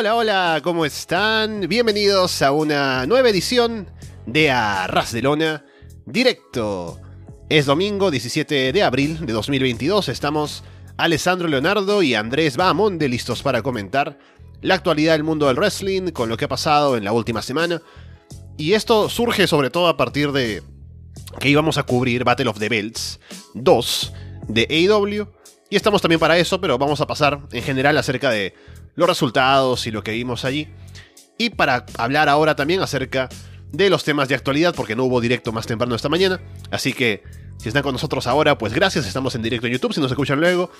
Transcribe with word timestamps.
Hola, 0.00 0.14
hola, 0.14 0.60
¿cómo 0.62 0.86
están? 0.86 1.66
Bienvenidos 1.68 2.40
a 2.42 2.52
una 2.52 3.04
nueva 3.06 3.30
edición 3.30 3.90
de 4.26 4.48
Arras 4.48 5.10
de 5.10 5.22
Lona 5.22 5.64
Directo. 6.06 7.00
Es 7.48 7.66
domingo 7.66 8.08
17 8.08 8.72
de 8.72 8.82
abril 8.84 9.26
de 9.26 9.32
2022. 9.32 10.08
Estamos 10.08 10.62
Alessandro 10.98 11.48
Leonardo 11.48 12.00
y 12.04 12.14
Andrés 12.14 12.56
Bahamonde 12.56 13.08
listos 13.08 13.42
para 13.42 13.60
comentar 13.62 14.20
la 14.62 14.76
actualidad 14.76 15.14
del 15.14 15.24
mundo 15.24 15.48
del 15.48 15.56
wrestling 15.56 16.12
con 16.12 16.28
lo 16.28 16.36
que 16.36 16.44
ha 16.44 16.48
pasado 16.48 16.96
en 16.96 17.02
la 17.02 17.10
última 17.10 17.42
semana. 17.42 17.82
Y 18.56 18.74
esto 18.74 19.08
surge 19.08 19.48
sobre 19.48 19.70
todo 19.70 19.88
a 19.88 19.96
partir 19.96 20.30
de 20.30 20.62
que 21.40 21.48
íbamos 21.48 21.76
a 21.76 21.82
cubrir 21.82 22.22
Battle 22.22 22.50
of 22.50 22.60
the 22.60 22.68
Belts 22.68 23.18
2 23.54 24.12
de 24.46 24.62
AEW. 24.70 25.26
Y 25.70 25.74
estamos 25.74 26.00
también 26.00 26.20
para 26.20 26.38
eso, 26.38 26.60
pero 26.60 26.78
vamos 26.78 27.00
a 27.00 27.06
pasar 27.08 27.40
en 27.50 27.64
general 27.64 27.98
acerca 27.98 28.30
de 28.30 28.54
los 28.98 29.08
resultados 29.08 29.86
y 29.86 29.92
lo 29.92 30.02
que 30.02 30.10
vimos 30.10 30.44
allí. 30.44 30.68
Y 31.38 31.50
para 31.50 31.86
hablar 31.96 32.28
ahora 32.28 32.56
también 32.56 32.80
acerca 32.82 33.28
de 33.70 33.90
los 33.90 34.02
temas 34.02 34.28
de 34.28 34.34
actualidad, 34.34 34.74
porque 34.74 34.96
no 34.96 35.04
hubo 35.04 35.20
directo 35.20 35.52
más 35.52 35.66
temprano 35.66 35.94
esta 35.94 36.08
mañana. 36.08 36.40
Así 36.72 36.92
que 36.92 37.22
si 37.58 37.68
están 37.68 37.84
con 37.84 37.92
nosotros 37.92 38.26
ahora, 38.26 38.58
pues 38.58 38.72
gracias. 38.72 39.06
Estamos 39.06 39.36
en 39.36 39.42
directo 39.42 39.68
en 39.68 39.74
YouTube, 39.74 39.94
si 39.94 40.00
nos 40.00 40.10
escuchan 40.10 40.40
luego. 40.40 40.72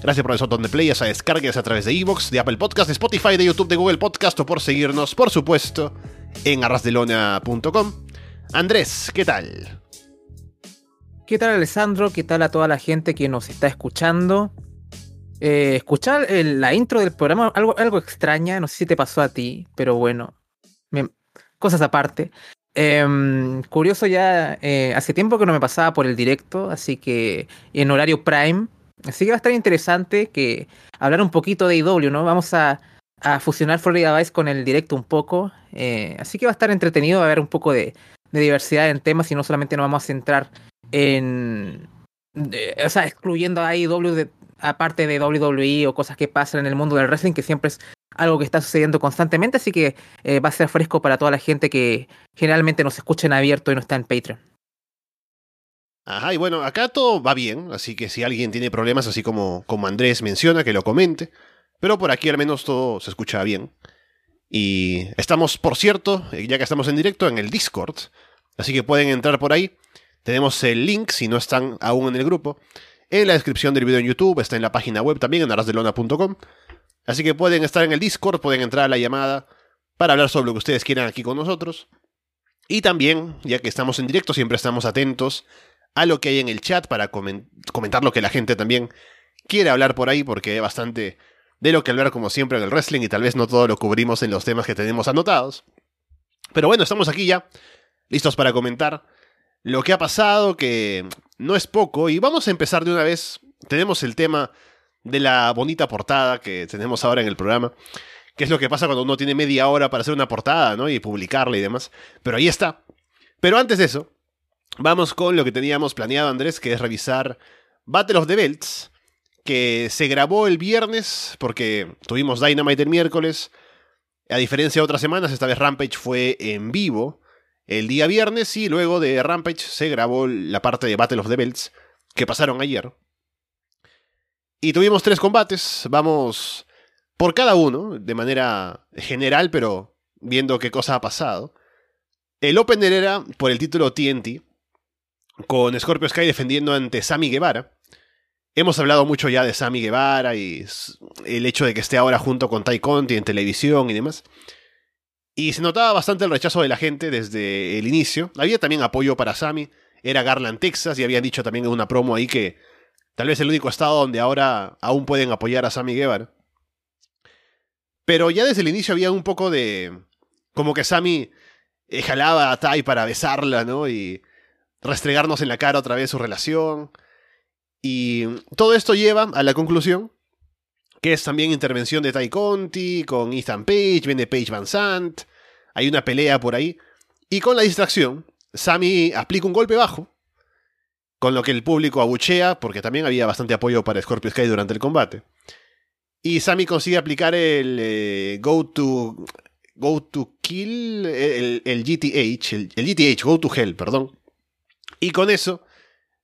Gracias 0.00 0.22
por 0.22 0.32
el 0.32 0.38
botón 0.38 0.62
de 0.62 0.68
play, 0.68 0.88
esa 0.88 1.06
descargas 1.06 1.56
a 1.56 1.64
través 1.64 1.84
de 1.84 1.92
Evox, 1.92 2.30
de 2.30 2.38
Apple 2.38 2.58
Podcast, 2.58 2.86
de 2.86 2.92
Spotify, 2.92 3.36
de 3.36 3.44
YouTube, 3.44 3.66
de 3.66 3.76
Google 3.76 3.98
Podcast 3.98 4.38
o 4.38 4.46
por 4.46 4.60
seguirnos, 4.60 5.16
por 5.16 5.30
supuesto, 5.30 5.94
en 6.44 6.62
arrasdelona.com. 6.62 7.92
Andrés, 8.52 9.10
¿qué 9.12 9.24
tal? 9.24 9.80
¿Qué 11.26 11.38
tal 11.40 11.50
Alessandro? 11.50 12.10
¿Qué 12.10 12.22
tal 12.22 12.42
a 12.42 12.50
toda 12.50 12.68
la 12.68 12.78
gente 12.78 13.16
que 13.16 13.28
nos 13.28 13.48
está 13.48 13.66
escuchando? 13.66 14.52
Eh, 15.40 15.76
escuchar 15.76 16.26
la 16.30 16.74
intro 16.74 17.00
del 17.00 17.12
programa, 17.12 17.52
algo, 17.54 17.76
algo 17.78 17.98
extraña, 17.98 18.60
no 18.60 18.68
sé 18.68 18.76
si 18.76 18.86
te 18.86 18.96
pasó 18.96 19.20
a 19.20 19.28
ti, 19.28 19.66
pero 19.74 19.96
bueno, 19.96 20.34
cosas 21.58 21.80
aparte. 21.82 22.30
Em, 22.74 23.62
curioso 23.64 24.06
ya, 24.06 24.58
eh, 24.60 24.92
hace 24.96 25.14
tiempo 25.14 25.38
que 25.38 25.46
no 25.46 25.52
me 25.52 25.60
pasaba 25.60 25.92
por 25.92 26.06
el 26.06 26.16
directo, 26.16 26.70
así 26.70 26.96
que 26.96 27.48
en 27.72 27.90
horario 27.90 28.24
prime. 28.24 28.66
Así 29.04 29.24
que 29.24 29.30
va 29.30 29.36
a 29.36 29.38
estar 29.38 29.52
interesante 29.52 30.28
que 30.28 30.66
hablar 30.98 31.20
un 31.20 31.30
poquito 31.30 31.68
de 31.68 31.76
IW, 31.76 32.10
¿no? 32.10 32.24
Vamos 32.24 32.52
a, 32.54 32.80
fusionar 33.40 33.78
Florida 33.78 34.16
Vice 34.18 34.32
con 34.32 34.48
el 34.48 34.64
directo 34.64 34.94
un 34.96 35.04
poco. 35.04 35.50
Eh, 35.72 36.16
así 36.18 36.38
que 36.38 36.46
va 36.46 36.50
a 36.50 36.52
estar 36.52 36.70
entretenido, 36.70 37.20
va 37.20 37.24
a 37.24 37.28
haber 37.28 37.40
un 37.40 37.46
poco 37.46 37.72
de, 37.72 37.94
diversidad 38.32 38.90
en 38.90 39.00
temas 39.00 39.30
y 39.30 39.34
no 39.34 39.44
solamente 39.44 39.76
nos 39.76 39.84
vamos 39.84 40.02
a 40.02 40.06
centrar 40.06 40.50
en. 40.92 41.88
o 42.36 42.88
sea, 42.90 43.06
excluyendo 43.06 43.62
a 43.62 43.74
IW 43.76 44.14
de, 44.14 44.28
aparte 44.64 45.06
de 45.06 45.20
WWE 45.20 45.86
o 45.86 45.94
cosas 45.94 46.16
que 46.16 46.28
pasan 46.28 46.60
en 46.60 46.66
el 46.66 46.74
mundo 46.74 46.96
del 46.96 47.06
wrestling, 47.06 47.32
que 47.32 47.42
siempre 47.42 47.68
es 47.68 47.80
algo 48.16 48.38
que 48.38 48.44
está 48.44 48.60
sucediendo 48.60 49.00
constantemente, 49.00 49.56
así 49.56 49.72
que 49.72 49.96
eh, 50.22 50.40
va 50.40 50.48
a 50.48 50.52
ser 50.52 50.68
fresco 50.68 51.02
para 51.02 51.18
toda 51.18 51.30
la 51.30 51.38
gente 51.38 51.70
que 51.70 52.08
generalmente 52.34 52.84
nos 52.84 52.96
escucha 52.96 53.26
en 53.26 53.32
abierto 53.32 53.72
y 53.72 53.74
no 53.74 53.80
está 53.80 53.96
en 53.96 54.04
Patreon. 54.04 54.38
Ajá, 56.06 56.34
y 56.34 56.36
bueno, 56.36 56.62
acá 56.62 56.88
todo 56.88 57.22
va 57.22 57.32
bien, 57.34 57.72
así 57.72 57.96
que 57.96 58.08
si 58.08 58.22
alguien 58.22 58.50
tiene 58.50 58.70
problemas, 58.70 59.06
así 59.06 59.22
como, 59.22 59.64
como 59.66 59.86
Andrés 59.86 60.22
menciona, 60.22 60.62
que 60.62 60.72
lo 60.72 60.82
comente. 60.82 61.30
Pero 61.80 61.98
por 61.98 62.10
aquí 62.10 62.28
al 62.28 62.38
menos 62.38 62.64
todo 62.64 63.00
se 63.00 63.10
escucha 63.10 63.42
bien. 63.42 63.70
Y 64.48 65.08
estamos, 65.16 65.58
por 65.58 65.76
cierto, 65.76 66.24
ya 66.32 66.58
que 66.58 66.62
estamos 66.62 66.88
en 66.88 66.96
directo, 66.96 67.26
en 67.26 67.38
el 67.38 67.50
Discord. 67.50 67.96
Así 68.56 68.72
que 68.72 68.82
pueden 68.82 69.08
entrar 69.08 69.38
por 69.38 69.52
ahí. 69.52 69.76
Tenemos 70.22 70.62
el 70.64 70.86
link, 70.86 71.10
si 71.10 71.28
no 71.28 71.36
están 71.36 71.76
aún 71.80 72.08
en 72.08 72.16
el 72.16 72.24
grupo, 72.24 72.58
en 73.10 73.26
la 73.26 73.34
descripción 73.34 73.74
del 73.74 73.84
video 73.84 74.00
en 74.00 74.06
YouTube, 74.06 74.40
está 74.40 74.56
en 74.56 74.62
la 74.62 74.72
página 74.72 75.02
web 75.02 75.18
también, 75.18 75.42
en 75.42 75.52
arasdelona.com. 75.52 76.36
Así 77.06 77.22
que 77.22 77.34
pueden 77.34 77.64
estar 77.64 77.84
en 77.84 77.92
el 77.92 78.00
Discord, 78.00 78.40
pueden 78.40 78.62
entrar 78.62 78.86
a 78.86 78.88
la 78.88 78.98
llamada 78.98 79.46
para 79.96 80.14
hablar 80.14 80.28
sobre 80.28 80.46
lo 80.46 80.52
que 80.52 80.58
ustedes 80.58 80.84
quieran 80.84 81.06
aquí 81.06 81.22
con 81.22 81.36
nosotros. 81.36 81.88
Y 82.66 82.80
también, 82.80 83.36
ya 83.44 83.58
que 83.58 83.68
estamos 83.68 83.98
en 83.98 84.06
directo, 84.06 84.32
siempre 84.32 84.56
estamos 84.56 84.84
atentos 84.84 85.44
a 85.94 86.06
lo 86.06 86.20
que 86.20 86.30
hay 86.30 86.40
en 86.40 86.48
el 86.48 86.60
chat 86.60 86.86
para 86.86 87.08
comentar 87.08 88.02
lo 88.02 88.12
que 88.12 88.22
la 88.22 88.30
gente 88.30 88.56
también 88.56 88.88
quiere 89.46 89.70
hablar 89.70 89.94
por 89.94 90.08
ahí, 90.08 90.24
porque 90.24 90.52
hay 90.52 90.60
bastante 90.60 91.18
de 91.60 91.72
lo 91.72 91.84
que 91.84 91.90
hablar 91.90 92.10
como 92.10 92.30
siempre 92.30 92.58
en 92.58 92.64
el 92.64 92.70
wrestling 92.70 93.02
y 93.02 93.08
tal 93.08 93.22
vez 93.22 93.36
no 93.36 93.46
todo 93.46 93.68
lo 93.68 93.76
cubrimos 93.76 94.22
en 94.22 94.30
los 94.30 94.44
temas 94.44 94.66
que 94.66 94.74
tenemos 94.74 95.08
anotados. 95.08 95.64
Pero 96.52 96.68
bueno, 96.68 96.82
estamos 96.82 97.08
aquí 97.08 97.26
ya, 97.26 97.48
listos 98.08 98.36
para 98.36 98.52
comentar 98.52 99.04
lo 99.62 99.82
que 99.82 99.92
ha 99.92 99.98
pasado, 99.98 100.56
que 100.56 101.06
no 101.38 101.56
es 101.56 101.66
poco, 101.66 102.08
y 102.08 102.18
vamos 102.18 102.46
a 102.48 102.50
empezar 102.50 102.84
de 102.84 102.92
una 102.92 103.02
vez. 103.02 103.40
Tenemos 103.68 104.02
el 104.02 104.14
tema 104.14 104.50
de 105.02 105.20
la 105.20 105.52
bonita 105.52 105.88
portada 105.88 106.40
que 106.40 106.66
tenemos 106.66 107.04
ahora 107.04 107.22
en 107.22 107.28
el 107.28 107.36
programa. 107.36 107.72
Que 108.36 108.44
es 108.44 108.50
lo 108.50 108.58
que 108.58 108.68
pasa 108.68 108.86
cuando 108.86 109.02
uno 109.02 109.16
tiene 109.16 109.34
media 109.34 109.68
hora 109.68 109.90
para 109.90 110.00
hacer 110.00 110.14
una 110.14 110.26
portada, 110.26 110.76
¿no? 110.76 110.88
Y 110.88 110.98
publicarla 110.98 111.56
y 111.56 111.60
demás. 111.60 111.92
Pero 112.22 112.36
ahí 112.36 112.48
está. 112.48 112.84
Pero 113.40 113.58
antes 113.58 113.78
de 113.78 113.84
eso, 113.84 114.12
vamos 114.78 115.14
con 115.14 115.36
lo 115.36 115.44
que 115.44 115.52
teníamos 115.52 115.94
planeado, 115.94 116.30
Andrés, 116.30 116.58
que 116.58 116.72
es 116.72 116.80
revisar 116.80 117.38
Battle 117.84 118.18
of 118.18 118.26
the 118.26 118.34
Belts, 118.34 118.90
que 119.44 119.88
se 119.90 120.08
grabó 120.08 120.48
el 120.48 120.58
viernes, 120.58 121.36
porque 121.38 121.94
tuvimos 122.06 122.40
Dynamite 122.40 122.82
el 122.82 122.88
miércoles. 122.88 123.52
A 124.30 124.38
diferencia 124.38 124.80
de 124.80 124.84
otras 124.84 125.00
semanas, 125.00 125.30
esta 125.30 125.46
vez 125.46 125.58
Rampage 125.58 125.96
fue 125.96 126.36
en 126.40 126.72
vivo 126.72 127.20
el 127.66 127.88
día 127.88 128.06
viernes 128.06 128.56
y 128.56 128.68
luego 128.68 129.00
de 129.00 129.22
Rampage 129.22 129.60
se 129.60 129.88
grabó 129.88 130.26
la 130.26 130.62
parte 130.62 130.86
de 130.86 130.96
Battle 130.96 131.20
of 131.20 131.28
the 131.28 131.36
Belts 131.36 131.72
que 132.14 132.26
pasaron 132.26 132.60
ayer. 132.60 132.92
Y 134.60 134.72
tuvimos 134.72 135.02
tres 135.02 135.20
combates, 135.20 135.86
vamos 135.90 136.66
por 137.16 137.34
cada 137.34 137.54
uno, 137.54 137.98
de 137.98 138.14
manera 138.14 138.86
general, 138.96 139.50
pero 139.50 139.96
viendo 140.16 140.58
qué 140.58 140.70
cosa 140.70 140.94
ha 140.94 141.00
pasado. 141.00 141.54
El 142.40 142.58
opener 142.58 142.92
era 142.92 143.24
por 143.36 143.50
el 143.50 143.58
título 143.58 143.92
TNT, 143.92 144.42
con 145.46 145.78
Scorpio 145.78 146.08
Sky 146.08 146.26
defendiendo 146.26 146.72
ante 146.72 147.02
Sammy 147.02 147.30
Guevara. 147.30 147.72
Hemos 148.54 148.78
hablado 148.78 149.04
mucho 149.04 149.28
ya 149.28 149.44
de 149.44 149.52
Sammy 149.52 149.80
Guevara 149.80 150.36
y 150.36 150.64
el 151.24 151.46
hecho 151.46 151.64
de 151.64 151.74
que 151.74 151.80
esté 151.80 151.96
ahora 151.96 152.18
junto 152.18 152.48
con 152.48 152.62
Ty 152.62 152.78
Conti 152.78 153.16
en 153.16 153.24
televisión 153.24 153.90
y 153.90 153.94
demás. 153.94 154.22
Y 155.34 155.52
se 155.52 155.62
notaba 155.62 155.92
bastante 155.92 156.24
el 156.24 156.30
rechazo 156.30 156.62
de 156.62 156.68
la 156.68 156.76
gente 156.76 157.10
desde 157.10 157.78
el 157.78 157.86
inicio. 157.86 158.30
Había 158.38 158.58
también 158.58 158.82
apoyo 158.82 159.16
para 159.16 159.34
Sammy. 159.34 159.70
Era 160.02 160.22
Garland, 160.22 160.58
Texas, 160.58 160.98
y 160.98 161.04
habían 161.04 161.22
dicho 161.22 161.42
también 161.42 161.64
en 161.64 161.70
una 161.70 161.88
promo 161.88 162.14
ahí 162.14 162.26
que 162.26 162.58
Tal 163.14 163.28
vez 163.28 163.38
el 163.40 163.48
único 163.48 163.68
estado 163.68 164.00
donde 164.00 164.18
ahora 164.18 164.76
aún 164.80 165.06
pueden 165.06 165.30
apoyar 165.30 165.64
a 165.64 165.70
Sammy 165.70 165.94
Guevara. 165.94 166.32
Pero 168.04 168.30
ya 168.30 168.44
desde 168.44 168.62
el 168.62 168.68
inicio 168.68 168.92
había 168.92 169.10
un 169.10 169.22
poco 169.22 169.50
de. 169.50 170.00
como 170.52 170.74
que 170.74 170.84
Sammy 170.84 171.30
eh, 171.88 172.02
jalaba 172.02 172.50
a 172.50 172.58
Tai 172.58 172.82
para 172.82 173.04
besarla, 173.04 173.64
¿no? 173.64 173.88
Y 173.88 174.22
restregarnos 174.82 175.40
en 175.40 175.48
la 175.48 175.58
cara 175.58 175.78
otra 175.78 175.94
vez 175.94 176.10
su 176.10 176.18
relación. 176.18 176.90
Y 177.80 178.26
todo 178.56 178.74
esto 178.74 178.94
lleva 178.94 179.30
a 179.34 179.42
la 179.42 179.54
conclusión, 179.54 180.10
que 181.04 181.12
es 181.12 181.22
también 181.22 181.52
intervención 181.52 182.02
de 182.02 182.12
Tai 182.12 182.30
Conti 182.30 183.04
con 183.04 183.34
Ethan 183.34 183.66
Page, 183.66 184.04
viene 184.06 184.26
Page 184.26 184.50
Van 184.50 184.66
Sant, 184.66 185.20
hay 185.74 185.86
una 185.86 186.02
pelea 186.02 186.40
por 186.40 186.54
ahí. 186.54 186.78
Y 187.28 187.40
con 187.40 187.56
la 187.56 187.62
distracción, 187.62 188.24
Sammy 188.54 189.12
aplica 189.12 189.46
un 189.46 189.52
golpe 189.52 189.76
bajo 189.76 190.10
con 191.18 191.34
lo 191.34 191.42
que 191.42 191.50
el 191.50 191.62
público 191.62 192.00
abuchea, 192.00 192.58
porque 192.58 192.80
también 192.80 193.04
había 193.04 193.26
bastante 193.26 193.52
apoyo 193.52 193.84
para 193.84 194.00
Scorpio 194.00 194.30
Sky 194.30 194.46
durante 194.46 194.72
el 194.72 194.78
combate. 194.78 195.24
Y 196.22 196.40
Sammy 196.40 196.64
consigue 196.64 196.96
aplicar 196.96 197.34
el 197.34 197.76
eh, 197.78 198.38
Go 198.40 198.70
to 198.70 199.26
Go 199.74 200.02
to 200.04 200.38
Kill, 200.40 201.04
el, 201.04 201.84
GTH, 201.84 202.52
el, 202.76 202.86
GTH, 202.86 203.22
Go 203.24 203.38
to 203.38 203.54
Hell, 203.54 203.76
perdón. 203.76 204.18
Y 205.00 205.10
con 205.10 205.28
eso 205.28 205.66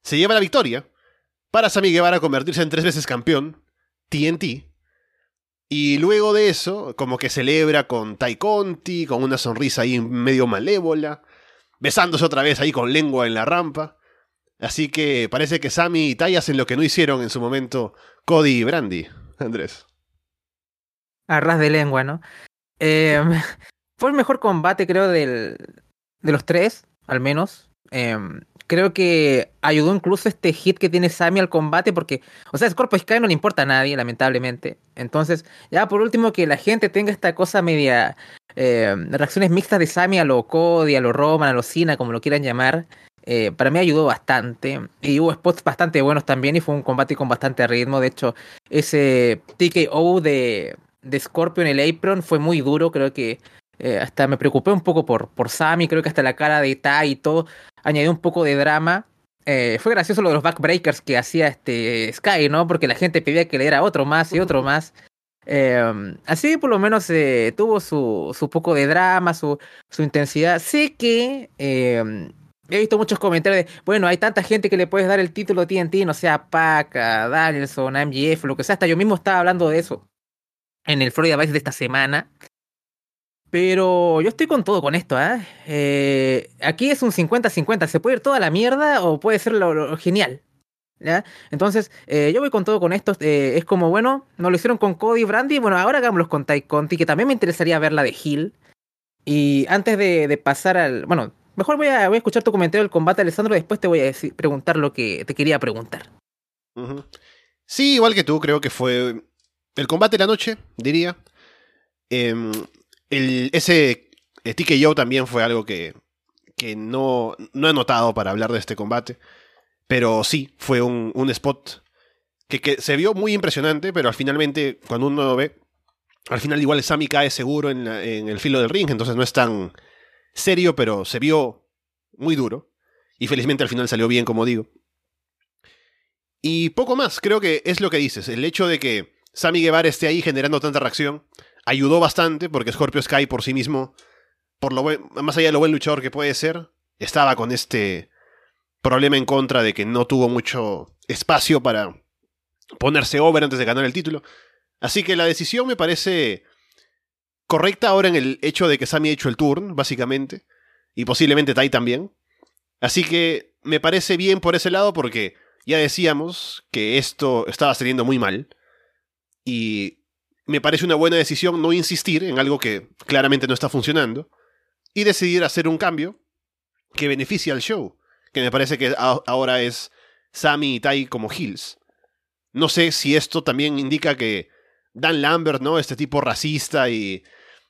se 0.02 0.16
lleva 0.16 0.32
la 0.32 0.40
victoria 0.40 0.88
para 1.50 1.68
Sammy 1.68 1.92
Guevara 1.92 2.18
convertirse 2.18 2.62
en 2.62 2.70
tres 2.70 2.82
veces 2.86 3.06
campeón, 3.06 3.62
TNT. 4.08 4.69
Y 5.72 5.98
luego 5.98 6.32
de 6.32 6.48
eso, 6.48 6.96
como 6.96 7.16
que 7.16 7.30
celebra 7.30 7.86
con 7.86 8.16
Tai 8.16 8.34
Conti, 8.36 9.06
con 9.06 9.22
una 9.22 9.38
sonrisa 9.38 9.82
ahí 9.82 10.00
medio 10.00 10.48
malévola, 10.48 11.22
besándose 11.78 12.24
otra 12.24 12.42
vez 12.42 12.58
ahí 12.58 12.72
con 12.72 12.92
lengua 12.92 13.28
en 13.28 13.34
la 13.34 13.44
rampa. 13.44 13.96
Así 14.58 14.88
que 14.88 15.28
parece 15.30 15.60
que 15.60 15.70
Sammy 15.70 16.10
y 16.10 16.14
Tai 16.16 16.34
hacen 16.34 16.56
lo 16.56 16.66
que 16.66 16.76
no 16.76 16.82
hicieron 16.82 17.22
en 17.22 17.30
su 17.30 17.40
momento 17.40 17.94
Cody 18.24 18.58
y 18.58 18.64
Brandy, 18.64 19.06
Andrés. 19.38 19.86
A 21.28 21.38
ras 21.38 21.60
de 21.60 21.70
lengua, 21.70 22.02
¿no? 22.02 22.20
Em, 22.80 23.30
fue 23.96 24.10
el 24.10 24.16
mejor 24.16 24.40
combate, 24.40 24.88
creo, 24.88 25.06
del, 25.06 25.56
de 26.20 26.32
los 26.32 26.44
tres, 26.44 26.84
al 27.06 27.20
menos. 27.20 27.70
Em, 27.92 28.40
creo 28.70 28.94
que 28.94 29.50
ayudó 29.62 29.92
incluso 29.92 30.28
este 30.28 30.52
hit 30.52 30.78
que 30.78 30.88
tiene 30.88 31.08
Sammy 31.08 31.40
al 31.40 31.48
combate, 31.48 31.92
porque, 31.92 32.22
o 32.52 32.56
sea, 32.56 32.70
Scorpio 32.70 33.00
Sky 33.00 33.18
no 33.18 33.26
le 33.26 33.32
importa 33.32 33.62
a 33.62 33.66
nadie, 33.66 33.96
lamentablemente. 33.96 34.78
Entonces, 34.94 35.44
ya 35.72 35.88
por 35.88 36.00
último, 36.00 36.32
que 36.32 36.46
la 36.46 36.56
gente 36.56 36.88
tenga 36.88 37.10
esta 37.10 37.34
cosa 37.34 37.62
media. 37.62 38.16
Em, 38.54 39.10
reacciones 39.10 39.50
mixtas 39.50 39.80
de 39.80 39.88
Sammy 39.88 40.20
a 40.20 40.24
lo 40.24 40.44
Cody, 40.44 40.94
a 40.94 41.00
lo 41.00 41.12
Roman, 41.12 41.48
a 41.48 41.52
lo 41.52 41.64
Cena, 41.64 41.96
como 41.96 42.12
lo 42.12 42.20
quieran 42.20 42.44
llamar. 42.44 42.86
Eh, 43.24 43.50
para 43.50 43.70
mí 43.70 43.80
ayudó 43.80 44.04
bastante. 44.04 44.80
Y 45.00 45.18
hubo 45.18 45.32
spots 45.32 45.64
bastante 45.64 46.00
buenos 46.00 46.24
también 46.24 46.54
y 46.54 46.60
fue 46.60 46.76
un 46.76 46.82
combate 46.82 47.16
con 47.16 47.28
bastante 47.28 47.66
ritmo. 47.66 47.98
De 47.98 48.06
hecho, 48.06 48.36
ese 48.70 49.42
TKO 49.56 50.20
de, 50.20 50.76
de 51.02 51.18
Scorpio 51.18 51.64
en 51.64 51.76
el 51.76 51.90
apron 51.90 52.22
fue 52.22 52.38
muy 52.38 52.60
duro, 52.60 52.92
creo 52.92 53.12
que 53.12 53.40
eh, 53.80 53.98
hasta 53.98 54.26
me 54.26 54.36
preocupé 54.36 54.70
un 54.72 54.80
poco 54.80 55.04
por, 55.06 55.28
por 55.28 55.48
Sammy, 55.48 55.88
creo 55.88 56.02
que 56.02 56.08
hasta 56.08 56.22
la 56.22 56.36
cara 56.36 56.60
de 56.60 56.76
Tai 56.76 57.10
y 57.10 57.16
todo 57.16 57.46
añadió 57.82 58.10
un 58.10 58.18
poco 58.18 58.44
de 58.44 58.56
drama. 58.56 59.06
Eh, 59.46 59.78
fue 59.80 59.92
gracioso 59.92 60.22
lo 60.22 60.28
de 60.28 60.34
los 60.34 60.42
backbreakers 60.42 61.00
que 61.00 61.16
hacía 61.16 61.48
este 61.48 62.12
Sky, 62.12 62.48
¿no? 62.48 62.66
Porque 62.66 62.86
la 62.86 62.94
gente 62.94 63.22
pedía 63.22 63.48
que 63.48 63.58
le 63.58 63.64
diera 63.64 63.82
otro 63.82 64.04
más 64.04 64.32
y 64.32 64.40
otro 64.40 64.62
más. 64.62 64.92
Eh, 65.46 66.14
así 66.26 66.58
por 66.58 66.70
lo 66.70 66.78
menos 66.78 67.08
eh, 67.10 67.52
tuvo 67.56 67.80
su, 67.80 68.36
su 68.38 68.50
poco 68.50 68.74
de 68.74 68.86
drama, 68.86 69.34
su, 69.34 69.58
su 69.90 70.02
intensidad. 70.02 70.58
Sé 70.60 70.94
que 70.94 71.50
eh, 71.58 72.30
he 72.68 72.78
visto 72.78 72.98
muchos 72.98 73.18
comentarios 73.18 73.64
de, 73.64 73.72
bueno, 73.84 74.06
hay 74.06 74.18
tanta 74.18 74.42
gente 74.42 74.70
que 74.70 74.76
le 74.76 74.86
puedes 74.86 75.08
dar 75.08 75.20
el 75.20 75.32
título 75.32 75.66
TNT, 75.66 76.06
no 76.06 76.14
sea 76.14 76.48
Pac, 76.48 76.94
a 76.96 77.28
Danielson, 77.28 77.94
MGF, 77.94 78.44
lo 78.44 78.56
que 78.56 78.64
sea. 78.64 78.74
Hasta 78.74 78.86
yo 78.86 78.96
mismo 78.96 79.14
estaba 79.14 79.40
hablando 79.40 79.68
de 79.68 79.78
eso 79.78 80.06
en 80.86 81.02
el 81.02 81.12
Florida 81.12 81.36
Vice 81.36 81.52
de 81.52 81.58
esta 81.58 81.72
semana. 81.72 82.30
Pero 83.50 84.20
yo 84.20 84.28
estoy 84.28 84.46
con 84.46 84.62
todo 84.62 84.80
con 84.80 84.94
esto, 84.94 85.20
¿eh? 85.20 85.44
eh 85.66 86.50
aquí 86.62 86.90
es 86.90 87.02
un 87.02 87.10
50-50. 87.10 87.88
Se 87.88 87.98
puede 87.98 88.16
ir 88.16 88.22
toda 88.22 88.38
la 88.38 88.50
mierda 88.50 89.02
o 89.02 89.18
puede 89.18 89.40
ser 89.40 89.54
lo, 89.54 89.96
genial. 89.96 90.40
¿ya? 91.00 91.24
Entonces, 91.50 91.90
eh, 92.06 92.30
yo 92.32 92.40
voy 92.40 92.50
con 92.50 92.64
todo 92.64 92.78
con 92.78 92.92
esto. 92.92 93.16
Eh, 93.18 93.54
es 93.56 93.64
como, 93.64 93.90
bueno, 93.90 94.26
nos 94.38 94.52
lo 94.52 94.56
hicieron 94.56 94.78
con 94.78 94.94
Cody 94.94 95.22
y 95.22 95.24
Brandy. 95.24 95.58
Bueno, 95.58 95.76
ahora 95.78 95.98
hagámoslo 95.98 96.28
con 96.28 96.44
Tai 96.44 96.62
Conti, 96.62 96.96
que 96.96 97.06
también 97.06 97.26
me 97.26 97.32
interesaría 97.32 97.78
ver 97.80 97.92
la 97.92 98.04
de 98.04 98.14
Hill. 98.22 98.54
Y 99.24 99.66
antes 99.68 99.98
de, 99.98 100.40
pasar 100.42 100.76
al. 100.76 101.06
Bueno, 101.06 101.32
mejor 101.56 101.76
voy 101.76 101.88
a, 101.88 102.06
a 102.06 102.16
escuchar 102.16 102.44
tu 102.44 102.52
comentario 102.52 102.84
del 102.84 102.90
combate, 102.90 103.22
Alessandro. 103.22 103.54
Después 103.54 103.80
te 103.80 103.88
voy 103.88 104.00
a 104.00 104.12
preguntar 104.36 104.76
lo 104.76 104.92
que 104.92 105.24
te 105.24 105.34
quería 105.34 105.58
preguntar. 105.58 106.08
Sí, 107.66 107.94
igual 107.94 108.14
que 108.14 108.24
tú, 108.24 108.38
creo 108.38 108.60
que 108.60 108.70
fue 108.70 109.22
el 109.74 109.86
combate 109.88 110.16
de 110.16 110.22
la 110.22 110.28
noche, 110.28 110.56
diría. 110.76 111.16
Eh, 112.10 112.34
el, 113.10 113.50
ese 113.52 114.10
TKO 114.42 114.94
también 114.94 115.26
fue 115.26 115.42
algo 115.42 115.64
que, 115.64 115.94
que 116.56 116.76
no, 116.76 117.36
no 117.52 117.68
he 117.68 117.72
notado 117.72 118.14
para 118.14 118.30
hablar 118.30 118.52
de 118.52 118.58
este 118.58 118.76
combate. 118.76 119.18
Pero 119.86 120.22
sí, 120.24 120.54
fue 120.58 120.80
un, 120.80 121.10
un 121.14 121.30
spot 121.30 121.82
que, 122.48 122.60
que, 122.60 122.80
se 122.80 122.96
vio 122.96 123.12
muy 123.12 123.32
impresionante, 123.32 123.92
pero 123.92 124.08
al 124.08 124.14
finalmente, 124.14 124.80
cuando 124.86 125.08
uno 125.08 125.24
lo 125.24 125.36
ve, 125.36 125.58
al 126.28 126.40
final 126.40 126.60
igual 126.60 126.82
Sammy 126.82 127.08
cae 127.08 127.30
seguro 127.30 127.70
en, 127.70 127.86
en 127.86 128.28
el 128.28 128.38
filo 128.38 128.60
del 128.60 128.70
ring, 128.70 128.90
entonces 128.90 129.16
no 129.16 129.22
es 129.22 129.32
tan 129.32 129.72
serio, 130.32 130.76
pero 130.76 131.04
se 131.04 131.18
vio 131.18 131.66
muy 132.16 132.36
duro. 132.36 132.70
Y 133.18 133.26
felizmente 133.26 133.62
al 133.62 133.68
final 133.68 133.88
salió 133.88 134.08
bien, 134.08 134.24
como 134.24 134.44
digo. 134.44 134.68
Y 136.42 136.70
poco 136.70 136.96
más, 136.96 137.20
creo 137.20 137.40
que 137.40 137.62
es 137.66 137.80
lo 137.80 137.90
que 137.90 137.98
dices. 137.98 138.28
El 138.28 138.44
hecho 138.44 138.66
de 138.66 138.78
que 138.78 139.12
Sammy 139.32 139.60
Guevara 139.60 139.88
esté 139.88 140.06
ahí 140.06 140.22
generando 140.22 140.60
tanta 140.60 140.80
reacción 140.80 141.24
ayudó 141.64 142.00
bastante 142.00 142.48
porque 142.48 142.72
Scorpio 142.72 143.02
Sky 143.02 143.26
por 143.26 143.42
sí 143.42 143.54
mismo, 143.54 143.94
por 144.58 144.72
lo 144.72 144.82
más 145.22 145.36
allá 145.36 145.48
de 145.48 145.52
lo 145.52 145.58
buen 145.58 145.72
luchador 145.72 146.02
que 146.02 146.10
puede 146.10 146.34
ser, 146.34 146.70
estaba 146.98 147.36
con 147.36 147.52
este 147.52 148.10
problema 148.82 149.16
en 149.16 149.24
contra 149.24 149.62
de 149.62 149.74
que 149.74 149.84
no 149.84 150.06
tuvo 150.06 150.28
mucho 150.28 150.96
espacio 151.08 151.62
para 151.62 152.02
ponerse 152.78 153.20
over 153.20 153.44
antes 153.44 153.58
de 153.58 153.64
ganar 153.64 153.84
el 153.84 153.92
título. 153.92 154.22
Así 154.80 155.02
que 155.02 155.16
la 155.16 155.26
decisión 155.26 155.66
me 155.66 155.76
parece 155.76 156.44
correcta 157.46 157.88
ahora 157.88 158.08
en 158.08 158.16
el 158.16 158.38
hecho 158.42 158.68
de 158.68 158.78
que 158.78 158.86
Sammy 158.86 159.10
ha 159.10 159.12
hecho 159.12 159.28
el 159.28 159.36
turn, 159.36 159.74
básicamente, 159.74 160.44
y 160.94 161.04
posiblemente 161.04 161.54
Tai 161.54 161.68
también. 161.68 162.12
Así 162.80 163.04
que 163.04 163.54
me 163.62 163.80
parece 163.80 164.16
bien 164.16 164.40
por 164.40 164.54
ese 164.54 164.70
lado 164.70 164.92
porque 164.92 165.34
ya 165.66 165.78
decíamos 165.78 166.66
que 166.70 166.96
esto 166.96 167.46
estaba 167.46 167.74
saliendo 167.74 168.04
muy 168.04 168.18
mal. 168.18 168.48
Y 169.44 169.99
me 170.50 170.60
parece 170.60 170.84
una 170.84 170.96
buena 170.96 171.16
decisión 171.16 171.62
no 171.62 171.72
insistir 171.72 172.24
en 172.24 172.40
algo 172.40 172.58
que 172.58 172.88
claramente 173.06 173.46
no 173.46 173.54
está 173.54 173.68
funcionando 173.68 174.28
y 174.92 175.04
decidir 175.04 175.44
hacer 175.44 175.68
un 175.68 175.78
cambio 175.78 176.20
que 176.94 177.06
beneficie 177.06 177.52
al 177.52 177.60
show, 177.60 177.96
que 178.32 178.40
me 178.40 178.50
parece 178.50 178.76
que 178.76 178.92
ahora 178.98 179.62
es 179.62 179.92
Sammy 180.32 180.74
y 180.74 180.80
Tai 180.80 181.06
como 181.06 181.30
heels. 181.30 181.78
No 182.52 182.68
sé 182.68 182.90
si 182.90 183.14
esto 183.14 183.44
también 183.44 183.78
indica 183.78 184.16
que 184.16 184.48
Dan 184.92 185.22
Lambert, 185.22 185.62
¿no? 185.62 185.78
Este 185.78 185.94
tipo 185.94 186.20
racista 186.20 186.90
y, 186.90 187.22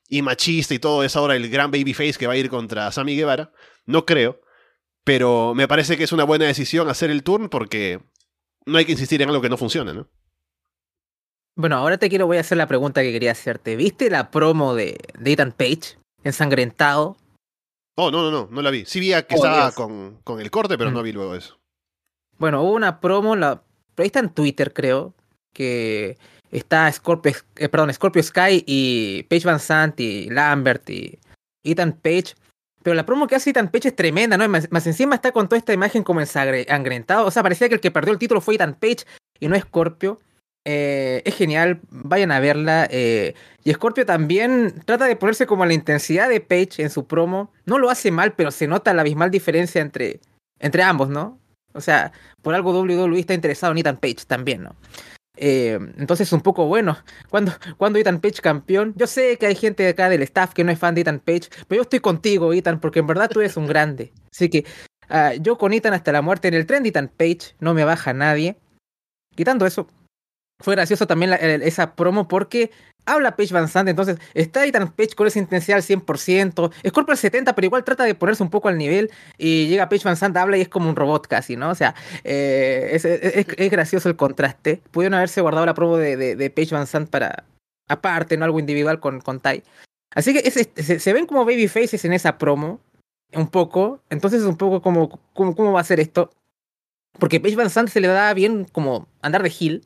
y 0.09 0.23
machista 0.23 0.73
y 0.73 0.79
todo 0.79 1.05
es 1.05 1.17
ahora 1.17 1.37
el 1.37 1.51
gran 1.51 1.71
babyface 1.71 2.15
que 2.15 2.27
va 2.27 2.33
a 2.33 2.39
ir 2.39 2.49
contra 2.49 2.91
Sammy 2.93 3.15
Guevara. 3.15 3.53
No 3.85 4.07
creo. 4.07 4.41
Pero 5.05 5.55
me 5.55 5.69
parece 5.69 5.99
que 5.99 6.05
es 6.05 6.13
una 6.13 6.25
buena 6.25 6.47
decisión 6.47 6.89
hacer 6.89 7.11
el 7.11 7.25
turn 7.25 7.51
porque 7.51 8.01
no 8.65 8.79
hay 8.79 8.87
que 8.87 8.93
insistir 8.93 9.21
en 9.21 9.29
algo 9.29 9.43
que 9.43 9.51
no 9.51 9.59
funciona, 9.59 9.93
¿no? 9.93 10.09
Bueno, 11.61 11.77
ahora 11.77 11.99
te 11.99 12.09
quiero, 12.09 12.27
voy 12.27 12.39
a 12.39 12.41
hacer 12.41 12.57
la 12.57 12.67
pregunta 12.67 13.03
que 13.03 13.13
quería 13.13 13.33
hacerte. 13.33 13.77
¿Viste 13.77 14.09
la 14.09 14.31
promo 14.31 14.75
de, 14.75 14.97
de 15.19 15.33
Ethan 15.33 15.53
Page? 15.53 15.99
Ensangrentado. 16.25 17.19
Oh, 17.97 18.11
no, 18.11 18.23
no, 18.23 18.31
no, 18.31 18.49
no 18.51 18.63
la 18.63 18.71
vi. 18.71 18.87
Sí 18.87 18.99
vi 18.99 19.09
que 19.09 19.35
oh, 19.35 19.37
estaba 19.37 19.73
con, 19.73 20.17
con, 20.25 20.41
el 20.41 20.51
corte, 20.51 20.79
pero 20.79 20.91
mm. 20.91 20.95
no 20.95 21.03
vi 21.03 21.13
luego 21.13 21.35
eso. 21.35 21.59
Bueno, 22.39 22.63
hubo 22.63 22.73
una 22.73 22.99
promo, 23.01 23.37
la, 23.37 23.63
ahí 23.99 24.07
está 24.07 24.21
en 24.21 24.31
Twitter, 24.31 24.73
creo, 24.73 25.13
que 25.53 26.17
está 26.51 26.91
Scorpio, 26.91 27.35
eh, 27.57 27.69
perdón, 27.69 27.93
Scorpio 27.93 28.23
Sky 28.23 28.65
y 28.67 29.25
Page 29.25 29.45
Van 29.45 29.61
Sant 29.61 30.01
y 30.01 30.31
Lambert 30.31 30.89
y 30.89 31.19
Ethan 31.63 31.93
Page. 31.93 32.37
Pero 32.83 32.95
la 32.95 33.05
promo 33.05 33.27
que 33.27 33.35
hace 33.35 33.51
Ethan 33.51 33.71
Page 33.71 33.89
es 33.89 33.97
tremenda, 33.97 34.39
¿no? 34.39 34.49
Más, 34.49 34.73
más 34.73 34.87
encima 34.87 35.17
está 35.17 35.31
con 35.31 35.47
toda 35.47 35.59
esta 35.59 35.75
imagen 35.75 36.05
como 36.05 36.21
ensangrentado. 36.21 37.27
O 37.27 37.31
sea, 37.31 37.43
parecía 37.43 37.69
que 37.69 37.75
el 37.75 37.81
que 37.83 37.91
perdió 37.91 38.15
el 38.15 38.19
título 38.19 38.41
fue 38.41 38.55
Ethan 38.55 38.79
Page 38.81 39.05
y 39.39 39.49
no 39.49 39.61
Scorpio. 39.61 40.21
Eh, 40.65 41.23
es 41.25 41.35
genial, 41.37 41.81
vayan 41.91 42.33
a 42.33 42.41
verla. 42.41 42.87
Eh, 42.91 43.35
y 43.65 43.73
Scorpio 43.73 44.05
también 44.07 44.83
trata 44.85 45.07
de 45.07 45.17
ponerse 45.17 45.47
como 45.47 45.65
la 45.67 45.75
intensidad 45.75 46.29
de 46.29 46.41
Page 46.41 46.83
en 46.83 46.91
su 46.91 47.07
promo. 47.07 47.53
No 47.65 47.79
lo 47.79 47.91
hace 47.91 48.11
mal, 48.11 48.35
pero 48.35 48.51
se 48.51 48.67
nota 48.67 48.95
la 48.95 49.03
abismal 49.03 49.31
diferencia 49.31 49.81
entre, 49.81 50.21
entre 50.59 50.83
ambos, 50.83 51.09
¿no? 51.09 51.39
O 51.73 51.81
sea, 51.81 52.13
por 52.43 52.55
algo 52.55 52.73
WWE 52.73 53.21
está 53.21 53.35
interesado 53.35 53.73
en 53.73 53.79
Ethan 53.79 53.99
Page 53.99 54.25
también, 54.27 54.63
¿no? 54.65 54.77
Eh, 55.37 55.79
entonces, 55.97 56.33
un 56.33 56.43
poco 56.43 56.67
bueno. 56.67 56.99
Cuando, 57.31 57.53
cuando 57.79 57.99
Ethan 57.99 58.21
Page 58.21 58.43
campeón, 58.43 58.93
yo 58.97 59.07
sé 59.07 59.39
que 59.39 59.47
hay 59.47 59.55
gente 59.55 59.89
acá 59.89 60.11
del 60.11 60.23
staff 60.23 60.53
que 60.53 60.65
no 60.65 60.73
es 60.73 60.79
fan 60.79 60.95
de 60.95 61.01
Ethan 61.03 61.21
Page, 61.21 61.49
pero 61.67 61.79
yo 61.79 61.83
estoy 61.83 62.01
contigo, 62.01 62.53
Ethan, 62.53 62.81
porque 62.81 62.99
en 62.99 63.07
verdad 63.07 63.31
tú 63.31 63.41
eres 63.41 63.57
un 63.57 63.67
grande. 63.67 64.13
Así 64.31 64.51
que 64.51 64.67
uh, 65.09 65.41
yo 65.41 65.57
con 65.57 65.73
Ethan 65.73 65.95
hasta 65.95 66.13
la 66.13 66.21
muerte 66.21 66.49
en 66.49 66.55
el 66.55 66.67
tren 66.67 66.83
de 66.83 66.91
Ethan 66.91 67.09
Page, 67.09 67.55
no 67.59 67.73
me 67.73 67.85
baja 67.85 68.13
nadie. 68.13 68.59
Quitando 69.35 69.65
eso, 69.65 69.87
fue 70.61 70.75
gracioso 70.75 71.07
también 71.07 71.33
esa 71.33 71.95
promo 71.95 72.29
porque 72.29 72.71
habla 73.07 73.37
Page 73.37 73.53
Van 73.53 73.69
Sant, 73.69 73.89
entonces 73.89 74.19
está 74.35 74.65
Ethan 74.67 74.93
Page 74.93 75.15
con 75.15 75.27
esa 75.27 75.39
intensidad 75.39 75.79
al 75.79 75.85
100%, 75.85 76.73
Scorpio 76.89 77.13
al 77.13 77.19
70%, 77.19 77.55
pero 77.55 77.67
igual 77.67 77.85
trata 77.85 78.05
de 78.05 78.15
ponerse 78.15 78.43
un 78.43 78.51
poco 78.51 78.69
al 78.69 78.79
nivel 78.79 79.11
y 79.39 79.69
llega 79.69 79.89
Page 79.89 80.05
Van 80.05 80.17
Sant, 80.17 80.37
habla 80.37 80.57
y 80.57 80.63
es 80.63 80.69
como 80.69 80.89
un 80.89 80.97
robot 80.97 81.27
casi, 81.27 81.57
¿no? 81.57 81.71
O 81.71 81.75
sea, 81.75 81.95
eh, 82.25 82.91
es, 82.93 83.05
es, 83.05 83.47
es, 83.57 83.71
gracioso 83.71 84.09
el 84.09 84.17
contraste. 84.17 84.81
Pudieron 84.91 85.15
haberse 85.15 85.41
guardado 85.41 85.67
la 85.67 85.75
promo 85.75 85.97
de, 85.97 86.17
de, 86.17 86.37
de 86.37 86.51
Page 86.51 86.75
Van 86.75 86.87
Sant 86.87 87.09
para, 87.09 87.45
aparte, 87.89 88.37
no 88.37 88.45
algo 88.45 88.61
individual 88.61 89.01
con, 89.01 89.21
con 89.21 89.41
Tai. 89.41 89.63
Así 90.15 90.33
que 90.33 90.41
es, 90.41 90.55
se, 90.55 90.99
se, 90.99 91.13
ven 91.13 91.27
como 91.27 91.45
babyfaces 91.45 92.05
en 92.05 92.13
esa 92.13 92.37
promo, 92.39 92.81
un 93.33 93.49
poco, 93.49 94.01
entonces 94.11 94.43
un 94.43 94.57
poco 94.57 94.83
como, 94.83 95.21
como 95.33 95.55
cómo 95.55 95.73
va 95.73 95.81
a 95.81 95.85
ser 95.85 96.01
esto. 96.01 96.31
Porque 97.19 97.41
Page 97.41 97.57
Van 97.57 97.71
Sant 97.71 97.89
se 97.89 98.01
le 98.01 98.09
da 98.09 98.33
bien 98.35 98.65
como 98.65 99.09
andar 99.23 99.43
de 99.43 99.51
heel, 99.51 99.85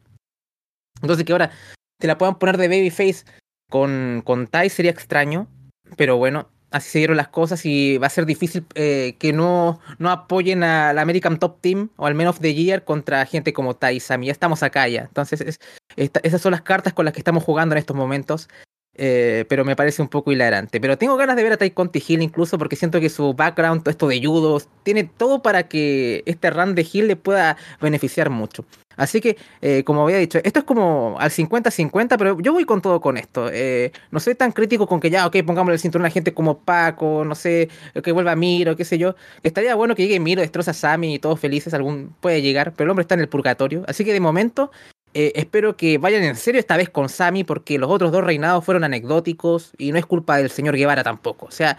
entonces 1.01 1.25
que 1.25 1.33
ahora 1.33 1.51
te 1.99 2.07
la 2.07 2.19
puedan 2.19 2.39
poner 2.39 2.57
de 2.57 2.69
babyface 2.69 3.25
con, 3.71 4.23
con 4.25 4.47
Tai 4.47 4.69
sería 4.69 4.91
extraño, 4.91 5.49
pero 5.97 6.17
bueno, 6.17 6.49
así 6.75 6.91
se 6.91 6.99
dieron 6.99 7.17
las 7.17 7.29
cosas 7.29 7.65
y 7.65 7.99
va 7.99 8.09
a 8.09 8.11
ser 8.11 8.27
difícil 8.27 8.67
eh, 8.75 9.15
que 9.21 9.33
no, 9.33 9.81
no 9.99 10.11
apoyen 10.11 10.65
al 10.65 10.99
American 10.99 11.39
Top 11.39 11.61
Team 11.61 11.91
o 11.97 12.07
al 12.07 12.15
Men 12.15 12.27
of 12.27 12.41
the 12.41 12.53
Year 12.53 12.85
contra 12.85 13.25
gente 13.27 13.53
como 13.53 13.77
Tai 13.77 13.99
Sami. 14.01 14.27
Ya 14.27 14.33
estamos 14.33 14.63
acá 14.65 14.89
ya. 14.89 15.03
Entonces 15.03 15.41
es, 15.41 15.61
esas 15.97 16.41
son 16.41 16.51
las 16.51 16.63
cartas 16.63 16.93
con 16.93 17.05
las 17.05 17.15
que 17.15 17.21
estamos 17.21 17.45
jugando 17.45 17.75
en 17.75 17.79
estos 17.79 17.97
momentos. 17.97 18.49
Eh, 18.97 19.45
pero 19.49 19.65
me 19.65 19.77
parece 19.77 20.03
un 20.03 20.09
poco 20.09 20.33
hilarante. 20.33 20.81
Pero 20.81 20.97
tengo 20.99 21.17
ganas 21.17 21.37
de 21.37 21.43
ver 21.43 21.53
a 21.53 21.57
Tai 21.57 21.71
Conti 21.71 22.03
Hill 22.07 22.23
incluso 22.23 22.59
porque 22.59 22.77
siento 22.77 23.01
que 23.01 23.09
su 23.09 23.35
background, 23.35 23.83
todo 23.83 23.91
esto 23.91 24.09
de 24.09 24.25
judo, 24.25 24.61
tiene 24.83 25.05
todo 25.05 25.43
para 25.43 25.69
que 25.69 26.23
este 26.27 26.51
run 26.51 26.75
de 26.75 26.87
Hill 26.91 27.09
le 27.09 27.17
pueda 27.17 27.57
beneficiar 27.81 28.31
mucho. 28.31 28.65
Así 28.97 29.21
que, 29.21 29.37
eh, 29.61 29.83
como 29.85 30.05
había 30.05 30.19
dicho, 30.19 30.39
esto 30.45 30.61
es 30.61 30.65
como 30.65 31.17
al 31.19 31.31
50-50, 31.31 32.17
pero 32.17 32.39
yo 32.41 32.53
voy 32.53 32.65
con 32.65 32.81
todo 32.81 33.01
con 33.01 33.17
esto. 33.17 33.51
Eh, 33.53 33.91
no 34.13 34.21
soy 34.21 34.37
tan 34.37 34.53
crítico 34.53 34.87
con 34.87 35.01
que 35.01 35.11
ya, 35.11 35.27
ok, 35.27 35.37
pongámosle 35.45 35.75
el 35.75 35.81
cinturón 35.81 36.07
a 36.07 36.11
gente 36.11 36.33
como 36.33 36.59
Paco, 36.61 37.25
no 37.25 37.35
sé, 37.35 37.69
que 38.03 38.13
vuelva 38.13 38.37
Miro, 38.37 38.77
qué 38.77 38.85
sé 38.85 38.99
yo. 38.99 39.17
Estaría 39.43 39.75
bueno 39.75 39.95
que 39.95 40.03
llegue 40.03 40.21
Miro, 40.21 40.43
destroza 40.43 40.71
a 40.71 40.75
Sammy 40.75 41.15
y 41.15 41.19
todos 41.19 41.41
felices, 41.41 41.75
algún 41.75 42.15
puede 42.21 42.43
llegar, 42.43 42.73
pero 42.73 42.87
el 42.87 42.91
hombre 42.91 43.03
está 43.03 43.15
en 43.15 43.21
el 43.21 43.29
purgatorio. 43.29 43.85
Así 43.89 44.05
que 44.05 44.13
de 44.13 44.21
momento 44.21 44.71
eh, 45.15 45.33
espero 45.37 45.77
que 45.77 45.99
vayan 45.99 46.25
en 46.25 46.35
serio 46.35 46.59
esta 46.59 46.77
vez 46.77 46.91
con 46.91 47.09
Sammy, 47.09 47.45
porque 47.45 47.79
los 47.79 47.91
otros 47.91 48.11
dos 48.11 48.25
reinados 48.25 48.65
fueron 48.65 48.83
anecdóticos 48.83 49.73
y 49.79 49.93
no 49.93 49.99
es 49.99 50.07
culpa 50.07 50.37
del 50.37 50.51
señor 50.51 50.77
Guevara 50.77 51.05
tampoco. 51.05 51.47
O 51.47 51.51
sea, 51.53 51.79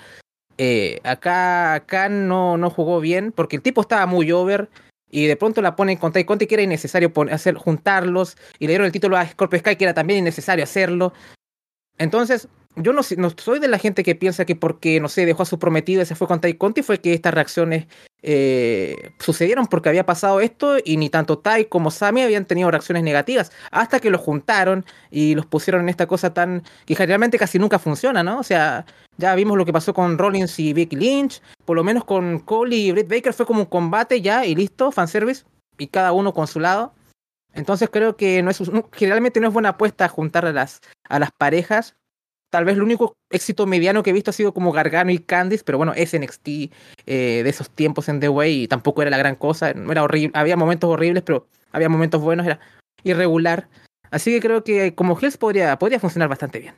eh, 0.57 1.01
acá, 1.03 1.73
acá 1.73 2.07
no, 2.07 2.57
no 2.57 2.69
jugó 2.69 3.01
bien 3.01 3.33
porque 3.33 3.57
el 3.57 3.61
tipo 3.61 3.81
estaba 3.81 4.05
muy 4.05 4.31
over 4.31 4.69
y 5.11 5.27
de 5.27 5.35
pronto 5.35 5.61
la 5.61 5.75
ponen 5.75 5.97
con 5.97 6.13
Tai 6.13 6.23
Conti 6.23 6.47
que 6.47 6.55
era 6.55 6.63
innecesario 6.63 7.11
hacer, 7.29 7.55
juntarlos 7.55 8.37
y 8.57 8.65
le 8.65 8.71
dieron 8.71 8.85
el 8.85 8.93
título 8.93 9.17
a 9.17 9.27
Scorpio 9.27 9.59
Sky 9.59 9.75
que 9.75 9.83
era 9.83 9.93
también 9.93 10.19
innecesario 10.19 10.63
hacerlo. 10.63 11.13
Entonces, 11.97 12.47
yo 12.77 12.93
no, 12.93 13.03
soy 13.03 13.59
de 13.59 13.67
la 13.67 13.79
gente 13.79 14.03
que 14.03 14.15
piensa 14.15 14.45
que 14.45 14.55
porque, 14.55 14.99
no 14.99 15.09
sé, 15.09 15.25
dejó 15.25 15.43
a 15.43 15.45
su 15.45 15.59
prometido 15.59 16.01
y 16.01 16.05
se 16.05 16.15
fue 16.15 16.27
con 16.27 16.41
Tai 16.41 16.53
Conti 16.55 16.83
fue 16.83 16.99
que 16.99 17.13
estas 17.13 17.33
reacciones 17.33 17.87
eh, 18.27 19.11
sucedieron 19.19 19.67
porque 19.67 19.87
había 19.87 20.07
pasado 20.07 20.39
esto 20.39 20.77
y 20.83 20.97
ni 20.97 21.11
tanto 21.11 21.37
Tai 21.37 21.65
como 21.65 21.91
Sami 21.91 22.23
habían 22.23 22.45
tenido 22.45 22.71
reacciones 22.71 23.03
negativas 23.03 23.51
hasta 23.69 23.99
que 23.99 24.09
los 24.09 24.19
juntaron 24.19 24.83
y 25.11 25.35
los 25.35 25.45
pusieron 25.45 25.83
en 25.83 25.89
esta 25.89 26.07
cosa 26.07 26.33
tan 26.33 26.63
que 26.87 26.95
generalmente 26.95 27.37
casi 27.37 27.59
nunca 27.59 27.77
funciona, 27.77 28.23
¿no? 28.23 28.39
O 28.39 28.43
sea, 28.43 28.87
ya 29.17 29.35
vimos 29.35 29.59
lo 29.59 29.63
que 29.63 29.71
pasó 29.71 29.93
con 29.93 30.17
Rollins 30.17 30.57
y 30.57 30.73
Becky 30.73 30.95
Lynch, 30.95 31.39
por 31.65 31.75
lo 31.75 31.83
menos 31.83 32.03
con 32.03 32.39
Cole 32.39 32.75
y 32.75 32.91
Britt 32.91 33.09
Baker 33.09 33.31
fue 33.31 33.45
como 33.45 33.59
un 33.59 33.67
combate 33.67 34.19
ya 34.21 34.43
y 34.43 34.55
listo, 34.55 34.91
fanservice 34.91 35.43
y 35.77 35.85
cada 35.85 36.11
uno 36.11 36.33
con 36.33 36.47
su 36.47 36.59
lado. 36.59 36.95
Entonces 37.53 37.89
creo 37.91 38.17
que 38.17 38.41
no 38.41 38.49
es 38.49 38.59
generalmente 38.93 39.39
no 39.39 39.49
es 39.49 39.53
buena 39.53 39.69
apuesta 39.69 40.09
juntar 40.09 40.47
a 40.47 40.51
las 40.51 40.81
a 41.07 41.19
las 41.19 41.29
parejas 41.31 41.95
Tal 42.55 42.63
vez 42.63 42.77
el 42.77 42.83
único 42.83 43.17
éxito 43.29 43.65
mediano 43.65 44.01
que 44.01 44.11
he 44.11 44.13
visto 44.13 44.29
ha 44.29 44.33
sido 44.33 44.53
como 44.53 44.71
Gargano 44.71 45.11
y 45.11 45.19
Candice, 45.19 45.65
pero 45.65 45.77
bueno, 45.77 45.91
es 45.93 46.17
NXT 46.17 46.47
eh, 46.47 46.71
de 47.43 47.49
esos 47.49 47.69
tiempos 47.69 48.07
en 48.07 48.21
The 48.21 48.29
Way 48.29 48.69
tampoco 48.69 49.01
era 49.01 49.11
la 49.11 49.17
gran 49.17 49.35
cosa. 49.35 49.71
Era 49.71 50.03
horrible, 50.03 50.31
había 50.39 50.55
momentos 50.55 50.89
horribles, 50.89 51.21
pero 51.21 51.49
había 51.73 51.89
momentos 51.89 52.21
buenos, 52.21 52.45
era 52.45 52.61
irregular. 53.03 53.67
Así 54.09 54.31
que 54.31 54.39
creo 54.39 54.63
que 54.63 54.95
como 54.95 55.19
Hills 55.21 55.35
podría 55.35 55.77
funcionar 55.99 56.29
bastante 56.29 56.59
bien. 56.59 56.75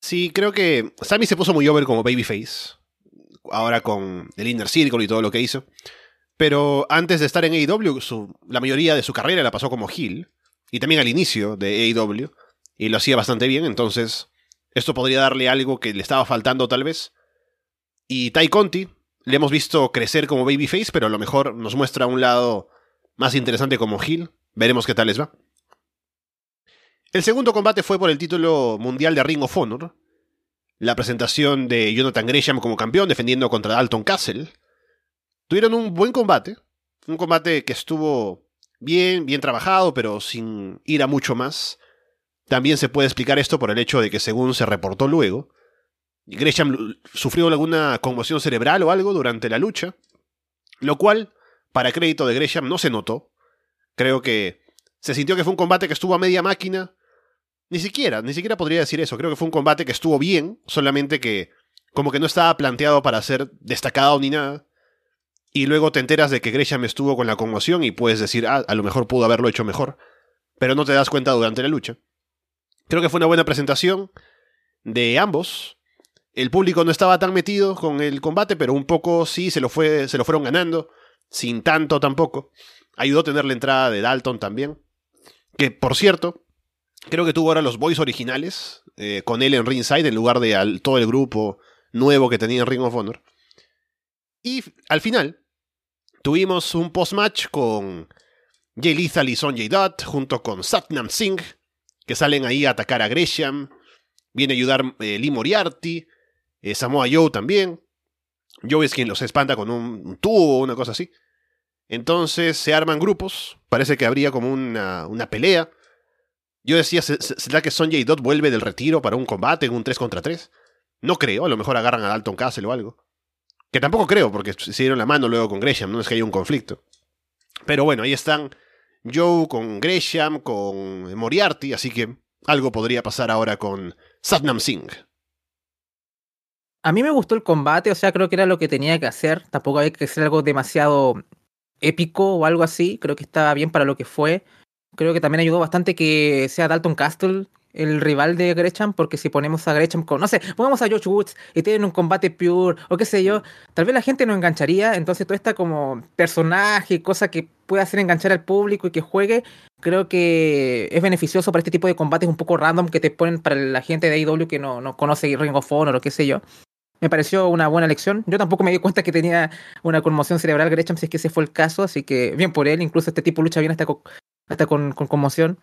Sí, 0.00 0.30
creo 0.34 0.52
que 0.52 0.94
Sammy 1.02 1.26
se 1.26 1.36
puso 1.36 1.52
muy 1.52 1.68
over 1.68 1.84
como 1.84 2.02
babyface. 2.02 2.78
Ahora 3.50 3.82
con 3.82 4.30
el 4.38 4.48
Inner 4.48 4.70
Circle 4.70 5.04
y 5.04 5.06
todo 5.06 5.20
lo 5.20 5.30
que 5.30 5.42
hizo. 5.42 5.66
Pero 6.38 6.86
antes 6.88 7.20
de 7.20 7.26
estar 7.26 7.44
en 7.44 7.52
AEW, 7.52 8.00
la 8.48 8.60
mayoría 8.60 8.94
de 8.94 9.02
su 9.02 9.12
carrera 9.12 9.42
la 9.42 9.50
pasó 9.50 9.68
como 9.68 9.86
heel. 9.86 10.30
Y 10.70 10.80
también 10.80 11.02
al 11.02 11.08
inicio 11.08 11.56
de 11.56 11.92
AEW 11.94 12.30
y 12.78 12.88
lo 12.88 12.96
hacía 12.96 13.16
bastante 13.16 13.48
bien, 13.48 13.66
entonces 13.66 14.30
esto 14.72 14.94
podría 14.94 15.20
darle 15.20 15.48
algo 15.48 15.80
que 15.80 15.92
le 15.92 16.00
estaba 16.00 16.24
faltando 16.24 16.68
tal 16.68 16.84
vez. 16.84 17.12
Y 18.06 18.30
Tai 18.30 18.48
Conti, 18.48 18.88
le 19.24 19.36
hemos 19.36 19.50
visto 19.50 19.92
crecer 19.92 20.26
como 20.26 20.44
babyface, 20.44 20.92
pero 20.92 21.08
a 21.08 21.10
lo 21.10 21.18
mejor 21.18 21.54
nos 21.54 21.74
muestra 21.74 22.06
un 22.06 22.20
lado 22.20 22.70
más 23.16 23.34
interesante 23.34 23.76
como 23.76 24.00
heel. 24.02 24.30
Veremos 24.54 24.86
qué 24.86 24.94
tal 24.94 25.08
les 25.08 25.20
va. 25.20 25.32
El 27.12 27.22
segundo 27.22 27.52
combate 27.52 27.82
fue 27.82 27.98
por 27.98 28.10
el 28.10 28.18
título 28.18 28.78
mundial 28.80 29.14
de 29.14 29.22
Ring 29.22 29.42
of 29.42 29.56
Honor. 29.56 29.94
La 30.78 30.94
presentación 30.94 31.66
de 31.66 31.92
Jonathan 31.92 32.26
Gresham 32.26 32.60
como 32.60 32.76
campeón 32.76 33.08
defendiendo 33.08 33.50
contra 33.50 33.74
Dalton 33.74 34.04
Castle. 34.04 34.48
Tuvieron 35.48 35.74
un 35.74 35.94
buen 35.94 36.12
combate. 36.12 36.56
Un 37.06 37.16
combate 37.16 37.64
que 37.64 37.72
estuvo 37.72 38.46
bien, 38.78 39.26
bien 39.26 39.40
trabajado, 39.40 39.92
pero 39.94 40.20
sin 40.20 40.80
ir 40.84 41.02
a 41.02 41.06
mucho 41.06 41.34
más. 41.34 41.78
También 42.48 42.78
se 42.78 42.88
puede 42.88 43.06
explicar 43.06 43.38
esto 43.38 43.58
por 43.58 43.70
el 43.70 43.78
hecho 43.78 44.00
de 44.00 44.10
que, 44.10 44.20
según 44.20 44.54
se 44.54 44.66
reportó 44.66 45.06
luego, 45.06 45.50
Gresham 46.26 46.96
sufrió 47.12 47.48
alguna 47.48 47.98
conmoción 48.00 48.40
cerebral 48.40 48.82
o 48.82 48.90
algo 48.90 49.12
durante 49.12 49.48
la 49.48 49.58
lucha, 49.58 49.96
lo 50.80 50.96
cual, 50.96 51.32
para 51.72 51.92
crédito 51.92 52.26
de 52.26 52.34
Gresham, 52.34 52.68
no 52.68 52.78
se 52.78 52.90
notó. 52.90 53.32
Creo 53.94 54.22
que 54.22 54.62
se 55.00 55.14
sintió 55.14 55.36
que 55.36 55.44
fue 55.44 55.52
un 55.52 55.56
combate 55.56 55.86
que 55.86 55.92
estuvo 55.92 56.14
a 56.14 56.18
media 56.18 56.42
máquina. 56.42 56.94
Ni 57.70 57.78
siquiera, 57.78 58.22
ni 58.22 58.32
siquiera 58.32 58.56
podría 58.56 58.80
decir 58.80 59.00
eso. 59.00 59.18
Creo 59.18 59.30
que 59.30 59.36
fue 59.36 59.46
un 59.46 59.52
combate 59.52 59.84
que 59.84 59.92
estuvo 59.92 60.18
bien, 60.18 60.60
solamente 60.66 61.20
que 61.20 61.50
como 61.92 62.10
que 62.10 62.20
no 62.20 62.26
estaba 62.26 62.56
planteado 62.56 63.02
para 63.02 63.20
ser 63.22 63.50
destacado 63.60 64.18
ni 64.20 64.30
nada. 64.30 64.66
Y 65.52 65.66
luego 65.66 65.92
te 65.92 66.00
enteras 66.00 66.30
de 66.30 66.40
que 66.40 66.50
Gresham 66.50 66.84
estuvo 66.84 67.16
con 67.16 67.26
la 67.26 67.36
conmoción 67.36 67.84
y 67.84 67.90
puedes 67.90 68.20
decir, 68.20 68.46
ah, 68.46 68.64
a 68.66 68.74
lo 68.74 68.82
mejor 68.82 69.06
pudo 69.06 69.24
haberlo 69.24 69.48
hecho 69.48 69.64
mejor. 69.64 69.98
Pero 70.58 70.74
no 70.74 70.84
te 70.84 70.92
das 70.92 71.10
cuenta 71.10 71.32
durante 71.32 71.62
la 71.62 71.68
lucha. 71.68 71.98
Creo 72.88 73.02
que 73.02 73.08
fue 73.08 73.18
una 73.18 73.26
buena 73.26 73.44
presentación 73.44 74.10
de 74.82 75.18
ambos. 75.18 75.78
El 76.32 76.50
público 76.50 76.84
no 76.84 76.90
estaba 76.90 77.18
tan 77.18 77.32
metido 77.34 77.74
con 77.74 78.00
el 78.00 78.20
combate, 78.20 78.56
pero 78.56 78.72
un 78.72 78.84
poco 78.84 79.26
sí 79.26 79.50
se 79.50 79.60
lo, 79.60 79.68
fue, 79.68 80.08
se 80.08 80.18
lo 80.18 80.24
fueron 80.24 80.44
ganando, 80.44 80.88
sin 81.30 81.62
tanto 81.62 82.00
tampoco. 82.00 82.50
Ayudó 82.96 83.20
a 83.20 83.24
tener 83.24 83.44
la 83.44 83.52
entrada 83.52 83.90
de 83.90 84.00
Dalton 84.00 84.38
también. 84.38 84.82
Que, 85.56 85.70
por 85.70 85.96
cierto, 85.96 86.44
creo 87.10 87.24
que 87.24 87.32
tuvo 87.32 87.48
ahora 87.48 87.62
los 87.62 87.78
boys 87.78 87.98
originales, 87.98 88.82
eh, 88.96 89.22
con 89.24 89.42
él 89.42 89.54
en 89.54 89.66
ringside, 89.66 90.06
en 90.06 90.14
lugar 90.14 90.40
de 90.40 90.80
todo 90.82 90.98
el 90.98 91.06
grupo 91.06 91.58
nuevo 91.92 92.30
que 92.30 92.38
tenía 92.38 92.60
en 92.60 92.66
Ring 92.66 92.82
of 92.82 92.94
Honor. 92.94 93.22
Y 94.42 94.62
al 94.88 95.00
final, 95.00 95.40
tuvimos 96.22 96.74
un 96.74 96.90
post-match 96.90 97.48
con 97.50 98.08
Jay 98.76 98.94
Lethal 98.94 99.28
y 99.28 99.36
Sonjay 99.36 99.68
Dutt, 99.68 100.04
junto 100.04 100.42
con 100.42 100.62
Satnam 100.62 101.08
Singh, 101.10 101.42
que 102.08 102.16
salen 102.16 102.46
ahí 102.46 102.64
a 102.64 102.70
atacar 102.70 103.02
a 103.02 103.08
Gresham. 103.08 103.68
Viene 104.32 104.54
a 104.54 104.56
ayudar 104.56 104.96
eh, 104.98 105.18
Lee 105.18 105.30
Moriarty, 105.30 106.08
eh, 106.62 106.74
Samoa 106.74 107.06
Joe 107.10 107.30
también. 107.30 107.80
Joe 108.68 108.84
es 108.84 108.94
quien 108.94 109.08
los 109.08 109.20
espanta 109.20 109.54
con 109.54 109.70
un, 109.70 110.16
tubo 110.16 110.58
o 110.58 110.62
una 110.62 110.74
cosa 110.74 110.92
así. 110.92 111.12
Entonces 111.86 112.56
se 112.56 112.72
arman 112.72 112.98
grupos. 112.98 113.58
Parece 113.68 113.98
que 113.98 114.06
habría 114.06 114.30
como 114.30 114.50
una, 114.50 115.06
una 115.06 115.28
pelea. 115.28 115.70
Yo 116.64 116.76
decía, 116.76 117.02
¿será 117.02 117.60
que 117.60 117.70
Sonjay 117.70 118.04
Dot 118.04 118.22
vuelve 118.22 118.50
del 118.50 118.62
retiro 118.62 119.02
para 119.02 119.16
un 119.16 119.26
combate 119.26 119.66
en 119.66 119.74
un 119.74 119.84
3 119.84 119.98
contra 119.98 120.22
3? 120.22 120.50
No 121.02 121.16
creo, 121.16 121.44
a 121.44 121.48
lo 121.48 121.56
mejor 121.56 121.76
agarran 121.76 122.02
a 122.02 122.08
Dalton 122.08 122.36
Castle 122.36 122.66
o 122.66 122.72
algo. 122.72 122.96
Que 123.70 123.80
tampoco 123.80 124.06
creo, 124.06 124.32
porque 124.32 124.54
se 124.54 124.82
dieron 124.82 124.98
la 124.98 125.06
mano 125.06 125.28
luego 125.28 125.48
con 125.48 125.60
Gresham, 125.60 125.92
no 125.92 126.00
es 126.00 126.08
que 126.08 126.14
haya 126.14 126.24
un 126.24 126.30
conflicto. 126.30 126.82
Pero 127.66 127.84
bueno, 127.84 128.02
ahí 128.02 128.14
están 128.14 128.50
Joe, 129.04 129.48
con 129.48 129.80
Gresham, 129.80 130.40
con 130.40 131.14
Moriarty, 131.14 131.72
así 131.72 131.90
que 131.90 132.16
algo 132.46 132.72
podría 132.72 133.02
pasar 133.02 133.30
ahora 133.30 133.56
con 133.56 133.94
Satnam 134.22 134.60
Singh. 134.60 134.90
A 136.82 136.92
mí 136.92 137.02
me 137.02 137.10
gustó 137.10 137.34
el 137.34 137.42
combate, 137.42 137.90
o 137.90 137.94
sea, 137.94 138.12
creo 138.12 138.28
que 138.28 138.36
era 138.36 138.46
lo 138.46 138.58
que 138.58 138.68
tenía 138.68 138.98
que 138.98 139.06
hacer. 139.06 139.44
Tampoco 139.50 139.78
había 139.78 139.92
que 139.92 140.04
hacer 140.04 140.24
algo 140.24 140.42
demasiado 140.42 141.22
épico 141.80 142.36
o 142.36 142.44
algo 142.44 142.62
así. 142.62 142.98
Creo 142.98 143.16
que 143.16 143.24
estaba 143.24 143.52
bien 143.54 143.70
para 143.70 143.84
lo 143.84 143.96
que 143.96 144.04
fue. 144.04 144.44
Creo 144.96 145.12
que 145.12 145.20
también 145.20 145.40
ayudó 145.40 145.58
bastante 145.58 145.94
que 145.94 146.48
sea 146.48 146.68
Dalton 146.68 146.94
Castle 146.94 147.48
el 147.72 148.00
rival 148.00 148.36
de 148.36 148.54
Gresham, 148.54 148.92
porque 148.92 149.16
si 149.16 149.28
ponemos 149.28 149.68
a 149.68 149.74
Gresham 149.74 150.02
con, 150.02 150.20
no 150.20 150.28
sé, 150.28 150.40
pongamos 150.56 150.82
a 150.82 150.88
George 150.88 151.08
Woods 151.08 151.36
y 151.54 151.62
tienen 151.62 151.84
un 151.84 151.90
combate 151.90 152.30
pure, 152.30 152.80
o 152.88 152.96
qué 152.96 153.04
sé 153.04 153.22
yo, 153.22 153.42
tal 153.74 153.84
vez 153.84 153.94
la 153.94 154.02
gente 154.02 154.26
no 154.26 154.34
engancharía, 154.34 154.94
entonces 154.94 155.26
todo 155.26 155.34
esta 155.34 155.54
como 155.54 156.02
personaje, 156.16 157.02
cosa 157.02 157.30
que 157.30 157.48
puede 157.66 157.82
hacer 157.82 158.00
enganchar 158.00 158.32
al 158.32 158.44
público 158.44 158.86
y 158.86 158.90
que 158.90 159.00
juegue, 159.00 159.44
creo 159.80 160.08
que 160.08 160.88
es 160.90 161.02
beneficioso 161.02 161.52
para 161.52 161.60
este 161.60 161.70
tipo 161.70 161.86
de 161.86 161.94
combates 161.94 162.28
un 162.28 162.36
poco 162.36 162.56
random 162.56 162.88
que 162.88 163.00
te 163.00 163.10
ponen 163.10 163.40
para 163.40 163.56
la 163.56 163.82
gente 163.82 164.08
de 164.08 164.16
AEW 164.16 164.48
que 164.48 164.58
no, 164.58 164.80
no 164.80 164.96
conoce 164.96 165.36
Ring 165.36 165.54
of 165.54 165.70
Honor 165.70 165.96
o 165.96 166.00
qué 166.00 166.10
sé 166.10 166.26
yo. 166.26 166.40
Me 167.00 167.08
pareció 167.08 167.46
una 167.48 167.68
buena 167.68 167.84
elección. 167.84 168.24
Yo 168.26 168.38
tampoco 168.38 168.64
me 168.64 168.72
di 168.72 168.78
cuenta 168.78 169.04
que 169.04 169.12
tenía 169.12 169.50
una 169.84 170.02
conmoción 170.02 170.40
cerebral 170.40 170.68
Gresham, 170.68 170.96
si 170.96 171.06
es 171.06 171.10
que 171.10 171.18
ese 171.18 171.30
fue 171.30 171.44
el 171.44 171.52
caso, 171.52 171.84
así 171.84 172.02
que 172.02 172.34
bien 172.36 172.52
por 172.52 172.66
él, 172.66 172.82
incluso 172.82 173.10
este 173.10 173.22
tipo 173.22 173.40
lucha 173.40 173.60
bien 173.60 173.70
hasta 173.70 173.86
hasta 174.48 174.66
con, 174.66 174.92
con 174.92 175.06
conmoción. 175.06 175.58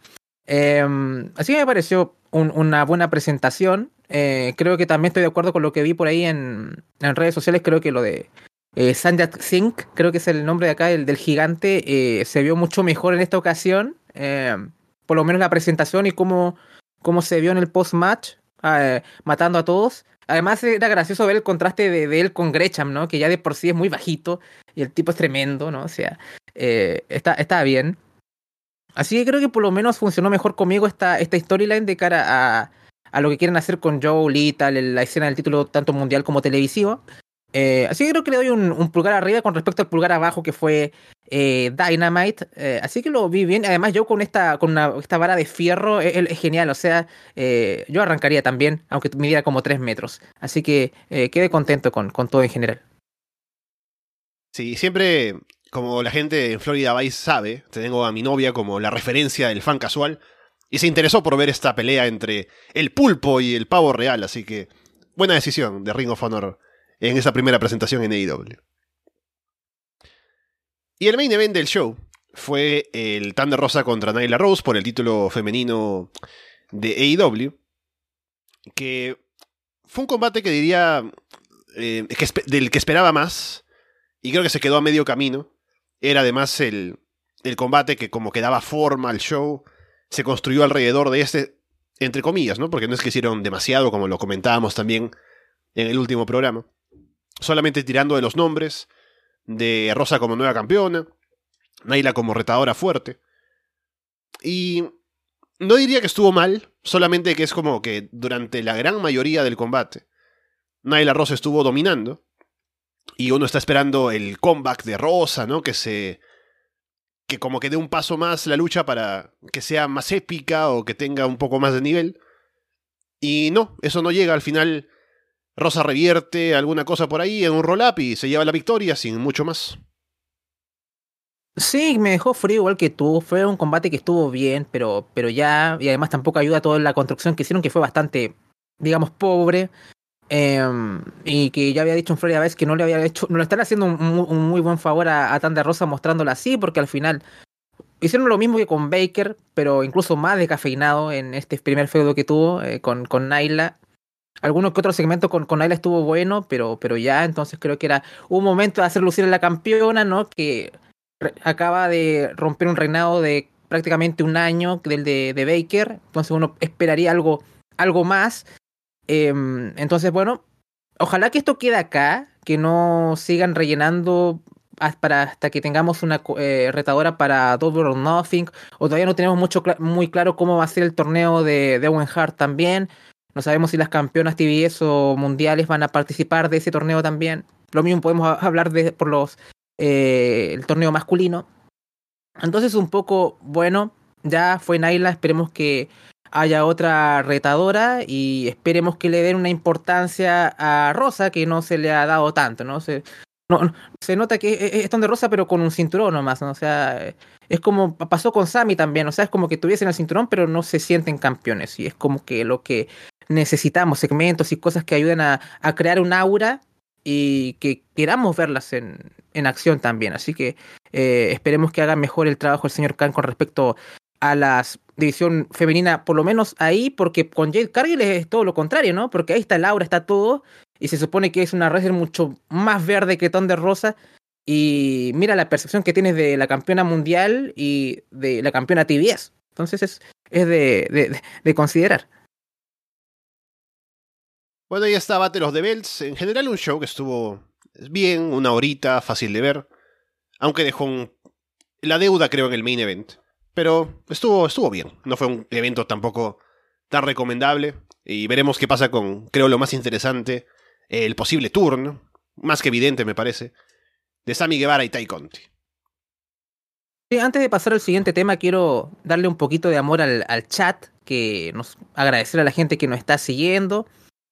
Em, 0.47 1.31
así 1.35 1.53
que 1.53 1.59
me 1.59 1.65
pareció 1.65 2.15
una 2.31 2.83
buena 2.83 3.09
presentación. 3.09 3.91
Eh, 4.09 4.53
creo 4.57 4.77
que 4.77 4.85
también 4.85 5.09
estoy 5.09 5.21
de 5.21 5.27
acuerdo 5.27 5.53
con 5.53 5.61
lo 5.61 5.71
que 5.71 5.83
vi 5.83 5.93
por 5.93 6.07
ahí 6.07 6.25
en, 6.25 6.83
redes 6.99 7.33
sociales. 7.33 7.61
Creo 7.63 7.81
que 7.81 7.91
lo 7.91 8.01
de 8.01 8.29
eh, 8.75 8.93
Sanjay 8.93 9.29
Singh, 9.39 9.75
creo 9.93 10.11
que 10.11 10.17
es 10.17 10.27
el 10.27 10.45
nombre 10.45 10.67
de 10.67 10.71
acá, 10.71 10.91
el 10.91 11.05
del 11.05 11.17
gigante, 11.17 12.19
eh, 12.19 12.25
se 12.25 12.43
vio 12.43 12.55
mucho 12.55 12.83
mejor 12.83 13.13
en 13.13 13.21
esta 13.21 13.37
ocasión. 13.37 13.95
Em, 14.13 14.71
por 15.05 15.17
lo 15.17 15.23
menos 15.23 15.39
la 15.39 15.49
presentación 15.49 16.07
y 16.07 16.11
cómo, 16.11 16.57
cómo 17.01 17.21
se 17.21 17.39
vio 17.39 17.51
en 17.51 17.57
el 17.57 17.69
post-match, 17.69 18.33
ah, 18.63 19.01
matando 19.23 19.59
a 19.59 19.65
todos. 19.65 20.05
Además 20.27 20.63
era 20.63 20.87
gracioso 20.87 21.27
ver 21.27 21.35
el 21.37 21.43
contraste 21.43 21.89
de, 21.89 22.19
él 22.19 22.33
con 22.33 22.51
Gresham, 22.51 22.93
¿no? 22.93 23.07
Que 23.07 23.19
ya 23.19 23.29
de 23.29 23.37
por 23.37 23.53
sí 23.53 23.69
es 23.69 23.75
muy 23.75 23.89
bajito 23.89 24.39
y 24.73 24.81
el 24.81 24.91
tipo 24.91 25.11
es 25.11 25.17
tremendo, 25.17 25.69
¿no? 25.69 25.83
O 25.83 25.87
sea, 25.87 26.17
está, 26.55 27.33
está 27.35 27.61
bien. 27.61 27.97
Así 28.95 29.17
que 29.17 29.25
creo 29.25 29.39
que 29.39 29.49
por 29.49 29.61
lo 29.61 29.71
menos 29.71 29.99
funcionó 29.99 30.29
mejor 30.29 30.55
conmigo 30.55 30.87
esta, 30.87 31.19
esta 31.19 31.37
storyline 31.37 31.85
de 31.85 31.97
cara 31.97 32.23
a, 32.27 32.71
a 33.11 33.21
lo 33.21 33.29
que 33.29 33.37
quieren 33.37 33.57
hacer 33.57 33.79
con 33.79 34.01
Joe, 34.01 34.31
Lita, 34.31 34.71
la 34.71 35.01
escena 35.03 35.27
del 35.27 35.35
título 35.35 35.65
tanto 35.65 35.93
mundial 35.93 36.23
como 36.23 36.41
televisivo. 36.41 37.01
Eh, 37.57 37.87
así 37.89 38.03
que 38.03 38.11
creo 38.11 38.23
que 38.25 38.31
le 38.31 38.37
doy 38.37 38.49
un, 38.49 38.91
pulgar 38.91 39.13
arriba 39.13 39.41
con 39.41 39.53
respecto 39.53 39.81
al 39.81 39.87
pulgar 39.87 40.11
abajo 40.11 40.43
que 40.43 40.51
fue 40.51 40.91
eh, 41.29 41.71
Dynamite. 41.73 42.49
Eh, 42.57 42.81
así 42.83 43.01
que 43.01 43.09
lo 43.09 43.29
vi 43.29 43.45
bien. 43.45 43.65
Además, 43.65 43.93
yo 43.93 44.05
con 44.05 44.21
esta, 44.21 44.57
con 44.57 44.77
esta 44.77 45.17
vara 45.17 45.37
de 45.37 45.45
fierro 45.45 46.01
es, 46.01 46.37
genial. 46.37 46.69
O 46.69 46.75
sea, 46.75 47.07
yo 47.87 48.01
arrancaría 48.01 48.41
también, 48.43 48.83
aunque 48.89 49.09
midiera 49.15 49.43
como 49.43 49.63
3 49.63 49.79
metros. 49.79 50.21
Así 50.41 50.61
que 50.61 50.91
quedé 51.09 51.49
contento 51.49 51.93
con, 51.93 52.09
con 52.09 52.27
todo 52.27 52.43
en 52.43 52.49
general. 52.49 52.81
Sí, 54.53 54.75
siempre 54.75 55.35
como 55.75 56.01
la 56.03 56.09
gente 56.09 56.53
en 56.53 56.61
Florida 56.61 56.97
Vice 56.97 57.21
sabe, 57.21 57.65
tengo 57.69 58.05
a 58.05 58.13
mi 58.13 58.21
novia 58.21 58.53
como 58.53 58.79
la 58.79 58.91
referencia 58.91 59.49
del 59.49 59.61
fan 59.61 59.77
casual, 59.77 60.21
y 60.69 60.79
se 60.79 60.87
interesó 60.87 61.21
por 61.21 61.35
ver 61.35 61.49
esta 61.49 61.75
pelea 61.75 62.07
entre 62.07 62.47
el 62.73 62.93
pulpo 62.93 63.41
y 63.41 63.55
el 63.55 63.67
pavo 63.67 63.91
real, 63.91 64.23
así 64.23 64.45
que 64.45 64.69
buena 65.17 65.33
decisión 65.33 65.83
de 65.83 65.91
Ring 65.91 66.09
of 66.09 66.23
Honor 66.23 66.59
en 67.01 67.17
esa 67.17 67.33
primera 67.33 67.59
presentación 67.59 68.01
en 68.05 68.13
AEW. 68.13 68.55
Y 70.97 71.09
el 71.09 71.17
main 71.17 71.33
event 71.33 71.53
del 71.53 71.67
show 71.67 71.97
fue 72.33 72.89
el 72.93 73.35
Thunder 73.35 73.59
Rosa 73.59 73.83
contra 73.83 74.13
Nyla 74.13 74.37
Rose 74.37 74.63
por 74.63 74.77
el 74.77 74.83
título 74.83 75.29
femenino 75.29 76.09
de 76.71 77.17
AEW, 77.19 77.51
que 78.75 79.17
fue 79.83 80.03
un 80.03 80.07
combate 80.07 80.41
que 80.41 80.51
diría 80.51 81.03
eh, 81.75 82.07
del 82.45 82.71
que 82.71 82.77
esperaba 82.77 83.11
más, 83.11 83.65
y 84.21 84.31
creo 84.31 84.41
que 84.41 84.49
se 84.49 84.61
quedó 84.61 84.77
a 84.77 84.81
medio 84.81 85.03
camino. 85.03 85.51
Era 86.09 86.21
además 86.21 86.59
el, 86.61 86.99
el 87.43 87.55
combate 87.55 87.95
que 87.95 88.09
como 88.09 88.31
que 88.31 88.41
daba 88.41 88.61
forma 88.61 89.09
al 89.09 89.19
show, 89.19 89.63
se 90.09 90.23
construyó 90.23 90.63
alrededor 90.63 91.09
de 91.09 91.21
este, 91.21 91.59
entre 91.99 92.21
comillas, 92.21 92.59
¿no? 92.59 92.69
Porque 92.69 92.87
no 92.87 92.93
es 92.93 93.01
que 93.01 93.09
hicieron 93.09 93.43
demasiado, 93.43 93.91
como 93.91 94.07
lo 94.07 94.17
comentábamos 94.17 94.75
también 94.75 95.11
en 95.73 95.87
el 95.87 95.97
último 95.97 96.25
programa. 96.25 96.65
Solamente 97.39 97.83
tirando 97.83 98.15
de 98.15 98.21
los 98.21 98.35
nombres, 98.35 98.87
de 99.45 99.91
Rosa 99.95 100.19
como 100.19 100.35
nueva 100.35 100.53
campeona, 100.53 101.07
Naila 101.83 102.13
como 102.13 102.33
retadora 102.33 102.73
fuerte. 102.73 103.19
Y 104.41 104.83
no 105.59 105.75
diría 105.75 106.01
que 106.01 106.07
estuvo 106.07 106.31
mal, 106.31 106.71
solamente 106.83 107.35
que 107.35 107.43
es 107.43 107.53
como 107.53 107.81
que 107.81 108.09
durante 108.11 108.63
la 108.63 108.75
gran 108.75 109.01
mayoría 109.01 109.43
del 109.43 109.57
combate, 109.57 110.07
Naila 110.83 111.13
Rosa 111.13 111.33
estuvo 111.33 111.63
dominando. 111.63 112.23
Y 113.17 113.31
uno 113.31 113.45
está 113.45 113.57
esperando 113.57 114.11
el 114.11 114.39
comeback 114.39 114.83
de 114.83 114.97
Rosa, 114.97 115.47
¿no? 115.47 115.61
Que 115.61 115.73
se. 115.73 116.19
que 117.27 117.39
como 117.39 117.59
que 117.59 117.69
dé 117.69 117.77
un 117.77 117.89
paso 117.89 118.17
más 118.17 118.47
la 118.47 118.57
lucha 118.57 118.85
para 118.85 119.33
que 119.51 119.61
sea 119.61 119.87
más 119.87 120.11
épica 120.11 120.69
o 120.69 120.85
que 120.85 120.93
tenga 120.93 121.25
un 121.25 121.37
poco 121.37 121.59
más 121.59 121.73
de 121.73 121.81
nivel. 121.81 122.19
Y 123.21 123.49
no, 123.51 123.77
eso 123.81 124.01
no 124.01 124.11
llega. 124.11 124.33
Al 124.33 124.41
final, 124.41 124.89
Rosa 125.55 125.83
revierte 125.83 126.55
alguna 126.55 126.85
cosa 126.85 127.07
por 127.07 127.21
ahí 127.21 127.45
en 127.45 127.53
un 127.53 127.63
roll-up 127.63 127.99
y 127.99 128.15
se 128.15 128.29
lleva 128.29 128.45
la 128.45 128.51
victoria 128.51 128.95
sin 128.95 129.17
mucho 129.17 129.45
más. 129.45 129.79
Sí, 131.57 131.97
me 131.99 132.11
dejó 132.11 132.33
frío 132.33 132.57
igual 132.57 132.75
que 132.75 132.89
tú. 132.89 133.21
Fue 133.21 133.45
un 133.45 133.55
combate 133.55 133.89
que 133.89 133.95
estuvo 133.95 134.29
bien, 134.29 134.67
pero, 134.69 135.07
pero 135.13 135.29
ya. 135.29 135.77
Y 135.79 135.87
además 135.87 136.09
tampoco 136.09 136.39
ayuda 136.39 136.57
a 136.57 136.61
toda 136.61 136.79
la 136.79 136.93
construcción 136.93 137.35
que 137.35 137.43
hicieron, 137.43 137.61
que 137.61 137.69
fue 137.69 137.81
bastante, 137.81 138.35
digamos, 138.77 139.09
pobre. 139.11 139.69
Em, 140.29 141.03
y 141.23 141.51
que 141.51 141.71
ya 141.71 141.83
había 141.83 141.93
dicho 141.93 142.13
en 142.13 142.17
Florida 142.17 142.39
vez 142.39 142.55
que 142.55 142.65
no 142.65 142.75
le 142.75 142.83
había 142.83 143.03
hecho, 143.03 143.27
no 143.29 143.37
le 143.37 143.43
están 143.43 143.59
haciendo 143.59 143.85
un, 143.85 144.49
muy 144.49 144.59
buen 144.59 144.79
favor 144.79 145.07
a, 145.07 145.39
Tanda 145.39 145.61
Rosa 145.61 145.85
mostrándola 145.85 146.31
así, 146.31 146.57
porque 146.57 146.79
al 146.79 146.87
final 146.87 147.21
hicieron 148.01 148.27
lo 148.27 148.37
mismo 148.37 148.57
que 148.57 148.65
con 148.65 148.89
Baker, 148.89 149.37
pero 149.53 149.83
incluso 149.83 150.15
más 150.15 150.37
descafeinado 150.37 151.11
en 151.11 151.35
este 151.35 151.59
primer 151.59 151.87
feudo 151.87 152.15
que 152.15 152.23
tuvo 152.23 152.61
eh, 152.63 152.81
con, 152.81 153.05
con 153.05 153.29
Naila. 153.29 153.77
Algunos 154.41 154.73
que 154.73 154.81
otros 154.81 154.95
segmentos 154.95 155.29
con, 155.29 155.45
con 155.45 155.59
Naila 155.59 155.75
estuvo 155.75 156.03
bueno, 156.03 156.47
pero, 156.47 156.77
pero 156.79 156.97
ya, 156.97 157.23
entonces 157.23 157.59
creo 157.59 157.77
que 157.77 157.85
era 157.85 158.03
un 158.27 158.43
momento 158.43 158.81
de 158.81 158.87
hacer 158.87 159.03
lucir 159.03 159.25
a 159.25 159.27
la 159.27 159.39
campeona, 159.39 160.05
¿no? 160.05 160.27
Que 160.29 160.73
acaba 161.43 161.87
de 161.87 162.31
romper 162.35 162.67
un 162.67 162.75
reinado 162.75 163.21
de 163.21 163.47
prácticamente 163.69 164.23
un 164.23 164.37
año 164.37 164.81
del 164.83 165.03
de, 165.03 165.33
de 165.33 165.45
Baker, 165.45 165.99
entonces 166.07 166.31
uno 166.31 166.55
esperaría 166.59 167.11
algo, 167.11 167.43
algo 167.77 168.03
más. 168.03 168.45
Em, 169.07 169.73
entonces, 169.77 170.11
bueno, 170.11 170.43
ojalá 170.99 171.29
que 171.29 171.37
esto 171.37 171.57
quede 171.57 171.77
acá, 171.77 172.29
que 172.43 172.57
no 172.57 173.15
sigan 173.17 173.55
rellenando 173.55 174.41
hasta 174.79 175.49
que 175.51 175.61
tengamos 175.61 176.03
una 176.03 176.21
eh, 176.37 176.69
retadora 176.73 177.17
para 177.17 177.55
Double 177.57 177.83
or 177.83 177.97
Nothing, 177.97 178.47
o 178.77 178.87
todavía 178.87 179.05
no 179.05 179.15
tenemos 179.15 179.37
mucho 179.37 179.63
muy 179.79 180.09
claro 180.09 180.35
cómo 180.35 180.57
va 180.57 180.65
a 180.65 180.67
ser 180.67 180.83
el 180.83 180.93
torneo 180.93 181.43
de, 181.43 181.79
de 181.79 181.87
Owen 181.87 182.07
Hart 182.13 182.35
también. 182.35 182.89
No 183.33 183.41
sabemos 183.41 183.71
si 183.71 183.77
las 183.77 183.89
campeonas 183.89 184.35
TBS 184.35 184.81
o 184.81 185.15
mundiales 185.17 185.67
van 185.67 185.83
a 185.83 185.89
participar 185.89 186.49
de 186.49 186.57
ese 186.57 186.71
torneo 186.71 187.03
también. 187.03 187.45
Lo 187.71 187.83
mismo 187.83 188.01
podemos 188.01 188.41
hablar 188.41 188.71
de, 188.71 188.91
por 188.91 189.09
los 189.09 189.37
eh, 189.77 190.51
el 190.53 190.65
torneo 190.65 190.91
masculino. 190.91 191.45
Entonces 192.41 192.75
un 192.75 192.89
poco, 192.89 193.37
bueno, 193.41 193.91
ya 194.23 194.59
fue 194.59 194.79
Naila, 194.79 195.09
esperemos 195.09 195.51
que 195.51 195.89
haya 196.35 196.65
otra 196.65 197.23
retadora 197.23 198.01
y 198.05 198.49
esperemos 198.49 198.97
que 198.97 199.09
le 199.09 199.21
den 199.21 199.37
una 199.37 199.47
importancia 199.47 200.53
a 200.57 200.91
Rosa 200.91 201.29
que 201.29 201.45
no 201.45 201.61
se 201.61 201.77
le 201.77 201.91
ha 201.91 202.05
dado 202.05 202.33
tanto, 202.33 202.65
¿no? 202.65 202.81
Se, 202.81 203.03
se 204.01 204.15
nota 204.17 204.37
que 204.37 204.81
es 204.83 204.89
de 204.89 205.07
Rosa 205.07 205.29
pero 205.29 205.47
con 205.47 205.61
un 205.61 205.71
cinturón 205.71 206.13
nomás, 206.13 206.41
¿no? 206.41 206.51
O 206.51 206.55
sea, 206.55 207.13
es 207.47 207.59
como 207.61 207.95
pasó 207.95 208.33
con 208.33 208.47
Sami 208.47 208.75
también, 208.75 209.07
o 209.07 209.13
sea, 209.13 209.23
es 209.23 209.29
como 209.29 209.47
que 209.47 209.57
tuviesen 209.57 209.87
el 209.87 209.93
cinturón 209.93 210.27
pero 210.27 210.45
no 210.45 210.61
se 210.61 210.79
sienten 210.79 211.17
campeones 211.17 211.79
y 211.79 211.85
es 211.85 211.93
como 211.93 212.25
que 212.25 212.43
lo 212.43 212.63
que 212.63 212.89
necesitamos, 213.29 213.99
segmentos 213.99 214.51
y 214.51 214.57
cosas 214.57 214.83
que 214.83 214.95
ayuden 214.95 215.21
a, 215.21 215.39
a 215.61 215.73
crear 215.73 216.01
un 216.01 216.11
aura 216.11 216.59
y 217.05 217.53
que 217.53 217.83
queramos 217.95 218.35
verlas 218.35 218.73
en, 218.73 218.99
en 219.33 219.47
acción 219.47 219.79
también. 219.79 220.11
Así 220.11 220.33
que 220.33 220.57
eh, 220.91 221.29
esperemos 221.31 221.71
que 221.71 221.81
haga 221.81 221.95
mejor 221.95 222.27
el 222.27 222.37
trabajo 222.37 222.67
el 222.67 222.71
señor 222.71 222.97
Khan 222.97 223.13
con 223.13 223.23
respecto 223.23 223.77
a 224.31 224.35
la 224.35 224.65
división 224.97 225.47
femenina, 225.51 226.05
por 226.05 226.15
lo 226.15 226.23
menos 226.23 226.55
ahí, 226.57 226.89
porque 226.89 227.29
con 227.29 227.51
Jade 227.51 227.71
Cargill 227.71 228.01
es 228.01 228.29
todo 228.29 228.43
lo 228.43 228.53
contrario, 228.53 228.93
¿no? 228.93 229.09
Porque 229.09 229.33
ahí 229.33 229.41
está 229.41 229.57
Laura, 229.57 229.83
está 229.83 230.05
todo, 230.05 230.43
y 230.79 230.87
se 230.87 230.97
supone 230.97 231.31
que 231.31 231.41
es 231.41 231.53
una 231.53 231.69
wrestler 231.69 231.93
mucho 231.93 232.35
más 232.49 232.85
verde 232.85 233.17
que 233.17 233.29
Ton 233.29 233.47
de 233.47 233.55
Rosa. 233.55 233.95
Y 234.45 235.11
mira 235.15 235.35
la 235.35 235.49
percepción 235.49 235.81
que 235.81 235.93
tienes 235.93 236.15
de 236.15 236.37
la 236.37 236.47
campeona 236.47 236.83
mundial 236.83 237.53
y 237.55 238.03
de 238.11 238.43
la 238.43 238.51
campeona 238.51 238.85
TBS. 238.85 239.33
Entonces 239.49 239.81
es, 239.81 240.01
es 240.29 240.47
de, 240.47 240.87
de, 240.91 241.21
de 241.43 241.55
considerar. 241.55 242.07
Bueno, 244.69 244.85
ahí 244.85 244.93
está 244.93 245.17
Battle 245.17 245.45
of 245.45 245.53
the 245.53 245.61
Belts. 245.61 246.01
En 246.01 246.15
general, 246.15 246.47
un 246.47 246.57
show 246.57 246.79
que 246.79 246.85
estuvo 246.85 247.43
bien, 247.89 248.33
una 248.33 248.51
horita, 248.51 249.01
fácil 249.01 249.33
de 249.33 249.41
ver. 249.41 249.67
Aunque 250.39 250.63
dejó 250.63 250.85
un... 250.85 251.11
la 251.81 251.97
deuda, 251.97 252.29
creo, 252.29 252.47
en 252.47 252.53
el 252.53 252.63
main 252.63 252.79
event. 252.79 253.13
Pero 253.55 254.03
estuvo, 254.09 254.45
estuvo 254.45 254.69
bien. 254.69 254.91
No 255.05 255.17
fue 255.17 255.27
un 255.27 255.47
evento 255.49 255.87
tampoco 255.87 256.37
tan 256.89 257.03
recomendable. 257.03 257.73
Y 258.03 258.27
veremos 258.27 258.59
qué 258.59 258.67
pasa 258.67 258.91
con, 258.91 259.25
creo, 259.27 259.47
lo 259.47 259.57
más 259.57 259.73
interesante, 259.73 260.45
el 260.89 261.15
posible 261.15 261.49
turn, 261.49 261.99
más 262.35 262.61
que 262.61 262.67
evidente, 262.67 263.03
me 263.03 263.15
parece, 263.15 263.53
de 264.25 264.35
Sammy 264.35 264.59
Guevara 264.59 264.83
y 264.83 264.89
Tai 264.89 265.07
Conti. 265.07 265.39
Sí, 267.09 267.17
antes 267.17 267.41
de 267.41 267.49
pasar 267.49 267.73
al 267.73 267.81
siguiente 267.81 268.13
tema, 268.13 268.37
quiero 268.37 268.91
darle 269.03 269.27
un 269.27 269.37
poquito 269.37 269.69
de 269.69 269.77
amor 269.77 270.01
al, 270.01 270.23
al 270.27 270.47
chat, 270.47 270.87
que 271.05 271.51
nos 271.55 271.77
agradecer 271.93 272.39
a 272.39 272.43
la 272.43 272.51
gente 272.51 272.77
que 272.77 272.87
nos 272.87 272.99
está 272.99 273.17
siguiendo 273.17 273.87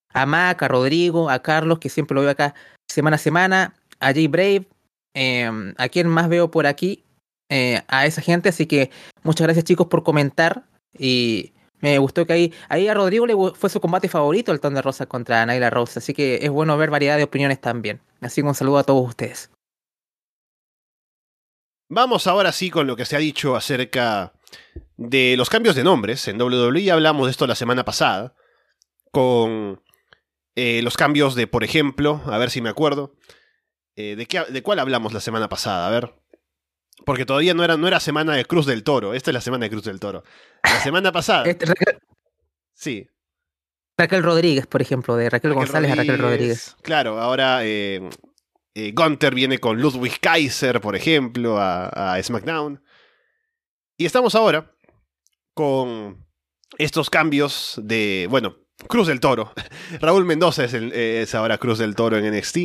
a 0.10 0.26
Mac, 0.26 0.62
a 0.62 0.68
Rodrigo, 0.68 1.30
a 1.30 1.42
Carlos, 1.42 1.80
que 1.80 1.90
siempre 1.90 2.16
lo 2.16 2.22
veo 2.22 2.32
acá 2.32 2.54
semana 2.88 3.16
a 3.16 3.20
semana, 3.20 3.74
a 4.00 4.14
Jay 4.14 4.28
Brave, 4.28 4.68
eh, 5.14 5.50
a 5.78 5.90
quien 5.90 6.08
más 6.08 6.30
veo 6.30 6.52
por 6.52 6.68
aquí, 6.68 7.04
eh, 7.54 7.84
a 7.88 8.08
esa 8.08 8.20
gente, 8.24 8.50
así 8.50 8.66
que 8.66 8.89
muchas 9.22 9.46
gracias 9.46 9.66
chicos 9.66 9.86
por 9.86 10.02
comentar 10.02 10.63
y 10.98 11.54
me 11.82 12.00
gustó 12.00 12.26
que 12.26 12.34
ahí, 12.34 12.54
ahí 12.68 12.88
a 12.88 12.96
Rodrigo 12.96 13.28
le 13.28 13.36
fue 13.54 13.70
su 13.70 13.80
combate 13.80 14.10
favorito 14.10 14.52
el 14.52 14.60
Ton 14.60 14.74
de 14.74 14.82
Rosa 14.82 15.06
contra 15.06 15.46
Naila 15.46 15.70
Rosa, 15.70 16.00
así 16.00 16.16
que 16.16 16.39
es 16.42 16.50
bueno 16.50 16.76
ver 16.78 16.89
variedad 16.89 17.16
de 17.16 17.24
opiniones 17.24 17.62
también. 17.62 18.02
Así 18.22 18.42
que 18.42 18.48
un 18.48 18.56
saludo 18.56 18.80
a 18.80 18.84
todos 18.84 19.08
ustedes. 19.08 19.52
Vamos 21.89 22.26
ahora 22.26 22.52
sí 22.52 22.72
con 22.72 22.88
lo 22.88 22.96
que 22.96 23.06
se 23.06 23.16
ha 23.16 23.20
dicho 23.20 23.56
acerca 23.56 24.34
de 24.98 25.36
los 25.38 25.52
cambios 25.52 25.76
de 25.76 25.84
nombres. 25.84 26.28
En 26.28 26.42
WWE 26.42 26.89
hablamos 26.89 27.28
de 27.28 27.32
esto 27.32 27.46
la 27.46 27.54
semana 27.54 27.86
pasada, 27.86 28.34
con 29.12 29.80
eh, 30.56 30.82
los 30.82 30.98
cambios 30.98 31.36
de, 31.36 31.46
por 31.46 31.63
ejemplo, 31.63 32.20
a 32.26 32.39
ver 32.39 32.50
si 32.50 32.62
me 32.62 32.70
acuerdo. 32.70 33.13
Eh, 33.96 34.16
¿de, 34.16 34.26
qué, 34.26 34.44
¿De 34.50 34.63
cuál 34.63 34.80
hablamos 34.80 35.13
la 35.13 35.20
semana 35.20 35.50
pasada? 35.50 35.86
A 35.86 35.92
ver. 35.92 36.23
Porque 37.06 37.26
todavía 37.26 37.54
no 37.54 37.63
era, 37.63 37.78
no 37.78 37.88
era 37.88 38.00
semana 38.00 38.36
de 38.36 38.46
Cruz 38.46 38.66
del 38.66 38.84
Toro. 38.84 39.13
Esta 39.13 39.32
es 39.32 39.34
la 39.34 39.42
semana 39.42 39.66
de 39.66 39.70
Cruz 39.70 39.84
del 39.84 40.00
Toro. 40.00 40.24
La 40.63 40.82
semana 40.82 41.12
pasada. 41.12 41.46
Este, 41.46 41.66
sí. 42.74 43.08
Raquel 43.98 44.24
Rodríguez, 44.24 44.68
por 44.68 44.82
ejemplo, 44.82 45.16
de 45.16 45.30
Raquel, 45.30 45.54
González 45.54 45.92
a 45.92 45.96
Raquel 45.96 46.18
Rodríguez. 46.18 46.76
Claro, 46.82 47.20
ahora 47.20 47.60
eh, 47.63 48.10
eh, 48.74 48.92
Gunter 48.94 49.36
viene 49.36 49.60
con 49.60 49.80
Ludwig 49.80 50.20
Kaiser, 50.20 50.82
por 50.82 50.96
ejemplo, 50.96 51.60
a, 51.60 52.16
a 52.16 52.24
SmackDown. 52.24 52.84
Y 53.98 54.06
estamos 54.06 54.34
ahora 54.36 54.76
con 55.54 56.26
estos 56.78 57.10
cambios 57.10 57.80
de, 57.84 58.28
bueno, 58.30 58.58
Cruz 58.88 59.08
del 59.08 59.20
Toro. 59.20 59.54
Raúl 60.02 60.26
Mendoza 60.26 60.66
es, 60.66 61.36
ahora 61.36 61.58
Cruz 61.58 61.80
del 61.80 61.96
Toro 61.96 62.18
en 62.18 62.36
NXT. 62.36 62.58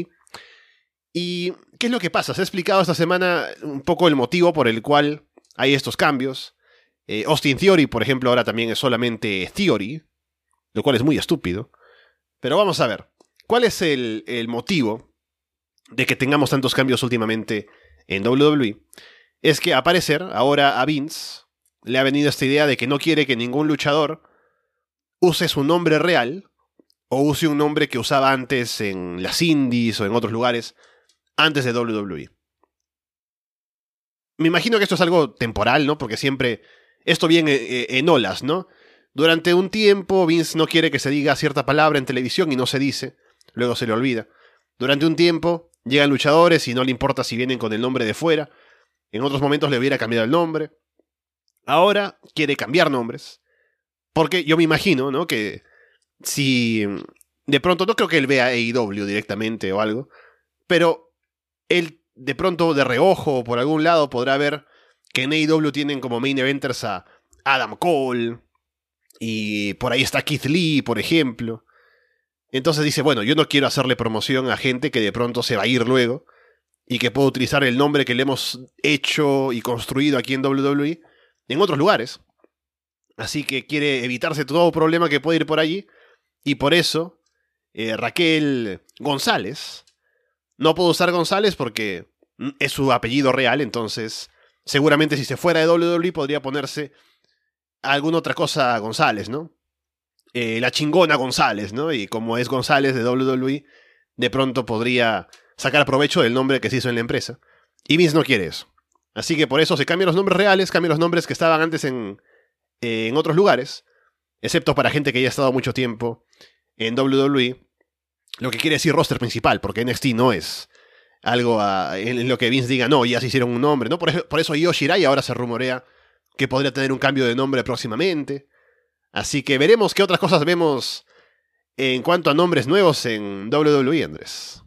¿Y 1.12 1.52
qué 1.78 1.86
es 1.86 1.92
lo 1.92 2.00
que 2.00 2.10
pasa? 2.10 2.34
Se 2.34 2.40
ha 2.40 2.44
explicado 2.44 2.80
esta 2.80 2.94
semana 2.94 3.46
un 3.62 3.82
poco 3.82 4.08
el 4.08 4.16
motivo 4.16 4.52
por 4.52 4.68
el 4.68 4.82
cual 4.82 5.24
hay 5.56 5.74
estos 5.74 5.96
cambios. 5.96 6.56
Eh, 7.06 7.24
Austin 7.26 7.56
Theory, 7.56 7.86
por 7.86 8.02
ejemplo, 8.02 8.30
ahora 8.30 8.44
también 8.44 8.70
es 8.70 8.78
solamente 8.78 9.50
Theory, 9.54 10.02
lo 10.74 10.82
cual 10.82 10.96
es 10.96 11.02
muy 11.02 11.16
estúpido. 11.16 11.70
Pero 12.40 12.56
vamos 12.56 12.80
a 12.80 12.86
ver, 12.86 13.08
¿cuál 13.46 13.64
es 13.64 13.80
el, 13.82 14.24
el 14.26 14.48
motivo 14.48 15.12
de 15.90 16.06
que 16.06 16.16
tengamos 16.16 16.50
tantos 16.50 16.74
cambios 16.74 17.02
últimamente 17.02 17.68
en 18.06 18.26
WWE? 18.26 18.76
Es 19.40 19.60
que 19.60 19.74
a 19.74 19.82
parecer 19.82 20.22
ahora 20.22 20.80
a 20.80 20.84
Vince 20.84 21.42
le 21.84 21.98
ha 21.98 22.02
venido 22.02 22.28
esta 22.28 22.44
idea 22.44 22.66
de 22.66 22.76
que 22.76 22.86
no 22.86 22.98
quiere 22.98 23.26
que 23.26 23.36
ningún 23.36 23.68
luchador 23.68 24.22
use 25.20 25.48
su 25.48 25.64
nombre 25.64 25.98
real 25.98 26.50
o 27.08 27.22
use 27.22 27.48
un 27.48 27.58
nombre 27.58 27.88
que 27.88 27.98
usaba 27.98 28.32
antes 28.32 28.80
en 28.80 29.22
las 29.22 29.40
indies 29.40 30.00
o 30.00 30.06
en 30.06 30.14
otros 30.14 30.32
lugares 30.32 30.74
antes 31.38 31.64
de 31.64 31.72
WWE. 31.72 32.28
Me 34.36 34.48
imagino 34.48 34.76
que 34.76 34.84
esto 34.84 34.96
es 34.96 35.00
algo 35.00 35.32
temporal, 35.34 35.86
¿no? 35.86 35.96
Porque 35.96 36.18
siempre 36.18 36.62
esto 37.06 37.26
viene 37.26 37.54
eh, 37.54 37.86
en 37.98 38.08
olas, 38.08 38.42
¿no? 38.42 38.68
durante 39.18 39.52
un 39.52 39.68
tiempo 39.68 40.26
Vince 40.26 40.56
no 40.56 40.68
quiere 40.68 40.92
que 40.92 41.00
se 41.00 41.10
diga 41.10 41.34
cierta 41.34 41.66
palabra 41.66 41.98
en 41.98 42.06
televisión 42.06 42.52
y 42.52 42.56
no 42.56 42.66
se 42.66 42.78
dice, 42.78 43.16
luego 43.52 43.74
se 43.74 43.84
le 43.84 43.92
olvida. 43.92 44.28
Durante 44.78 45.06
un 45.06 45.16
tiempo 45.16 45.72
llegan 45.84 46.08
luchadores 46.08 46.68
y 46.68 46.74
no 46.74 46.84
le 46.84 46.92
importa 46.92 47.24
si 47.24 47.36
vienen 47.36 47.58
con 47.58 47.72
el 47.72 47.80
nombre 47.80 48.04
de 48.04 48.14
fuera. 48.14 48.48
En 49.10 49.22
otros 49.22 49.40
momentos 49.40 49.70
le 49.70 49.78
hubiera 49.78 49.98
cambiado 49.98 50.24
el 50.24 50.30
nombre. 50.30 50.70
Ahora 51.66 52.20
quiere 52.32 52.54
cambiar 52.54 52.92
nombres. 52.92 53.40
Porque 54.12 54.44
yo 54.44 54.56
me 54.56 54.62
imagino, 54.62 55.10
¿no? 55.10 55.26
Que 55.26 55.62
si 56.22 56.86
de 57.46 57.60
pronto, 57.60 57.86
no 57.86 57.96
creo 57.96 58.08
que 58.08 58.18
él 58.18 58.28
vea 58.28 58.46
AEW 58.46 59.04
directamente 59.04 59.72
o 59.72 59.80
algo, 59.80 60.08
pero 60.68 61.07
él 61.68 62.02
de 62.14 62.34
pronto 62.34 62.74
de 62.74 62.84
reojo 62.84 63.44
por 63.44 63.58
algún 63.58 63.84
lado 63.84 64.10
podrá 64.10 64.36
ver 64.36 64.66
que 65.12 65.22
en 65.22 65.32
AEW 65.32 65.72
tienen 65.72 66.00
como 66.00 66.20
main 66.20 66.38
eventers 66.38 66.84
a 66.84 67.04
Adam 67.44 67.76
Cole 67.76 68.40
y 69.20 69.74
por 69.74 69.92
ahí 69.92 70.02
está 70.02 70.22
Keith 70.22 70.44
Lee, 70.46 70.82
por 70.82 70.98
ejemplo. 70.98 71.64
Entonces 72.50 72.84
dice, 72.84 73.02
bueno, 73.02 73.22
yo 73.22 73.34
no 73.34 73.48
quiero 73.48 73.66
hacerle 73.66 73.96
promoción 73.96 74.50
a 74.50 74.56
gente 74.56 74.90
que 74.90 75.00
de 75.00 75.12
pronto 75.12 75.42
se 75.42 75.56
va 75.56 75.64
a 75.64 75.66
ir 75.66 75.86
luego 75.86 76.24
y 76.86 76.98
que 76.98 77.10
puedo 77.10 77.28
utilizar 77.28 77.64
el 77.64 77.76
nombre 77.76 78.04
que 78.04 78.14
le 78.14 78.22
hemos 78.22 78.60
hecho 78.82 79.52
y 79.52 79.60
construido 79.60 80.18
aquí 80.18 80.34
en 80.34 80.44
WWE 80.44 81.00
en 81.48 81.60
otros 81.60 81.78
lugares. 81.78 82.20
Así 83.16 83.44
que 83.44 83.66
quiere 83.66 84.04
evitarse 84.04 84.44
todo 84.44 84.72
problema 84.72 85.08
que 85.08 85.20
puede 85.20 85.40
ir 85.40 85.46
por 85.46 85.58
allí 85.58 85.86
y 86.44 86.54
por 86.54 86.72
eso 86.72 87.20
eh, 87.74 87.96
Raquel 87.96 88.80
González, 88.98 89.84
no 90.58 90.74
puedo 90.74 90.90
usar 90.90 91.10
González 91.10 91.56
porque 91.56 92.06
es 92.58 92.72
su 92.72 92.92
apellido 92.92 93.32
real, 93.32 93.60
entonces 93.60 94.30
seguramente 94.64 95.16
si 95.16 95.24
se 95.24 95.36
fuera 95.36 95.60
de 95.60 95.68
WWE 95.68 96.12
podría 96.12 96.42
ponerse 96.42 96.92
alguna 97.82 98.18
otra 98.18 98.34
cosa 98.34 98.76
González, 98.78 99.28
¿no? 99.28 99.52
Eh, 100.34 100.60
la 100.60 100.70
chingona 100.70 101.16
González, 101.16 101.72
¿no? 101.72 101.92
Y 101.92 102.06
como 102.06 102.36
es 102.36 102.48
González 102.48 102.94
de 102.94 103.08
WWE, 103.08 103.64
de 104.16 104.30
pronto 104.30 104.66
podría 104.66 105.28
sacar 105.56 105.86
provecho 105.86 106.22
del 106.22 106.34
nombre 106.34 106.60
que 106.60 106.70
se 106.70 106.76
hizo 106.76 106.88
en 106.88 106.96
la 106.96 107.00
empresa. 107.00 107.40
Y 107.86 107.96
Vince 107.96 108.14
no 108.14 108.24
quiere 108.24 108.46
eso. 108.46 108.66
Así 109.14 109.36
que 109.36 109.46
por 109.46 109.60
eso 109.60 109.76
se 109.76 109.86
cambian 109.86 110.06
los 110.06 110.16
nombres 110.16 110.36
reales, 110.36 110.70
cambian 110.70 110.90
los 110.90 110.98
nombres 110.98 111.26
que 111.26 111.32
estaban 111.32 111.60
antes 111.60 111.84
en, 111.84 112.20
en 112.80 113.16
otros 113.16 113.34
lugares, 113.34 113.84
excepto 114.40 114.74
para 114.74 114.90
gente 114.90 115.12
que 115.12 115.22
ya 115.22 115.28
ha 115.28 115.30
estado 115.30 115.52
mucho 115.52 115.72
tiempo 115.72 116.24
en 116.76 116.98
WWE, 116.98 117.67
lo 118.38 118.50
que 118.50 118.58
quiere 118.58 118.76
decir 118.76 118.92
roster 118.94 119.18
principal, 119.18 119.60
porque 119.60 119.84
NXT 119.84 120.06
no 120.14 120.32
es 120.32 120.68
algo 121.22 121.60
en 121.94 122.28
lo 122.28 122.38
que 122.38 122.50
Vince 122.50 122.68
diga, 122.68 122.88
no, 122.88 123.04
ya 123.04 123.20
se 123.20 123.26
hicieron 123.26 123.50
un 123.50 123.60
nombre, 123.60 123.88
¿no? 123.88 123.98
Por 123.98 124.10
eso, 124.10 124.28
por 124.28 124.40
eso 124.40 124.54
Yoshirai 124.54 125.04
ahora 125.04 125.22
se 125.22 125.34
rumorea 125.34 125.84
que 126.36 126.48
podría 126.48 126.72
tener 126.72 126.92
un 126.92 126.98
cambio 126.98 127.26
de 127.26 127.34
nombre 127.34 127.64
próximamente. 127.64 128.48
Así 129.12 129.42
que 129.42 129.58
veremos 129.58 129.94
qué 129.94 130.02
otras 130.02 130.20
cosas 130.20 130.44
vemos 130.44 131.04
en 131.76 132.02
cuanto 132.02 132.30
a 132.30 132.34
nombres 132.34 132.66
nuevos 132.66 133.04
en 133.06 133.50
WWE, 133.52 134.04
Andrés. 134.04 134.62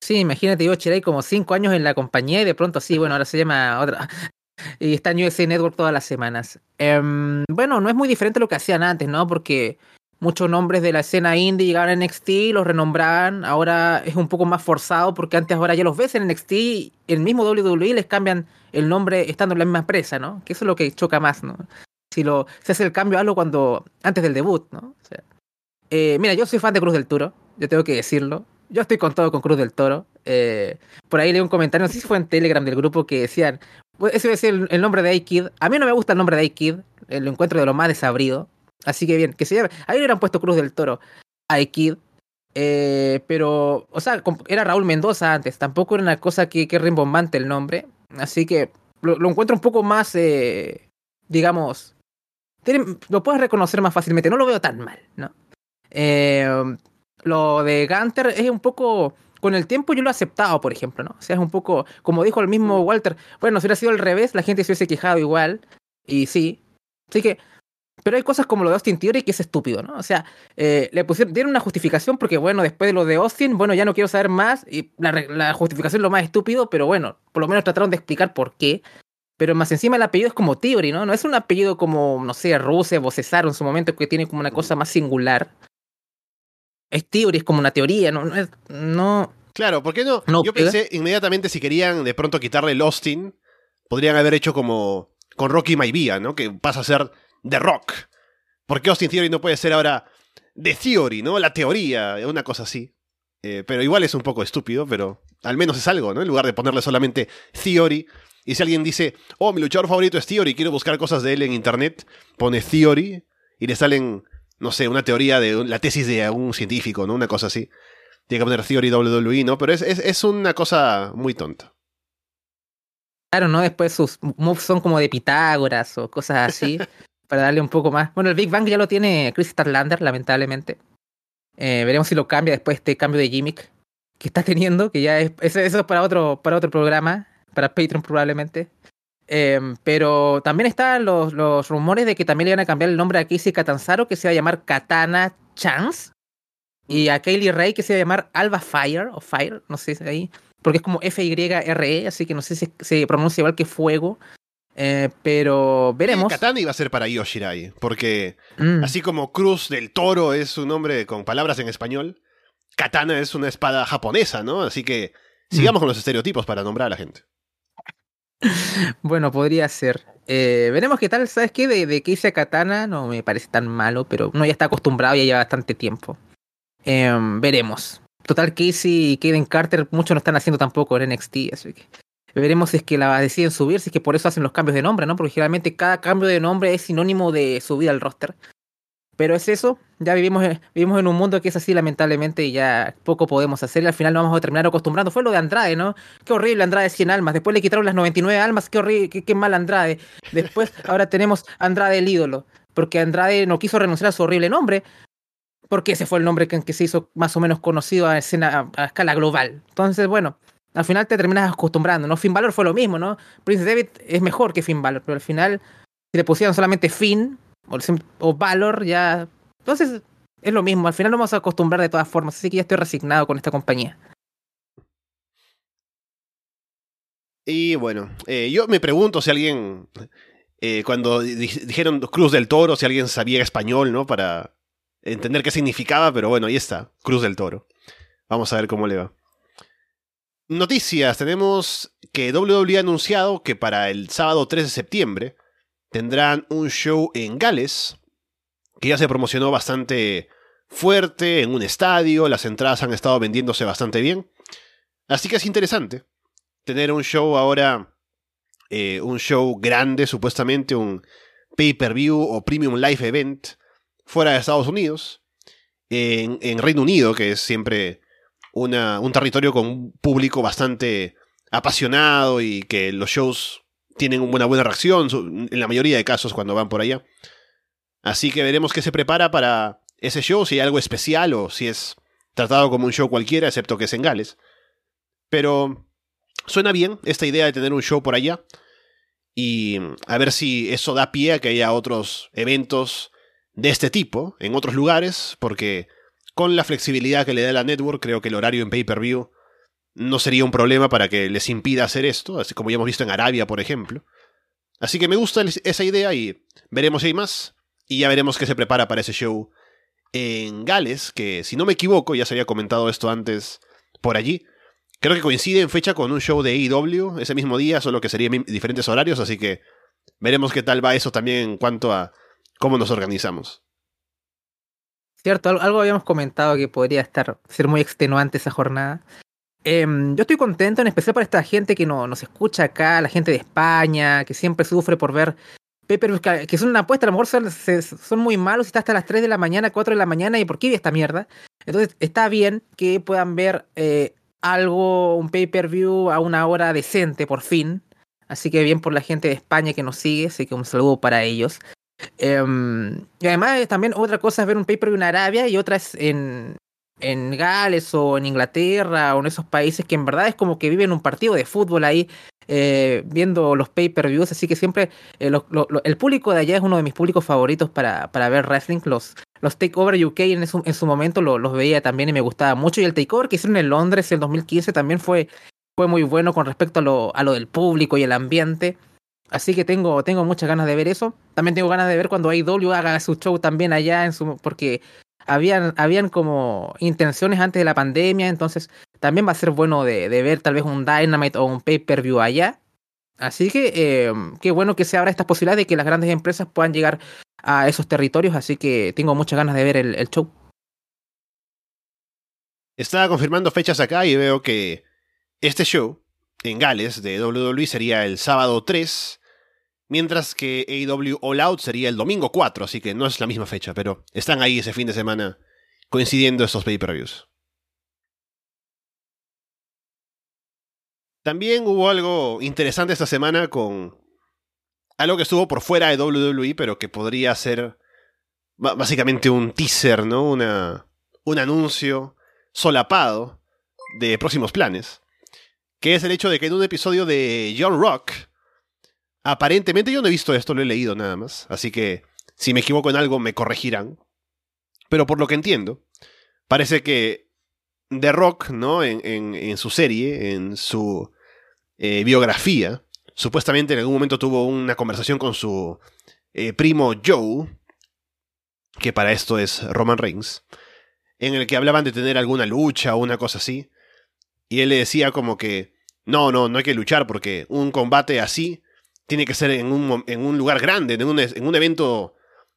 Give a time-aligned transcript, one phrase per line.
[0.00, 3.24] Sí, imagínate Yoshirai como cinco años en la compañía y de pronto sí, bueno, ahora
[3.24, 4.08] se llama otra.
[4.80, 6.58] Y está en USA Network todas las semanas.
[6.78, 9.24] Em, bueno, no es muy diferente a lo que hacían antes, ¿no?
[9.28, 9.78] Porque
[10.20, 14.44] muchos nombres de la escena indie llegaban a NXT, los renombraban, ahora es un poco
[14.44, 16.52] más forzado porque antes ahora ya los ves en NXT,
[17.06, 20.42] el mismo WWE les cambian el nombre estando en la misma empresa, ¿no?
[20.44, 21.56] Que eso es lo que choca más, ¿no?
[22.12, 24.94] Si lo se hace el cambio algo cuando antes del debut, ¿no?
[25.90, 28.44] Eh, mira, yo soy fan de Cruz del Toro, yo tengo que decirlo.
[28.70, 30.04] Yo estoy con todo con Cruz del Toro.
[30.26, 30.76] Eh,
[31.08, 33.60] por ahí leí un comentario, no sé si fue en Telegram del grupo, que decían,
[33.96, 35.46] pues, ese es el, el nombre de A-Kid.
[35.58, 36.74] A mí no me gusta el nombre de A-Kid,
[37.08, 38.48] lo encuentro de lo más desabrido.
[38.84, 39.70] Así que bien, que se llame.
[39.86, 41.00] Ahí le hubieran puesto Cruz del Toro
[41.48, 41.96] a Kid.
[42.54, 45.58] Eh, pero, o sea, era Raúl Mendoza antes.
[45.58, 47.86] Tampoco era una cosa que, que rimbombante el nombre.
[48.16, 50.88] Así que lo, encuentro un poco más, eh,
[51.28, 51.94] digamos,
[53.08, 54.30] lo puedes reconocer más fácilmente.
[54.30, 55.32] No lo veo tan mal, ¿no?
[55.90, 56.76] Eh,
[57.22, 59.14] lo de Gunter es un poco.
[59.40, 61.14] Con el tiempo yo lo he aceptado, por ejemplo, ¿no?
[61.16, 61.86] O sea, es un poco.
[62.02, 64.88] Como dijo el mismo Walter, bueno, si hubiera sido al revés, la gente se hubiese
[64.88, 65.60] quejado igual.
[66.04, 66.60] Y sí.
[67.08, 67.38] Así que
[68.02, 69.96] pero hay cosas como lo de Austin Theory que es estúpido, ¿no?
[69.96, 70.24] O sea,
[70.56, 73.84] eh, le pusieron, dieron una justificación porque, bueno, después de lo de Austin, bueno, ya
[73.84, 74.64] no quiero saber más.
[74.70, 77.96] Y la, la justificación es lo más estúpido, pero bueno, por lo menos trataron de
[77.96, 78.82] explicar por qué.
[79.36, 81.06] Pero más encima el apellido es como Theory, ¿no?
[81.06, 84.26] No es un apellido como, no sé, Rusev o Cesar en su momento que tiene
[84.26, 85.54] como una cosa más singular.
[86.90, 88.24] Es Theory, es como una teoría, ¿no?
[88.68, 89.32] No.
[89.52, 90.24] Claro, ¿por qué no?
[90.26, 93.34] no Yo pensé inmediatamente si querían de pronto quitarle el Austin,
[93.88, 96.34] podrían haber hecho como con Rocky Maivia, ¿no?
[96.34, 97.10] Que pasa a ser
[97.48, 97.92] The Rock.
[98.66, 100.04] ¿Por qué Austin Theory no puede ser ahora
[100.60, 101.38] The Theory, ¿no?
[101.38, 102.94] La teoría, una cosa así.
[103.42, 106.22] Eh, pero igual es un poco estúpido, pero al menos es algo, ¿no?
[106.22, 107.28] En lugar de ponerle solamente
[107.62, 108.06] Theory.
[108.44, 111.42] Y si alguien dice, oh, mi luchador favorito es Theory, quiero buscar cosas de él
[111.42, 113.24] en internet, pone Theory
[113.58, 114.24] y le salen,
[114.58, 117.14] no sé, una teoría de la tesis de un científico, ¿no?
[117.14, 117.68] Una cosa así.
[118.26, 119.56] Tiene que poner Theory WWE, ¿no?
[119.58, 121.74] Pero es, es, es una cosa muy tonta.
[123.30, 123.60] Claro, ¿no?
[123.60, 126.78] Después sus moves son como de Pitágoras o cosas así.
[127.28, 128.12] para darle un poco más.
[128.14, 130.78] Bueno, el Big Bang ya lo tiene Chris Starlander, lamentablemente.
[131.56, 133.70] Eh, veremos si lo cambia después este cambio de gimmick
[134.18, 135.32] que está teniendo, que ya es.
[135.40, 138.68] Eso, es para otro, para otro programa, para Patreon probablemente.
[139.26, 142.96] Em, pero también están los, los, rumores de que también le van a cambiar el
[142.96, 146.12] nombre a Casey Catanzaro, que se va a llamar Katana Chance.
[146.86, 149.98] Y a Kaylee Ray, que se va a llamar Alba Fire, o Fire, no sé
[150.06, 150.30] ahí.
[150.62, 154.18] Porque es como F-Y-R-E, así que no sé si se pronuncia igual que fuego.
[154.80, 156.28] Eh, pero veremos.
[156.28, 158.84] Katana iba a ser para Yoshirai, porque mm.
[158.84, 162.22] así como Cruz del Toro es un nombre con palabras en español,
[162.76, 164.62] Katana es una espada japonesa, ¿no?
[164.62, 165.12] Así que
[165.50, 165.82] sigamos mm.
[165.82, 167.24] con los estereotipos para nombrar a la gente.
[169.02, 170.06] Bueno, podría ser.
[170.28, 171.66] Eh, veremos qué tal, ¿sabes qué?
[171.66, 175.16] De, de que hice Katana no me parece tan malo, pero uno ya está acostumbrado
[175.16, 176.16] y ya lleva bastante tiempo.
[176.84, 178.00] Em, veremos.
[178.22, 181.82] Total, Casey y Kaden Carter muchos no están haciendo tampoco en NXT, así que
[182.34, 184.74] Veremos si es que la deciden subir, si es que por eso hacen los cambios
[184.74, 185.16] de nombre, ¿no?
[185.16, 188.36] Porque generalmente cada cambio de nombre es sinónimo de subir al roster.
[189.18, 190.44] Pero es eso, ya vivimos,
[190.76, 193.92] vivimos en un mundo que es así lamentablemente y ya poco podemos hacer y al
[193.92, 195.10] final nos vamos a terminar acostumbrando.
[195.10, 195.96] Fue lo de Andrade, ¿no?
[196.24, 199.54] Qué horrible Andrade 100 almas, después le quitaron las 99 almas, qué horrible, qué, mal
[199.54, 199.98] Andrade.
[200.30, 202.46] Después ahora tenemos Andrade el ídolo.
[202.74, 204.84] porque Andrade no quiso renunciar a su horrible nombre,
[205.68, 208.70] porque ese fue el nombre en que se hizo más o menos conocido a, escena,
[208.76, 209.62] a escala global.
[209.68, 210.38] Entonces, bueno,
[210.78, 212.16] al final te terminas acostumbrando, ¿no?
[212.16, 213.18] Finn Balor fue lo mismo, ¿no?
[213.42, 215.60] Prince David es mejor que Finn Balor, pero al final,
[216.12, 217.36] si le pusieron solamente Finn
[217.68, 217.78] o,
[218.20, 219.26] o Valor, ya.
[219.58, 220.02] Entonces,
[220.40, 222.60] es lo mismo, al final nos vamos a acostumbrar de todas formas, así que ya
[222.62, 223.98] estoy resignado con esta compañía.
[227.44, 229.88] Y bueno, eh, yo me pregunto si alguien,
[230.60, 234.06] eh, cuando dijeron Cruz del Toro, si alguien sabía español, ¿no?
[234.06, 234.54] Para
[235.02, 237.66] entender qué significaba, pero bueno, ahí está, Cruz del Toro.
[238.28, 239.12] Vamos a ver cómo le va.
[240.48, 245.36] Noticias, tenemos que WWE ha anunciado que para el sábado 3 de septiembre
[245.90, 247.98] tendrán un show en Gales,
[248.80, 250.28] que ya se promocionó bastante
[250.68, 254.30] fuerte en un estadio, las entradas han estado vendiéndose bastante bien.
[255.06, 256.04] Así que es interesante
[256.64, 257.94] tener un show ahora,
[258.70, 261.02] eh, un show grande supuestamente, un
[261.56, 263.48] pay-per-view o premium live event
[264.06, 265.22] fuera de Estados Unidos,
[265.90, 268.00] en, Reino Unido, que es siempre
[268.58, 271.14] un territorio con un público bastante
[271.50, 273.62] apasionado y que los shows
[273.96, 275.08] tienen una buena reacción
[275.50, 277.04] en la mayoría de casos cuando van por allá.
[278.02, 281.66] Así que veremos qué se prepara para ese show, si hay algo especial o si
[281.66, 281.96] es
[282.34, 284.38] tratado como un show cualquiera, excepto que es en Gales.
[285.28, 285.86] Pero
[286.46, 288.44] suena bien esta idea de tener un show por allá
[289.34, 293.10] y a ver si eso da pie a que haya otros eventos
[293.52, 295.88] de este tipo en otros lugares, porque
[296.38, 299.32] con la flexibilidad que le da la network, creo que el horario en pay-per-view
[299.94, 303.02] no sería un problema para que les impida hacer esto, así como ya hemos visto
[303.02, 304.04] en Arabia, por ejemplo.
[304.78, 307.56] Así que me gusta esa idea y veremos si hay más.
[307.88, 309.50] Y ya veremos qué se prepara para ese show
[310.12, 313.58] en Gales, que si no me equivoco, ya se había comentado esto antes
[314.00, 314.44] por allí.
[315.00, 318.08] Creo que coincide en fecha con un show de AEW ese mismo día, solo que
[318.08, 319.62] serían diferentes horarios, así que
[320.20, 322.12] veremos qué tal va eso también en cuanto a
[322.60, 323.64] cómo nos organizamos.
[325.28, 329.02] Cierto, algo habíamos comentado que podría estar ser muy extenuante esa jornada.
[329.62, 333.10] Em, yo estoy contento, en especial por esta gente que no, nos escucha acá, la
[333.10, 335.36] gente de España, que siempre sufre por ver
[335.86, 336.08] Pepe,
[336.46, 339.36] que son una apuesta, a lo son, muy malos está hasta las 3 de la
[339.36, 341.28] mañana, 4 de la mañana, ¿y por qué esta mierda?
[341.66, 347.42] Entonces está bien que puedan ver eh, algo, un pay-per-view a una hora decente, por
[347.42, 347.82] fin.
[348.28, 350.98] Así que bien por la gente de España que nos sigue, así que un saludo
[351.02, 351.60] para ellos.
[352.18, 355.94] Em, y además también otra cosa es ver un pay-per-view en Arabia y otra es
[355.94, 356.56] en,
[357.00, 360.70] en Gales o en Inglaterra o en esos países que en verdad es como que
[360.70, 362.08] viven un partido de fútbol ahí
[362.50, 364.88] eh, viendo los pay-per-views, así que siempre
[365.20, 365.30] eh,
[365.84, 368.80] el público de allá es uno de mis públicos favoritos para, para ver wrestling.
[368.84, 372.54] Los, los Takeover UK en su, en su momento los veía también y me gustaba
[372.54, 372.80] mucho.
[372.80, 375.28] Y el Takeover que hicieron en Londres en 2015 también fue,
[375.76, 378.78] fue muy bueno con respecto a lo, a lo del público y el ambiente.
[379.30, 381.14] Así que tengo, tengo muchas ganas de ver eso.
[381.34, 384.80] También tengo ganas de ver cuando AEW haga su show también allá, en su, porque
[385.26, 390.08] habían, habían como intenciones antes de la pandemia, entonces también va a ser bueno de,
[390.08, 392.60] ver tal vez un Dynamite o un pay-per-view allá.
[393.18, 396.48] Así que eh, qué bueno que se abra esta posibilidad de que las grandes empresas
[396.52, 396.98] puedan llegar
[397.42, 400.32] a esos territorios, así que tengo muchas ganas de ver el, el show.
[402.76, 404.84] Estaba confirmando fechas acá y veo que
[405.40, 406.00] este show
[406.44, 409.18] en Gales de WWE sería el sábado 3
[409.88, 413.46] Mientras que AEW All Out sería el domingo 4, así que no es la misma
[413.46, 415.38] fecha, pero están ahí ese fin de semana
[415.88, 417.26] coincidiendo estos pay-per-views.
[421.22, 423.98] También hubo algo interesante esta semana con
[424.98, 427.78] algo que estuvo por fuera de WWE, pero que podría ser
[428.56, 430.32] básicamente un teaser, ¿no?
[430.32, 432.14] Un anuncio
[432.52, 433.42] solapado
[433.98, 435.00] de próximos planes.
[435.80, 438.12] Que es el hecho de que en un episodio de John Rock,
[439.30, 441.46] Aparentemente yo no he visto esto, lo he leído nada más.
[441.50, 442.02] Así que
[442.34, 443.98] si me equivoco en algo me corregirán.
[444.88, 445.84] Pero por lo que entiendo,
[446.46, 447.28] parece que
[447.90, 448.82] The Rock, ¿no?
[448.82, 451.12] En, en, su serie, en su
[451.76, 452.82] eh, biografía,
[453.14, 455.78] supuestamente en algún momento tuvo una conversación con su
[456.32, 457.54] eh, primo Joe,
[458.80, 460.42] que para esto es Roman Reigns,
[461.18, 463.68] en el que hablaban de tener alguna lucha o una cosa así.
[464.48, 468.20] Y él le decía como que, no, no, no hay que luchar porque un combate
[468.20, 468.62] así
[469.06, 472.14] tiene que ser en un, en un lugar grande, en un, en un evento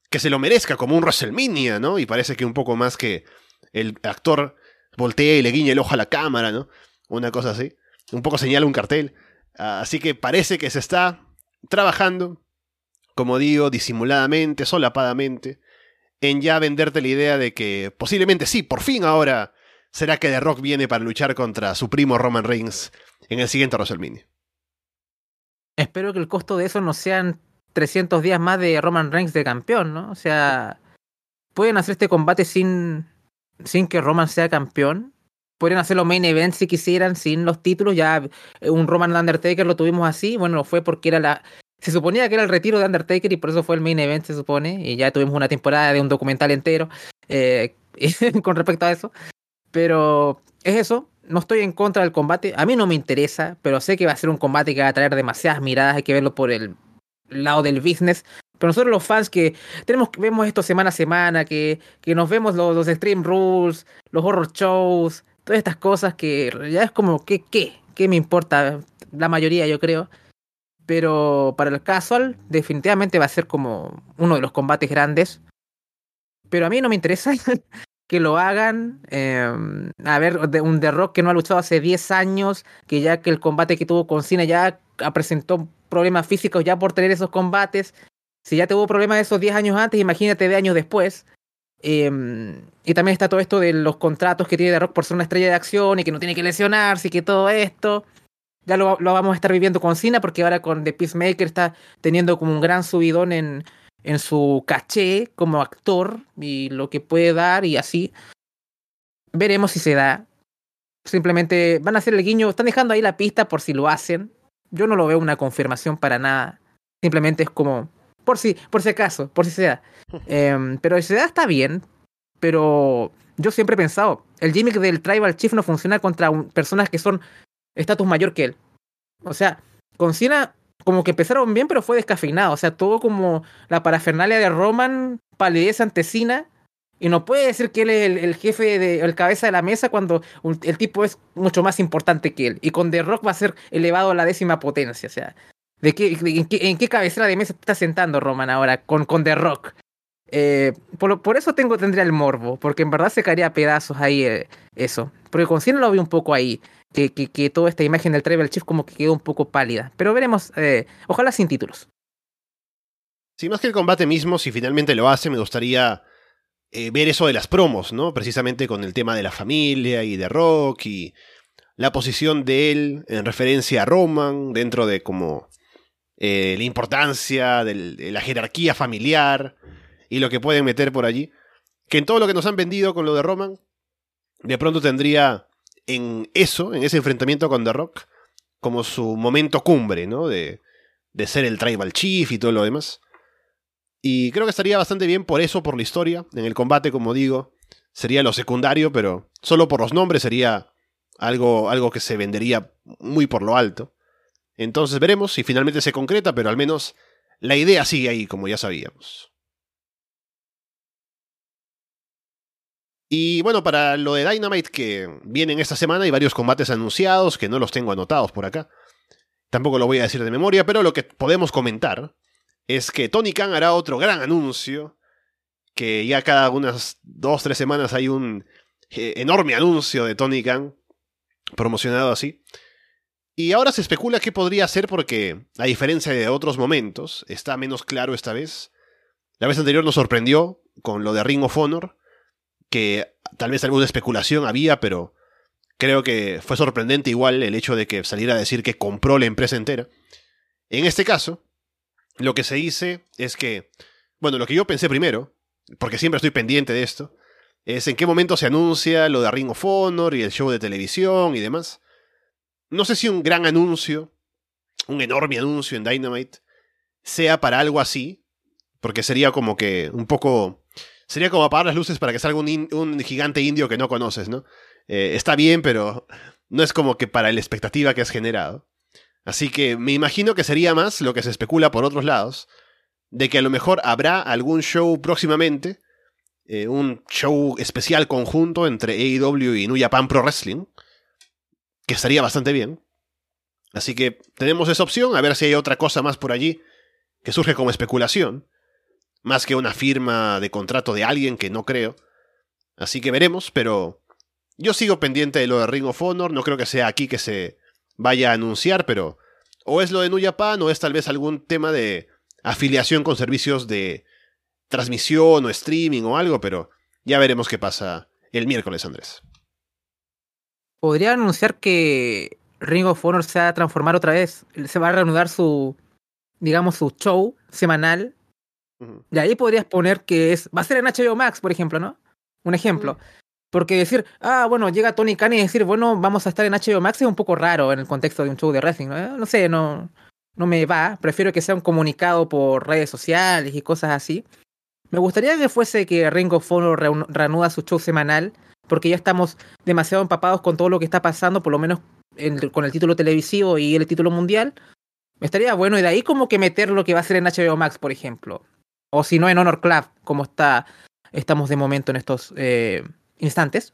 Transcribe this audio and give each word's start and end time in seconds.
que 0.10 0.20
se 0.20 0.30
lo 0.30 0.40
merezca, 0.40 0.76
como 0.76 0.96
un 0.96 1.04
WrestleMania, 1.04 1.80
¿no? 1.80 1.98
Y 1.98 2.06
parece 2.06 2.36
que 2.36 2.46
un 2.46 2.54
poco 2.54 2.76
más 2.76 2.98
que 2.98 3.24
el 3.72 3.98
actor 4.04 4.56
voltea 4.98 5.38
y 5.38 5.42
le 5.42 5.52
guiña 5.52 5.72
el 5.72 5.80
ojo 5.80 5.94
a 5.94 5.98
la 5.98 6.08
cámara, 6.08 6.52
¿no? 6.52 6.68
Una 7.08 7.32
cosa 7.32 7.52
así. 7.52 7.74
Un 8.12 8.22
poco 8.22 8.38
señala 8.38 8.66
un 8.66 8.74
cartel. 8.74 9.14
Así 9.58 10.00
que 10.00 10.16
parece 10.16 10.58
que 10.58 10.70
se 10.70 10.80
está 10.80 11.26
trabajando, 11.70 12.42
como 13.16 13.38
digo, 13.38 13.70
disimuladamente, 13.70 14.66
solapadamente, 14.66 15.62
en 16.20 16.42
ya 16.42 16.60
venderte 16.60 17.02
la 17.02 17.08
idea 17.08 17.38
de 17.38 17.54
que 17.54 17.94
posiblemente 17.98 18.46
sí, 18.46 18.64
por 18.64 18.82
fin 18.82 19.04
ahora 19.04 19.54
será 19.92 20.18
que 20.18 20.30
The 20.30 20.40
Rock 20.40 20.62
viene 20.62 20.88
para 20.88 21.04
luchar 21.04 21.36
contra 21.36 21.76
su 21.76 21.90
primo 21.90 22.18
Roman 22.18 22.44
Reigns 22.44 22.92
en 23.30 23.40
el 23.40 23.48
siguiente 23.48 23.76
WrestleMania. 23.78 24.26
Espero 25.78 26.14
que 26.14 26.20
el 26.20 26.28
costo 26.28 26.58
de 26.58 26.66
eso 26.66 26.82
no 26.82 26.94
sean 26.94 27.40
300 27.74 28.22
días 28.22 28.40
más 28.40 28.60
de 28.60 28.80
Roman 28.82 29.12
Reigns 29.12 29.34
de 29.34 29.44
campeón, 29.44 29.94
¿no? 29.94 30.12
O 30.12 30.16
sea, 30.16 30.80
pueden 31.54 31.78
hacer 31.78 31.94
este 31.94 32.10
combate 32.10 32.46
sin, 32.46 33.08
sin 33.64 33.88
que 33.88 34.02
Roman 34.02 34.28
sea 34.28 34.50
campeón. 34.50 35.14
Podrían 35.58 35.80
hacerlo 35.80 36.06
main 36.06 36.26
event 36.26 36.54
si 36.54 36.68
quisieran, 36.68 37.16
sin 37.16 37.46
los 37.46 37.62
títulos. 37.62 37.96
Ya 37.96 38.24
eh, 38.62 38.70
un 38.70 38.88
Roman 38.88 39.16
Undertaker 39.16 39.66
lo 39.66 39.76
tuvimos 39.76 40.08
así. 40.08 40.38
Bueno, 40.38 40.56
lo 40.56 40.64
fue 40.64 40.82
porque 40.82 41.10
era 41.10 41.20
la. 41.20 41.44
Se 41.80 41.92
suponía 41.92 42.28
que 42.30 42.36
era 42.36 42.44
el 42.44 42.50
retiro 42.50 42.80
de 42.80 42.86
Undertaker 42.86 43.32
y 43.32 43.38
por 43.38 43.50
eso 43.50 43.64
fue 43.64 43.76
el 43.76 43.82
main 43.82 44.00
event, 44.00 44.26
se 44.26 44.34
supone. 44.34 44.88
Y 44.88 44.98
ya 44.98 45.12
tuvimos 45.12 45.34
una 45.36 45.48
temporada 45.48 45.94
de 45.94 46.02
un 46.02 46.10
documental 46.10 46.52
entero 46.52 46.90
eh, 47.28 47.76
con 48.44 48.56
respecto 48.56 48.86
a 48.86 48.92
eso. 48.92 49.12
Pero 49.72 50.42
es 50.64 50.76
eso. 50.76 51.08
No 51.24 51.40
estoy 51.40 51.62
en 51.62 51.72
contra 51.72 52.04
del 52.04 52.12
combate. 52.12 52.54
A 52.58 52.66
mí 52.66 52.76
no 52.76 52.88
me 52.88 52.96
interesa, 52.96 53.58
pero 53.62 53.80
sé 53.80 53.98
que 53.98 54.06
va 54.06 54.12
a 54.12 54.18
ser 54.18 54.30
un 54.30 54.38
combate 54.38 54.76
que 54.76 54.82
va 54.82 54.90
a 54.90 54.94
traer 54.94 55.16
demasiadas 55.16 55.62
miradas. 55.62 55.96
Hay 55.96 56.04
que 56.04 56.14
verlo 56.14 56.36
por 56.36 56.52
el 56.52 56.76
lado 57.30 57.64
del 57.64 57.80
business. 57.80 58.26
Pero 58.58 58.70
nosotros 58.70 58.92
los 58.92 59.04
fans 59.04 59.30
que 59.30 59.56
tenemos 59.86 60.10
vemos 60.18 60.46
esto 60.46 60.62
semana 60.62 60.90
a 60.90 60.92
semana, 60.92 61.46
que, 61.46 61.80
que 62.02 62.14
nos 62.14 62.30
vemos 62.30 62.56
los, 62.56 62.76
los 62.76 62.88
stream 62.88 63.24
rules, 63.24 63.88
los 64.12 64.24
horror 64.24 64.52
shows, 64.52 65.24
todas 65.44 65.58
estas 65.58 65.78
cosas 65.78 66.14
que 66.14 66.52
ya 66.72 66.84
es 66.84 66.92
como, 66.92 67.26
¿qué, 67.26 67.44
qué? 67.50 67.74
¿Qué 67.96 68.08
me 68.08 68.16
importa? 68.16 68.82
La 69.12 69.30
mayoría, 69.30 69.68
yo 69.68 69.80
creo. 69.80 70.10
Pero 70.86 71.56
para 71.58 71.70
el 71.70 71.82
casual, 71.82 72.38
definitivamente 72.50 73.20
va 73.20 73.26
a 73.26 73.30
ser 73.30 73.48
como 73.48 74.04
uno 74.18 74.36
de 74.36 74.42
los 74.42 74.52
combates 74.52 74.90
grandes. 74.90 75.42
Pero 76.50 76.66
a 76.66 76.70
mí 76.70 76.82
no 76.82 76.90
me 76.90 76.96
interesa 76.96 77.32
que 78.12 78.20
lo 78.20 78.38
hagan. 78.38 79.00
Eh, 79.10 79.50
a 80.04 80.20
ver, 80.20 80.38
un 80.62 80.82
The 80.82 80.92
Rock 80.92 81.16
que 81.16 81.24
no 81.24 81.30
ha 81.30 81.34
luchado 81.34 81.62
hace 81.62 81.80
10 81.80 82.12
años, 82.12 82.66
que 82.86 83.00
ya 83.00 83.22
que 83.22 83.30
el 83.30 83.40
combate 83.40 83.78
que 83.78 83.86
tuvo 83.86 84.06
con 84.06 84.22
Cena 84.22 84.44
ya 84.44 84.82
presentó 85.14 85.70
problemas 85.88 86.28
físicos 86.28 86.66
ya 86.66 86.78
por 86.78 86.92
tener 86.92 87.10
esos 87.12 87.30
combates. 87.30 87.94
Si 88.44 88.58
ya 88.58 88.68
tuvo 88.68 88.86
problemas 88.86 89.18
esos 89.20 89.40
10 89.40 89.56
años 89.56 89.78
antes, 89.78 89.98
imagínate 89.98 90.50
de 90.50 90.58
años 90.58 90.76
después. 90.76 91.26
Eh, 91.84 92.12
y 92.84 92.94
también 92.94 93.14
está 93.14 93.30
todo 93.30 93.40
esto 93.40 93.62
de 93.62 93.72
los 93.72 93.96
contratos 93.96 94.46
que 94.46 94.58
tiene 94.58 94.74
The 94.74 94.80
Rock 94.80 94.92
por 94.92 95.06
ser 95.06 95.16
una 95.16 95.24
estrella 95.24 95.48
de 95.48 95.54
acción 95.54 96.00
y 96.00 96.04
que 96.04 96.12
no 96.12 96.20
tiene 96.20 96.36
que 96.36 96.44
lesionarse 96.44 97.08
y 97.08 97.12
que 97.12 97.22
todo 97.22 97.50
esto. 97.50 98.04
Ya 98.66 98.76
lo, 98.76 98.98
lo 99.00 99.14
vamos 99.14 99.32
a 99.32 99.36
estar 99.36 99.54
viviendo 99.54 99.80
con 99.80 99.96
Cena 99.96 100.20
porque 100.20 100.44
ahora 100.44 100.62
con 100.62 100.84
The 100.84 100.92
Peacemaker 100.92 101.48
está 101.48 101.76
teniendo 102.02 102.38
como 102.38 102.52
un 102.52 102.60
gran 102.60 102.84
subidón 102.84 103.32
en, 103.32 103.64
en 104.04 104.20
su 104.20 104.64
caché 104.66 105.32
como 105.36 105.62
actor 105.62 106.20
y 106.40 106.70
lo 106.70 106.90
que 106.90 107.02
puede 107.02 107.34
dar 107.34 107.66
y 107.66 107.78
así. 107.78 108.14
Veremos 109.34 109.72
si 109.72 109.80
se 109.80 109.94
da. 109.94 110.26
Simplemente 111.06 111.80
van 111.82 111.96
a 111.96 112.00
hacer 112.00 112.14
el 112.14 112.24
guiño, 112.24 112.50
están 112.50 112.66
dejando 112.66 112.94
ahí 112.94 113.02
la 113.02 113.18
pista 113.18 113.48
por 113.48 113.62
si 113.62 113.74
lo 113.74 113.88
hacen. 113.88 114.32
Yo 114.70 114.88
no 114.88 114.96
lo 114.96 115.08
veo 115.08 115.20
una 115.20 115.36
confirmación 115.36 115.98
para 115.98 116.20
nada. 116.20 116.60
Simplemente 117.02 117.44
es 117.44 117.50
como, 117.50 117.90
por 118.24 118.38
si, 118.38 118.56
por 118.70 118.82
si 118.82 118.90
acaso, 118.90 119.30
por 119.30 119.46
si 119.46 119.52
se 119.52 119.64
da. 119.64 119.82
Eh, 120.28 120.78
pero 120.82 120.98
si 120.98 121.04
se 121.04 121.16
da 121.16 121.24
está 121.24 121.46
bien, 121.46 121.84
pero 122.42 123.14
yo 123.38 123.50
siempre 123.50 123.76
he 123.76 123.78
pensado, 123.78 124.26
el 124.42 124.52
gimmick 124.52 124.76
del 124.76 125.02
Tribal 125.02 125.38
Chief 125.38 125.54
no 125.54 125.64
funciona 125.64 126.00
contra 126.00 126.30
un, 126.30 126.50
personas 126.50 126.90
que 126.90 127.00
son 127.00 127.22
estatus 127.76 128.06
mayor 128.06 128.34
que 128.34 128.46
él. 128.46 128.56
O 129.24 129.34
sea, 129.34 129.60
con 129.96 130.14
Cena 130.14 130.54
como 130.84 131.04
que 131.04 131.12
empezaron 131.12 131.54
bien, 131.54 131.68
pero 131.68 131.82
fue 131.82 131.96
descafeinado. 131.96 132.54
O 132.54 132.58
sea, 132.58 132.72
todo 132.72 133.00
como 133.00 133.44
la 133.70 133.84
parafernalia 133.84 134.40
de 134.40 134.50
Roman 134.50 135.20
palidez 135.38 135.82
ante 135.82 136.04
Cena. 136.04 136.46
Y 137.00 137.10
no 137.10 137.26
puede 137.26 137.48
decir 137.48 137.72
que 137.72 137.82
él 137.82 137.90
es 137.90 138.06
el, 138.06 138.18
el 138.20 138.36
jefe, 138.36 138.78
de, 138.78 139.00
el 139.00 139.16
cabeza 139.16 139.48
de 139.48 139.52
la 139.52 139.64
mesa 139.64 139.90
cuando 139.90 140.22
el 140.62 140.78
tipo 140.78 141.04
es 141.04 141.18
mucho 141.34 141.64
más 141.64 141.80
importante 141.80 142.36
que 142.36 142.48
él. 142.48 142.60
Y 142.62 142.70
con 142.70 142.92
The 142.92 143.02
Rock 143.02 143.26
va 143.26 143.32
a 143.32 143.36
ser 143.36 143.56
elevado 143.72 144.12
a 144.12 144.16
la 144.16 144.24
décima 144.24 144.60
potencia. 144.60 145.08
O 145.08 145.12
sea, 145.12 145.36
¿de 145.82 145.96
qué, 145.96 146.16
en, 146.22 146.46
qué, 146.46 146.60
en, 146.70 146.78
cabecera 146.78 147.26
de 147.26 147.38
mesa 147.38 147.54
está 147.54 147.74
sentando 147.74 148.20
Roman 148.20 148.52
ahora 148.52 148.84
con, 148.84 149.06
con 149.06 149.24
The 149.24 149.34
Rock? 149.34 149.74
Eh, 150.28 150.74
por, 151.00 151.24
por, 151.24 151.38
eso 151.38 151.56
tengo, 151.56 151.78
tendría 151.78 152.04
el 152.04 152.12
morbo, 152.12 152.58
porque 152.58 152.84
en 152.84 152.92
verdad 152.92 153.10
se 153.10 153.24
caería 153.24 153.48
a 153.48 153.54
pedazos 153.54 153.98
ahí 153.98 154.24
eh, 154.24 154.48
eso. 154.76 155.12
Porque 155.32 155.48
con 155.48 155.60
Cena 155.60 155.80
lo 155.80 155.90
vi 155.90 155.98
un 155.98 156.08
poco 156.08 156.36
ahí, 156.36 156.62
que, 156.94 157.14
que, 157.14 157.28
que, 157.28 157.50
toda 157.50 157.70
esta 157.70 157.84
imagen 157.84 158.12
del 158.12 158.24
Tribal 158.24 158.50
Chief 158.50 158.64
como 158.64 158.86
que 158.86 158.96
quedó 158.96 159.14
un 159.14 159.20
poco 159.20 159.50
pálida. 159.50 159.92
Pero 159.98 160.14
veremos, 160.14 160.52
eh, 160.56 160.88
ojalá 161.08 161.32
sin 161.32 161.48
títulos. 161.48 161.90
Sí, 163.38 163.50
más 163.50 163.60
que 163.60 163.68
el 163.68 163.74
combate 163.74 164.06
mismo, 164.06 164.38
si 164.38 164.52
finalmente 164.52 164.94
lo 164.96 165.10
hace, 165.10 165.30
me 165.30 165.40
gustaría 165.40 166.04
eh, 166.72 166.92
ver 166.92 167.08
eso 167.08 167.28
de 167.28 167.34
las 167.34 167.48
promos, 167.48 167.92
¿no? 167.92 168.14
Precisamente 168.14 168.68
con 168.68 168.84
el 168.84 168.94
tema 168.94 169.16
de 169.16 169.24
la 169.24 169.32
familia 169.32 170.04
y 170.04 170.16
de 170.16 170.30
Rock 170.30 170.86
y 170.86 171.14
la 171.76 171.92
posición 171.92 172.46
de 172.46 172.72
él 172.72 173.04
en 173.08 173.26
referencia 173.26 173.82
a 173.82 173.86
Roman 173.86 174.54
dentro 174.54 174.86
de 174.86 175.02
como 175.02 175.50
eh, 176.18 176.56
la 176.58 176.64
importancia 176.64 177.64
de 177.64 177.74
la 178.12 178.22
jerarquía 178.22 178.76
familiar 178.76 179.56
y 180.08 180.20
lo 180.20 180.30
que 180.30 180.40
pueden 180.40 180.64
meter 180.64 180.92
por 180.92 181.06
allí. 181.06 181.32
Que 181.90 181.98
en 181.98 182.06
todo 182.06 182.20
lo 182.20 182.28
que 182.28 182.34
nos 182.34 182.46
han 182.46 182.56
vendido 182.56 182.94
con 182.94 183.06
lo 183.06 183.16
de 183.16 183.24
Roman, 183.24 183.60
de 184.44 184.58
pronto 184.58 184.80
tendría 184.82 185.48
en 185.88 186.30
eso, 186.34 186.74
en 186.74 186.84
ese 186.84 186.98
enfrentamiento 186.98 187.50
con 187.50 187.64
The 187.64 187.74
Rock, 187.74 188.06
como 188.60 188.84
su 188.84 189.16
momento 189.16 189.64
cumbre, 189.64 190.08
¿no? 190.08 190.28
De, 190.28 190.62
de 191.14 191.28
ser 191.28 191.46
el 191.46 191.58
Tribal 191.58 191.94
Chief 191.94 192.32
y 192.32 192.38
todo 192.38 192.52
lo 192.52 192.64
demás. 192.64 193.02
Y 194.02 194.32
creo 194.32 194.46
que 194.46 194.52
estaría 194.52 194.78
bastante 194.78 195.08
bien 195.08 195.26
por 195.26 195.42
eso, 195.42 195.62
por 195.62 195.76
la 195.76 195.84
historia. 195.84 196.26
En 196.34 196.46
el 196.46 196.54
combate, 196.54 196.92
como 196.92 197.14
digo, 197.14 197.56
sería 197.94 198.24
lo 198.24 198.34
secundario, 198.34 198.92
pero 198.92 199.30
solo 199.42 199.68
por 199.68 199.82
los 199.82 199.94
nombres 199.94 200.24
sería 200.24 200.74
algo, 201.20 201.70
algo 201.70 201.92
que 201.92 202.00
se 202.00 202.18
vendería 202.18 202.74
muy 203.00 203.28
por 203.28 203.44
lo 203.44 203.58
alto. 203.58 203.94
Entonces 204.58 205.00
veremos 205.00 205.34
si 205.34 205.44
finalmente 205.44 205.82
se 205.82 205.92
concreta, 205.92 206.34
pero 206.34 206.50
al 206.50 206.58
menos 206.58 206.96
la 207.40 207.56
idea 207.56 207.86
sigue 207.86 208.10
ahí, 208.10 208.28
como 208.28 208.48
ya 208.48 208.58
sabíamos. 208.58 209.31
Y 213.14 213.42
bueno, 213.42 213.62
para 213.62 213.98
lo 213.98 214.14
de 214.14 214.26
Dynamite 214.26 214.72
que 214.72 215.20
viene 215.24 215.52
en 215.52 215.60
esta 215.60 215.76
semana 215.76 216.06
hay 216.06 216.12
varios 216.12 216.34
combates 216.34 216.70
anunciados 216.70 217.38
que 217.38 217.50
no 217.50 217.60
los 217.60 217.70
tengo 217.70 217.92
anotados 217.92 218.32
por 218.32 218.46
acá. 218.46 218.70
Tampoco 219.50 219.78
lo 219.78 219.86
voy 219.86 220.00
a 220.00 220.04
decir 220.04 220.24
de 220.24 220.32
memoria, 220.32 220.66
pero 220.66 220.82
lo 220.82 220.94
que 220.94 221.04
podemos 221.04 221.52
comentar 221.52 222.16
es 222.68 222.90
que 222.90 223.10
Tony 223.10 223.34
Khan 223.34 223.54
hará 223.54 223.74
otro 223.74 223.98
gran 223.98 224.22
anuncio, 224.22 224.98
que 225.76 226.08
ya 226.08 226.22
cada 226.22 226.50
unas 226.52 227.00
dos, 227.04 227.44
tres 227.44 227.58
semanas 227.58 227.92
hay 227.92 228.08
un 228.08 228.46
eh, 228.90 229.16
enorme 229.18 229.56
anuncio 229.56 230.06
de 230.06 230.16
Tony 230.16 230.42
Khan 230.42 230.74
promocionado 231.58 232.14
así. 232.14 232.46
Y 233.36 233.52
ahora 233.52 233.74
se 233.74 233.82
especula 233.82 234.22
qué 234.22 234.32
podría 234.32 234.70
ser 234.70 234.88
porque, 234.88 235.48
a 235.58 235.66
diferencia 235.66 236.14
de 236.14 236.30
otros 236.30 236.58
momentos, 236.58 237.26
está 237.28 237.58
menos 237.58 237.84
claro 237.84 238.14
esta 238.14 238.32
vez. 238.32 238.72
La 239.38 239.48
vez 239.48 239.60
anterior 239.60 239.84
nos 239.84 239.96
sorprendió 239.96 240.62
con 240.82 241.04
lo 241.04 241.12
de 241.12 241.26
Ring 241.26 241.44
of 241.44 241.58
Honor, 241.58 241.98
que 242.72 243.14
tal 243.38 243.52
vez 243.52 243.64
alguna 243.64 243.86
especulación 243.86 244.48
había, 244.48 244.80
pero 244.80 245.14
creo 245.78 246.02
que 246.02 246.40
fue 246.42 246.58
sorprendente 246.58 247.12
igual 247.12 247.44
el 247.44 247.54
hecho 247.54 247.76
de 247.76 247.86
que 247.86 248.04
saliera 248.04 248.34
a 248.34 248.38
decir 248.38 248.64
que 248.64 248.78
compró 248.78 249.20
la 249.20 249.26
empresa 249.26 249.58
entera. 249.58 249.88
En 250.70 250.86
este 250.86 251.06
caso, 251.06 251.44
lo 252.18 252.34
que 252.34 252.44
se 252.44 252.56
dice 252.56 253.06
es 253.18 253.36
que, 253.36 253.70
bueno, 254.20 254.38
lo 254.38 254.48
que 254.48 254.56
yo 254.56 254.66
pensé 254.66 254.90
primero, 254.90 255.36
porque 255.78 255.98
siempre 255.98 256.18
estoy 256.18 256.32
pendiente 256.32 256.74
de 256.74 256.82
esto, 256.82 257.16
es 257.66 257.88
en 257.88 257.96
qué 257.96 258.06
momento 258.06 258.38
se 258.38 258.48
anuncia 258.48 259.10
lo 259.10 259.22
de 259.22 259.32
Ring 259.32 259.52
of 259.52 259.64
Honor 259.64 260.16
y 260.16 260.24
el 260.24 260.32
show 260.32 260.50
de 260.50 260.60
televisión 260.60 261.36
y 261.36 261.40
demás. 261.40 261.82
No 262.70 262.86
sé 262.86 262.96
si 262.96 263.10
un 263.10 263.22
gran 263.22 263.46
anuncio, 263.46 264.14
un 264.88 265.02
enorme 265.02 265.38
anuncio 265.38 265.78
en 265.78 265.84
Dynamite, 265.84 266.40
sea 267.04 267.42
para 267.42 267.60
algo 267.60 267.82
así, 267.82 268.24
porque 268.80 269.04
sería 269.04 269.32
como 269.32 269.58
que 269.58 269.92
un 269.94 270.08
poco 270.08 270.61
sería 271.12 271.30
como 271.30 271.44
apagar 271.44 271.66
las 271.66 271.76
luces 271.76 272.00
para 272.00 272.14
que 272.14 272.20
salga 272.20 272.40
un, 272.40 273.00
gigante 273.02 273.42
indio 273.42 273.68
que 273.68 273.78
no 273.78 273.90
conoces, 273.90 274.30
¿no? 274.30 274.46
Eh, 274.88 275.12
está 275.16 275.36
bien, 275.36 275.62
pero 275.62 276.08
no 276.48 276.64
es 276.64 276.72
como 276.72 276.98
que 276.98 277.06
para 277.06 277.34
la 277.34 277.40
expectativa 277.40 277.94
que 277.94 278.00
has 278.00 278.10
generado. 278.10 278.70
Así 279.26 279.50
que 279.50 279.76
me 279.76 279.92
imagino 279.92 280.36
que 280.36 280.46
sería 280.46 280.74
más 280.74 281.02
lo 281.02 281.14
que 281.14 281.22
se 281.22 281.30
especula 281.30 281.70
por 281.70 281.84
otros 281.84 282.06
lados, 282.06 282.48
de 283.10 283.28
que 283.28 283.40
a 283.40 283.42
lo 283.42 283.50
mejor 283.50 283.82
habrá 283.84 284.22
algún 284.22 284.62
show 284.62 285.02
próximamente, 285.02 285.80
eh, 286.46 286.70
un 286.70 287.04
show 287.10 287.58
especial 287.60 288.08
conjunto 288.08 288.66
entre 288.66 288.94
AEW 288.94 289.56
y 289.56 289.68
New 289.68 289.78
Japan 289.78 290.08
Pro 290.08 290.22
Wrestling, 290.24 290.64
que 291.88 291.96
estaría 291.96 292.22
bastante 292.22 292.54
bien. 292.54 292.82
Así 293.74 293.96
que 293.96 294.18
tenemos 294.36 294.70
esa 294.70 294.84
opción, 294.84 295.18
a 295.18 295.22
ver 295.22 295.36
si 295.36 295.44
hay 295.44 295.56
otra 295.56 295.76
cosa 295.76 296.02
más 296.02 296.16
por 296.16 296.32
allí 296.32 296.62
que 297.22 297.34
surge 297.34 297.54
como 297.54 297.70
especulación 297.70 298.48
más 299.24 299.46
que 299.46 299.56
una 299.56 299.74
firma 299.74 300.40
de 300.40 300.52
contrato 300.52 300.94
de 300.94 301.04
alguien 301.04 301.38
que 301.38 301.50
no 301.50 301.66
creo. 301.66 301.96
Así 302.78 303.02
que 303.02 303.12
veremos, 303.12 303.52
pero 303.52 304.02
yo 304.58 304.74
sigo 304.74 305.00
pendiente 305.00 305.40
de 305.40 305.48
lo 305.48 305.60
de 305.60 305.68
Ring 305.68 305.86
of 305.86 306.02
Honor, 306.02 306.32
no 306.32 306.44
creo 306.44 306.58
que 306.58 306.66
sea 306.66 306.88
aquí 306.88 307.08
que 307.08 307.18
se 307.18 307.58
vaya 307.98 308.32
a 308.32 308.34
anunciar, 308.34 308.86
pero 308.86 309.18
o 309.66 309.82
es 309.82 309.92
lo 309.92 310.02
de 310.02 310.10
New 310.10 310.22
Japan 310.22 310.62
o 310.62 310.70
es 310.70 310.80
tal 310.80 310.94
vez 310.94 311.08
algún 311.08 311.46
tema 311.46 311.72
de 311.72 312.08
afiliación 312.44 313.04
con 313.04 313.16
servicios 313.16 313.68
de 313.68 314.06
transmisión 314.68 315.46
o 315.46 315.50
streaming 315.50 316.04
o 316.04 316.18
algo, 316.18 316.42
pero 316.42 316.70
ya 317.04 317.20
veremos 317.20 317.48
qué 317.48 317.60
pasa 317.60 318.08
el 318.32 318.48
miércoles, 318.48 318.86
Andrés. 318.86 319.22
Podría 320.80 321.14
anunciar 321.14 321.60
que 321.60 322.40
Ring 322.60 322.86
of 322.86 323.04
Honor 323.04 323.24
se 323.24 323.40
va 323.40 323.50
a 323.50 323.54
transformar 323.54 323.96
otra 323.96 324.14
vez, 324.14 324.46
se 324.66 324.80
va 324.80 324.90
a 324.90 324.92
reanudar 324.94 325.30
su, 325.30 325.76
digamos, 326.40 326.76
su 326.76 326.90
show 326.92 327.36
semanal. 327.50 328.16
Y 329.12 329.20
ahí 329.20 329.36
podrías 329.36 329.66
poner 329.66 330.02
que 330.06 330.34
es. 330.34 330.50
Va 330.56 330.62
a 330.62 330.64
ser 330.64 330.78
en 330.78 330.86
HBO 330.86 331.16
Max, 331.16 331.40
por 331.42 331.52
ejemplo, 331.52 331.80
¿no? 331.80 331.98
Un 332.44 332.56
ejemplo. 332.56 332.98
Porque 333.52 333.78
decir, 333.78 334.06
ah, 334.22 334.46
bueno, 334.50 334.70
llega 334.70 334.96
Tony 334.96 335.16
Khan 335.16 335.34
y 335.34 335.38
decir, 335.42 335.64
bueno, 335.66 335.98
vamos 336.00 336.26
a 336.26 336.30
estar 336.30 336.46
en 336.46 336.54
HBO 336.54 336.80
Max 336.82 337.02
es 337.02 337.08
un 337.08 337.16
poco 337.16 337.36
raro 337.36 337.74
en 337.74 337.80
el 337.80 337.88
contexto 337.88 338.24
de 338.24 338.30
un 338.30 338.38
show 338.38 338.52
de 338.52 338.60
wrestling, 338.62 338.88
¿no? 338.88 339.18
No 339.18 339.26
sé, 339.26 339.50
no, 339.50 339.90
no 340.36 340.48
me 340.48 340.66
va. 340.66 340.98
Prefiero 341.02 341.34
que 341.34 341.42
sea 341.42 341.54
un 341.56 341.62
comunicado 341.62 342.30
por 342.30 342.66
redes 342.68 342.90
sociales 342.90 343.54
y 343.54 343.62
cosas 343.62 343.92
así. 343.92 344.24
Me 344.90 345.00
gustaría 345.00 345.38
que 345.38 345.50
fuese 345.50 345.86
que 345.86 346.10
Ring 346.10 346.32
of 346.34 346.50
Honor 346.52 346.82
reunu- 346.82 347.06
reanuda 347.10 347.50
su 347.50 347.62
show 347.62 347.78
semanal, 347.80 348.34
porque 348.68 348.90
ya 348.90 348.96
estamos 348.96 349.38
demasiado 349.66 350.02
empapados 350.02 350.42
con 350.42 350.56
todo 350.58 350.70
lo 350.70 350.80
que 350.80 350.86
está 350.86 351.02
pasando, 351.02 351.44
por 351.44 351.52
lo 351.52 351.60
menos 351.60 351.80
en- 352.16 352.50
con 352.50 352.64
el 352.66 352.72
título 352.72 352.96
televisivo 352.96 353.58
y 353.58 353.76
el 353.76 353.86
título 353.86 354.12
mundial. 354.12 354.54
Estaría 355.20 355.54
bueno, 355.54 355.78
y 355.78 355.82
de 355.82 355.88
ahí 355.90 356.02
como 356.02 356.28
que 356.28 356.40
meter 356.40 356.70
lo 356.72 356.84
que 356.84 356.94
va 356.94 357.02
a 357.02 357.04
ser 357.04 357.18
en 357.18 357.26
HBO 357.28 357.56
Max, 357.58 357.78
por 357.78 357.92
ejemplo. 357.92 358.44
O 358.92 359.04
si 359.04 359.20
no, 359.20 359.30
en 359.30 359.38
Honor 359.38 359.62
Club, 359.62 359.86
como 360.04 360.24
está, 360.24 360.66
estamos 361.12 361.50
de 361.50 361.56
momento 361.56 361.92
en 361.92 361.96
estos 361.96 362.34
eh, 362.36 362.84
instantes. 363.18 363.74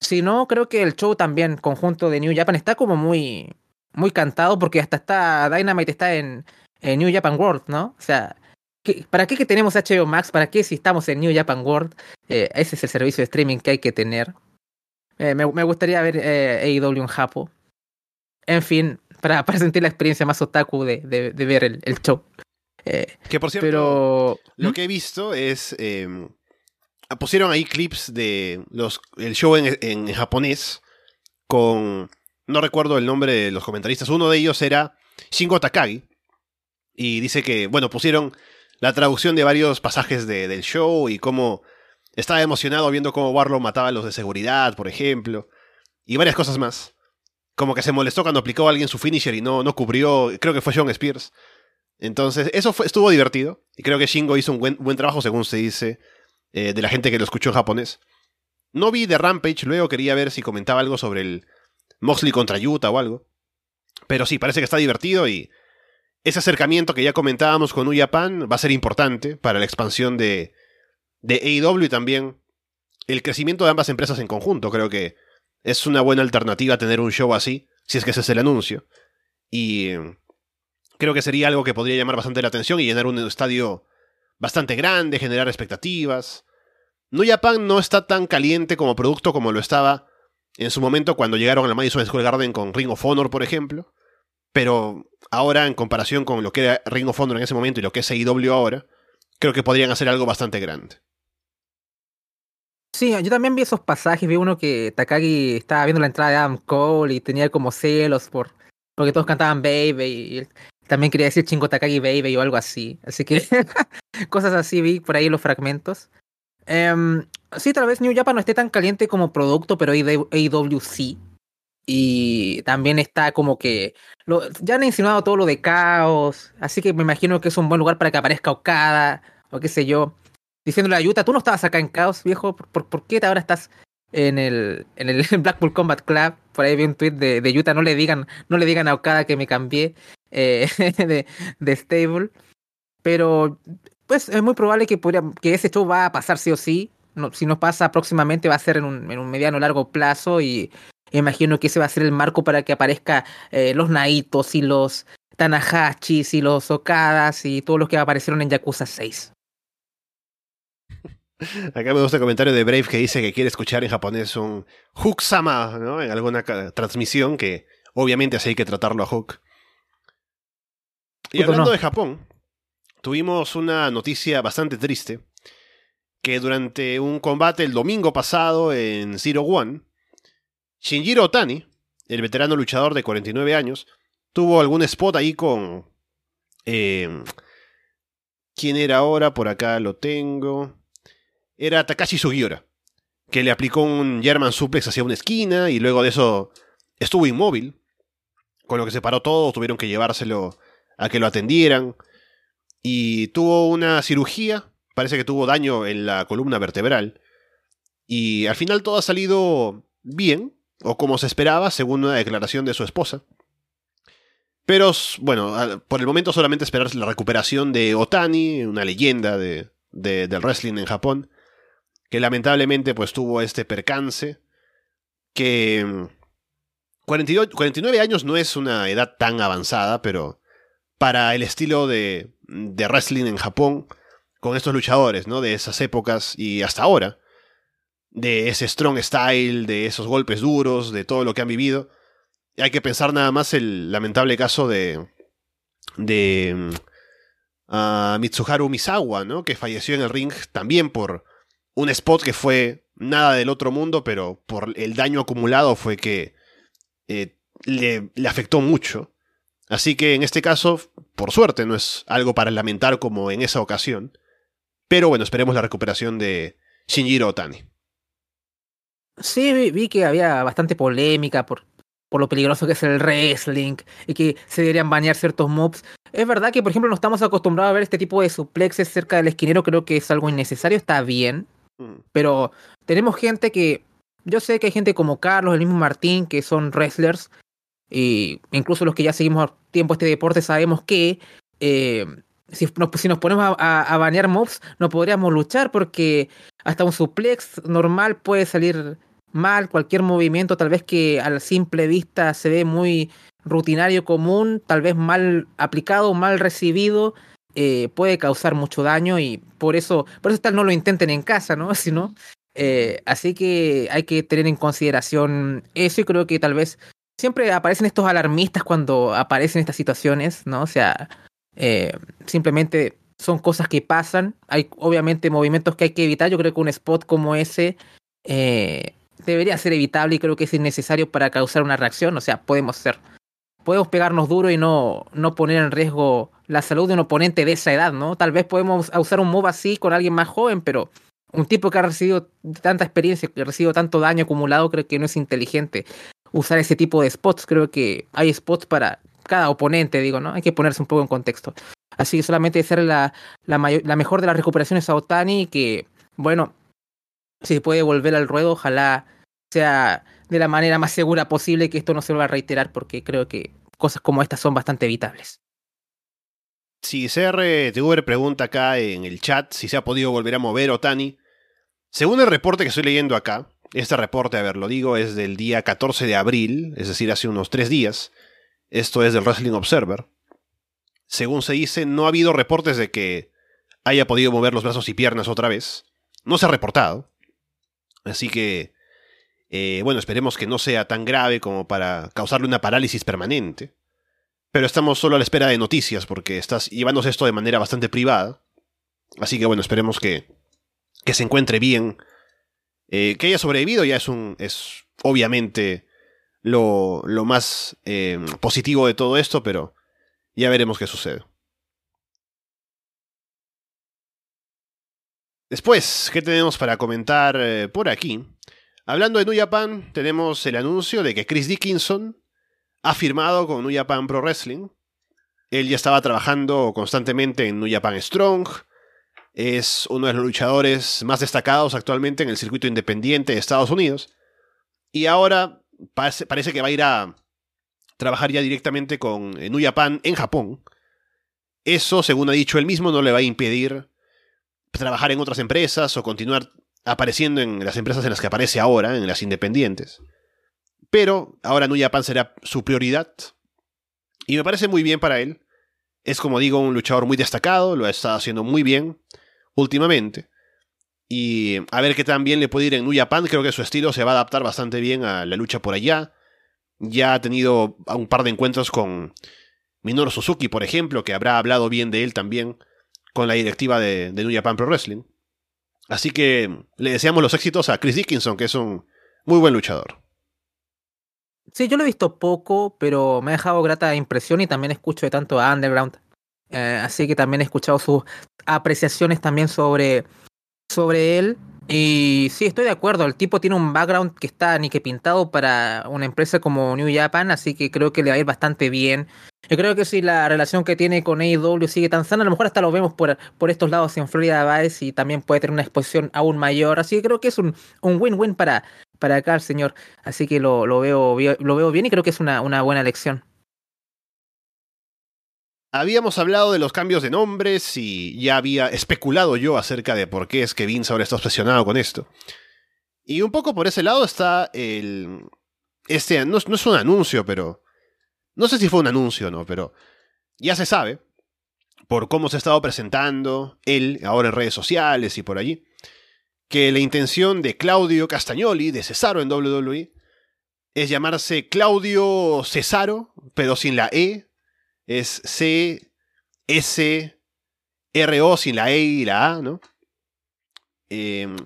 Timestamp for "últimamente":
459.54-460.28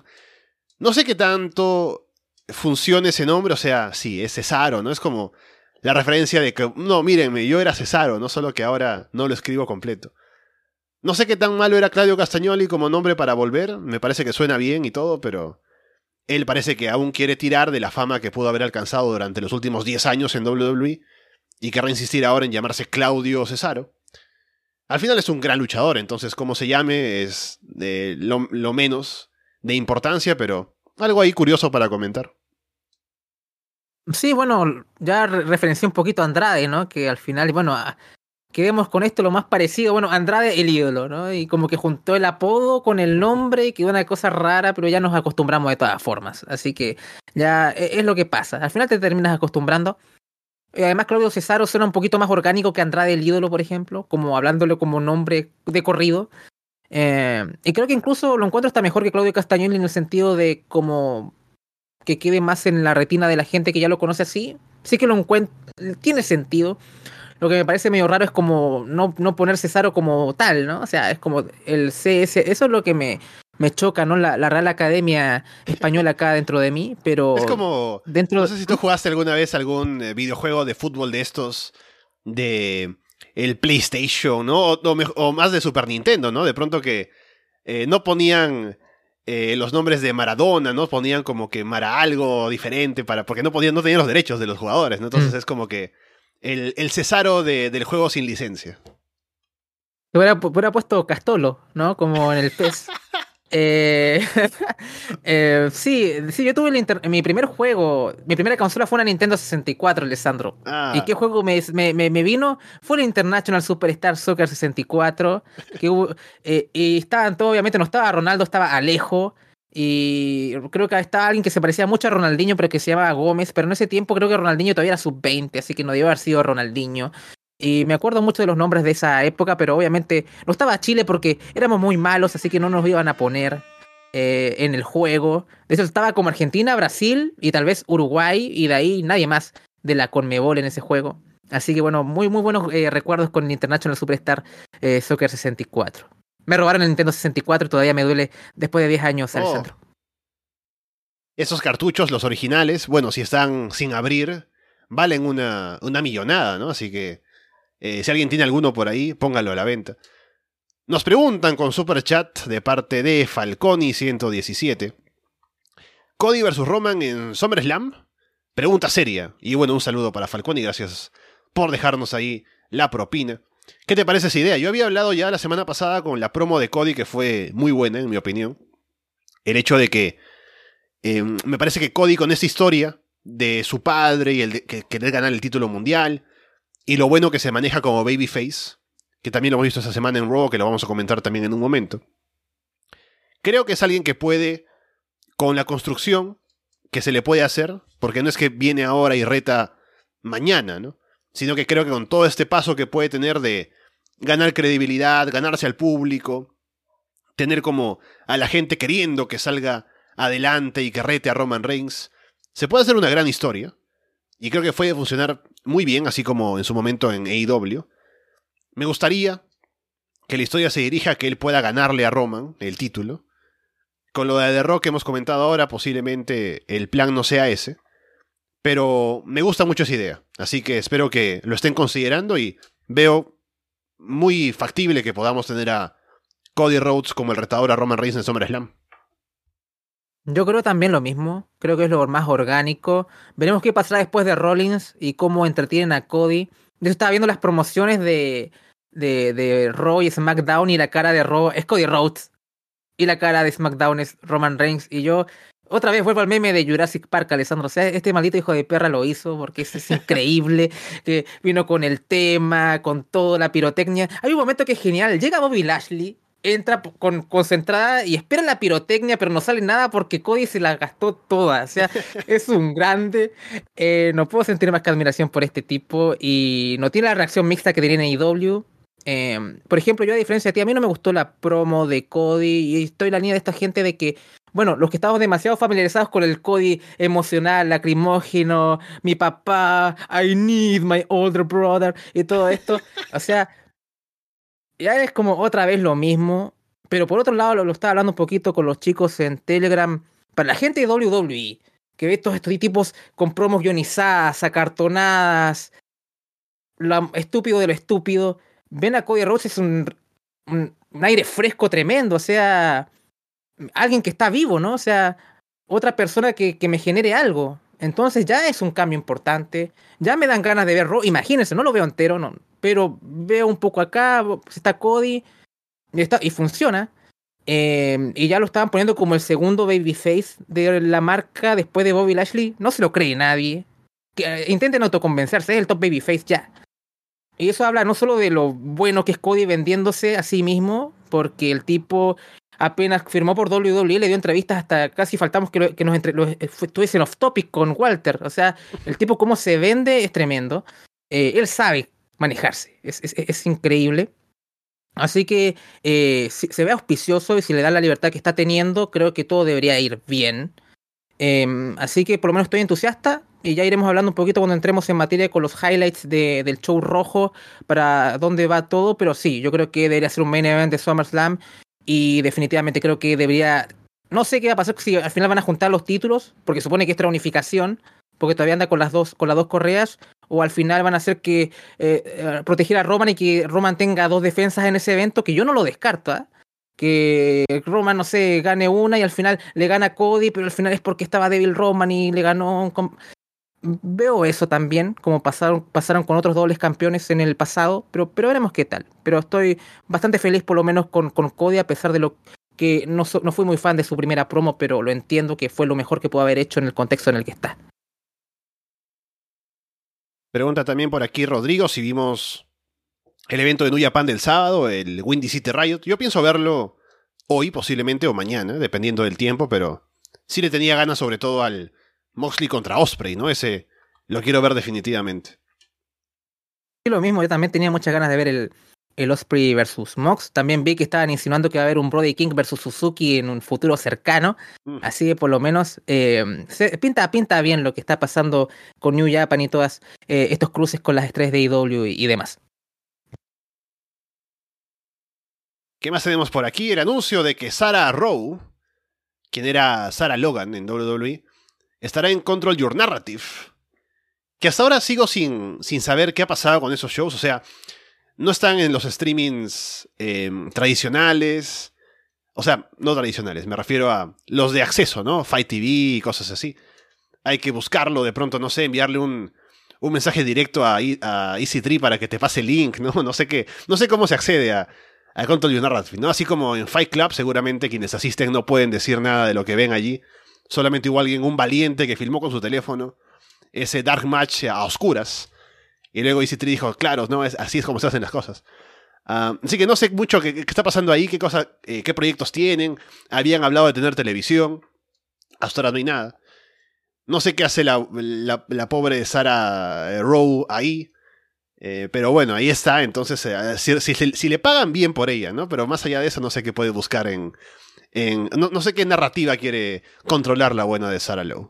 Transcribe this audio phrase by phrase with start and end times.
[0.79, 2.09] no sé qué tanto
[2.49, 4.89] funciona ese nombre, o sea, sí, es Cesaro, ¿no?
[4.89, 5.31] Es como
[5.83, 9.35] la referencia de que, no, mírenme, yo era Cesaro, no solo que ahora no lo
[9.35, 10.11] escribo completo.
[11.03, 14.33] No sé qué tan malo era Claudio Castagnoli como nombre para volver, me parece que
[14.33, 15.61] suena bien y todo, pero
[16.25, 19.53] él parece que aún quiere tirar de la fama que pudo haber alcanzado durante los
[19.53, 21.01] últimos 10 años en WWE
[21.65, 23.91] y querrá insistir ahora en llamarse Claudio Cesaro.
[24.87, 29.31] Al final es un gran luchador, entonces como se llame es de lo, lo menos
[29.63, 32.35] de importancia, pero algo ahí curioso para comentar.
[34.13, 36.87] Sí, bueno, ya referencié un poquito a Andrade, ¿no?
[36.87, 37.75] Que al final, bueno,
[38.51, 39.93] quedemos con esto lo más parecido.
[39.93, 41.33] Bueno, Andrade, el ídolo, ¿no?
[41.33, 44.87] Y como que juntó el apodo con el nombre y quedó una cosa rara, pero
[44.87, 46.45] ya nos acostumbramos de todas formas.
[46.47, 46.95] Así que
[47.33, 48.57] ya e, es lo que pasa.
[48.57, 49.97] Al final te terminas acostumbrando.
[50.75, 54.35] Además, Claudio Cesaro suena un poquito más orgánico que Andrade el ídolo, por ejemplo, como
[54.35, 56.29] hablándole como nombre de corrido.
[56.89, 60.35] Eh, y creo que incluso lo encuentro hasta mejor que Claudio Castañón en el sentido
[60.35, 61.33] de como
[62.05, 64.57] que quede más en la retina de la gente que ya lo conoce así.
[64.83, 65.53] Sí que lo encuentro,
[66.01, 66.77] tiene sentido.
[67.39, 70.81] Lo que me parece medio raro es como no, no poner Cesaro como tal, ¿no?
[70.81, 73.19] O sea, es como el CS, eso es lo que me,
[73.57, 74.17] me choca, ¿no?
[74.17, 77.37] La, Real Academia Española acá dentro de mí, pero...
[77.37, 78.01] Es como...
[78.05, 78.39] Dentro...
[78.39, 81.73] No sé si tú jugaste alguna vez algún eh, videojuego de fútbol de estos
[82.23, 82.95] de
[83.35, 84.73] el PlayStation, ¿no?
[84.73, 86.45] O, más de Super Nintendo, ¿no?
[86.45, 87.09] De pronto que
[87.63, 88.77] eh, no ponían
[89.25, 90.87] eh, los nombres de Maradona, ¿no?
[90.87, 93.25] Ponían como que Mara algo diferente para.
[93.25, 95.07] Porque no podían, no tenían los derechos de los jugadores, ¿no?
[95.07, 95.37] Entonces mm.
[95.37, 95.93] es como que
[96.41, 98.79] el, el Cesaro del juego sin licencia.
[100.13, 101.97] Hubiera, hubiera puesto Castolo, ¿no?
[101.97, 102.87] Como en el PES.
[103.51, 104.25] Eh,
[105.23, 106.71] eh, sí, sí, yo tuve
[107.07, 110.57] mi primer juego, mi primera consola fue una Nintendo 64, Alessandro.
[110.65, 110.93] Ah.
[110.95, 112.59] ¿Y qué juego me, me, vino?
[112.81, 115.43] Fue el International Superstar Soccer 64.
[115.79, 115.87] Que
[116.43, 119.35] eh, y estaban todos, obviamente no estaba Ronaldo, estaba Alejo.
[119.77, 123.11] Y creo que estaba alguien que se parecía mucho a Ronaldinho, pero que se llamaba
[123.11, 123.51] Gómez.
[123.51, 126.17] Pero en ese tiempo creo que Ronaldinho todavía era sub-20, así que no debe haber
[126.17, 127.11] sido Ronaldinho.
[127.57, 131.05] Y me acuerdo mucho de los nombres de esa época, pero obviamente no estaba Chile
[131.05, 133.63] porque éramos muy malos, así que no nos iban a poner
[134.11, 135.47] eh, en el juego.
[135.67, 139.53] De eso estaba como Argentina, Brasil y tal vez Uruguay, y de ahí nadie más
[139.83, 141.21] de la Conmebol en ese juego.
[141.49, 144.43] Así que bueno, muy muy buenos eh, recuerdos con el International Superstar
[144.81, 146.09] eh, Soccer 64.
[146.45, 149.37] Me robaron el Nintendo 64 y todavía me duele después de 10 años, oh.
[149.37, 149.77] Alessandro.
[151.37, 154.47] Esos cartuchos, los originales, bueno, si están sin abrir,
[154.89, 156.69] valen una, una millonada, ¿no?
[156.69, 157.24] Así que
[157.79, 159.97] eh, si alguien tiene alguno por ahí, póngalo a la venta.
[160.87, 164.93] Nos preguntan con super chat de parte de Falconi117.
[166.17, 168.05] ¿Cody vs Roman en SummerSlam?
[168.53, 169.35] Pregunta seria.
[169.41, 171.11] Y bueno, un saludo para Falconi, gracias
[171.53, 173.41] por dejarnos ahí la propina.
[173.87, 174.57] ¿Qué te parece esa idea?
[174.57, 177.71] Yo había hablado ya la semana pasada con la promo de Cody, que fue muy
[177.71, 178.57] buena, en mi opinión.
[179.43, 180.19] El hecho de que
[181.03, 184.83] em, me parece que Cody con esta historia de su padre y el de que
[184.83, 186.23] querer ganar el título mundial,
[186.85, 188.75] y lo bueno que se maneja como babyface,
[189.21, 191.45] que también lo hemos visto esta semana en Raw, que lo vamos a comentar también
[191.45, 192.01] en un momento.
[193.41, 194.65] Creo que es alguien que puede,
[195.35, 196.39] con la construcción
[196.91, 199.77] que se le puede hacer, porque no es que viene ahora y reta
[200.21, 200.99] mañana, ¿no?
[201.33, 203.71] Sino que creo que con todo este paso que puede tener de
[204.19, 206.55] ganar credibilidad, ganarse al público,
[207.35, 212.11] tener como a la gente queriendo que salga adelante y que rete a Roman Reigns,
[212.53, 213.75] se puede hacer una gran historia.
[214.39, 217.87] Y creo que puede funcionar muy bien, así como en su momento en AEW.
[218.75, 219.43] Me gustaría
[220.27, 223.25] que la historia se dirija a que él pueda ganarle a Roman el título.
[224.13, 227.77] Con lo de The Rock que hemos comentado ahora, posiblemente el plan no sea ese.
[228.61, 230.23] Pero me gusta mucho esa idea.
[230.37, 232.57] Así que espero que lo estén considerando y
[232.87, 233.37] veo
[233.97, 235.95] muy factible que podamos tener a
[236.53, 238.73] Cody Rhodes como el retador a Roman Reigns en SummerSlam.
[240.25, 243.07] Yo creo también lo mismo, creo que es lo más orgánico.
[243.35, 246.49] Veremos qué pasará después de Rollins y cómo entretienen a Cody.
[246.79, 248.51] Yo estaba viendo las promociones de,
[248.91, 252.31] de, de Raw y SmackDown y la cara de Raw es Cody Rhodes
[252.97, 255.27] y la cara de SmackDown es Roman Reigns y yo
[255.67, 257.65] otra vez vuelvo al meme de Jurassic Park, Alessandro.
[257.65, 260.71] O sea, este maldito hijo de perra lo hizo porque es, increíble.
[261.03, 264.09] que vino con el tema, con toda la pirotecnia.
[264.21, 265.19] Hay un momento que es genial.
[265.19, 266.19] Llega Bobby Lashley
[266.53, 270.77] entra con, concentrada y espera la pirotecnia, pero no sale nada porque Cody se la
[270.77, 271.63] gastó toda.
[271.63, 271.89] O sea,
[272.27, 273.33] es un grande.
[273.75, 277.47] Eh, no puedo sentir más que admiración por este tipo y no tiene la reacción
[277.47, 278.65] mixta que tiene en AEW.
[279.07, 281.85] Em, por ejemplo, yo a diferencia de ti, a mí no me gustó la promo
[281.85, 284.17] de Cody y estoy en la línea de esta gente de que,
[284.51, 290.81] bueno, los que estamos demasiado familiarizados con el Cody emocional, lacrimógeno, mi papá, I need
[290.81, 292.79] my older brother y todo esto,
[293.13, 293.47] o sea,
[294.79, 296.53] ya es como otra vez lo mismo.
[296.89, 300.03] Pero por otro lado, lo, estaba hablando un poquito con los chicos en Telegram.
[300.35, 301.59] Para la gente de WWE,
[301.97, 305.71] que ves todos estos tipos con promos guionizadas, acartonadas,
[306.77, 308.37] lo estúpido de lo estúpido,
[308.69, 309.85] ven a Cody Rhodes es un,
[310.47, 312.89] un, aire fresco tremendo, o sea,
[313.73, 314.73] alguien que está vivo, ¿no?
[314.73, 315.17] O sea,
[315.67, 317.59] otra persona que, que me genere algo.
[317.79, 319.71] Entonces ya es un cambio importante.
[319.99, 321.03] Ya me dan ganas de ver Raw.
[321.03, 322.35] Imagínense, no lo veo entero, no.
[322.61, 325.23] Pero veo un poco acá, está Cody
[325.93, 326.89] y, está, y funciona.
[327.47, 331.93] Eh, y ya lo estaban poniendo como el segundo babyface de la marca después de
[331.93, 332.55] Bobby Lashley.
[332.59, 333.65] No se lo cree nadie.
[334.15, 336.51] Que, eh, intenten autoconvencerse, es el top babyface ya.
[337.37, 340.93] Y eso habla no solo de lo bueno que es Cody vendiéndose a sí mismo,
[341.09, 342.17] porque el tipo
[342.57, 346.27] apenas firmó por WWE, le dio entrevistas hasta casi faltamos que, lo, nos entre, lo,
[346.27, 348.19] eh, estuviesen off topic con Walter.
[348.23, 350.65] O sea, el tipo cómo se vende es tremendo.
[351.09, 354.09] Eh, él sabe manejarse, es, es, increíble.
[354.95, 358.33] Así que eh, si se ve auspicioso y si le da la libertad que está
[358.33, 360.53] teniendo, creo que todo debería ir bien.
[361.19, 364.55] Eh, así que por lo menos estoy entusiasta y ya iremos hablando un poquito cuando
[364.55, 367.31] entremos en materia con los highlights de, del show rojo
[367.67, 370.77] para dónde va todo, pero sí, yo creo que debería ser un main event de
[370.77, 371.39] SummerSlam
[371.85, 373.67] y definitivamente creo que debería...
[374.09, 376.61] No sé qué va a pasar si al final van a juntar los títulos, porque
[376.61, 377.81] supone que esta unificación,
[378.17, 380.97] porque todavía anda con las dos, con las dos correas, o al final van a
[380.97, 385.23] hacer que eh, proteger a Roman y que Roman tenga dos defensas en ese evento,
[385.23, 386.23] que yo no lo descarto, ¿eh?
[386.75, 390.73] que Roman, no sé, gane una y al final le gana Cody, pero al final
[390.73, 392.73] es porque estaba débil Roman y le ganó.
[393.81, 398.27] Veo eso también, como pasaron, pasaron con otros dobles campeones en el pasado, pero, pero
[398.27, 398.85] veremos qué tal.
[399.03, 402.15] Pero estoy bastante feliz por lo menos con, con Cody, a pesar de lo
[402.55, 405.65] que no, no fui muy fan de su primera promo, pero lo entiendo que fue
[405.65, 407.57] lo mejor que pudo haber hecho en el contexto en el que está.
[410.31, 412.45] Pregunta también por aquí Rodrigo si vimos
[413.29, 415.81] el evento de New Japan del sábado, el Windy City Riot.
[415.85, 416.77] Yo pienso verlo
[417.27, 419.89] hoy posiblemente o mañana, dependiendo del tiempo, pero
[420.27, 421.73] sí le tenía ganas sobre todo al
[422.15, 423.29] Moxley contra Osprey, ¿no?
[423.29, 423.67] Ese
[424.07, 425.39] lo quiero ver definitivamente.
[426.85, 428.51] Sí, lo mismo, yo también tenía muchas ganas de ver el,
[428.95, 430.31] el Osprey versus Mox.
[430.31, 433.29] También vi que estaban insinuando que va a haber un Brody King versus Suzuki en
[433.29, 434.37] un futuro cercano.
[434.65, 434.77] Mm.
[434.81, 438.49] Así que por lo menos eh, se, pinta, pinta bien lo que está pasando
[438.79, 442.07] con New Japan y todos eh, estos cruces con las estrellas de IW y, y,
[442.07, 442.39] demás.
[445.79, 446.71] ¿Qué más tenemos por aquí?
[446.71, 448.39] El anuncio de que Sarah Rowe,
[449.29, 451.24] quien era Sarah Logan en WWE,
[451.85, 453.23] estará en Control Your Narrative.
[454.39, 457.13] Que hasta ahora sigo sin, sin saber qué ha pasado con esos shows.
[457.13, 457.43] O sea,
[458.17, 461.73] no están en los streamings eh, tradicionales.
[462.33, 465.23] O sea, no tradicionales, me refiero a los de acceso, ¿no?
[465.23, 466.55] Fight TV y cosas así.
[467.23, 469.33] Hay que buscarlo, de pronto, no sé, enviarle un,
[469.79, 472.91] un mensaje directo a, a Easy para que te pase el link, ¿no?
[473.03, 473.47] No sé qué.
[473.67, 474.67] No sé cómo se accede a,
[475.13, 476.09] a Control You Narrative, ¿no?
[476.09, 479.55] Así como en Fight Club, seguramente quienes asisten no pueden decir nada de lo que
[479.55, 480.01] ven allí.
[480.49, 482.95] Solamente igual alguien, un valiente que filmó con su teléfono
[483.55, 485.31] ese Dark Match a oscuras.
[485.91, 488.43] Y luego EC3 dijo, claro, no, es, así es como se hacen las cosas.
[489.07, 491.93] Uh, así que no sé mucho qué, qué, está pasando ahí, qué, cosa, eh, qué
[491.93, 492.77] proyectos tienen.
[493.09, 494.61] Habían hablado de tener televisión.
[495.39, 496.19] Hasta ahora no hay nada.
[497.07, 500.91] No sé qué hace la, la, pobre Sarah Rowe ahí.
[501.57, 502.83] Eh, pero bueno, ahí está.
[502.83, 505.47] Entonces, eh, si, si, le pagan bien por ella, ¿no?
[505.47, 507.33] Pero más allá de eso, no sé qué puede buscar en.
[507.95, 511.49] En no, no, sé qué narrativa quiere controlar la buena de Sarah Lowe.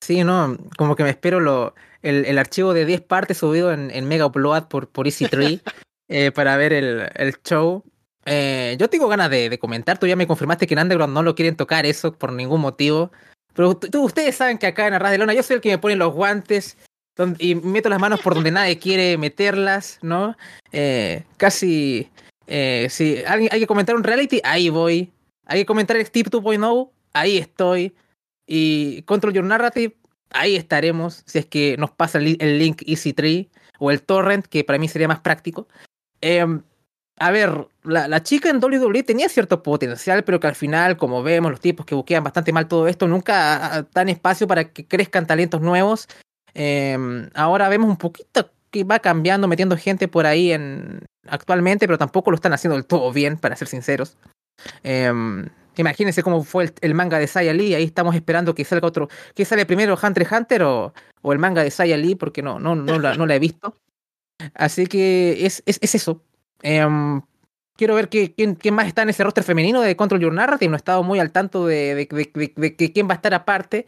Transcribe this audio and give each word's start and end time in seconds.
Sí, 0.00 0.24
no, 0.24 0.56
como 0.78 0.96
que 0.96 1.02
me 1.02 1.10
espero 1.10 1.40
lo, 1.40 1.74
el, 2.00 2.24
el 2.24 2.38
archivo 2.38 2.72
de 2.72 2.86
10 2.86 3.02
partes 3.02 3.38
subido 3.38 3.72
en, 3.72 3.90
en 3.90 4.08
Mega 4.08 4.26
Upload 4.26 4.68
por, 4.68 4.88
por 4.88 5.06
Easy3 5.06 5.60
eh, 6.08 6.30
para 6.30 6.56
ver 6.56 6.72
el, 6.72 7.10
el 7.14 7.34
show. 7.42 7.84
Eh, 8.24 8.76
yo 8.78 8.88
tengo 8.88 9.08
ganas 9.08 9.30
de, 9.30 9.50
de, 9.50 9.58
comentar, 9.58 9.98
tú 9.98 10.06
ya 10.06 10.16
me 10.16 10.26
confirmaste 10.26 10.66
que 10.66 10.74
en 10.74 10.80
Underground 10.80 11.12
no 11.12 11.22
lo 11.22 11.34
quieren 11.34 11.56
tocar 11.56 11.84
eso 11.84 12.12
por 12.12 12.32
ningún 12.32 12.60
motivo. 12.60 13.10
Pero 13.54 13.76
tú, 13.76 14.04
ustedes 14.04 14.36
saben 14.36 14.58
que 14.58 14.66
acá 14.66 14.86
en 14.86 14.94
Arras 14.94 15.10
de 15.10 15.18
Lona 15.18 15.34
yo 15.34 15.42
soy 15.42 15.56
el 15.56 15.60
que 15.60 15.70
me 15.70 15.78
pone 15.78 15.96
los 15.96 16.14
guantes 16.14 16.76
donde, 17.16 17.44
y 17.44 17.54
meto 17.54 17.88
las 17.88 18.00
manos 18.00 18.20
por 18.20 18.34
donde 18.34 18.50
nadie 18.50 18.78
quiere 18.78 19.18
meterlas, 19.18 19.98
¿no? 20.02 20.36
Eh, 20.72 21.24
casi, 21.36 22.10
eh, 22.52 22.88
si 22.90 23.22
hay 23.28 23.48
que 23.48 23.66
comentar 23.68 23.94
un 23.94 24.02
reality, 24.02 24.40
ahí 24.42 24.70
voy. 24.70 25.12
Hay 25.46 25.60
que 25.60 25.66
comentar 25.66 25.96
el 25.96 26.04
Steve 26.04 26.28
2.0, 26.30 26.90
ahí 27.12 27.38
estoy. 27.38 27.94
Y 28.44 29.02
Control 29.02 29.32
Your 29.32 29.44
Narrative, 29.44 29.94
ahí 30.30 30.56
estaremos, 30.56 31.22
si 31.26 31.38
es 31.38 31.46
que 31.46 31.76
nos 31.76 31.92
pasa 31.92 32.18
el, 32.18 32.58
link 32.58 32.82
Easy3 32.82 33.48
o 33.78 33.92
el 33.92 34.02
torrent, 34.02 34.46
que 34.46 34.64
para 34.64 34.80
mí 34.80 34.88
sería 34.88 35.06
más 35.06 35.20
práctico. 35.20 35.68
Eh, 36.20 36.44
a 37.20 37.30
ver, 37.30 37.68
la, 37.84 38.22
chica 38.24 38.50
en 38.50 38.56
WWE 38.62 39.04
tenía 39.04 39.28
cierto 39.28 39.62
potencial, 39.62 40.24
pero 40.24 40.40
que 40.40 40.48
al 40.48 40.56
final, 40.56 40.96
como 40.96 41.22
vemos, 41.22 41.52
los 41.52 41.60
tipos 41.60 41.86
que 41.86 41.94
buquean 41.94 42.24
bastante 42.24 42.52
mal 42.52 42.66
todo 42.66 42.88
esto, 42.88 43.06
nunca 43.06 43.86
dan 43.94 44.08
espacio 44.08 44.48
para 44.48 44.72
que 44.72 44.88
crezcan 44.88 45.26
talentos 45.26 45.60
nuevos. 45.60 46.08
Eh, 46.54 46.98
ahora 47.34 47.68
vemos 47.68 47.88
un 47.88 47.96
poquito 47.96 48.50
que 48.70 48.84
va 48.84 48.98
cambiando, 48.98 49.48
metiendo 49.48 49.76
gente 49.76 50.08
por 50.08 50.26
ahí 50.26 50.52
en 50.52 51.00
actualmente, 51.28 51.86
pero 51.86 51.98
tampoco 51.98 52.30
lo 52.30 52.36
están 52.36 52.52
haciendo 52.52 52.76
del 52.76 52.86
todo 52.86 53.12
bien, 53.12 53.36
para 53.36 53.56
ser 53.56 53.68
sinceros. 53.68 54.16
Eh, 54.82 55.12
imagínense 55.76 56.22
cómo 56.22 56.42
fue 56.44 56.72
el, 56.80 56.94
manga 56.94 57.18
de 57.18 57.26
Saya 57.26 57.52
Lee, 57.52 57.74
ahí 57.74 57.84
estamos 57.84 58.14
esperando 58.14 58.54
que 58.54 58.64
salga 58.64 58.86
otro, 58.86 59.08
que 59.34 59.44
sale 59.44 59.66
primero 59.66 59.98
Hunter 60.00 60.22
x 60.22 60.38
Hunter 60.38 60.62
o, 60.62 60.92
o 61.22 61.32
el 61.32 61.38
manga 61.38 61.62
de 61.62 61.70
Saya 61.70 61.96
Lee, 61.96 62.14
porque 62.14 62.42
no, 62.42 62.58
no, 62.58 62.74
no, 62.74 62.98
la, 62.98 63.14
no 63.14 63.26
la 63.26 63.34
he 63.34 63.38
visto. 63.38 63.76
Así 64.54 64.86
que 64.86 65.44
es, 65.44 65.62
es, 65.66 65.78
es 65.82 65.94
eso. 65.94 66.22
Um, 66.62 67.22
quiero 67.76 67.94
ver 67.94 68.08
que, 68.08 68.34
quién, 68.34 68.54
quién, 68.54 68.74
más 68.74 68.86
está 68.86 69.02
en 69.02 69.10
ese 69.10 69.24
roster 69.24 69.44
femenino 69.44 69.80
de 69.80 69.96
Control 69.96 70.20
Your 70.20 70.32
Narrative. 70.32 70.68
No 70.68 70.76
he 70.76 70.78
estado 70.78 71.02
muy 71.02 71.18
al 71.18 71.32
tanto 71.32 71.66
de, 71.66 71.94
de, 71.94 72.54
de, 72.56 72.92
quién 72.92 73.08
va 73.08 73.12
a 73.12 73.16
estar 73.16 73.34
aparte. 73.34 73.86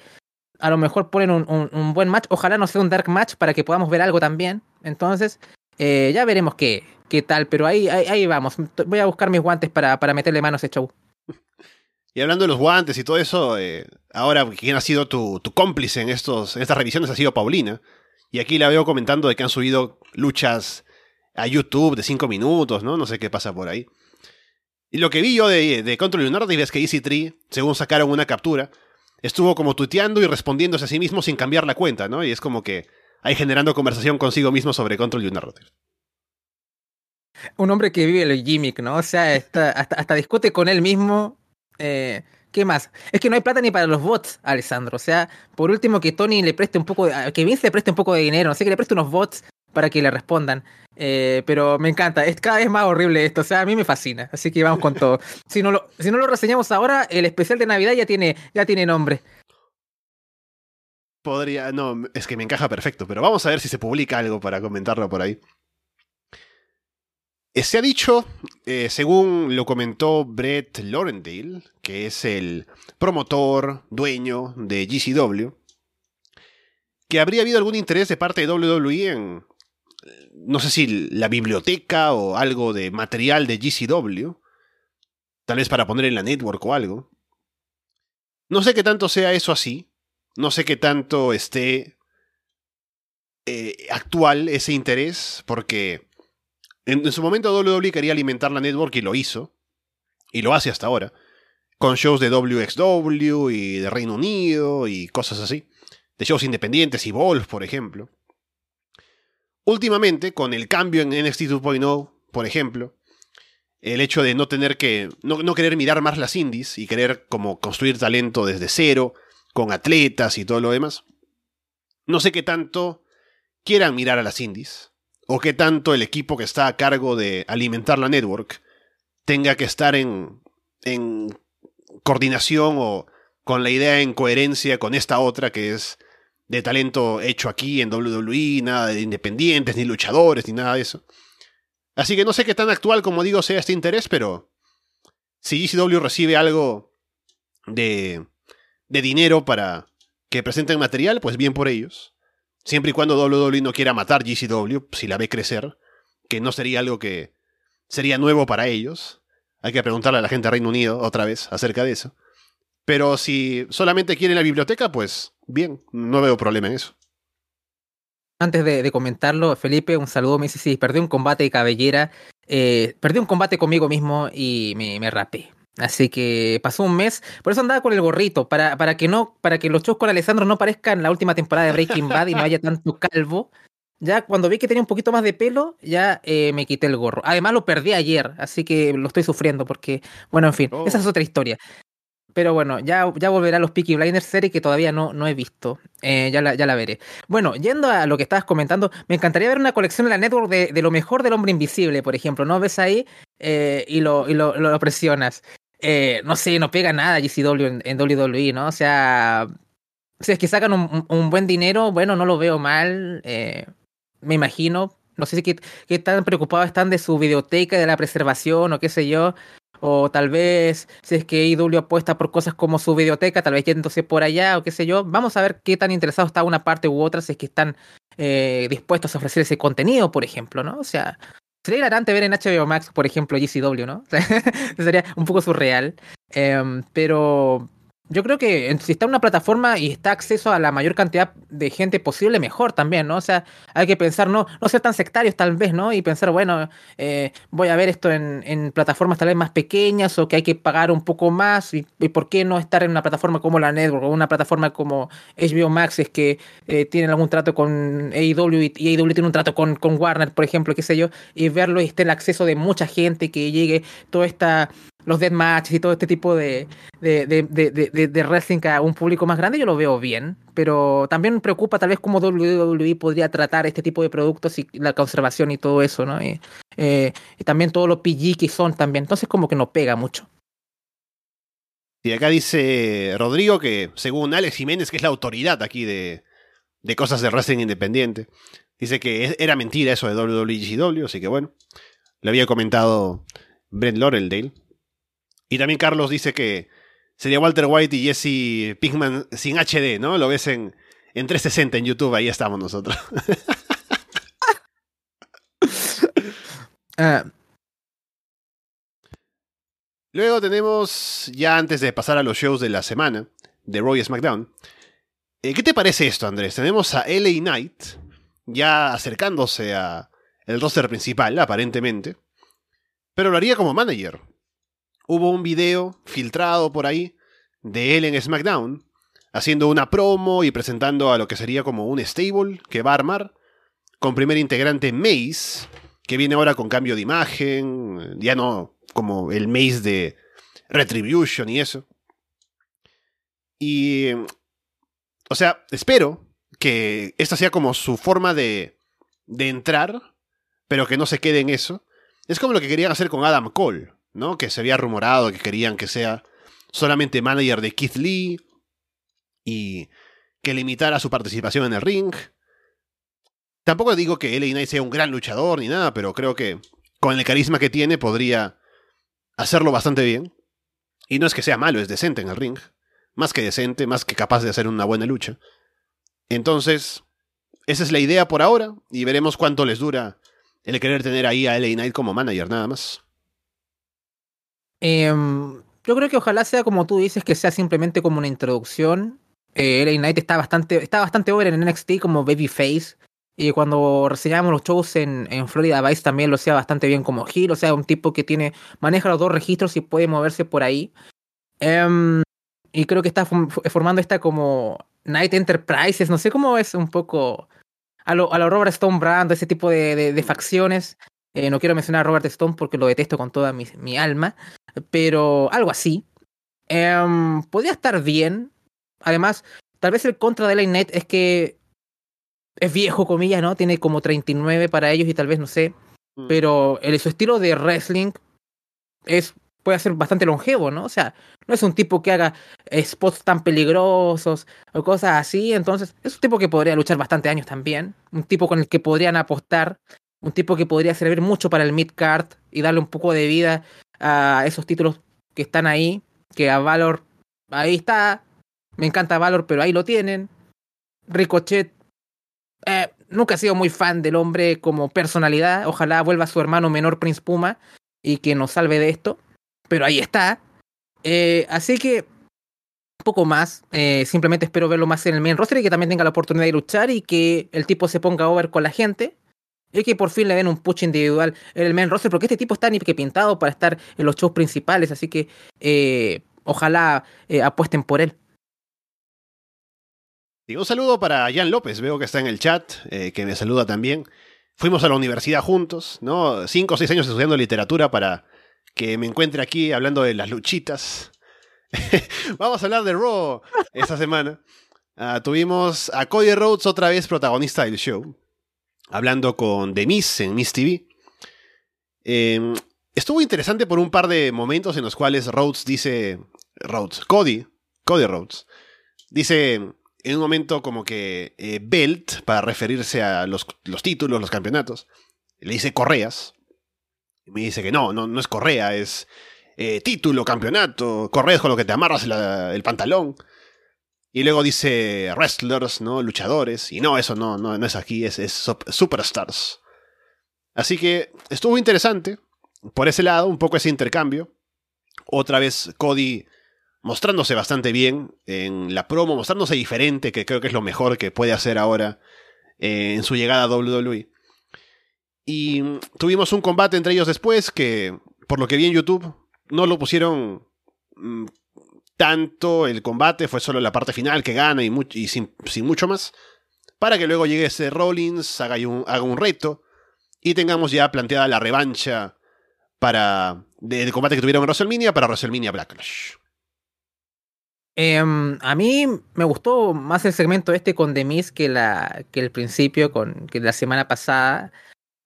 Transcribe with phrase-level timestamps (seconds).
[0.58, 2.26] A lo mejor ponen un, un, buen match.
[2.28, 4.62] Ojalá no sea un dark match para que podamos ver algo también.
[4.84, 5.38] Entonces,
[5.78, 7.46] eh, ya veremos qué, qué tal.
[7.46, 8.56] Pero ahí, ahí, ahí, vamos.
[8.86, 10.90] Voy a buscar mis guantes para, para meterle mano a ese show.
[12.14, 15.52] Y hablando de los guantes y todo eso, eh, ahora quien ha sido tu, tu,
[15.52, 17.80] cómplice en, estos, estas revisiones ha sido Paulina.
[18.30, 20.84] Y aquí la veo comentando de que han subido luchas
[21.34, 22.96] a YouTube de 5 minutos, ¿no?
[22.96, 23.86] No sé qué pasa por ahí.
[24.90, 28.10] Y lo que vi yo de, de Control Narrative es que Easy Tree, según sacaron
[28.10, 28.70] una captura,
[29.22, 32.22] estuvo como tuiteando y respondiéndose a sí mismo sin cambiar la cuenta, ¿no?
[32.22, 32.86] Y es como que
[33.22, 35.66] ahí generando conversación consigo mismo sobre Control Narrative.
[37.56, 38.96] Un hombre que vive el gimmick, ¿no?
[38.96, 41.38] O sea, hasta, hasta discute con él mismo.
[41.78, 42.90] Eh, ¿Qué más?
[43.10, 44.96] Es que no hay plata ni para los bots, Alessandro.
[44.96, 47.90] O sea, por último, que Tony le preste un poco, de, que Vince le preste
[47.90, 49.42] un poco de dinero, no sé, que le preste unos bots
[49.72, 50.62] para que le respondan.
[50.94, 53.84] Eh, pero me encanta, es cada vez más horrible esto, o sea, a mí me
[53.84, 55.20] fascina, así que vamos con todo.
[55.48, 58.66] si, no lo, si no lo reseñamos ahora, el especial de Navidad ya tiene, ya
[58.66, 59.22] tiene nombre.
[61.22, 64.40] Podría, no, es que me encaja perfecto, pero vamos a ver si se publica algo
[64.40, 65.38] para comentarlo por ahí.
[67.54, 68.24] Eh, se ha dicho,
[68.64, 72.66] eh, según lo comentó Brett Lorendale, que es el
[72.98, 75.50] promotor, dueño de GCW,
[77.08, 79.44] que habría habido algún interés de parte de WWE en,
[80.34, 84.32] no sé si la biblioteca o algo de material de GCW,
[85.44, 87.10] tal vez para poner en la network o algo.
[88.48, 89.91] No sé qué tanto sea eso así,
[90.36, 91.96] no sé qué tanto esté
[93.46, 96.08] eh, actual ese interés, porque
[96.86, 99.54] en, su momento WWE quería alimentar la network y lo hizo,
[100.32, 101.12] y lo hace hasta ahora,
[101.78, 105.68] con shows de WXW y de Reino Unido y cosas así,
[106.18, 108.08] de shows independientes y Wolf, por ejemplo.
[109.64, 112.96] Últimamente, con el cambio en NXT 2.0, por ejemplo,
[113.80, 117.26] el hecho de no tener que, no, no, querer mirar más las indies y querer
[117.28, 119.14] como construir talento desde cero,
[119.52, 121.04] con atletas y todo lo demás,
[122.06, 123.04] no sé qué tanto
[123.64, 124.92] quieran mirar a las indies,
[125.26, 128.60] o qué tanto el equipo que está a cargo de alimentar la network
[129.24, 130.42] tenga que estar en,
[130.82, 131.38] en
[132.02, 133.06] coordinación o
[133.44, 135.98] con la idea en coherencia con esta otra que es
[136.48, 141.04] de talento hecho aquí en WWE, nada de independientes, ni luchadores, ni nada de eso.
[141.94, 144.52] Así que no sé qué tan actual, como digo, sea este interés, pero
[145.40, 146.94] si GCW recibe algo
[147.66, 148.26] de,
[148.92, 149.86] de dinero para
[150.28, 152.14] que presenten material, pues bien por ellos.
[152.62, 155.78] Siempre y cuando WWE no quiera matar GCW, si la ve crecer,
[156.28, 157.34] que no sería algo que
[157.88, 159.22] sería nuevo para ellos.
[159.62, 162.14] Hay que preguntarle a la gente de Reino Unido otra vez acerca de eso.
[162.84, 166.94] Pero si solamente quieren la biblioteca, pues bien, no veo problema en eso.
[168.38, 170.38] Antes de, comentarlo, Felipe, un saludo.
[170.38, 172.10] Me dice: Sí, perdí un combate de cabellera.
[172.46, 175.50] Eh, perdí un combate conmigo mismo y me, me rapé.
[175.78, 179.38] Así que pasó un mes, por eso andaba con el gorrito, para, para que no,
[179.40, 182.34] para que los shows con Alessandro no parezcan la última temporada de Breaking Bad y
[182.34, 183.50] no haya tanto calvo.
[183.98, 186.96] Ya cuando vi que tenía un poquito más de pelo, ya eh, me quité el
[186.96, 187.22] gorro.
[187.24, 191.06] Además lo perdí ayer, así que lo estoy sufriendo porque, bueno, en fin, esa es
[191.06, 191.10] oh.
[191.10, 191.56] otra historia.
[192.34, 195.34] Pero bueno, ya, ya volverá a los Peaky Blinders serie que todavía no, no he
[195.34, 195.78] visto.
[196.00, 196.98] Eh, ya, la, ya la veré.
[197.28, 200.48] Bueno, yendo a lo que estabas comentando, me encantaría ver una colección en la network
[200.48, 202.44] de, de lo mejor del hombre invisible, por ejemplo.
[202.44, 203.06] ¿No ves ahí?
[203.38, 205.42] Eh, y, lo, y lo, lo, presionas.
[205.82, 208.68] Eh, no sé, no pega nada GCW en, en, WWE, ¿no?
[208.68, 209.48] O sea,
[210.20, 213.20] si es que sacan un, buen dinero, bueno, no lo veo mal.
[213.24, 213.66] Eh,
[214.20, 214.96] me imagino.
[215.16, 215.56] No sé si qué,
[215.88, 219.34] qué tan preocupados están de su videoteca, de la preservación o qué sé yo.
[219.80, 223.64] O tal vez, si es que IW apuesta por cosas como su videoteca, tal vez
[223.64, 225.04] yéndose por allá o qué sé yo.
[225.04, 227.76] Vamos a ver qué tan interesado está una parte u otra, si es que están
[228.16, 230.78] eh, dispuestos a ofrecer ese contenido, por ejemplo, ¿no?
[230.78, 231.18] O sea,
[231.62, 234.04] sería hilarante ver en HBO Max, por ejemplo, GCW, ¿no?
[234.76, 235.94] sería un poco surreal.
[236.30, 237.68] Eh, pero
[238.12, 241.32] yo creo que si está en una plataforma y está acceso a la mayor cantidad
[241.48, 243.16] de gente posible, mejor también, ¿no?
[243.16, 243.44] O sea,
[243.74, 245.92] hay que pensar, no, no ser tan sectarios tal vez, ¿no?
[245.92, 248.42] Y pensar, bueno, eh, voy a ver esto en,
[248.72, 252.08] plataformas tal vez más pequeñas o que hay que pagar un poco más y, y,
[252.10, 255.68] por qué no estar en una plataforma como la Network o una plataforma como HBO
[255.68, 256.38] Max es que
[256.68, 260.32] eh, tienen algún trato con AEW y, y AEW tiene un trato con, con Warner,
[260.32, 263.50] por ejemplo, qué sé yo, y verlo y esté el acceso de mucha gente que
[263.52, 264.70] llegue toda esta
[265.04, 266.66] los deathmatches y todo este tipo de,
[267.00, 270.36] de, de, de, wrestling a un público más grande, yo lo veo bien.
[270.54, 274.68] Pero también me preocupa tal vez cómo WWE podría tratar este tipo de productos y
[274.72, 276.22] la conservación y todo eso, ¿no?
[276.22, 276.40] Y,
[276.76, 277.12] eh,
[277.44, 279.04] también todo lo PG que son también.
[279.04, 280.28] Entonces como que no pega mucho.
[282.04, 286.24] Y acá dice Rodrigo que según Alex Jiménez, que es la autoridad aquí de,
[286.82, 288.26] de cosas de wrestling independiente,
[288.78, 291.52] dice que era mentira eso de WWE así que bueno,
[292.20, 293.24] le había comentado
[293.70, 294.52] Brent Laurendale.
[295.52, 296.70] Y también Carlos dice que
[297.14, 300.16] sería Walter White y Jesse Pinkman sin HD, ¿no?
[300.16, 300.74] Lo ves en,
[301.12, 302.96] en 360 en YouTube, ahí estamos nosotros.
[306.96, 307.28] uh.
[310.14, 313.28] Luego tenemos, ya antes de pasar a los shows de la semana,
[313.64, 314.50] de Roy SmackDown,
[315.42, 316.54] eh, ¿qué te parece esto, Andrés?
[316.54, 317.82] Tenemos a LA Knight
[318.46, 320.08] ya acercándose a
[320.46, 322.16] el roster principal, aparentemente,
[323.14, 324.31] pero lo haría como manager.
[325.14, 327.14] Hubo un video filtrado por ahí
[327.60, 328.82] de él en SmackDown,
[329.34, 332.94] haciendo una promo y presentando a lo que sería como un stable que va a
[332.94, 333.34] armar,
[333.98, 335.68] con primer integrante Mace,
[336.06, 340.16] que viene ahora con cambio de imagen, ya no como el Mace de
[340.70, 341.86] Retribution y eso.
[343.58, 344.12] Y...
[345.28, 346.26] O sea, espero
[346.58, 348.78] que esta sea como su forma de,
[349.26, 350.14] de entrar,
[350.68, 351.84] pero que no se quede en eso.
[352.28, 354.38] Es como lo que querían hacer con Adam Cole, ¿no?
[354.38, 356.22] Que se había rumorado que querían que sea
[356.72, 358.38] solamente manager de Keith Lee
[359.44, 359.88] y
[360.42, 362.14] que limitara su participación en el ring.
[363.64, 366.60] Tampoco digo que LA Knight sea un gran luchador ni nada, pero creo que
[367.00, 368.58] con el carisma que tiene podría
[369.36, 370.34] hacerlo bastante bien.
[371.08, 372.58] Y no es que sea malo, es decente en el ring.
[373.14, 375.38] Más que decente, más que capaz de hacer una buena lucha.
[376.28, 377.04] Entonces,
[377.66, 380.18] esa es la idea por ahora y veremos cuánto les dura
[380.64, 383.01] el querer tener ahí a LA Knight como manager, nada más.
[384.84, 389.20] Em, yo creo que ojalá sea como tú dices, que sea simplemente como una introducción.
[389.54, 392.96] Eh, LA Knight está bastante, está bastante over en NXT como babyface.
[393.36, 397.26] Y cuando reseñamos los shows en, en Florida Vice también lo hacía bastante bien como
[397.32, 397.52] heel.
[397.52, 400.92] O sea, un tipo que tiene, maneja los dos registros y puede moverse por ahí.
[401.60, 402.22] Em,
[402.72, 406.10] y creo que está formando esta como Night Enterprises.
[406.10, 407.48] No sé cómo es un poco
[408.04, 410.98] a lo, a lo Robert Stone Brand, ese tipo de, de, facciones.
[411.34, 414.36] Eh, no quiero mencionar a Robert Stone porque lo detesto con toda mi, mi alma,
[414.90, 416.04] pero algo así.
[416.70, 418.52] Um, podría estar bien.
[419.00, 419.44] Además,
[419.80, 421.58] tal vez el contra de la Knight es que
[422.60, 423.56] es viejo, comillas, ¿no?
[423.56, 425.74] Tiene como 39 para ellos y tal vez no sé.
[426.16, 426.28] Mm.
[426.28, 428.12] Pero el, su estilo de wrestling
[429.06, 430.84] es puede ser bastante longevo, ¿no?
[430.84, 431.14] O sea,
[431.46, 432.34] no es un tipo que haga
[432.72, 437.46] spots tan peligrosos o cosas así, entonces es un tipo que podría luchar bastante años
[437.46, 439.78] también, un tipo con el que podrían apostar,
[440.22, 443.64] un tipo que podría servir mucho para el mid-card y darle un poco de vida
[444.00, 445.00] a esos títulos
[445.34, 446.02] que están ahí,
[446.34, 447.02] que a Valor,
[447.50, 448.24] ahí está,
[448.76, 450.28] me encanta Valor, pero ahí lo tienen.
[451.06, 451.72] Ricochet,
[452.64, 456.98] eh, nunca he sido muy fan del hombre como personalidad, ojalá vuelva su hermano menor
[456.98, 457.58] Prince Puma
[458.02, 459.18] y que nos salve de esto
[459.72, 460.38] pero ahí está.
[461.02, 462.04] Eh, así que
[463.02, 463.64] poco más.
[463.72, 466.44] Eh, simplemente espero verlo más en el main roster y que también tenga la oportunidad
[466.44, 469.16] de luchar y que el tipo se ponga over con la gente.
[469.72, 472.36] Y que por fin le den un push individual en el main roster, porque este
[472.36, 475.28] tipo está ni que pintado para estar en los shows principales, así que
[475.60, 477.04] eh, ojalá
[477.42, 478.14] apuesten por él.
[480.46, 482.72] Y un saludo para Jan López, veo que está en el chat,
[483.14, 484.04] que me saluda también.
[484.56, 486.46] Fuimos a la universidad juntos, ¿no?
[486.46, 488.24] Cinco o seis años estudiando literatura para
[488.74, 491.10] que me encuentre aquí hablando de las luchitas.
[492.38, 493.42] Vamos a hablar de Raw
[493.72, 494.40] esta semana.
[494.96, 498.14] Ah, tuvimos a Cody Rhodes otra vez protagonista del show,
[498.92, 500.86] hablando con The Miss en Miss TV.
[502.04, 502.54] Em,
[502.94, 506.20] estuvo interesante por un par de momentos en los cuales Rhodes dice,
[506.56, 507.46] Rhodes, Cody,
[507.84, 508.46] Cody Rhodes,
[509.10, 509.54] dice
[510.04, 514.88] en un momento como que eh, Belt, para referirse a los, los títulos, los campeonatos,
[515.40, 516.34] le dice correas,
[517.24, 519.08] y me dice que no, no, no es correa, es
[519.56, 523.14] eh, título, campeonato, correa es con lo que te amarras el pantalón.
[524.12, 526.02] Y luego dice wrestlers, ¿no?
[526.02, 526.70] Luchadores.
[526.70, 528.32] Y no, eso no, no, no es aquí, es, es
[528.68, 529.60] superstars.
[530.54, 532.18] Así que estuvo interesante.
[532.74, 534.34] Por ese lado, un poco ese intercambio.
[535.06, 536.26] Otra vez Cody
[536.82, 541.10] mostrándose bastante bien en la promo, mostrándose diferente, que creo que es lo mejor que
[541.10, 542.00] puede hacer ahora
[542.58, 544.10] eh, en su llegada a WWE.
[545.24, 545.62] Y
[545.98, 549.14] tuvimos un combate entre ellos después que, por lo que vi en YouTube,
[549.48, 550.46] no lo pusieron
[550.96, 551.26] mm,
[551.96, 556.12] tanto el combate, fue solo la parte final que gana y, sin, mucho más,
[556.78, 559.62] para que luego llegue ese Rollins, haga un, haga un reto
[560.20, 562.16] y tengamos ya planteada la revancha
[562.78, 566.14] para del combate que tuvieron en para WrestleMania Backlash.
[567.74, 572.30] Em, a mí me gustó más el segmento este con Demis que, la, que el
[572.30, 574.52] principio, con, que la semana pasada.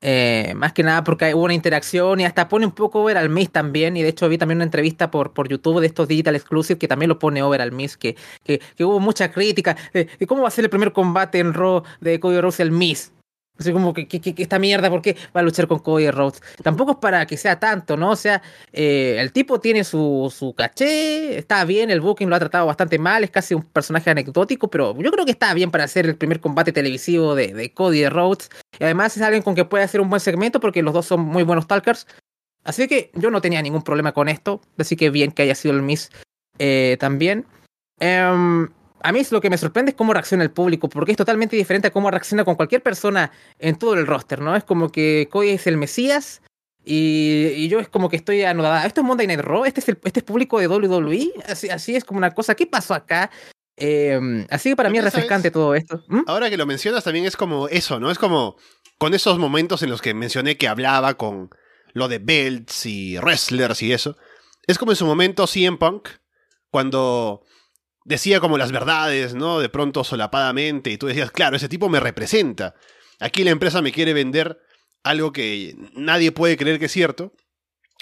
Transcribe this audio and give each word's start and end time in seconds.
Eh, 0.03 0.53
más 0.55 0.73
que 0.75 0.83
nada 0.83 1.03
porque 1.05 1.35
hubo 1.35 1.45
una 1.45 1.55
interacción 1.55 2.21
y 2.21 2.27
hasta 2.27 2.49
pone 2.49 2.67
un 2.67 2.73
poco 2.73 3.03
over 3.03 3.17
al 3.17 3.29
Miss 3.29 3.51
también. 3.51 3.97
Y 3.97 4.03
de 4.03 4.11
hecho 4.11 4.29
vi 4.29 4.39
también 4.39 4.59
una 4.59 4.65
entrevista 4.65 5.11
por, 5.11 5.33
por 5.33 5.49
YouTube 5.49 5.81
de 5.81 5.87
estos 5.87 6.09
Digital 6.09 6.37
Exclusive 6.37 6.79
que 6.79 6.89
también 6.89 7.09
lo 7.09 7.19
pone 7.19 7.43
over 7.43 7.61
al 7.61 7.73
Miss, 7.73 7.97
que, 7.97 8.17
que, 8.45 8.61
hubo 8.81 9.01
mucha 9.01 9.33
crítica 9.33 9.77
de, 9.93 10.09
cómo 10.27 10.43
va 10.43 10.49
a 10.49 10.51
ser 10.51 10.65
el 10.65 10.71
primer 10.71 10.93
combate 10.93 11.39
en 11.39 11.55
Raw 11.55 11.83
de 12.01 12.21
Cody 12.21 12.41
Rhodes 12.41 12.61
el 12.61 12.71
Miss. 12.71 13.13
Así 13.59 13.73
como 13.73 13.95
que, 13.95 14.07
que, 14.07 14.35
esta 14.37 14.59
mierda, 14.59 14.91
¿por 14.91 15.01
qué 15.01 15.17
va 15.35 15.41
a 15.41 15.43
luchar 15.43 15.67
con 15.67 15.79
Cody 15.79 16.11
Rhodes? 16.11 16.43
Tampoco 16.63 16.93
es 16.93 16.99
para 16.99 17.27
que 17.27 17.37
sea 17.37 17.59
tanto, 17.59 17.97
¿no? 17.97 18.11
O 18.11 18.17
sea, 18.17 18.43
eh, 18.73 19.17
el 19.19 19.33
tipo 19.33 19.61
tiene 19.61 19.83
su, 19.85 20.33
su 20.35 20.55
caché, 20.55 21.39
está 21.39 21.65
bien, 21.65 21.91
el 21.91 22.01
booking 22.01 22.29
lo 22.29 22.37
ha 22.37 22.39
tratado 22.39 22.67
bastante 22.67 22.99
mal, 22.99 23.25
es 23.25 23.31
casi 23.31 23.55
un 23.55 23.63
personaje 23.63 24.11
anecdótico, 24.11 24.69
pero 24.69 24.95
yo 25.01 25.11
creo 25.11 25.25
que 25.25 25.31
está 25.31 25.55
bien 25.55 25.71
para 25.71 25.85
hacer 25.85 26.07
el 26.07 26.17
primer 26.17 26.41
combate 26.41 26.73
televisivo 26.73 27.35
de, 27.35 27.55
de 27.55 27.73
Cody 27.73 28.09
Rhodes. 28.09 28.51
Y 28.79 28.85
además 28.85 29.17
es 29.17 29.23
alguien 29.23 29.43
con 29.43 29.55
que 29.55 29.65
puede 29.65 29.85
hacer 29.85 30.01
un 30.01 30.11
buen 30.11 30.21
segmento 30.21 30.61
porque 30.61 30.83
los 30.83 30.93
dos 30.93 31.07
son 31.07 31.21
muy 31.21 31.43
buenos 31.43 31.67
talkers. 31.67 32.07
Así 32.63 32.89
que 32.89 33.11
yo 33.15 33.31
no 33.31 33.41
tenía 33.41 33.63
ningún 33.63 33.83
problema 33.83 34.13
con 34.13 34.29
esto, 34.29 34.61
así 34.77 34.97
que 34.97 35.11
bien 35.11 35.31
que 35.31 35.43
haya 35.43 35.55
sido 35.55 35.75
el 35.75 35.83
Miss 35.83 36.11
eh, 36.59 36.97
también. 36.99 37.47
Em, 38.01 38.69
a 39.07 39.13
mí 39.13 39.21
es 39.21 39.31
lo 39.31 39.41
que 39.41 39.51
me 39.51 39.57
sorprende 39.57 39.91
es 39.91 39.97
cómo 39.97 40.13
reacciona 40.13 40.43
el 40.43 40.51
público, 40.51 40.89
porque 40.89 41.13
es 41.13 41.17
totalmente 41.17 41.55
diferente 41.55 41.87
a 41.87 41.91
cómo 41.93 42.11
reacciona 42.11 42.45
con 42.45 42.57
cualquier 42.57 42.83
persona 42.83 43.31
en 43.61 43.77
todo 43.77 43.95
el 43.95 44.05
roster, 44.05 44.41
¿no? 44.41 44.57
Es 44.57 44.65
como 44.65 44.91
que 44.91 45.29
Cody 45.31 45.51
es 45.51 45.69
el 45.69 45.77
Mesías 45.77 46.43
y, 46.85 47.69
yo 47.69 47.79
es 47.79 47.89
como 47.89 48.09
que 48.09 48.17
estoy 48.17 48.43
anodada. 48.43 48.85
¿Esto 48.85 49.03
es 49.03 49.07
Monday 49.07 49.29
Night 49.29 49.43
Raw? 49.43 49.65
¿Este 49.65 49.79
es 49.79 49.89
el, 49.89 50.01
este 50.03 50.21
es 50.21 50.25
público 50.25 50.59
de 50.59 50.67
WWE? 50.67 51.35
Así, 51.47 51.71
así 51.71 51.95
es 51.95 52.05
como 52.05 52.19
una 52.19 52.35
cosa. 52.35 52.57
¿Qué 52.57 52.67
pasó 52.67 52.95
acá? 52.95 53.31
Em, 53.77 54.45
así 54.51 54.71
que 54.71 54.77
para 54.77 54.91
mí 54.91 54.99
es 54.99 55.05
refrescante 55.05 55.53
todo 55.53 55.77
esto. 55.77 56.03
¿Mm? 56.09 56.23
Ahora 56.27 56.51
que 56.51 56.57
lo 56.57 56.67
mencionas 56.67 57.05
también 57.05 57.27
es 57.27 57.37
como 57.37 57.69
eso, 57.69 58.01
¿no? 58.01 58.11
Es 58.11 58.19
como 58.19 58.57
con 58.99 59.15
esos 59.15 59.39
momentos 59.39 59.85
en 59.85 59.91
los 59.91 60.03
que 60.03 60.15
mencioné 60.15 60.57
que 60.57 60.67
hablaba 60.67 61.15
con 61.15 61.51
lo 61.93 62.09
de 62.09 62.19
belts 62.19 62.87
y 62.87 63.19
wrestlers 63.19 63.83
y 63.83 63.93
eso. 63.93 64.17
Es 64.67 64.79
como 64.79 64.91
en 64.91 64.97
su 64.97 65.07
momento 65.07 65.47
CM 65.47 65.79
Punk, 65.79 66.09
cuando 66.71 67.45
decía 68.07 68.39
como 68.41 68.57
las 68.57 68.73
verdades, 68.73 69.35
¿no? 69.35 69.59
De 69.59 69.69
pronto 69.69 70.05
solapadamente, 70.05 70.91
y 70.91 70.97
tú 70.97 71.07
decías, 71.09 71.31
claro, 71.31 71.57
ese 71.57 71.69
tipo 71.69 71.89
me 71.89 72.01
representa. 72.01 72.75
Aquí 73.19 73.45
la 73.45 73.51
empresa 73.51 73.83
me 73.83 73.93
quiere 73.93 74.15
vender 74.15 74.61
algo 75.03 75.33
que 75.33 75.75
nadie 75.95 76.33
puede 76.33 76.57
creer 76.57 76.79
que 76.79 76.87
es 76.87 76.93
cierto. 76.93 77.35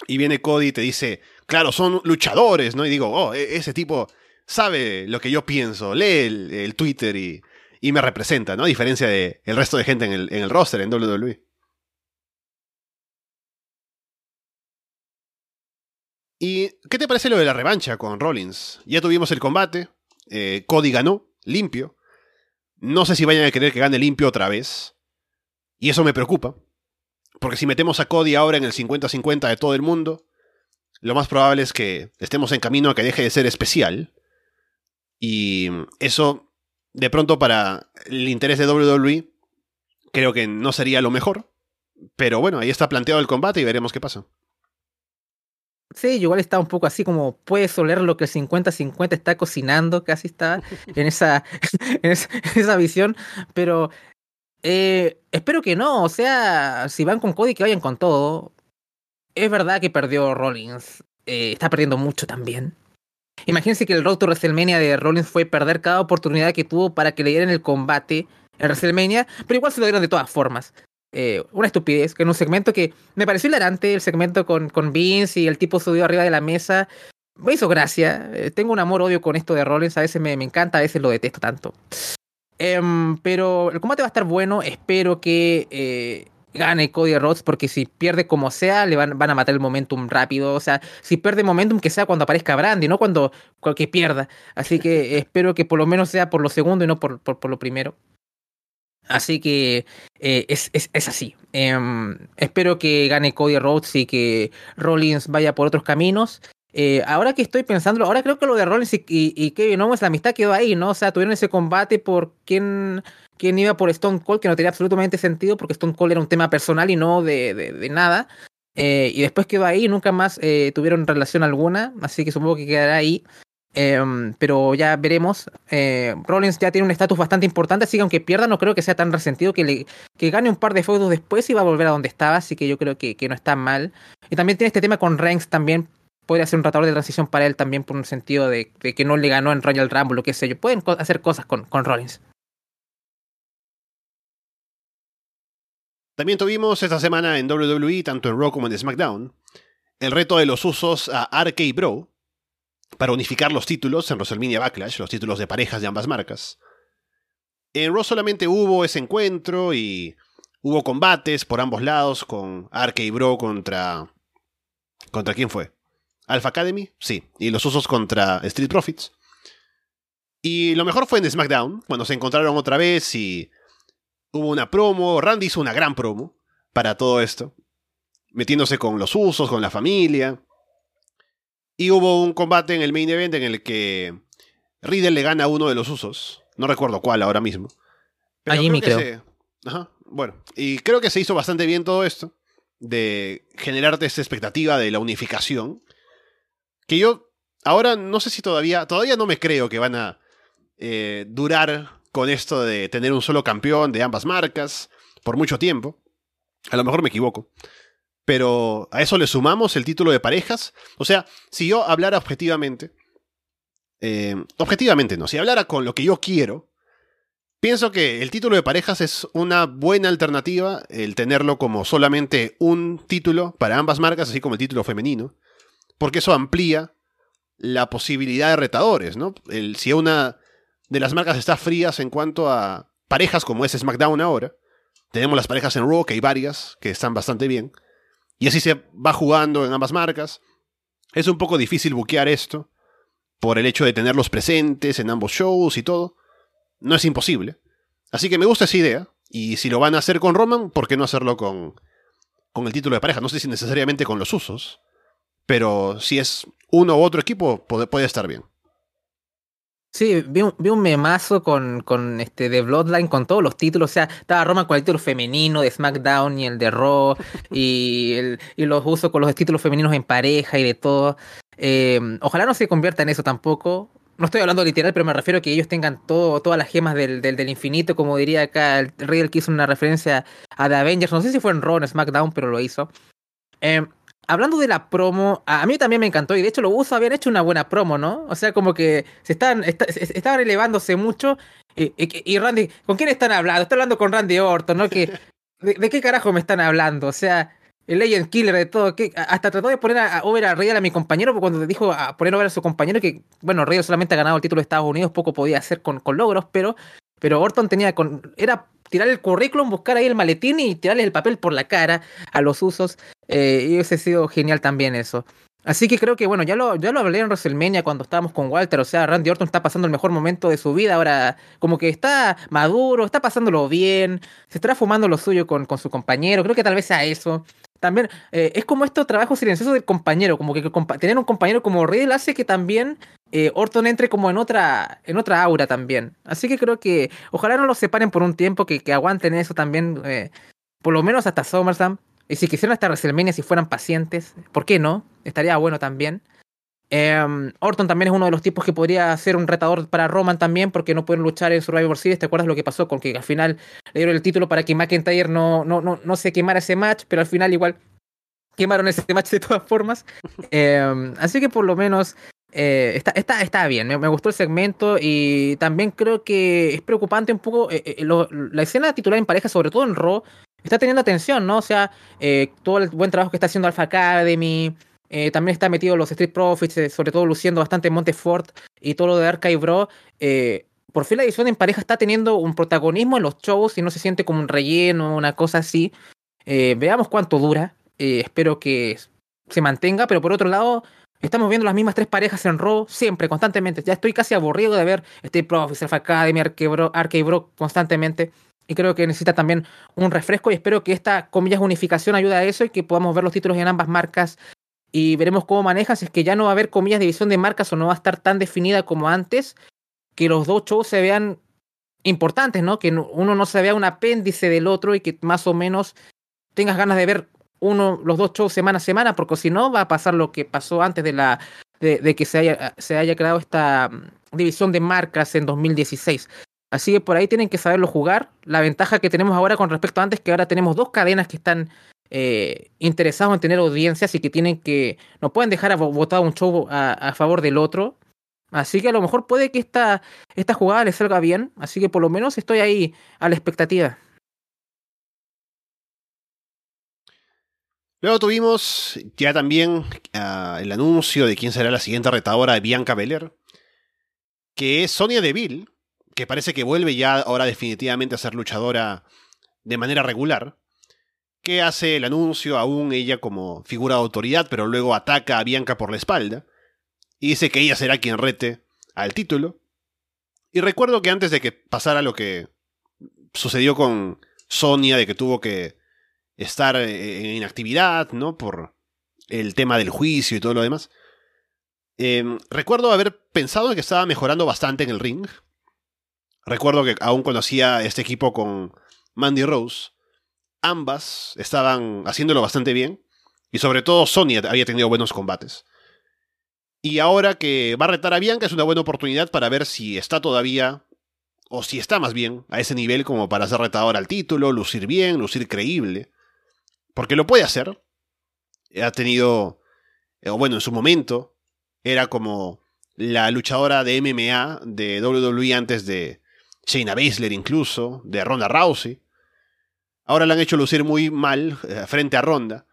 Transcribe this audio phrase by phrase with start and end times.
[0.07, 2.85] Y viene Cody y te dice, claro, son luchadores, ¿no?
[2.85, 4.07] Y digo, oh, e-, ese tipo
[4.45, 7.41] sabe lo que yo pienso, lee el, Twitter y,
[7.81, 8.65] y, me representa, ¿no?
[8.65, 11.41] A diferencia del el resto de gente en el, en el roster, en WWE.
[16.39, 18.81] ¿Y qué te parece lo de la revancha con Rollins?
[18.85, 19.87] Ya tuvimos el combate,
[20.29, 21.95] eh, Cody ganó, limpio.
[22.77, 24.95] No sé si vayan a querer que gane limpio otra vez.
[25.79, 26.55] Y eso me preocupa.
[27.39, 30.25] Porque si metemos a Cody ahora en el 50-50 de todo el mundo,
[31.01, 34.13] lo más probable es que estemos en camino a que deje de ser especial.
[35.19, 35.69] Y
[35.99, 36.51] eso,
[36.93, 39.29] de pronto, para el interés de WWE,
[40.11, 41.51] creo que no sería lo mejor.
[42.15, 44.25] Pero bueno, ahí está planteado el combate y veremos qué pasa.
[45.95, 50.03] Sí, igual está un poco así como puedes oler lo que el 50-50 está cocinando,
[50.03, 50.61] casi está
[50.95, 51.43] en esa,
[52.03, 53.15] en esa, visión,
[53.53, 53.89] pero
[54.61, 58.51] eh, espero que no, o sea, si van con Cody, que vayan con todo.
[59.35, 62.75] Es verdad que perdió Rollins, eh, está perdiendo mucho también.
[63.45, 67.13] Imagínense que el road to WrestleMania de Rollins fue perder cada oportunidad que tuvo para
[67.13, 68.27] que le dieran el combate
[68.59, 70.73] en WrestleMania, pero igual se lo dieron de todas formas.
[71.17, 74.91] Eh, una estupidez, que en un segmento que me pareció hilarante, el segmento con, con
[74.91, 76.89] Vince y el tipo subió arriba de la mesa.
[77.37, 78.29] Me hizo gracia.
[78.33, 79.97] Eh, tengo un amor-odio con esto de Rollins.
[79.97, 81.73] A veces me, encanta, a veces lo detesto tanto.
[82.57, 84.61] Em, pero el combate va a estar bueno.
[84.61, 89.35] Espero que eh, gane Cody Rhodes, porque si pierde como sea, le van, van, a
[89.35, 90.53] matar el momentum rápido.
[90.53, 93.31] O sea, si pierde momentum, que sea cuando aparezca Brandy, no cuando
[93.73, 94.27] que pierda.
[94.53, 97.49] Así que espero que por lo menos sea por lo segundo y no por, por
[97.49, 97.95] lo primero.
[99.07, 99.85] Así que
[100.19, 101.35] eh, es, es, así.
[101.53, 106.41] Em, espero que gane Cody Rhodes y que Rollins vaya por otros caminos.
[106.73, 110.01] Eh, ahora que estoy pensando, ahora creo que lo de Rollins y, y, Kevin Owens,
[110.01, 110.89] la amistad quedó ahí, ¿no?
[110.89, 113.01] O sea, tuvieron ese combate por quién,
[113.37, 116.27] quién iba por Stone Cold, que no tenía absolutamente sentido porque Stone Cold era un
[116.27, 118.27] tema personal y no de, de, de nada.
[118.75, 120.37] Eh, y después quedó ahí, nunca más
[120.73, 123.23] tuvieron relación alguna, así que supongo que quedará ahí.
[123.75, 125.51] Em, pero ya veremos.
[125.69, 128.81] Eh, Rollins ya tiene un estatus bastante importante, así que aunque pierda, no creo que
[128.81, 129.85] sea tan resentido que, le,
[130.17, 132.55] que gane un par de feudos después y va a volver a donde estaba, así
[132.55, 133.91] que yo creo que, que no está mal.
[134.29, 135.89] Y también tiene este tema con Reigns también.
[136.25, 139.17] Podría ser un tratador de transición para él también por un sentido de, que no
[139.17, 140.57] le ganó en Royal Rumble, lo que sé yo.
[140.57, 142.21] Pueden hacer cosas con, con Rollins.
[146.15, 149.33] También tuvimos esta semana en WWE, tanto en Raw como en SmackDown,
[149.99, 152.09] el reto de los usos a RK Bro,
[152.97, 156.59] para unificar los títulos en WrestleMania Backlash, los títulos de parejas de ambas marcas.
[157.73, 160.15] En Raw solamente hubo ese encuentro y
[160.61, 164.11] hubo combates por ambos lados con Arke y Bro contra...
[165.11, 165.73] ¿Contra quién fue?
[166.25, 166.89] ¿Alpha Academy?
[166.99, 167.23] Sí.
[167.37, 169.11] Y los usos contra Street Profits.
[170.41, 173.49] Y lo mejor fue en SmackDown, cuando se encontraron otra vez y
[174.31, 175.19] hubo una promo.
[175.19, 176.37] Randy hizo una gran promo
[176.71, 177.55] para todo esto.
[178.31, 180.44] Metiéndose con los usos, con la familia.
[181.77, 184.17] Y hubo un combate en el main event en el que
[184.81, 186.43] Riddle le gana a uno de los usos.
[186.57, 187.67] No recuerdo cuál ahora mismo.
[188.45, 189.23] a Jimmy, creo.
[189.65, 189.89] Ajá.
[190.05, 192.33] Bueno, y creo que se hizo bastante bien todo esto.
[192.79, 195.81] De generarte esta expectativa de la unificación.
[196.87, 197.29] Que yo
[197.63, 198.85] ahora no sé si todavía.
[198.85, 200.19] Todavía no me creo que van a
[200.77, 204.89] eh, durar con esto de tener un solo campeón de ambas marcas
[205.23, 206.01] por mucho tiempo.
[206.71, 207.51] A lo mejor me equivoco
[208.25, 210.73] pero a eso le sumamos el título de parejas.
[210.97, 212.91] O sea, si yo hablara objetivamente,
[214.01, 216.71] eh, objetivamente no, si hablara con lo que yo quiero,
[217.59, 223.03] pienso que el título de parejas es una buena alternativa, el tenerlo como solamente un
[223.07, 225.35] título para ambas marcas, así como el título femenino,
[225.99, 226.93] porque eso amplía
[227.57, 229.35] la posibilidad de retadores, ¿no?
[229.77, 230.39] Si una
[230.89, 234.53] de las marcas está frías en cuanto a parejas como es SmackDown ahora,
[235.11, 237.71] tenemos las parejas en Raw, que hay varias que están bastante bien,
[238.37, 240.41] y así se va jugando en ambas marcas.
[241.13, 242.69] Es un poco difícil buquear esto,
[243.39, 246.15] por el hecho de tenerlos presentes en ambos shows y todo.
[246.79, 247.59] No es imposible.
[248.11, 250.87] Así que me gusta esa idea, y si lo van a hacer con Roman, ¿por
[250.87, 251.75] qué no hacerlo con,
[252.55, 253.19] con el título de pareja.
[253.19, 254.79] No sé si necesariamente con los usos,
[255.45, 258.45] pero si es uno u otro equipo, puede, puede estar bien.
[259.95, 263.91] Sí, vi un, vi un memazo con, con este de Bloodline con todos los títulos.
[263.91, 267.15] O sea, estaba Roma con el título femenino de SmackDown y el de Raw.
[267.49, 271.15] y, el, y los usos con los títulos femeninos en pareja y de todo.
[271.55, 273.89] Eh, ojalá no se convierta en eso tampoco.
[274.17, 276.95] No estoy hablando literal, pero me refiero a que ellos tengan todo, todas las gemas
[276.95, 280.25] del, del, del infinito, como diría acá el Riddle que hizo una referencia
[280.57, 281.13] a The Avengers.
[281.13, 282.89] No sé si fue en Raw o en SmackDown, pero lo hizo.
[283.61, 283.85] Eh,
[284.27, 287.13] hablando de la promo, a mí también me encantó y de hecho los usos habían
[287.13, 288.25] hecho una buena promo, ¿no?
[288.27, 291.37] O sea, como que se están, está, se estaban elevándose mucho
[291.75, 293.63] y, y, y, Randy, ¿con quién están hablando?
[293.63, 294.89] Estoy hablando con Randy Orton, ¿no?
[294.89, 295.11] Que,
[295.61, 297.07] de, de, qué carajo me están hablando?
[297.07, 297.55] O sea,
[297.87, 300.77] el Legend Killer de todo, que hasta trató de poner a, a over a Riddle
[300.77, 304.15] a mi compañero cuando dijo a poner over a su compañero que, bueno, Riddle solamente
[304.15, 306.75] ha ganado el título de Estados Unidos, poco podía hacer con, con logros, pero,
[307.25, 311.11] pero Orton tenía, con, era tirar el currículum, buscar ahí el maletín y tirarle el
[311.11, 312.99] papel por la cara a los usos.
[313.27, 315.25] Eh, y hubiese sido genial también eso.
[315.63, 318.51] Así que creo que, bueno, ya lo, ya lo hablé en WrestleMania cuando estábamos con
[318.51, 318.79] Walter.
[318.79, 320.93] O sea, Randy Orton está pasando el mejor momento de su vida.
[320.93, 325.79] Ahora, como que está maduro, está pasándolo bien, se está fumando lo suyo con, con
[325.79, 326.43] su compañero.
[326.43, 327.43] Creo que tal vez sea eso.
[327.79, 330.61] También eh, es como estos trabajos silenciosos del compañero, como que,
[330.99, 332.99] tener un compañero como Riddle hace que también
[333.31, 336.15] eh, Orton entre como en otra, en otra aura también.
[336.23, 339.53] Así que creo que ojalá no los separen por un tiempo, que, que aguanten eso
[339.53, 340.31] también, eh,
[340.81, 341.97] por lo menos hasta SummerSlam.
[342.27, 345.05] Y si quisieran hasta WrestleMania, si fueran pacientes, ¿por qué no?
[345.23, 346.21] Estaría bueno también.
[346.89, 350.37] Eh, Orton también es uno de los tipos que podría ser un retador para Roman
[350.37, 352.19] también, porque no pueden luchar en Survivor Series.
[352.19, 353.57] ¿Te acuerdas lo que pasó con que al final
[353.93, 357.03] le dieron el título para que McIntyre no, no, no, no se quemara ese match,
[357.07, 357.75] pero al final igual
[358.55, 360.05] quemaron ese match de todas formas?
[360.51, 362.15] eh, así que por lo menos
[362.57, 366.81] eh, está, está, está bien, me, me, gustó el segmento y también creo que es
[366.81, 370.23] preocupante un poco eh, eh, la escena titular en pareja, sobre todo en Raw,
[370.63, 371.57] está teniendo atención, ¿no?
[371.57, 371.91] O sea,
[372.21, 374.73] eh, todo el buen trabajo que está haciendo Alpha Academy.
[375.31, 378.51] También está metido los Street Profits, sobre todo luciendo bastante Montefort
[378.81, 379.87] y todo lo de Archive Bro.
[380.19, 383.81] Eh, por fin la edición en pareja está teniendo un protagonismo en los shows y
[383.81, 385.93] no se siente como un relleno, una cosa así.
[386.45, 387.75] veamos cuánto dura.
[387.97, 388.97] espero que
[389.47, 390.83] se mantenga, pero por otro lado,
[391.25, 393.83] estamos viendo las mismas tres parejas en Raw siempre, constantemente.
[393.83, 398.31] Ya estoy casi aburrido de ver Street Profits, Alpha Academy, Archive Bro, constantemente.
[398.67, 399.65] Y creo que necesita también
[399.95, 403.23] un refresco y espero que esta, comillas, unificación ayude a eso y que podamos ver
[403.23, 404.39] los títulos en ambas marcas
[404.91, 407.37] y veremos cómo maneja, si es que ya no va a haber comillas división de
[407.37, 409.55] marcas o no va a estar tan definida como antes,
[410.15, 411.37] que los dos shows se vean
[412.03, 412.79] importantes, ¿no?
[412.79, 415.95] Que uno no se vea un apéndice del otro y que más o menos
[416.53, 417.29] tengas ganas de ver
[417.65, 420.45] uno, los dos shows semana a semana, porque si no va a pasar lo que
[420.45, 421.39] pasó antes de la
[421.79, 423.89] de, de que se haya, se haya creado esta
[424.31, 426.29] división de marcas en 2016.
[426.71, 428.29] Así que por ahí tienen que saberlo jugar.
[428.43, 431.27] La ventaja que tenemos ahora con respecto a antes es que ahora tenemos dos cadenas
[431.27, 431.69] que están
[432.09, 436.67] eh, interesados en tener audiencias y que tienen que no pueden dejar votar un show
[436.69, 437.97] a, a, favor del otro.
[438.51, 440.01] Así que a lo mejor puede que esta,
[440.35, 441.51] esta jugada les salga bien.
[441.57, 443.97] Así que por lo menos estoy ahí a la expectativa.
[448.05, 452.93] Luego tuvimos ya también uh, el anuncio de quién será la siguiente retadora de Bianca
[452.93, 453.33] Belair,
[454.53, 455.65] que es Sonia Deville,
[456.13, 459.05] que parece que vuelve ya ahora definitivamente a ser luchadora
[459.63, 460.55] de manera regular,
[461.41, 465.75] que hace el anuncio aún ella como figura de autoridad, pero luego ataca a Bianca
[465.75, 466.45] por la espalda,
[467.19, 469.59] y dice que ella será quien rete al título.
[470.51, 472.49] Y recuerdo que antes de que pasara lo que
[473.33, 475.83] sucedió con Sonia, de que tuvo que
[476.37, 478.37] estar en inactividad, ¿no?
[478.37, 478.75] Por
[479.29, 480.89] el tema del juicio y todo lo demás.
[481.97, 485.27] Eh, recuerdo haber pensado que estaba mejorando bastante en el ring,
[486.45, 488.71] Recuerdo que aún conocía este equipo con
[489.15, 489.89] Mandy Rose.
[490.61, 493.03] Ambas estaban haciéndolo bastante bien.
[493.51, 495.65] Y sobre todo Sonia había tenido buenos combates.
[496.83, 499.97] Y ahora que va a retar a Bianca es una buena oportunidad para ver si
[499.97, 500.85] está todavía,
[501.49, 504.85] o si está más bien, a ese nivel como para ser retador al título, lucir
[504.85, 506.11] bien, lucir creíble.
[506.95, 507.79] Porque lo puede hacer.
[508.81, 509.61] Ha tenido,
[510.25, 511.35] o bueno, en su momento,
[511.83, 512.61] era como
[512.95, 516.21] la luchadora de MMA de WWE antes de
[516.65, 519.01] Shayna Baszler incluso, de Ronda Rousey.
[520.05, 522.65] Ahora la han hecho lucir muy mal eh, frente a Ronda.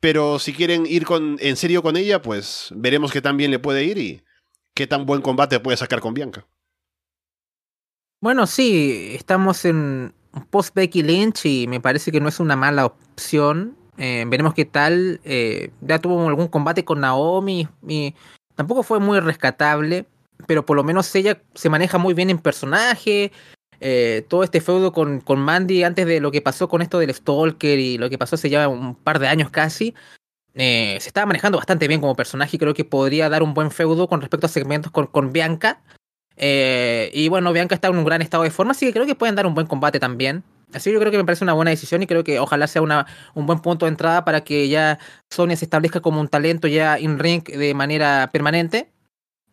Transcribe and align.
Pero 0.00 0.38
si 0.38 0.52
quieren 0.52 0.86
ir 0.86 1.04
con, 1.04 1.36
en 1.40 1.56
serio 1.56 1.82
con 1.82 1.96
ella, 1.96 2.22
pues 2.22 2.70
veremos 2.74 3.12
qué 3.12 3.20
tan 3.20 3.36
bien 3.36 3.50
le 3.50 3.58
puede 3.58 3.84
ir 3.84 3.98
y 3.98 4.22
qué 4.74 4.86
tan 4.86 5.06
buen 5.06 5.20
combate 5.22 5.60
puede 5.60 5.76
sacar 5.76 6.00
con 6.00 6.14
Bianca. 6.14 6.46
Bueno, 8.20 8.46
sí, 8.46 9.12
estamos 9.14 9.64
en 9.64 10.14
post 10.50 10.74
Becky 10.74 11.02
Lynch 11.02 11.46
y 11.46 11.66
me 11.66 11.80
parece 11.80 12.12
que 12.12 12.20
no 12.20 12.28
es 12.28 12.40
una 12.40 12.56
mala 12.56 12.86
opción. 12.86 13.76
Eh, 13.96 14.24
veremos 14.28 14.54
qué 14.54 14.64
tal. 14.64 15.20
Eh, 15.24 15.70
ya 15.80 15.98
tuvo 15.98 16.26
algún 16.28 16.48
combate 16.48 16.84
con 16.84 17.00
Naomi 17.00 17.68
y 17.86 18.14
tampoco 18.54 18.82
fue 18.82 19.00
muy 19.00 19.20
rescatable 19.20 20.06
pero 20.46 20.64
por 20.64 20.76
lo 20.76 20.84
menos 20.84 21.12
ella 21.16 21.42
se 21.54 21.68
maneja 21.68 21.98
muy 21.98 22.14
bien 22.14 22.30
en 22.30 22.38
personaje. 22.38 23.32
eh, 23.80 24.24
todo 24.28 24.44
este 24.44 24.60
feudo 24.60 24.92
con, 24.92 25.20
con 25.20 25.40
Mandy 25.40 25.82
antes 25.84 26.06
de 26.06 26.20
lo 26.20 26.30
que 26.30 26.42
pasó 26.42 26.68
con 26.68 26.82
esto 26.82 26.98
del 26.98 27.12
Stalker 27.14 27.78
y 27.78 27.98
lo 27.98 28.08
que 28.10 28.18
pasó 28.18 28.36
hace 28.36 28.50
ya 28.50 28.68
un 28.68 28.94
par 28.94 29.18
de 29.18 29.28
años 29.28 29.50
casi. 29.50 29.94
Se 30.54 30.96
estaba 30.96 31.26
manejando 31.26 31.58
bastante 31.58 31.86
bien 31.86 32.00
como 32.00 32.16
personaje 32.16 32.56
y 32.56 32.58
creo 32.58 32.74
que 32.74 32.84
podría 32.84 33.28
dar 33.28 33.42
un 33.42 33.54
buen 33.54 33.70
feudo 33.70 34.08
con 34.08 34.20
respecto 34.20 34.46
a 34.46 34.48
segmentos 34.48 34.90
con, 34.90 35.06
con 35.06 35.32
Bianca. 35.32 35.80
Eh, 36.38 37.10
y 37.12 37.28
bueno, 37.28 37.52
Bianca 37.52 37.74
está 37.74 37.88
en 37.88 37.98
un 37.98 38.04
gran 38.04 38.22
estado 38.22 38.44
de 38.44 38.50
forma, 38.50 38.70
así 38.70 38.86
que 38.86 38.92
creo 38.92 39.06
que 39.06 39.16
pueden 39.16 39.34
dar 39.34 39.46
un 39.46 39.54
buen 39.54 39.66
combate 39.66 39.98
también. 39.98 40.44
Así 40.72 40.90
que 40.90 40.94
yo 40.94 41.00
creo 41.00 41.10
que 41.10 41.18
me 41.18 41.24
parece 41.24 41.44
una 41.44 41.54
buena 41.54 41.70
decisión 41.70 42.02
y 42.02 42.06
creo 42.06 42.24
que 42.24 42.38
ojalá 42.38 42.66
sea 42.66 42.82
una, 42.82 43.06
un 43.34 43.46
buen 43.46 43.60
punto 43.60 43.86
de 43.86 43.90
entrada 43.90 44.24
para 44.24 44.42
que 44.42 44.68
ya 44.68 44.98
Sonya 45.30 45.56
se 45.56 45.64
establezca 45.64 46.00
como 46.00 46.20
un 46.20 46.28
talento 46.28 46.68
ya 46.68 46.98
in 46.98 47.18
ring 47.18 47.42
de 47.44 47.74
manera 47.74 48.28
permanente. 48.32 48.90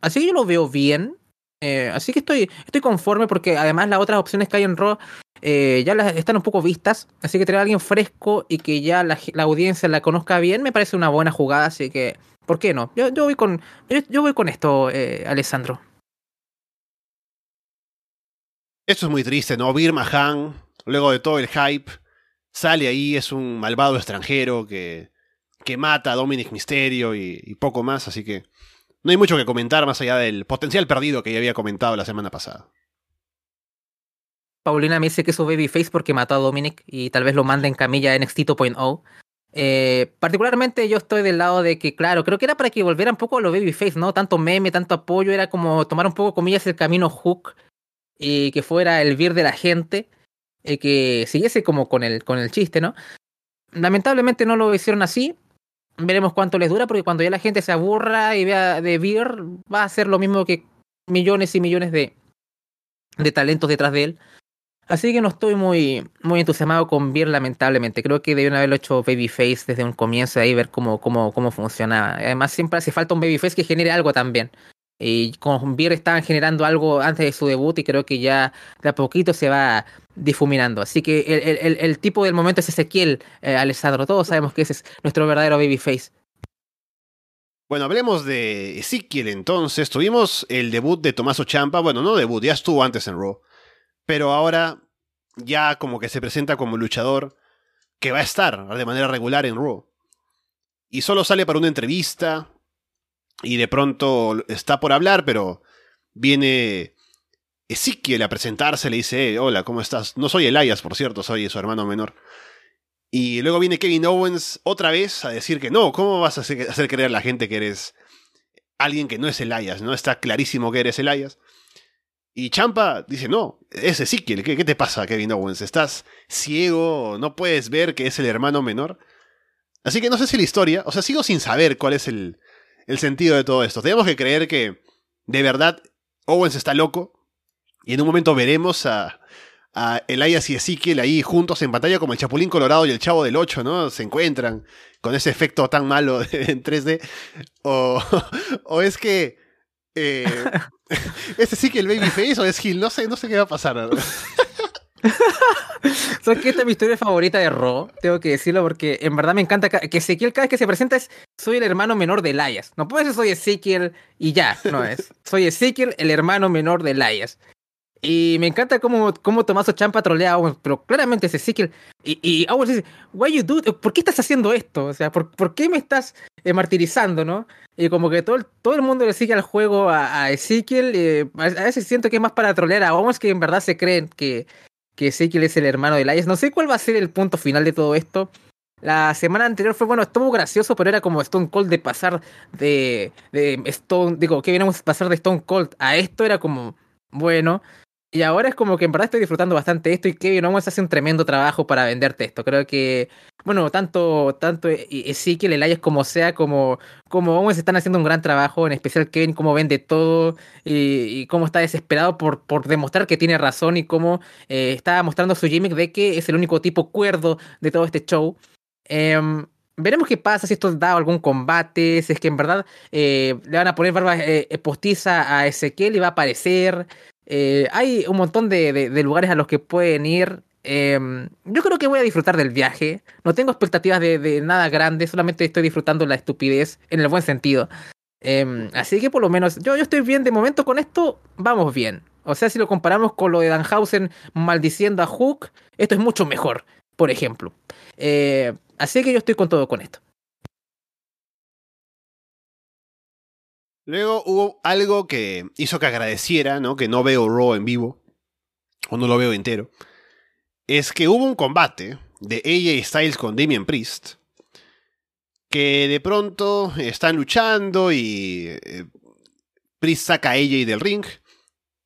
Así 0.01 0.19
que 0.19 0.27
yo 0.27 0.33
lo 0.33 0.45
veo 0.45 0.69
bien. 0.69 1.17
Eh, 1.61 1.89
así 1.93 2.11
que 2.11 2.19
estoy, 2.19 2.49
estoy 2.65 2.81
conforme 2.81 3.27
porque 3.27 3.57
además 3.57 3.87
las 3.87 3.99
otras 3.99 4.19
opciones 4.19 4.49
que 4.49 4.57
hay 4.57 4.63
en 4.63 4.75
Raw 4.75 4.97
eh, 5.41 5.83
ya 5.85 5.93
están 6.09 6.35
un 6.35 6.41
poco 6.41 6.61
vistas. 6.61 7.07
Así 7.21 7.39
que 7.39 7.45
tener 7.45 7.59
a 7.59 7.61
alguien 7.61 7.79
fresco 7.79 8.45
y 8.49 8.57
que 8.57 8.81
ya 8.81 9.03
la, 9.03 9.17
audiencia 9.39 9.87
la 9.87 10.01
conozca 10.01 10.39
bien 10.39 10.63
me 10.63 10.73
parece 10.73 10.97
una 10.97 11.09
buena 11.09 11.31
jugada. 11.31 11.67
Así 11.67 11.89
que, 11.89 12.17
¿por 12.45 12.59
qué 12.59 12.73
no? 12.73 12.91
Yo, 12.95 13.07
yo 13.07 13.23
voy 13.23 13.35
con 13.35 13.61
yo, 13.89 13.99
yo, 14.09 14.21
voy 14.21 14.33
con 14.33 14.49
esto, 14.49 14.89
eh, 14.91 15.23
Alessandro. 15.25 15.79
Esto 18.87 19.07
es 19.07 19.11
muy 19.11 19.23
triste, 19.23 19.57
¿no? 19.57 19.73
Bir 19.73 19.93
Mahan, 19.93 20.53
luego 20.85 21.11
de 21.11 21.17
todo 21.17 21.39
el 21.39 21.47
hype, 21.47 21.91
sale 22.51 22.87
ahí, 22.87 23.15
es 23.15 23.31
un 23.31 23.59
malvado 23.59 23.95
extranjero 23.95 24.67
que, 24.67 25.09
que 25.63 25.75
mata 25.75 26.11
a 26.11 26.15
Dominic 26.15 26.51
Mysterio 26.51 27.15
y, 27.15 27.55
poco 27.59 27.81
más, 27.81 28.07
así 28.07 28.23
que 28.23 28.43
no 29.01 29.09
hay 29.09 29.17
mucho 29.17 29.37
que 29.37 29.45
comentar 29.45 29.87
más 29.87 30.01
allá 30.01 30.17
del 30.17 30.45
potencial 30.45 30.85
perdido 30.85 31.23
que 31.23 31.31
ya 31.31 31.39
había 31.39 31.55
comentado 31.55 31.95
la 31.95 32.05
semana 32.05 32.29
pasada. 32.29 32.69
Paulina 34.61 34.99
me 34.99 35.07
dice 35.07 35.23
que 35.23 35.31
es 35.31 35.37
su 35.37 35.45
babyface 35.45 35.89
porque 35.89 36.13
mató 36.13 36.35
a 36.35 36.39
Dominic 36.39 36.83
y 36.85 37.09
tal 37.09 37.23
vez 37.23 37.33
lo 37.33 37.43
manda 37.43 37.67
en 37.67 37.73
camilla 37.73 38.13
en 38.13 38.21
NXT 38.21 38.39
2.0. 38.39 39.01
Eh, 39.53 40.13
particularmente 40.19 40.87
yo 40.89 40.97
estoy 40.97 41.23
del 41.23 41.39
lado 41.39 41.63
de 41.63 41.79
que, 41.79 41.95
claro, 41.95 42.23
creo 42.23 42.37
que 42.37 42.45
era 42.45 42.57
para 42.57 42.69
que 42.69 42.83
volviera 42.83 43.09
un 43.09 43.17
poco 43.17 43.39
a 43.39 43.41
los 43.41 43.51
babyface, 43.51 43.97
¿no? 43.97 44.13
Tanto 44.13 44.37
meme, 44.37 44.69
tanto 44.69 44.93
apoyo, 44.93 45.31
era 45.31 45.49
como 45.49 45.87
tomar 45.87 46.05
un 46.05 46.13
poco, 46.13 46.35
comillas, 46.35 46.67
el 46.67 46.75
camino 46.75 47.09
Hook 47.09 47.55
y 48.17 48.51
que 48.51 48.63
fuera 48.63 49.01
el 49.01 49.15
vir 49.15 49.33
de 49.33 49.43
la 49.43 49.51
gente, 49.51 50.09
eh, 50.63 50.77
que 50.77 51.25
siguiese 51.27 51.63
como 51.63 51.89
con 51.89 52.03
el, 52.03 52.23
con 52.23 52.39
el 52.39 52.51
chiste, 52.51 52.81
¿no? 52.81 52.95
Lamentablemente 53.71 54.45
no 54.45 54.55
lo 54.55 54.73
hicieron 54.73 55.01
así. 55.01 55.35
Veremos 55.97 56.33
cuánto 56.33 56.57
les 56.57 56.69
dura, 56.69 56.87
porque 56.87 57.03
cuando 57.03 57.23
ya 57.23 57.29
la 57.29 57.39
gente 57.39 57.61
se 57.61 57.71
aburra 57.71 58.35
y 58.35 58.45
vea 58.45 58.81
de 58.81 58.97
Vir, 58.97 59.43
va 59.73 59.83
a 59.83 59.89
ser 59.89 60.07
lo 60.07 60.19
mismo 60.19 60.43
que 60.45 60.65
millones 61.07 61.55
y 61.55 61.61
millones 61.61 61.91
de, 61.91 62.15
de 63.17 63.31
talentos 63.31 63.69
detrás 63.69 63.91
de 63.93 64.03
él. 64.03 64.19
Así 64.87 65.13
que 65.13 65.21
no 65.21 65.29
estoy 65.29 65.55
muy, 65.55 66.07
muy 66.21 66.41
entusiasmado 66.41 66.87
con 66.87 67.11
Vir, 67.11 67.27
lamentablemente. 67.27 68.03
Creo 68.03 68.21
que 68.21 68.35
debieron 68.35 68.57
haberlo 68.57 68.75
hecho 68.75 69.03
Babyface 69.03 69.63
desde 69.67 69.83
un 69.83 69.93
comienzo 69.93 70.39
ahí, 70.39 70.53
ver 70.53 70.69
cómo, 70.69 70.99
cómo, 70.99 71.31
cómo 71.33 71.49
funcionaba. 71.49 72.15
Además, 72.15 72.51
siempre 72.51 72.77
hace 72.77 72.91
falta 72.91 73.13
un 73.13 73.19
Babyface 73.21 73.55
que 73.55 73.63
genere 73.63 73.91
algo 73.91 74.13
también. 74.13 74.51
Y 74.97 75.33
con 75.33 75.75
Beer 75.75 75.91
estaban 75.91 76.23
generando 76.23 76.63
algo 76.65 77.01
antes 77.01 77.25
de 77.25 77.31
su 77.33 77.47
debut 77.47 77.77
y 77.79 77.83
creo 77.83 78.05
que 78.05 78.19
ya 78.19 78.53
de 78.81 78.89
a 78.89 78.95
poquito 78.95 79.33
se 79.33 79.49
va 79.49 79.85
difuminando. 80.15 80.81
Así 80.81 81.01
que 81.01 81.21
el, 81.79 81.99
tipo 81.99 82.23
del 82.23 82.33
momento 82.33 82.61
es 82.61 82.69
Ezequiel 82.69 83.21
eh, 83.41 83.55
Alessandro. 83.57 84.05
Todos 84.05 84.27
sabemos 84.27 84.53
que 84.53 84.61
ese 84.61 84.73
es 84.73 84.85
nuestro 85.03 85.27
verdadero 85.27 85.57
babyface. 85.57 86.11
Bueno, 87.67 87.85
hablemos 87.85 88.25
de 88.25 88.79
Ezequiel 88.79 89.27
entonces. 89.27 89.89
Tuvimos 89.89 90.45
el 90.49 90.71
debut 90.71 91.01
de 91.01 91.13
Tomaso 91.13 91.43
Champa. 91.43 91.79
Bueno, 91.81 92.01
no 92.01 92.15
debut, 92.15 92.43
ya 92.43 92.53
estuvo 92.53 92.83
antes 92.83 93.07
en 93.07 93.19
Raw. 93.19 93.41
Pero 94.05 94.31
ahora 94.31 94.81
ya 95.35 95.75
como 95.75 95.99
que 95.99 96.07
se 96.07 96.21
presenta 96.21 96.55
como 96.55 96.77
luchador 96.77 97.35
que 97.99 98.11
va 98.11 98.19
a 98.19 98.23
estar 98.23 98.67
de 98.77 98.85
manera 98.85 99.07
regular 99.07 99.45
en 99.45 99.55
Raw. 99.55 99.89
Y 100.89 101.01
solo 101.01 101.23
sale 101.23 101.45
para 101.45 101.59
una 101.59 101.67
entrevista, 101.67 102.49
y 103.45 103.57
de 103.57 103.67
pronto 103.67 104.43
está 104.47 104.79
por 104.79 104.91
hablar, 104.91 105.23
pero 105.23 105.61
viene 106.13 106.95
Ezequiel 107.67 108.23
a 108.23 108.29
presentarse, 108.29 108.89
le 108.89 108.97
dice, 108.97 109.39
hola, 109.39 109.63
¿cómo 109.63 109.81
estás? 109.81 110.17
No 110.17 110.29
soy 110.29 110.47
Elias, 110.47 110.81
por 110.81 110.95
cierto, 110.95 111.23
soy 111.23 111.47
su 111.49 111.59
hermano 111.59 111.85
menor. 111.85 112.15
Y 113.11 113.41
luego 113.43 113.59
viene 113.59 113.79
Kevin 113.79 114.07
Owens 114.07 114.59
otra 114.63 114.91
vez 114.91 115.23
a 115.25 115.29
decir 115.29 115.59
que 115.59 115.69
no, 115.69 115.91
¿cómo 115.91 116.19
vas 116.19 116.37
a 116.37 116.41
hacer, 116.41 116.69
hacer 116.69 116.87
creer 116.87 117.09
a 117.09 117.11
la 117.11 117.21
gente 117.21 117.47
que 117.47 117.57
eres 117.57 117.93
alguien 118.77 119.07
que 119.07 119.19
no 119.19 119.27
es 119.27 119.39
Elias? 119.39 119.81
¿No? 119.81 119.93
Está 119.93 120.19
clarísimo 120.19 120.71
que 120.71 120.79
eres 120.79 120.99
Elias. 120.99 121.37
Y 122.33 122.49
Champa 122.49 123.05
dice, 123.07 123.29
no, 123.29 123.59
es 123.71 123.99
Ezequiel, 123.99 124.43
¿qué, 124.43 124.57
¿qué 124.57 124.65
te 124.65 124.75
pasa, 124.75 125.05
Kevin 125.05 125.31
Owens? 125.31 125.61
¿Estás 125.61 126.03
ciego? 126.27 127.17
¿No 127.19 127.35
puedes 127.35 127.69
ver 127.69 127.95
que 127.95 128.07
es 128.07 128.19
el 128.19 128.25
hermano 128.25 128.61
menor? 128.61 128.99
Así 129.83 130.01
que 130.01 130.09
no 130.09 130.17
sé 130.17 130.27
si 130.27 130.35
la 130.35 130.43
historia, 130.43 130.83
o 130.85 130.91
sea, 130.91 131.03
sigo 131.03 131.21
sin 131.21 131.39
saber 131.39 131.77
cuál 131.77 131.93
es 131.93 132.07
el, 132.07 132.39
el 132.87 132.97
sentido 132.97 133.35
de 133.35 133.43
todo 133.43 133.63
esto. 133.63 133.81
Tenemos 133.81 134.05
que 134.05 134.15
creer 134.15 134.47
que 134.47 134.81
de 135.25 135.43
verdad 135.43 135.81
Owens 136.25 136.55
está 136.55 136.73
loco 136.73 137.13
y 137.83 137.93
en 137.93 138.01
un 138.01 138.07
momento 138.07 138.35
veremos 138.35 138.85
a, 138.85 139.19
a 139.73 140.01
Elias 140.07 140.49
y 140.49 140.55
Ezekiel 140.55 140.99
ahí 140.99 141.21
juntos 141.21 141.61
en 141.61 141.71
pantalla 141.71 141.99
como 141.99 142.13
el 142.13 142.19
Chapulín 142.19 142.49
Colorado 142.49 142.85
y 142.85 142.91
el 142.91 142.99
Chavo 142.99 143.23
del 143.23 143.35
8, 143.35 143.63
¿no? 143.63 143.89
Se 143.89 144.03
encuentran 144.03 144.65
con 145.01 145.13
ese 145.13 145.29
efecto 145.29 145.69
tan 145.69 145.85
malo 145.85 146.21
en 146.31 146.63
3D. 146.63 147.01
O, 147.63 148.01
o 148.63 148.81
es 148.81 148.97
que... 148.97 149.37
Eh, 149.93 150.25
¿Es 151.37 151.53
Ezekiel 151.53 151.87
Babyface 151.87 152.39
o 152.39 152.45
es 152.45 152.59
Gil? 152.59 152.79
No 152.79 152.89
sé, 152.89 153.07
no 153.07 153.15
sé 153.17 153.27
qué 153.27 153.37
va 153.37 153.43
a 153.43 153.47
pasar. 153.47 153.89
¿Sabes 156.21 156.41
que 156.41 156.49
esta 156.49 156.61
es 156.61 156.65
mi 156.65 156.71
historia 156.71 156.97
favorita 156.97 157.37
de 157.39 157.49
Ro? 157.49 157.89
Tengo 158.01 158.19
que 158.19 158.29
decirlo 158.29 158.61
porque 158.63 158.99
en 159.01 159.15
verdad 159.15 159.35
me 159.35 159.41
encanta 159.41 159.69
que 159.69 159.97
Ezequiel 159.97 160.33
cada 160.33 160.45
vez 160.45 160.49
que 160.49 160.57
se 160.57 160.67
presenta 160.67 160.95
es 160.95 161.09
soy 161.37 161.57
el 161.57 161.63
hermano 161.63 161.95
menor 161.95 162.21
de 162.21 162.31
Elias. 162.31 162.71
No 162.77 162.87
puede 162.87 163.05
ser 163.05 163.13
soy 163.13 163.29
Ezequiel 163.29 163.93
y 164.17 164.33
ya, 164.33 164.57
no 164.71 164.83
es. 164.83 165.13
Soy 165.23 165.45
Ezequiel, 165.45 165.95
el 165.97 166.11
hermano 166.11 166.49
menor 166.49 166.83
de 166.83 166.91
Elias. 166.91 167.37
Y 168.01 168.37
me 168.39 168.45
encanta 168.45 168.79
cómo, 168.79 169.13
cómo 169.15 169.45
Tomaso 169.45 169.71
Champa 169.71 170.03
trolea 170.03 170.33
a 170.33 170.37
Owens, 170.37 170.57
pero 170.61 170.83
claramente 170.83 171.25
es 171.25 171.33
Ezequiel. 171.33 171.71
Y, 172.03 172.19
y 172.21 172.45
Owens 172.51 172.69
dice, 172.69 172.85
Why 173.13 173.41
you 173.41 173.61
¿por 173.81 173.93
qué 173.93 174.01
estás 174.01 174.19
haciendo 174.19 174.53
esto? 174.53 174.85
O 174.85 174.93
sea, 174.93 175.11
¿por, 175.11 175.31
¿por 175.31 175.55
qué 175.55 175.69
me 175.69 175.77
estás 175.77 176.13
eh, 176.43 176.53
martirizando, 176.53 177.25
no? 177.25 177.47
Y 177.77 177.89
como 177.89 178.11
que 178.11 178.21
todo 178.21 178.35
el, 178.35 178.45
todo 178.61 178.75
el 178.75 178.83
mundo 178.83 179.05
le 179.05 179.13
sigue 179.13 179.33
al 179.33 179.41
juego 179.41 179.89
a, 179.89 180.23
a 180.23 180.31
Ezequiel. 180.31 180.91
Eh, 180.93 181.29
a 181.35 181.63
veces 181.63 181.87
siento 181.87 182.09
que 182.09 182.17
es 182.17 182.21
más 182.21 182.33
para 182.33 182.53
trolear 182.53 182.83
a 182.83 182.93
Owens 182.93 183.17
que 183.17 183.29
en 183.29 183.39
verdad 183.39 183.59
se 183.59 183.75
creen 183.75 184.07
que, 184.07 184.45
que 184.95 185.07
Ezequiel 185.07 185.43
es 185.43 185.57
el 185.57 185.65
hermano 185.65 185.95
de 185.95 186.03
Elias. 186.03 186.27
No 186.27 186.35
sé 186.35 186.51
cuál 186.51 186.69
va 186.69 186.75
a 186.75 186.79
ser 186.79 186.95
el 186.95 187.09
punto 187.09 187.37
final 187.37 187.63
de 187.63 187.73
todo 187.73 187.95
esto. 187.95 188.31
La 188.81 189.13
semana 189.13 189.45
anterior 189.45 189.73
fue, 189.73 189.87
bueno, 189.87 190.03
estuvo 190.03 190.29
gracioso, 190.31 190.75
pero 190.75 190.89
era 190.89 191.01
como 191.01 191.21
Stone 191.21 191.49
Cold 191.49 191.69
de 191.69 191.79
pasar 191.79 192.21
de, 192.51 193.11
de 193.31 193.61
Stone, 193.65 194.17
digo, 194.19 194.41
que 194.41 194.51
viene 194.51 194.67
a 194.67 194.71
pasar 194.83 195.09
de 195.09 195.15
Stone 195.15 195.43
Cold 195.45 195.75
a 195.79 195.95
esto, 195.95 196.25
era 196.25 196.39
como, 196.39 196.75
bueno. 197.09 197.61
Y 198.15 198.21
ahora 198.21 198.47
es 198.47 198.55
como 198.55 198.77
que 198.77 198.85
en 198.85 198.93
verdad 198.93 199.05
estoy 199.05 199.19
disfrutando 199.19 199.55
bastante 199.55 199.91
esto 199.91 200.07
y 200.07 200.13
Kevin 200.13 200.45
Owens 200.45 200.69
hace 200.69 200.79
un 200.79 200.87
tremendo 200.87 201.25
trabajo 201.25 201.67
para 201.67 201.83
venderte 201.83 202.23
esto. 202.23 202.45
Creo 202.45 202.65
que, 202.65 203.09
bueno, 203.43 203.69
tanto, 203.71 204.35
tanto 204.39 204.69
Ezequiel, 204.69 205.51
Elias 205.51 205.79
como 205.79 206.05
sea, 206.05 206.33
como, 206.33 206.79
como 207.09 207.37
Owens 207.37 207.57
están 207.57 207.75
haciendo 207.75 207.99
un 207.99 208.05
gran 208.05 208.21
trabajo, 208.21 208.67
en 208.67 208.71
especial 208.71 209.09
Kevin, 209.09 209.33
cómo 209.33 209.53
vende 209.53 209.79
todo 209.79 210.37
y, 210.63 211.27
cómo 211.27 211.45
está 211.45 211.59
desesperado 211.59 212.17
por, 212.17 212.43
por 212.43 212.67
demostrar 212.67 213.05
que 213.05 213.17
tiene 213.17 213.37
razón 213.37 213.75
y 213.75 213.85
cómo 213.85 214.21
eh, 214.47 214.71
está 214.71 215.03
mostrando 215.03 215.35
su 215.35 215.47
gimmick 215.47 215.73
de 215.73 215.91
que 215.91 216.17
es 216.17 216.29
el 216.29 216.35
único 216.35 216.61
tipo 216.61 216.91
cuerdo 216.91 217.37
de 217.59 217.71
todo 217.71 217.83
este 217.83 218.05
show. 218.05 218.37
Eh, 218.87 219.19
veremos 219.77 220.07
qué 220.07 220.17
pasa, 220.17 220.47
si 220.47 220.53
esto 220.53 220.71
da 220.73 220.93
algún 220.95 221.19
combate, 221.19 222.01
si 222.01 222.13
es 222.13 222.19
que 222.19 222.27
en 222.27 222.37
verdad 222.37 222.65
eh, 222.91 223.39
le 223.45 223.57
van 223.57 223.67
a 223.67 223.75
poner 223.75 223.91
barba 223.91 224.15
eh, 224.17 224.57
postiza 224.59 225.37
a 225.37 225.47
Ezequiel 225.47 225.95
y 225.95 225.99
va 225.99 226.07
a 226.07 226.09
aparecer. 226.11 226.87
Eh, 227.25 227.67
hay 227.71 228.05
un 228.07 228.17
montón 228.17 228.49
de, 228.49 228.71
de, 228.73 229.03
lugares 229.03 229.29
a 229.29 229.35
los 229.35 229.47
que 229.47 229.59
pueden 229.59 230.05
ir. 230.05 230.43
yo 230.63 231.63
creo 231.63 231.77
que 231.79 231.87
voy 231.87 231.99
a 231.99 232.03
disfrutar 232.03 232.37
del 232.37 232.49
viaje. 232.49 233.01
No 233.23 233.33
tengo 233.33 233.51
expectativas 233.51 233.99
de, 233.99 234.19
de 234.19 234.41
nada 234.41 234.69
grande, 234.69 235.07
solamente 235.07 235.45
estoy 235.45 235.63
disfrutando 235.63 236.05
la 236.05 236.15
estupidez 236.15 236.79
en 236.89 236.99
el 236.99 237.07
buen 237.07 237.23
sentido. 237.23 237.69
así 238.73 238.99
que 238.99 239.09
por 239.09 239.21
lo 239.21 239.29
menos 239.29 239.57
yo, 239.57 239.75
yo 239.75 239.83
estoy 239.83 240.01
bien 240.01 240.23
de 240.23 240.31
momento 240.31 240.65
con 240.65 240.79
esto, 240.79 241.19
vamos 241.37 241.73
bien. 241.73 242.03
O 242.25 242.33
sea, 242.33 242.49
si 242.49 242.59
lo 242.59 242.67
comparamos 242.67 243.13
con 243.13 243.31
lo 243.31 243.39
de 243.39 243.47
Danhausen 243.47 244.09
maldiciendo 244.33 245.03
a 245.03 245.05
Hook, 245.05 245.51
esto 245.77 245.95
es 245.95 246.01
mucho 246.01 246.25
mejor, 246.25 246.65
por 246.95 247.11
ejemplo. 247.11 247.53
Eh, 247.97 248.53
así 248.77 249.03
que 249.03 249.11
yo 249.11 249.19
estoy 249.19 249.35
con 249.35 249.47
todo 249.47 249.67
con 249.67 249.81
esto. 249.81 249.99
Luego 253.85 254.23
hubo 254.25 254.59
algo 254.63 255.07
que 255.07 255.45
hizo 255.57 255.79
que 255.79 255.85
agradeciera, 255.85 256.59
¿no? 256.59 256.75
Que 256.75 256.87
no 256.87 257.03
veo 257.03 257.29
Raw 257.29 257.53
en 257.53 257.65
vivo, 257.65 258.01
o 258.89 258.97
no 258.97 259.07
lo 259.07 259.17
veo 259.17 259.31
entero. 259.31 259.69
Es 260.67 260.91
que 260.91 261.07
hubo 261.07 261.23
un 261.23 261.35
combate 261.35 261.99
de 262.19 262.37
AJ 262.37 262.85
Styles 262.85 263.17
con 263.17 263.35
Damian 263.35 263.65
Priest, 263.65 264.15
que 265.49 265.87
de 265.87 265.99
pronto 265.99 266.73
están 266.77 267.15
luchando 267.15 267.91
y 267.91 268.47
eh, 268.47 268.85
Priest 269.79 270.07
saca 270.07 270.31
a 270.31 270.33
AJ 270.33 270.65
del 270.65 270.79
ring, 270.79 271.05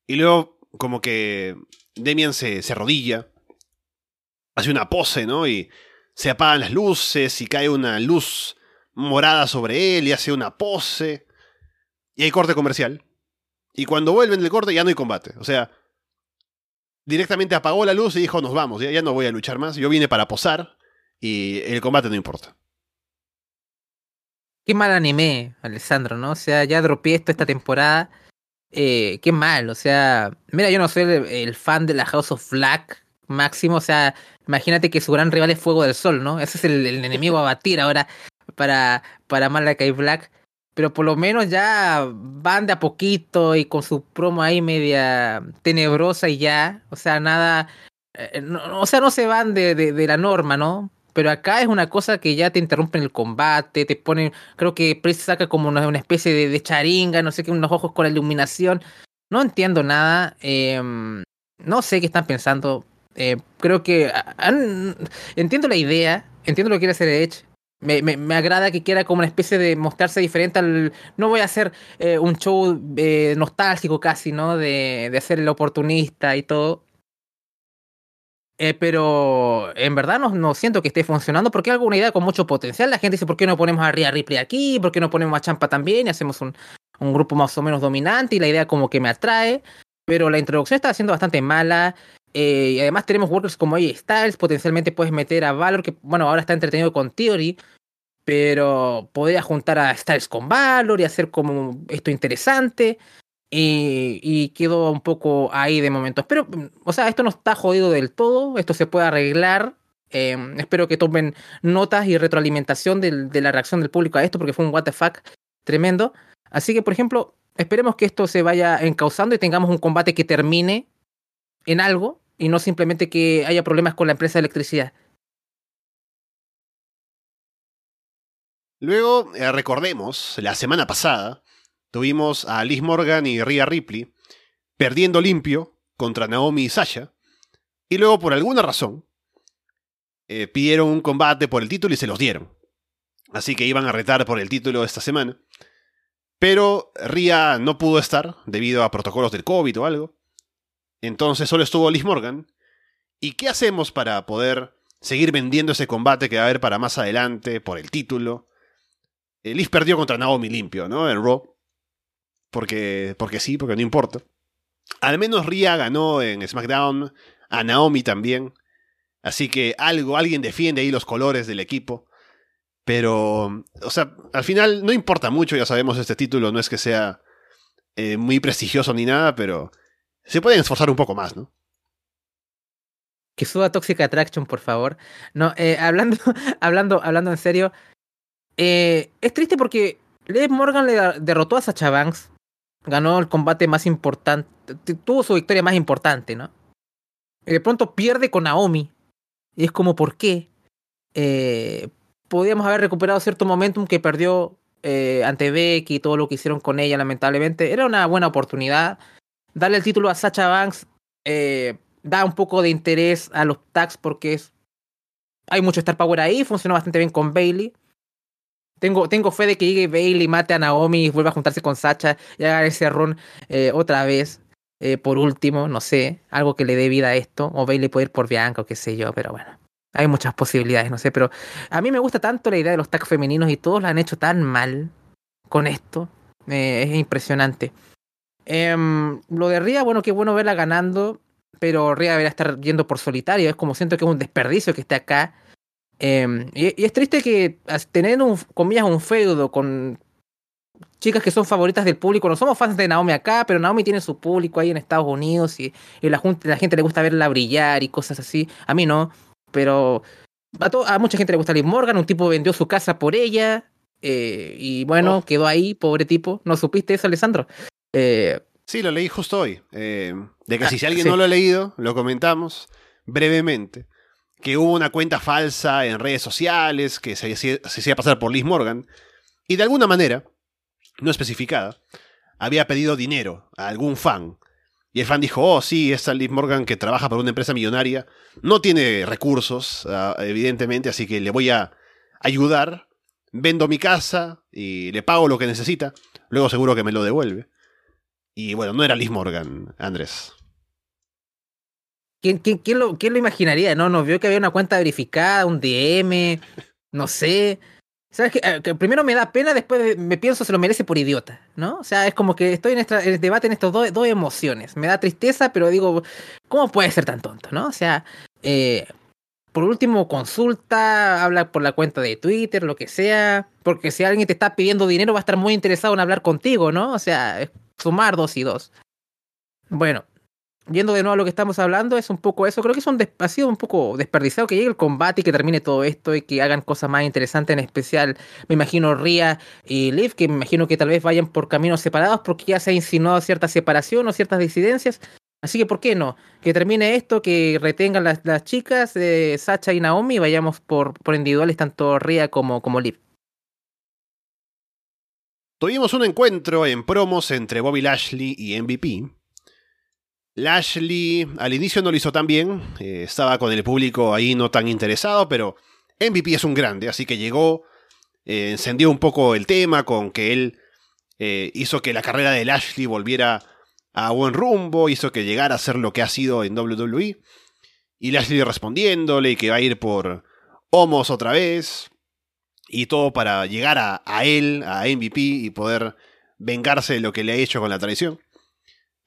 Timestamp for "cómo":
316.48-316.68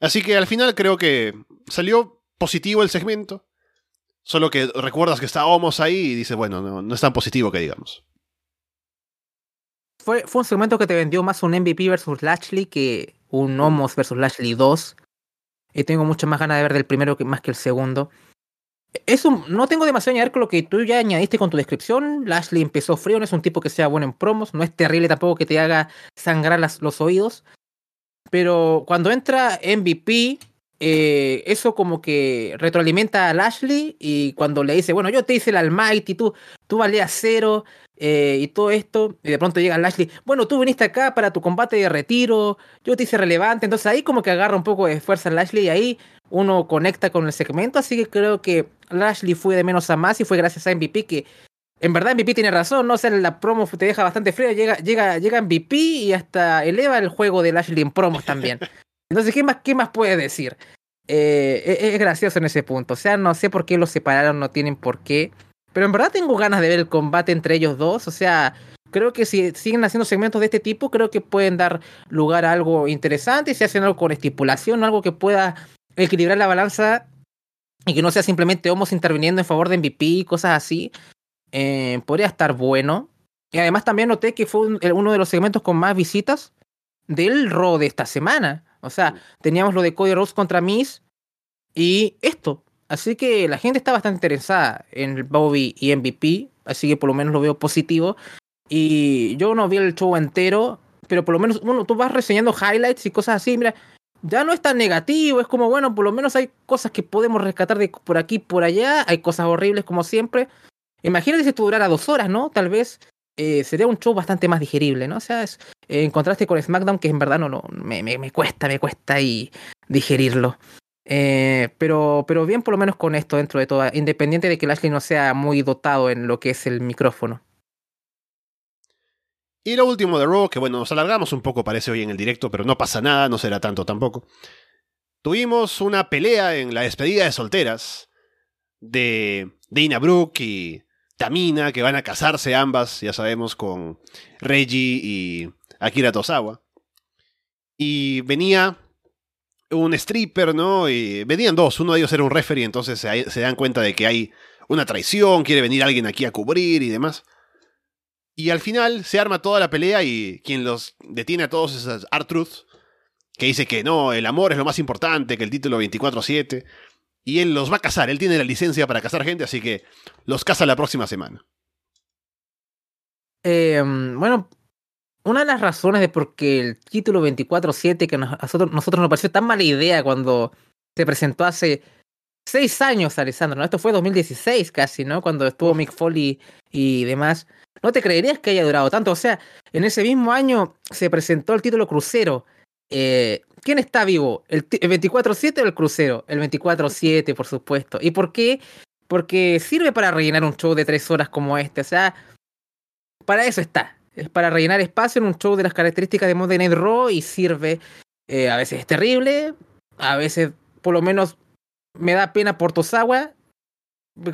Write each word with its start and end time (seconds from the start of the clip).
Así 0.00 0.22
que 0.22 0.36
al 0.36 0.46
final 0.46 0.74
creo 0.74 0.96
que 0.96 1.34
salió 1.66 2.22
positivo 2.38 2.82
el 2.82 2.90
segmento. 2.90 3.46
Solo 4.22 4.50
que 4.50 4.66
recuerdas 4.74 5.20
que 5.20 5.26
está 5.26 5.46
Homos 5.46 5.80
ahí 5.80 5.96
y 5.96 6.14
dices, 6.14 6.36
bueno, 6.36 6.82
no, 6.82 6.94
es 6.94 7.00
tan 7.00 7.12
positivo 7.12 7.52
que 7.52 7.60
digamos. 7.60 8.04
Fue, 9.98 10.24
fue 10.26 10.40
un 10.40 10.44
segmento 10.44 10.78
que 10.78 10.86
te 10.86 10.94
vendió 10.94 11.22
más 11.22 11.42
un 11.42 11.52
MVP 11.52 11.88
versus 11.88 12.22
Lashley 12.22 12.66
que 12.66 13.16
un 13.28 13.58
Homos 13.60 13.96
versus 13.96 14.16
Lashley 14.16 14.54
2. 14.54 14.96
Y 15.74 15.84
tengo 15.84 16.04
muchas 16.04 16.28
más 16.28 16.38
ganas 16.38 16.58
de 16.58 16.62
ver 16.62 16.72
del 16.72 16.86
primero 16.86 17.16
que, 17.16 17.24
más 17.24 17.40
que 17.40 17.50
el 17.50 17.56
segundo. 17.56 18.10
Eso, 19.06 19.44
no 19.48 19.66
tengo 19.66 19.86
demasiado 19.86 20.16
añadir 20.16 20.32
con 20.32 20.40
lo 20.40 20.48
que 20.48 20.62
tú 20.62 20.82
ya 20.82 20.98
añadiste 20.98 21.38
con 21.38 21.50
tu 21.50 21.56
descripción. 21.56 22.24
Lashley 22.26 22.62
empezó 22.62 22.96
frío, 22.96 23.18
no 23.18 23.24
es 23.24 23.32
un 23.32 23.42
tipo 23.42 23.60
que 23.60 23.70
sea 23.70 23.88
bueno 23.88 24.06
en 24.06 24.12
promos, 24.12 24.54
no 24.54 24.62
es 24.62 24.74
terrible 24.74 25.08
tampoco 25.08 25.34
que 25.34 25.46
te 25.46 25.58
haga 25.58 25.88
sangrar 26.16 26.60
las, 26.60 26.80
los 26.80 27.00
oídos. 27.00 27.44
Pero 28.30 28.84
cuando 28.86 29.10
entra 29.10 29.60
MVP, 29.62 30.38
eh, 30.80 31.42
eso 31.46 31.74
como 31.74 32.00
que 32.02 32.56
retroalimenta 32.58 33.30
a 33.30 33.34
Lashley 33.34 33.96
y 33.98 34.32
cuando 34.34 34.64
le 34.64 34.74
dice, 34.74 34.92
bueno, 34.92 35.08
yo 35.08 35.24
te 35.24 35.34
hice 35.34 35.50
el 35.50 35.56
Almighty, 35.56 36.14
tú, 36.14 36.34
tú 36.66 36.78
valías 36.78 37.12
cero 37.12 37.64
eh, 37.96 38.38
y 38.40 38.48
todo 38.48 38.70
esto, 38.70 39.16
y 39.22 39.30
de 39.30 39.38
pronto 39.38 39.60
llega 39.60 39.78
Lashley, 39.78 40.10
bueno, 40.24 40.48
tú 40.48 40.58
viniste 40.58 40.84
acá 40.84 41.14
para 41.14 41.32
tu 41.32 41.40
combate 41.40 41.76
de 41.76 41.88
retiro, 41.88 42.58
yo 42.84 42.96
te 42.96 43.04
hice 43.04 43.16
relevante, 43.16 43.66
entonces 43.66 43.86
ahí 43.86 44.02
como 44.02 44.22
que 44.22 44.32
agarra 44.32 44.56
un 44.56 44.64
poco 44.64 44.86
de 44.86 45.00
fuerza 45.00 45.30
Lashley 45.30 45.66
y 45.66 45.68
ahí 45.68 45.98
uno 46.30 46.66
conecta 46.66 47.10
con 47.10 47.26
el 47.26 47.32
segmento, 47.32 47.78
así 47.78 47.96
que 47.96 48.08
creo 48.08 48.42
que 48.42 48.68
Lashley 48.90 49.34
fue 49.34 49.56
de 49.56 49.64
menos 49.64 49.90
a 49.90 49.96
más 49.96 50.20
y 50.20 50.24
fue 50.24 50.36
gracias 50.36 50.66
a 50.66 50.74
MVP 50.74 51.06
que 51.06 51.26
en 51.80 51.92
verdad 51.92 52.14
MVP 52.14 52.34
tiene 52.34 52.50
razón, 52.50 52.86
¿no? 52.86 52.94
O 52.94 52.98
sea, 52.98 53.10
la 53.10 53.40
promo 53.40 53.66
te 53.66 53.86
deja 53.86 54.02
bastante 54.02 54.32
frío, 54.32 54.52
llega, 54.52 54.76
llega, 54.76 55.18
llega 55.18 55.42
MVP 55.42 55.76
y 55.76 56.12
hasta 56.12 56.64
eleva 56.64 56.98
el 56.98 57.08
juego 57.08 57.42
de 57.42 57.52
Lashley 57.52 57.82
en 57.82 57.90
promos 57.90 58.24
también. 58.24 58.58
Entonces, 59.10 59.34
¿qué 59.34 59.42
más, 59.42 59.58
qué 59.62 59.74
más 59.74 59.90
puede 59.90 60.16
decir? 60.16 60.56
Eh, 61.06 61.62
e, 61.66 61.94
es, 61.94 61.98
gracioso 61.98 62.38
en 62.38 62.46
ese 62.46 62.62
punto. 62.62 62.94
O 62.94 62.96
sea, 62.96 63.16
no 63.16 63.34
sé 63.34 63.50
por 63.50 63.66
qué 63.66 63.76
los 63.76 63.90
separaron, 63.90 64.40
no 64.40 64.50
tienen 64.50 64.76
por 64.76 65.00
qué. 65.00 65.32
Pero 65.72 65.86
en 65.86 65.92
verdad 65.92 66.10
tengo 66.12 66.36
ganas 66.36 66.60
de 66.60 66.68
ver 66.68 66.78
el 66.78 66.88
combate 66.88 67.32
entre 67.32 67.56
ellos 67.56 67.76
dos. 67.76 68.08
O 68.08 68.10
sea, 68.10 68.54
creo 68.90 69.12
que 69.12 69.26
si 69.26 69.50
siguen 69.52 69.84
haciendo 69.84 70.04
segmentos 70.04 70.40
de 70.40 70.46
este 70.46 70.60
tipo, 70.60 70.90
creo 70.90 71.10
que 71.10 71.20
pueden 71.20 71.56
dar 71.56 71.80
lugar 72.08 72.44
a 72.44 72.52
algo 72.52 72.88
interesante. 72.88 73.50
Y 73.50 73.54
si 73.54 73.64
hacen 73.64 73.82
algo 73.82 73.96
con 73.96 74.12
estipulación, 74.12 74.84
algo 74.84 75.02
que 75.02 75.12
pueda 75.12 75.56
equilibrar 75.96 76.38
la 76.38 76.46
balanza 76.46 77.06
y 77.86 77.94
que 77.94 78.02
no 78.02 78.10
sea 78.10 78.22
simplemente 78.22 78.70
homos 78.70 78.92
interviniendo 78.92 79.40
en 79.40 79.46
favor 79.46 79.68
de 79.68 79.78
MVP 79.78 80.04
y 80.04 80.24
cosas 80.24 80.56
así. 80.56 80.92
Eh, 81.52 82.00
podría 82.06 82.26
estar 82.26 82.52
bueno. 82.54 83.10
Y 83.52 83.58
además 83.58 83.84
también 83.84 84.08
noté 84.08 84.34
que 84.34 84.46
fue 84.46 84.78
uno 84.92 85.12
de 85.12 85.18
los 85.18 85.28
segmentos 85.28 85.62
con 85.62 85.76
más 85.76 85.94
visitas 85.94 86.52
del 87.06 87.50
Raw 87.50 87.78
de 87.78 87.86
esta 87.86 88.06
semana. 88.06 88.64
O 88.80 88.90
sea, 88.90 89.14
teníamos 89.40 89.74
lo 89.74 89.82
de 89.82 89.94
Cody 89.94 90.14
Rhodes 90.14 90.34
contra 90.34 90.60
Miz 90.60 91.02
y 91.74 92.16
esto. 92.20 92.64
Así 92.88 93.16
que 93.16 93.48
la 93.48 93.58
gente 93.58 93.78
está 93.78 93.92
bastante 93.92 94.16
interesada 94.16 94.84
en 94.90 95.26
Bobby 95.28 95.74
y 95.78 95.94
MVP, 95.94 96.50
así 96.64 96.88
que 96.88 96.96
por 96.96 97.08
lo 97.08 97.14
menos 97.14 97.32
lo 97.32 97.40
veo 97.40 97.58
positivo. 97.58 98.16
Y 98.68 99.36
yo 99.36 99.54
no 99.54 99.68
vi 99.68 99.78
el 99.78 99.94
show 99.94 100.16
entero, 100.16 100.80
pero 101.08 101.24
por 101.24 101.34
lo 101.34 101.38
menos, 101.38 101.60
bueno, 101.60 101.84
tú 101.84 101.94
vas 101.94 102.12
reseñando 102.12 102.54
highlights 102.54 103.06
y 103.06 103.10
cosas 103.10 103.36
así, 103.36 103.56
mira, 103.56 103.74
ya 104.24 104.42
no 104.44 104.52
es 104.52 104.60
tan 104.60 104.76
negativo, 104.76 105.40
es 105.40 105.46
como, 105.46 105.70
bueno, 105.70 105.94
por 105.94 106.04
lo 106.04 106.12
menos 106.12 106.34
hay 106.34 106.50
cosas 106.66 106.90
que 106.90 107.02
podemos 107.02 107.42
rescatar 107.42 107.78
de 107.78 107.88
por 107.88 108.18
aquí, 108.18 108.38
por 108.38 108.64
allá, 108.64 109.04
hay 109.06 109.18
cosas 109.18 109.46
horribles 109.46 109.84
como 109.84 110.02
siempre, 110.02 110.48
Imagínate 111.04 111.42
si 111.42 111.50
esto 111.50 111.62
durara 111.62 111.86
dos 111.86 112.08
horas, 112.08 112.30
¿no? 112.30 112.50
Tal 112.50 112.70
vez 112.70 112.98
eh, 113.36 113.62
sería 113.62 113.86
un 113.86 113.98
show 113.98 114.14
bastante 114.14 114.48
más 114.48 114.58
digerible, 114.58 115.06
¿no? 115.06 115.18
O 115.18 115.20
sea, 115.20 115.42
es, 115.42 115.60
eh, 115.86 116.02
en 116.02 116.10
contraste 116.10 116.46
con 116.46 116.60
SmackDown, 116.60 116.98
que 116.98 117.08
en 117.08 117.18
verdad 117.18 117.38
no, 117.38 117.50
no 117.50 117.62
me, 117.70 118.02
me, 118.02 118.30
cuesta, 118.30 118.68
me 118.68 118.78
cuesta 118.78 119.20
y 119.20 119.52
digerirlo. 119.86 120.56
Eh, 121.04 121.68
pero, 121.76 122.24
pero 122.26 122.46
bien 122.46 122.62
por 122.62 122.72
lo 122.72 122.78
menos 122.78 122.96
con 122.96 123.14
esto 123.14 123.36
dentro 123.36 123.60
de 123.60 123.66
todo, 123.66 123.84
independiente 123.92 124.48
de 124.48 124.56
que 124.56 124.66
Lashley 124.66 124.90
no 124.90 125.00
sea 125.00 125.34
muy 125.34 125.60
dotado 125.60 126.08
en 126.08 126.26
lo 126.26 126.40
que 126.40 126.50
es 126.50 126.66
el 126.66 126.80
micrófono. 126.80 127.42
Y 129.64 129.76
lo 129.76 129.86
último 129.86 130.18
de 130.18 130.26
Raw, 130.26 130.50
que 130.50 130.58
bueno, 130.58 130.78
nos 130.78 130.92
alargamos 130.92 131.32
un 131.32 131.40
poco, 131.40 131.64
parece 131.64 131.90
hoy 131.90 132.02
en 132.02 132.10
el 132.10 132.18
directo, 132.18 132.50
pero 132.50 132.64
no 132.64 132.76
pasa 132.76 133.00
nada, 133.00 133.30
no 133.30 133.38
será 133.38 133.60
tanto 133.60 133.86
tampoco. 133.86 134.26
Tuvimos 135.22 135.80
una 135.80 136.10
pelea 136.10 136.56
en 136.56 136.74
la 136.74 136.82
despedida 136.82 137.24
de 137.24 137.32
solteras 137.32 138.10
de 138.80 139.56
Dana 139.70 139.98
Brooke 139.98 140.40
y 140.40 140.82
Tamina, 141.16 141.72
que 141.72 141.80
van 141.80 141.96
a 141.96 142.02
casarse 142.02 142.54
ambas, 142.54 143.00
ya 143.00 143.14
sabemos, 143.14 143.56
con 143.56 143.98
Reggie 144.40 145.00
y 145.02 145.50
Akira 145.80 146.12
Tosawa. 146.12 146.62
Y 147.78 148.20
venía 148.20 148.78
un 149.70 149.94
stripper, 149.94 150.54
¿no? 150.54 150.88
Y 150.88 151.24
venían 151.24 151.56
dos, 151.56 151.80
uno 151.80 151.94
de 151.94 152.00
ellos 152.00 152.12
era 152.12 152.22
un 152.22 152.30
referee, 152.30 152.64
entonces 152.64 153.00
se, 153.00 153.40
dan 153.40 153.56
cuenta 153.56 153.80
de 153.80 153.94
que 153.94 154.06
hay 154.06 154.30
una 154.68 154.84
traición, 154.84 155.42
quiere 155.42 155.62
venir 155.62 155.82
alguien 155.82 156.06
aquí 156.06 156.24
a 156.26 156.30
cubrir 156.30 156.82
y 156.82 156.90
demás. 156.90 157.24
Y 158.36 158.50
al 158.50 158.60
final 158.60 159.04
se 159.04 159.20
arma 159.20 159.40
toda 159.40 159.60
la 159.60 159.70
pelea 159.70 160.02
y 160.02 160.40
quien 160.44 160.64
los 160.64 160.96
detiene 161.00 161.44
a 161.44 161.48
todos 161.48 161.74
es 161.74 162.06
R-Truth, 162.10 162.66
que 163.36 163.46
dice 163.46 163.66
que 163.66 163.84
no, 163.84 164.12
el 164.12 164.26
amor 164.26 164.52
es 164.52 164.58
lo 164.58 164.64
más 164.64 164.78
importante, 164.78 165.38
que 165.38 165.44
el 165.44 165.50
título 165.50 165.80
24-7. 165.80 166.64
Y 167.24 167.38
él 167.38 167.54
los 167.54 167.72
va 167.72 167.76
a 167.76 167.80
casar, 167.80 168.10
él 168.10 168.18
tiene 168.18 168.36
la 168.36 168.44
licencia 168.44 168.86
para 168.86 169.00
casar 169.00 169.24
gente, 169.24 169.44
así 169.44 169.60
que 169.60 169.84
los 170.26 170.44
casa 170.44 170.66
la 170.66 170.76
próxima 170.76 171.06
semana. 171.06 171.44
Em, 173.42 174.18
bueno, 174.18 174.48
una 175.24 175.40
de 175.40 175.46
las 175.46 175.60
razones 175.60 176.00
de 176.00 176.08
por 176.08 176.34
qué 176.34 176.60
el 176.60 176.80
título 176.80 177.22
24-7 177.26 178.06
que 178.06 178.18
nosotros, 178.18 178.72
nosotros 178.72 179.00
nos 179.00 179.08
pareció 179.08 179.30
tan 179.30 179.44
mala 179.44 179.62
idea 179.62 180.02
cuando 180.02 180.52
se 180.96 181.06
presentó 181.06 181.44
hace 181.44 181.82
seis 182.46 182.80
años, 182.82 183.18
Alessandro, 183.18 183.58
¿no? 183.58 183.64
Esto 183.64 183.78
fue 183.78 183.92
2016 183.92 184.70
casi, 184.72 185.04
¿no? 185.04 185.22
Cuando 185.22 185.46
estuvo 185.46 185.74
Mick 185.74 185.92
Foley 185.92 186.38
y 186.70 187.04
demás. 187.04 187.46
No 187.82 187.92
te 187.92 188.02
creerías 188.02 188.38
que 188.38 188.50
haya 188.50 188.64
durado 188.64 188.90
tanto. 188.90 189.10
O 189.10 189.16
sea, 189.16 189.38
en 189.72 189.84
ese 189.84 190.02
mismo 190.02 190.32
año 190.32 190.74
se 190.90 191.10
presentó 191.10 191.54
el 191.54 191.62
título 191.62 191.86
crucero. 191.86 192.44
Eh, 192.90 193.42
¿Quién 193.60 193.78
está 193.78 194.04
vivo? 194.04 194.44
¿El, 194.48 194.68
24-7 194.68 195.62
o 195.62 195.64
el 195.64 195.74
crucero? 195.74 196.24
El 196.28 196.40
24-7, 196.40 197.34
por 197.34 197.46
supuesto. 197.46 197.98
¿Y 198.00 198.10
por 198.10 198.32
qué? 198.32 198.60
Porque 199.08 199.60
sirve 199.60 199.92
para 199.92 200.10
rellenar 200.10 200.44
un 200.44 200.56
show 200.56 200.74
de 200.74 200.84
tres 200.84 201.10
horas 201.10 201.28
como 201.28 201.58
este. 201.58 201.80
O 201.80 201.84
sea, 201.84 202.14
para 203.24 203.46
eso 203.46 203.60
está. 203.60 203.98
Es 204.14 204.28
para 204.28 204.50
rellenar 204.50 204.80
espacio 204.80 205.20
en 205.20 205.26
un 205.26 205.38
show 205.38 205.56
de 205.56 205.62
las 205.62 205.74
características 205.74 206.28
de 206.28 206.34
Monday 206.34 206.58
Night 206.58 206.72
Raw 206.72 207.10
y 207.10 207.20
sirve. 207.20 207.80
Eh, 208.28 208.48
a 208.48 208.56
veces 208.56 208.80
es 208.80 208.86
terrible, 208.86 209.54
a 209.98 210.16
veces 210.16 210.52
por 210.80 210.94
lo 210.94 211.02
menos 211.02 211.36
me 211.98 212.12
da 212.12 212.32
pena 212.32 212.58
por 212.58 212.72
Tosawa, 212.72 213.32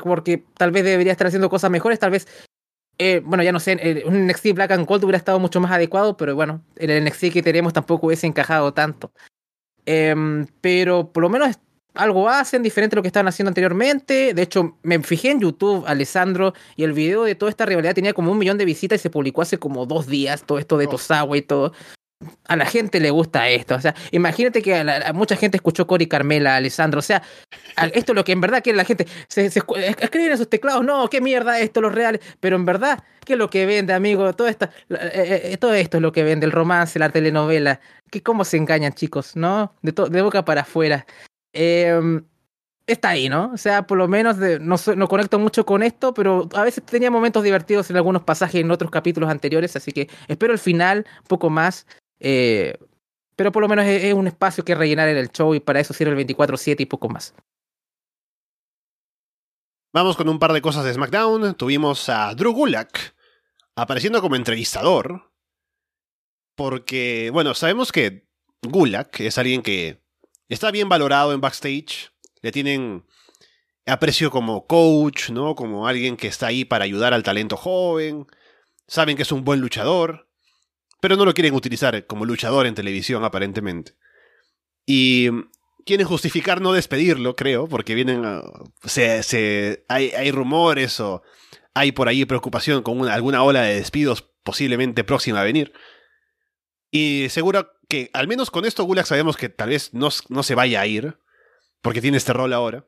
porque 0.03 0.45
tal 0.57 0.71
vez 0.71 0.85
debería 0.85 1.13
estar 1.13 1.27
haciendo 1.27 1.51
cosas 1.51 1.71
mejores, 1.71 1.99
tal 1.99 2.11
vez, 2.11 2.27
eh, 2.99 3.23
bueno, 3.25 3.43
ya 3.43 3.53
no 3.53 3.61
sé, 3.61 3.79
eh, 3.81 4.03
un 4.07 4.27
NXT 4.27 4.53
Black 4.55 4.73
and 4.73 4.87
Gold 4.87 5.05
hubiera 5.05 5.19
estado 5.19 5.39
mucho 5.39 5.61
más 5.61 5.73
adecuado, 5.73 6.17
pero 6.17 6.35
bueno, 6.35 6.63
el 6.77 7.05
NXT 7.05 7.33
que 7.33 7.43
tenemos 7.43 7.73
tampoco 7.73 8.07
hubiese 8.07 8.27
encajado 8.27 8.73
tanto. 8.75 9.13
Em, 9.87 10.47
pero 10.61 11.11
por 11.11 11.23
lo 11.23 11.31
menos 11.31 11.59
algo 11.95 12.29
hacen 12.29 12.63
diferente 12.63 12.95
a 12.95 12.99
lo 12.99 13.03
que 13.03 13.09
estaban 13.09 13.29
haciendo 13.29 13.49
anteriormente. 13.49 14.35
De 14.35 14.43
hecho, 14.43 14.79
me 14.83 15.03
fijé 15.03 15.31
en 15.31 15.41
YouTube, 15.41 15.85
Alessandro, 15.87 16.53
y 16.77 16.85
el 16.85 16.93
video 16.93 17.25
de 17.25 17.35
toda 17.35 17.51
esta 17.51 17.67
rivalidad 17.67 17.95
tenía 17.95 18.13
como 18.13 18.31
un 18.31 18.39
millón 18.39 18.59
de 18.59 18.65
visitas 18.65 19.01
y 19.01 19.03
se 19.03 19.11
publicó 19.11 19.43
hace 19.43 19.59
como 19.59 19.87
dos 19.87 20.07
días, 20.07 20.45
todo 20.45 20.59
esto 20.59 20.79
de 20.79 20.87
oh. 20.87 20.91
Tosawa 20.91 21.37
y 21.37 21.43
todo 21.43 21.73
a 22.47 22.57
la 22.57 22.67
gente 22.67 23.01
le 23.01 23.11
gusta 23.11 23.49
esto. 23.49 23.75
O 23.75 23.81
sea, 23.81 23.95
imagínate 24.11 24.63
que 24.63 24.75
a, 24.75 25.13
mucha 25.13 25.37
gente 25.37 25.57
escuchó 25.57 25.87
Cory 25.87 26.07
Carmela, 26.07 26.57
Alessandro. 26.57 26.99
O 26.99 27.03
sea, 27.03 27.23
esto 27.93 28.13
es 28.13 28.17
lo 28.17 28.25
que 28.25 28.33
en 28.33 28.41
verdad 28.41 28.63
quiere 28.63 28.77
la 28.77 28.85
gente. 28.85 29.07
Se, 29.29 29.47
escriben 29.47 30.33
esos 30.33 30.49
teclados, 30.49 30.85
no, 30.85 31.09
qué 31.09 31.21
mierda 31.21 31.61
esto, 31.61 31.81
los 31.81 31.95
reales. 31.95 32.21
Pero 32.41 32.57
en 32.57 32.65
verdad, 32.65 33.03
¿qué 33.25 33.35
es 33.35 33.39
lo 33.39 33.49
que 33.51 33.67
vende, 33.67 33.93
amigo? 33.93 34.33
Todo 34.35 34.49
esto, 34.49 34.69
eh, 34.91 35.53
eh, 35.53 35.57
todo 35.59 35.75
esto 35.75 35.99
es 35.99 36.03
lo 36.03 36.13
que 36.13 36.23
vende, 36.23 36.47
el 36.47 36.53
romance, 36.53 36.99
la 36.99 37.11
telenovela. 37.11 37.81
Que 38.11 38.23
cómo 38.23 38.45
se 38.45 38.57
engañan, 38.57 38.93
chicos, 38.93 39.37
¿no? 39.37 39.75
De, 39.83 39.93
de 39.93 40.23
boca 40.23 40.45
para 40.45 40.63
afuera. 40.63 41.07
Em, 41.53 42.25
está 42.87 43.11
ahí, 43.11 43.29
¿no? 43.29 43.51
O 43.53 43.57
sea, 43.57 43.87
por 43.87 43.99
lo 43.99 44.09
menos 44.09 44.37
no, 44.37 44.77
no, 44.97 45.09
conecto 45.09 45.39
mucho 45.39 45.65
con 45.65 45.83
esto, 45.83 46.13
pero 46.15 46.49
a 46.55 46.65
veces 46.65 46.85
tenía 46.85 47.11
momentos 47.11 47.43
divertidos 47.43 47.91
en 47.91 47.97
algunos 47.97 48.23
pasajes 48.23 48.61
en 48.61 48.71
otros 48.71 48.91
capítulos 48.91 49.31
anteriores, 49.31 49.77
así 49.77 49.93
que 49.93 50.09
espero 50.29 50.53
el 50.53 50.59
final, 50.59 51.07
un 51.21 51.27
poco 51.27 51.51
más. 51.51 51.87
Eh, 52.21 52.79
pero 53.41 53.53
por 53.53 53.63
lo 53.63 53.69
menos 53.69 53.87
es, 53.87 54.13
un 54.13 54.27
espacio 54.27 54.65
que 54.65 54.75
rellenar 54.75 55.09
en 55.09 55.17
el 55.17 55.31
show 55.31 55.55
y 55.55 55.61
para 55.61 55.81
eso 55.81 55.95
sirve 55.95 56.13
el 56.13 56.27
24-7 56.27 56.81
y 56.81 56.87
poco 56.87 57.09
más. 57.09 57.35
Vamos 59.95 60.17
con 60.17 60.29
un 60.29 60.39
par 60.39 60.53
de 60.53 60.61
cosas 60.61 60.85
de 60.85 60.93
SmackDown. 60.93 61.55
Tuvimos 61.55 62.09
a 62.11 62.35
Drew 62.35 62.53
Gulak 62.53 63.15
apareciendo 63.75 64.21
como 64.21 64.37
entrevistador. 64.37 65.33
Porque, 66.55 67.31
bueno, 67.33 67.55
sabemos 67.55 67.91
que 67.91 68.29
Gulak 68.63 69.21
es 69.21 69.39
alguien 69.39 69.63
que 69.63 70.03
está 70.49 70.71
bien 70.71 70.91
valorado 70.91 71.33
en 71.33 71.41
backstage. 71.41 72.13
Le 72.43 72.53
tienen 72.53 73.07
aprecio 73.87 74.31
como 74.31 74.67
coach, 74.67 75.31
¿no? 75.31 75.55
Como 75.55 75.89
alguien 75.89 76.19
que 76.19 76.29
está 76.29 76.49
ahí 76.49 76.67
para 76.67 76.85
ayudar 76.85 77.15
al 77.15 77.23
talento 77.23 77.57
joven. 77.57 78.27
Saben 78.87 79.17
que 79.17 79.23
es 79.23 79.33
un 79.33 79.45
buen 79.45 79.61
luchador 79.61 80.30
pero 81.01 81.17
no 81.17 81.25
lo 81.25 81.35
quieren 81.35 81.55
utilizar 81.55 82.07
como 82.07 82.25
luchador 82.25 82.67
en 82.67 82.75
televisión 82.75 83.25
aparentemente. 83.25 83.93
Y 84.87 85.31
quieren 85.85 86.07
justificar 86.07 86.61
no 86.61 86.73
despedirlo, 86.73 87.37
creo, 87.37 87.69
porque 87.69 87.95
vienen... 87.95 88.23
se, 88.85 89.85
hay, 89.89 90.31
rumores 90.31 91.01
o 91.01 91.23
hay 91.75 91.93
por 91.93 92.09
ahí 92.09 92.25
preocupación 92.25 92.83
con 92.83 93.09
alguna 93.09 93.43
ola 93.43 93.63
de 93.63 93.77
despidos 93.77 94.31
posiblemente 94.43 95.05
próxima 95.05 95.41
a 95.41 95.45
venir. 95.45 95.73
Y 96.91 97.29
seguro 97.31 97.71
que, 97.89 98.11
al 98.13 98.29
menos 98.29 98.51
con 98.51 98.65
esto, 98.65 98.85
Gulak 98.85 99.07
sabemos 99.07 99.37
que 99.37 99.49
tal 99.49 99.71
vez 99.71 99.95
no, 99.95 100.09
no 100.29 100.43
se 100.43 100.55
vaya 100.55 100.81
a 100.81 100.87
ir, 100.87 101.19
porque 101.83 102.01
tiene 102.01 102.17
este 102.17 102.33
rol 102.33 102.53
ahora. 102.53 102.87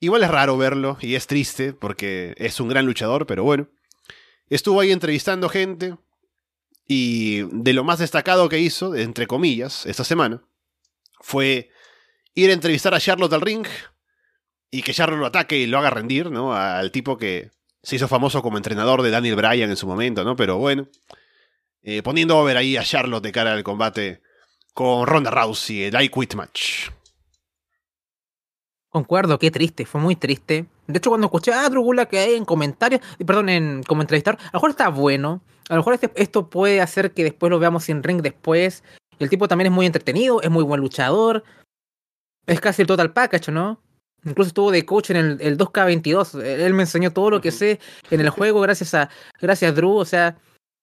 Igual 0.00 0.24
es 0.24 0.30
raro 0.30 0.56
verlo 0.56 0.98
y 1.00 1.14
es 1.14 1.26
triste 1.26 1.72
porque 1.72 2.34
es 2.36 2.58
un 2.60 2.68
gran 2.68 2.86
luchador, 2.86 3.26
pero 3.26 3.44
bueno. 3.44 3.68
Estuvo 4.48 4.80
ahí 4.80 4.90
entrevistando 4.90 5.48
gente, 5.48 5.96
y 6.94 7.48
de 7.50 7.72
lo 7.72 7.84
más 7.84 8.00
destacado 8.00 8.50
que 8.50 8.58
hizo, 8.58 8.94
entre 8.94 9.26
comillas, 9.26 9.86
esta 9.86 10.04
semana, 10.04 10.42
fue 11.20 11.70
ir 12.34 12.50
a 12.50 12.52
entrevistar 12.52 12.92
a 12.92 13.00
Charlotte 13.00 13.32
al 13.32 13.40
ring 13.40 13.66
y 14.70 14.82
que 14.82 14.92
Charlotte 14.92 15.20
lo 15.20 15.26
ataque 15.26 15.56
y 15.56 15.66
lo 15.66 15.78
haga 15.78 15.88
rendir, 15.88 16.30
¿no? 16.30 16.52
Al 16.54 16.90
tipo 16.90 17.16
que 17.16 17.50
se 17.82 17.96
hizo 17.96 18.08
famoso 18.08 18.42
como 18.42 18.58
entrenador 18.58 19.00
de 19.00 19.10
Daniel 19.10 19.36
Bryan 19.36 19.70
en 19.70 19.76
su 19.76 19.86
momento, 19.86 20.22
¿no? 20.22 20.36
Pero 20.36 20.58
bueno, 20.58 20.86
eh, 21.82 22.02
poniendo 22.02 22.36
over 22.36 22.58
ahí 22.58 22.76
a 22.76 22.84
Charlotte 22.84 23.24
de 23.24 23.32
cara 23.32 23.54
al 23.54 23.64
combate 23.64 24.20
con 24.74 25.06
Ronda 25.06 25.30
Rousey, 25.30 25.84
el 25.84 25.98
I 25.98 26.10
Quit 26.10 26.34
Match. 26.34 26.90
Concuerdo, 28.92 29.38
qué 29.38 29.50
triste, 29.50 29.86
fue 29.86 30.02
muy 30.02 30.16
triste. 30.16 30.66
De 30.86 30.98
hecho, 30.98 31.08
cuando 31.08 31.28
escuché 31.28 31.50
a 31.50 31.66
Drugula 31.70 32.04
que 32.04 32.18
hay 32.18 32.34
en 32.34 32.44
comentarios, 32.44 33.00
perdón, 33.26 33.48
en, 33.48 33.82
como 33.84 34.02
entrevistar, 34.02 34.36
a 34.38 34.50
lo 34.52 34.58
mejor 34.58 34.70
está 34.70 34.88
bueno. 34.90 35.40
A 35.70 35.74
lo 35.74 35.78
mejor 35.78 35.94
este, 35.94 36.12
esto 36.14 36.50
puede 36.50 36.82
hacer 36.82 37.12
que 37.12 37.24
después 37.24 37.48
lo 37.48 37.58
veamos 37.58 37.84
sin 37.84 38.02
ring 38.02 38.20
después. 38.20 38.84
El 39.18 39.30
tipo 39.30 39.48
también 39.48 39.68
es 39.68 39.72
muy 39.72 39.86
entretenido, 39.86 40.42
es 40.42 40.50
muy 40.50 40.62
buen 40.62 40.82
luchador. 40.82 41.42
Es 42.46 42.60
casi 42.60 42.82
el 42.82 42.88
total 42.88 43.14
package, 43.14 43.50
¿no? 43.50 43.80
Incluso 44.26 44.48
estuvo 44.48 44.70
de 44.70 44.84
coach 44.84 45.08
en 45.08 45.16
el, 45.16 45.56
2K22. 45.56 46.42
Él 46.42 46.74
me 46.74 46.82
enseñó 46.82 47.14
todo 47.14 47.30
lo 47.30 47.40
que 47.40 47.50
sé 47.50 47.80
en 48.10 48.20
el 48.20 48.28
juego 48.28 48.60
gracias 48.60 48.92
a, 48.92 49.08
gracias 49.40 49.72
a 49.72 49.74
Drew. 49.74 49.96
O 49.96 50.04
sea, 50.04 50.36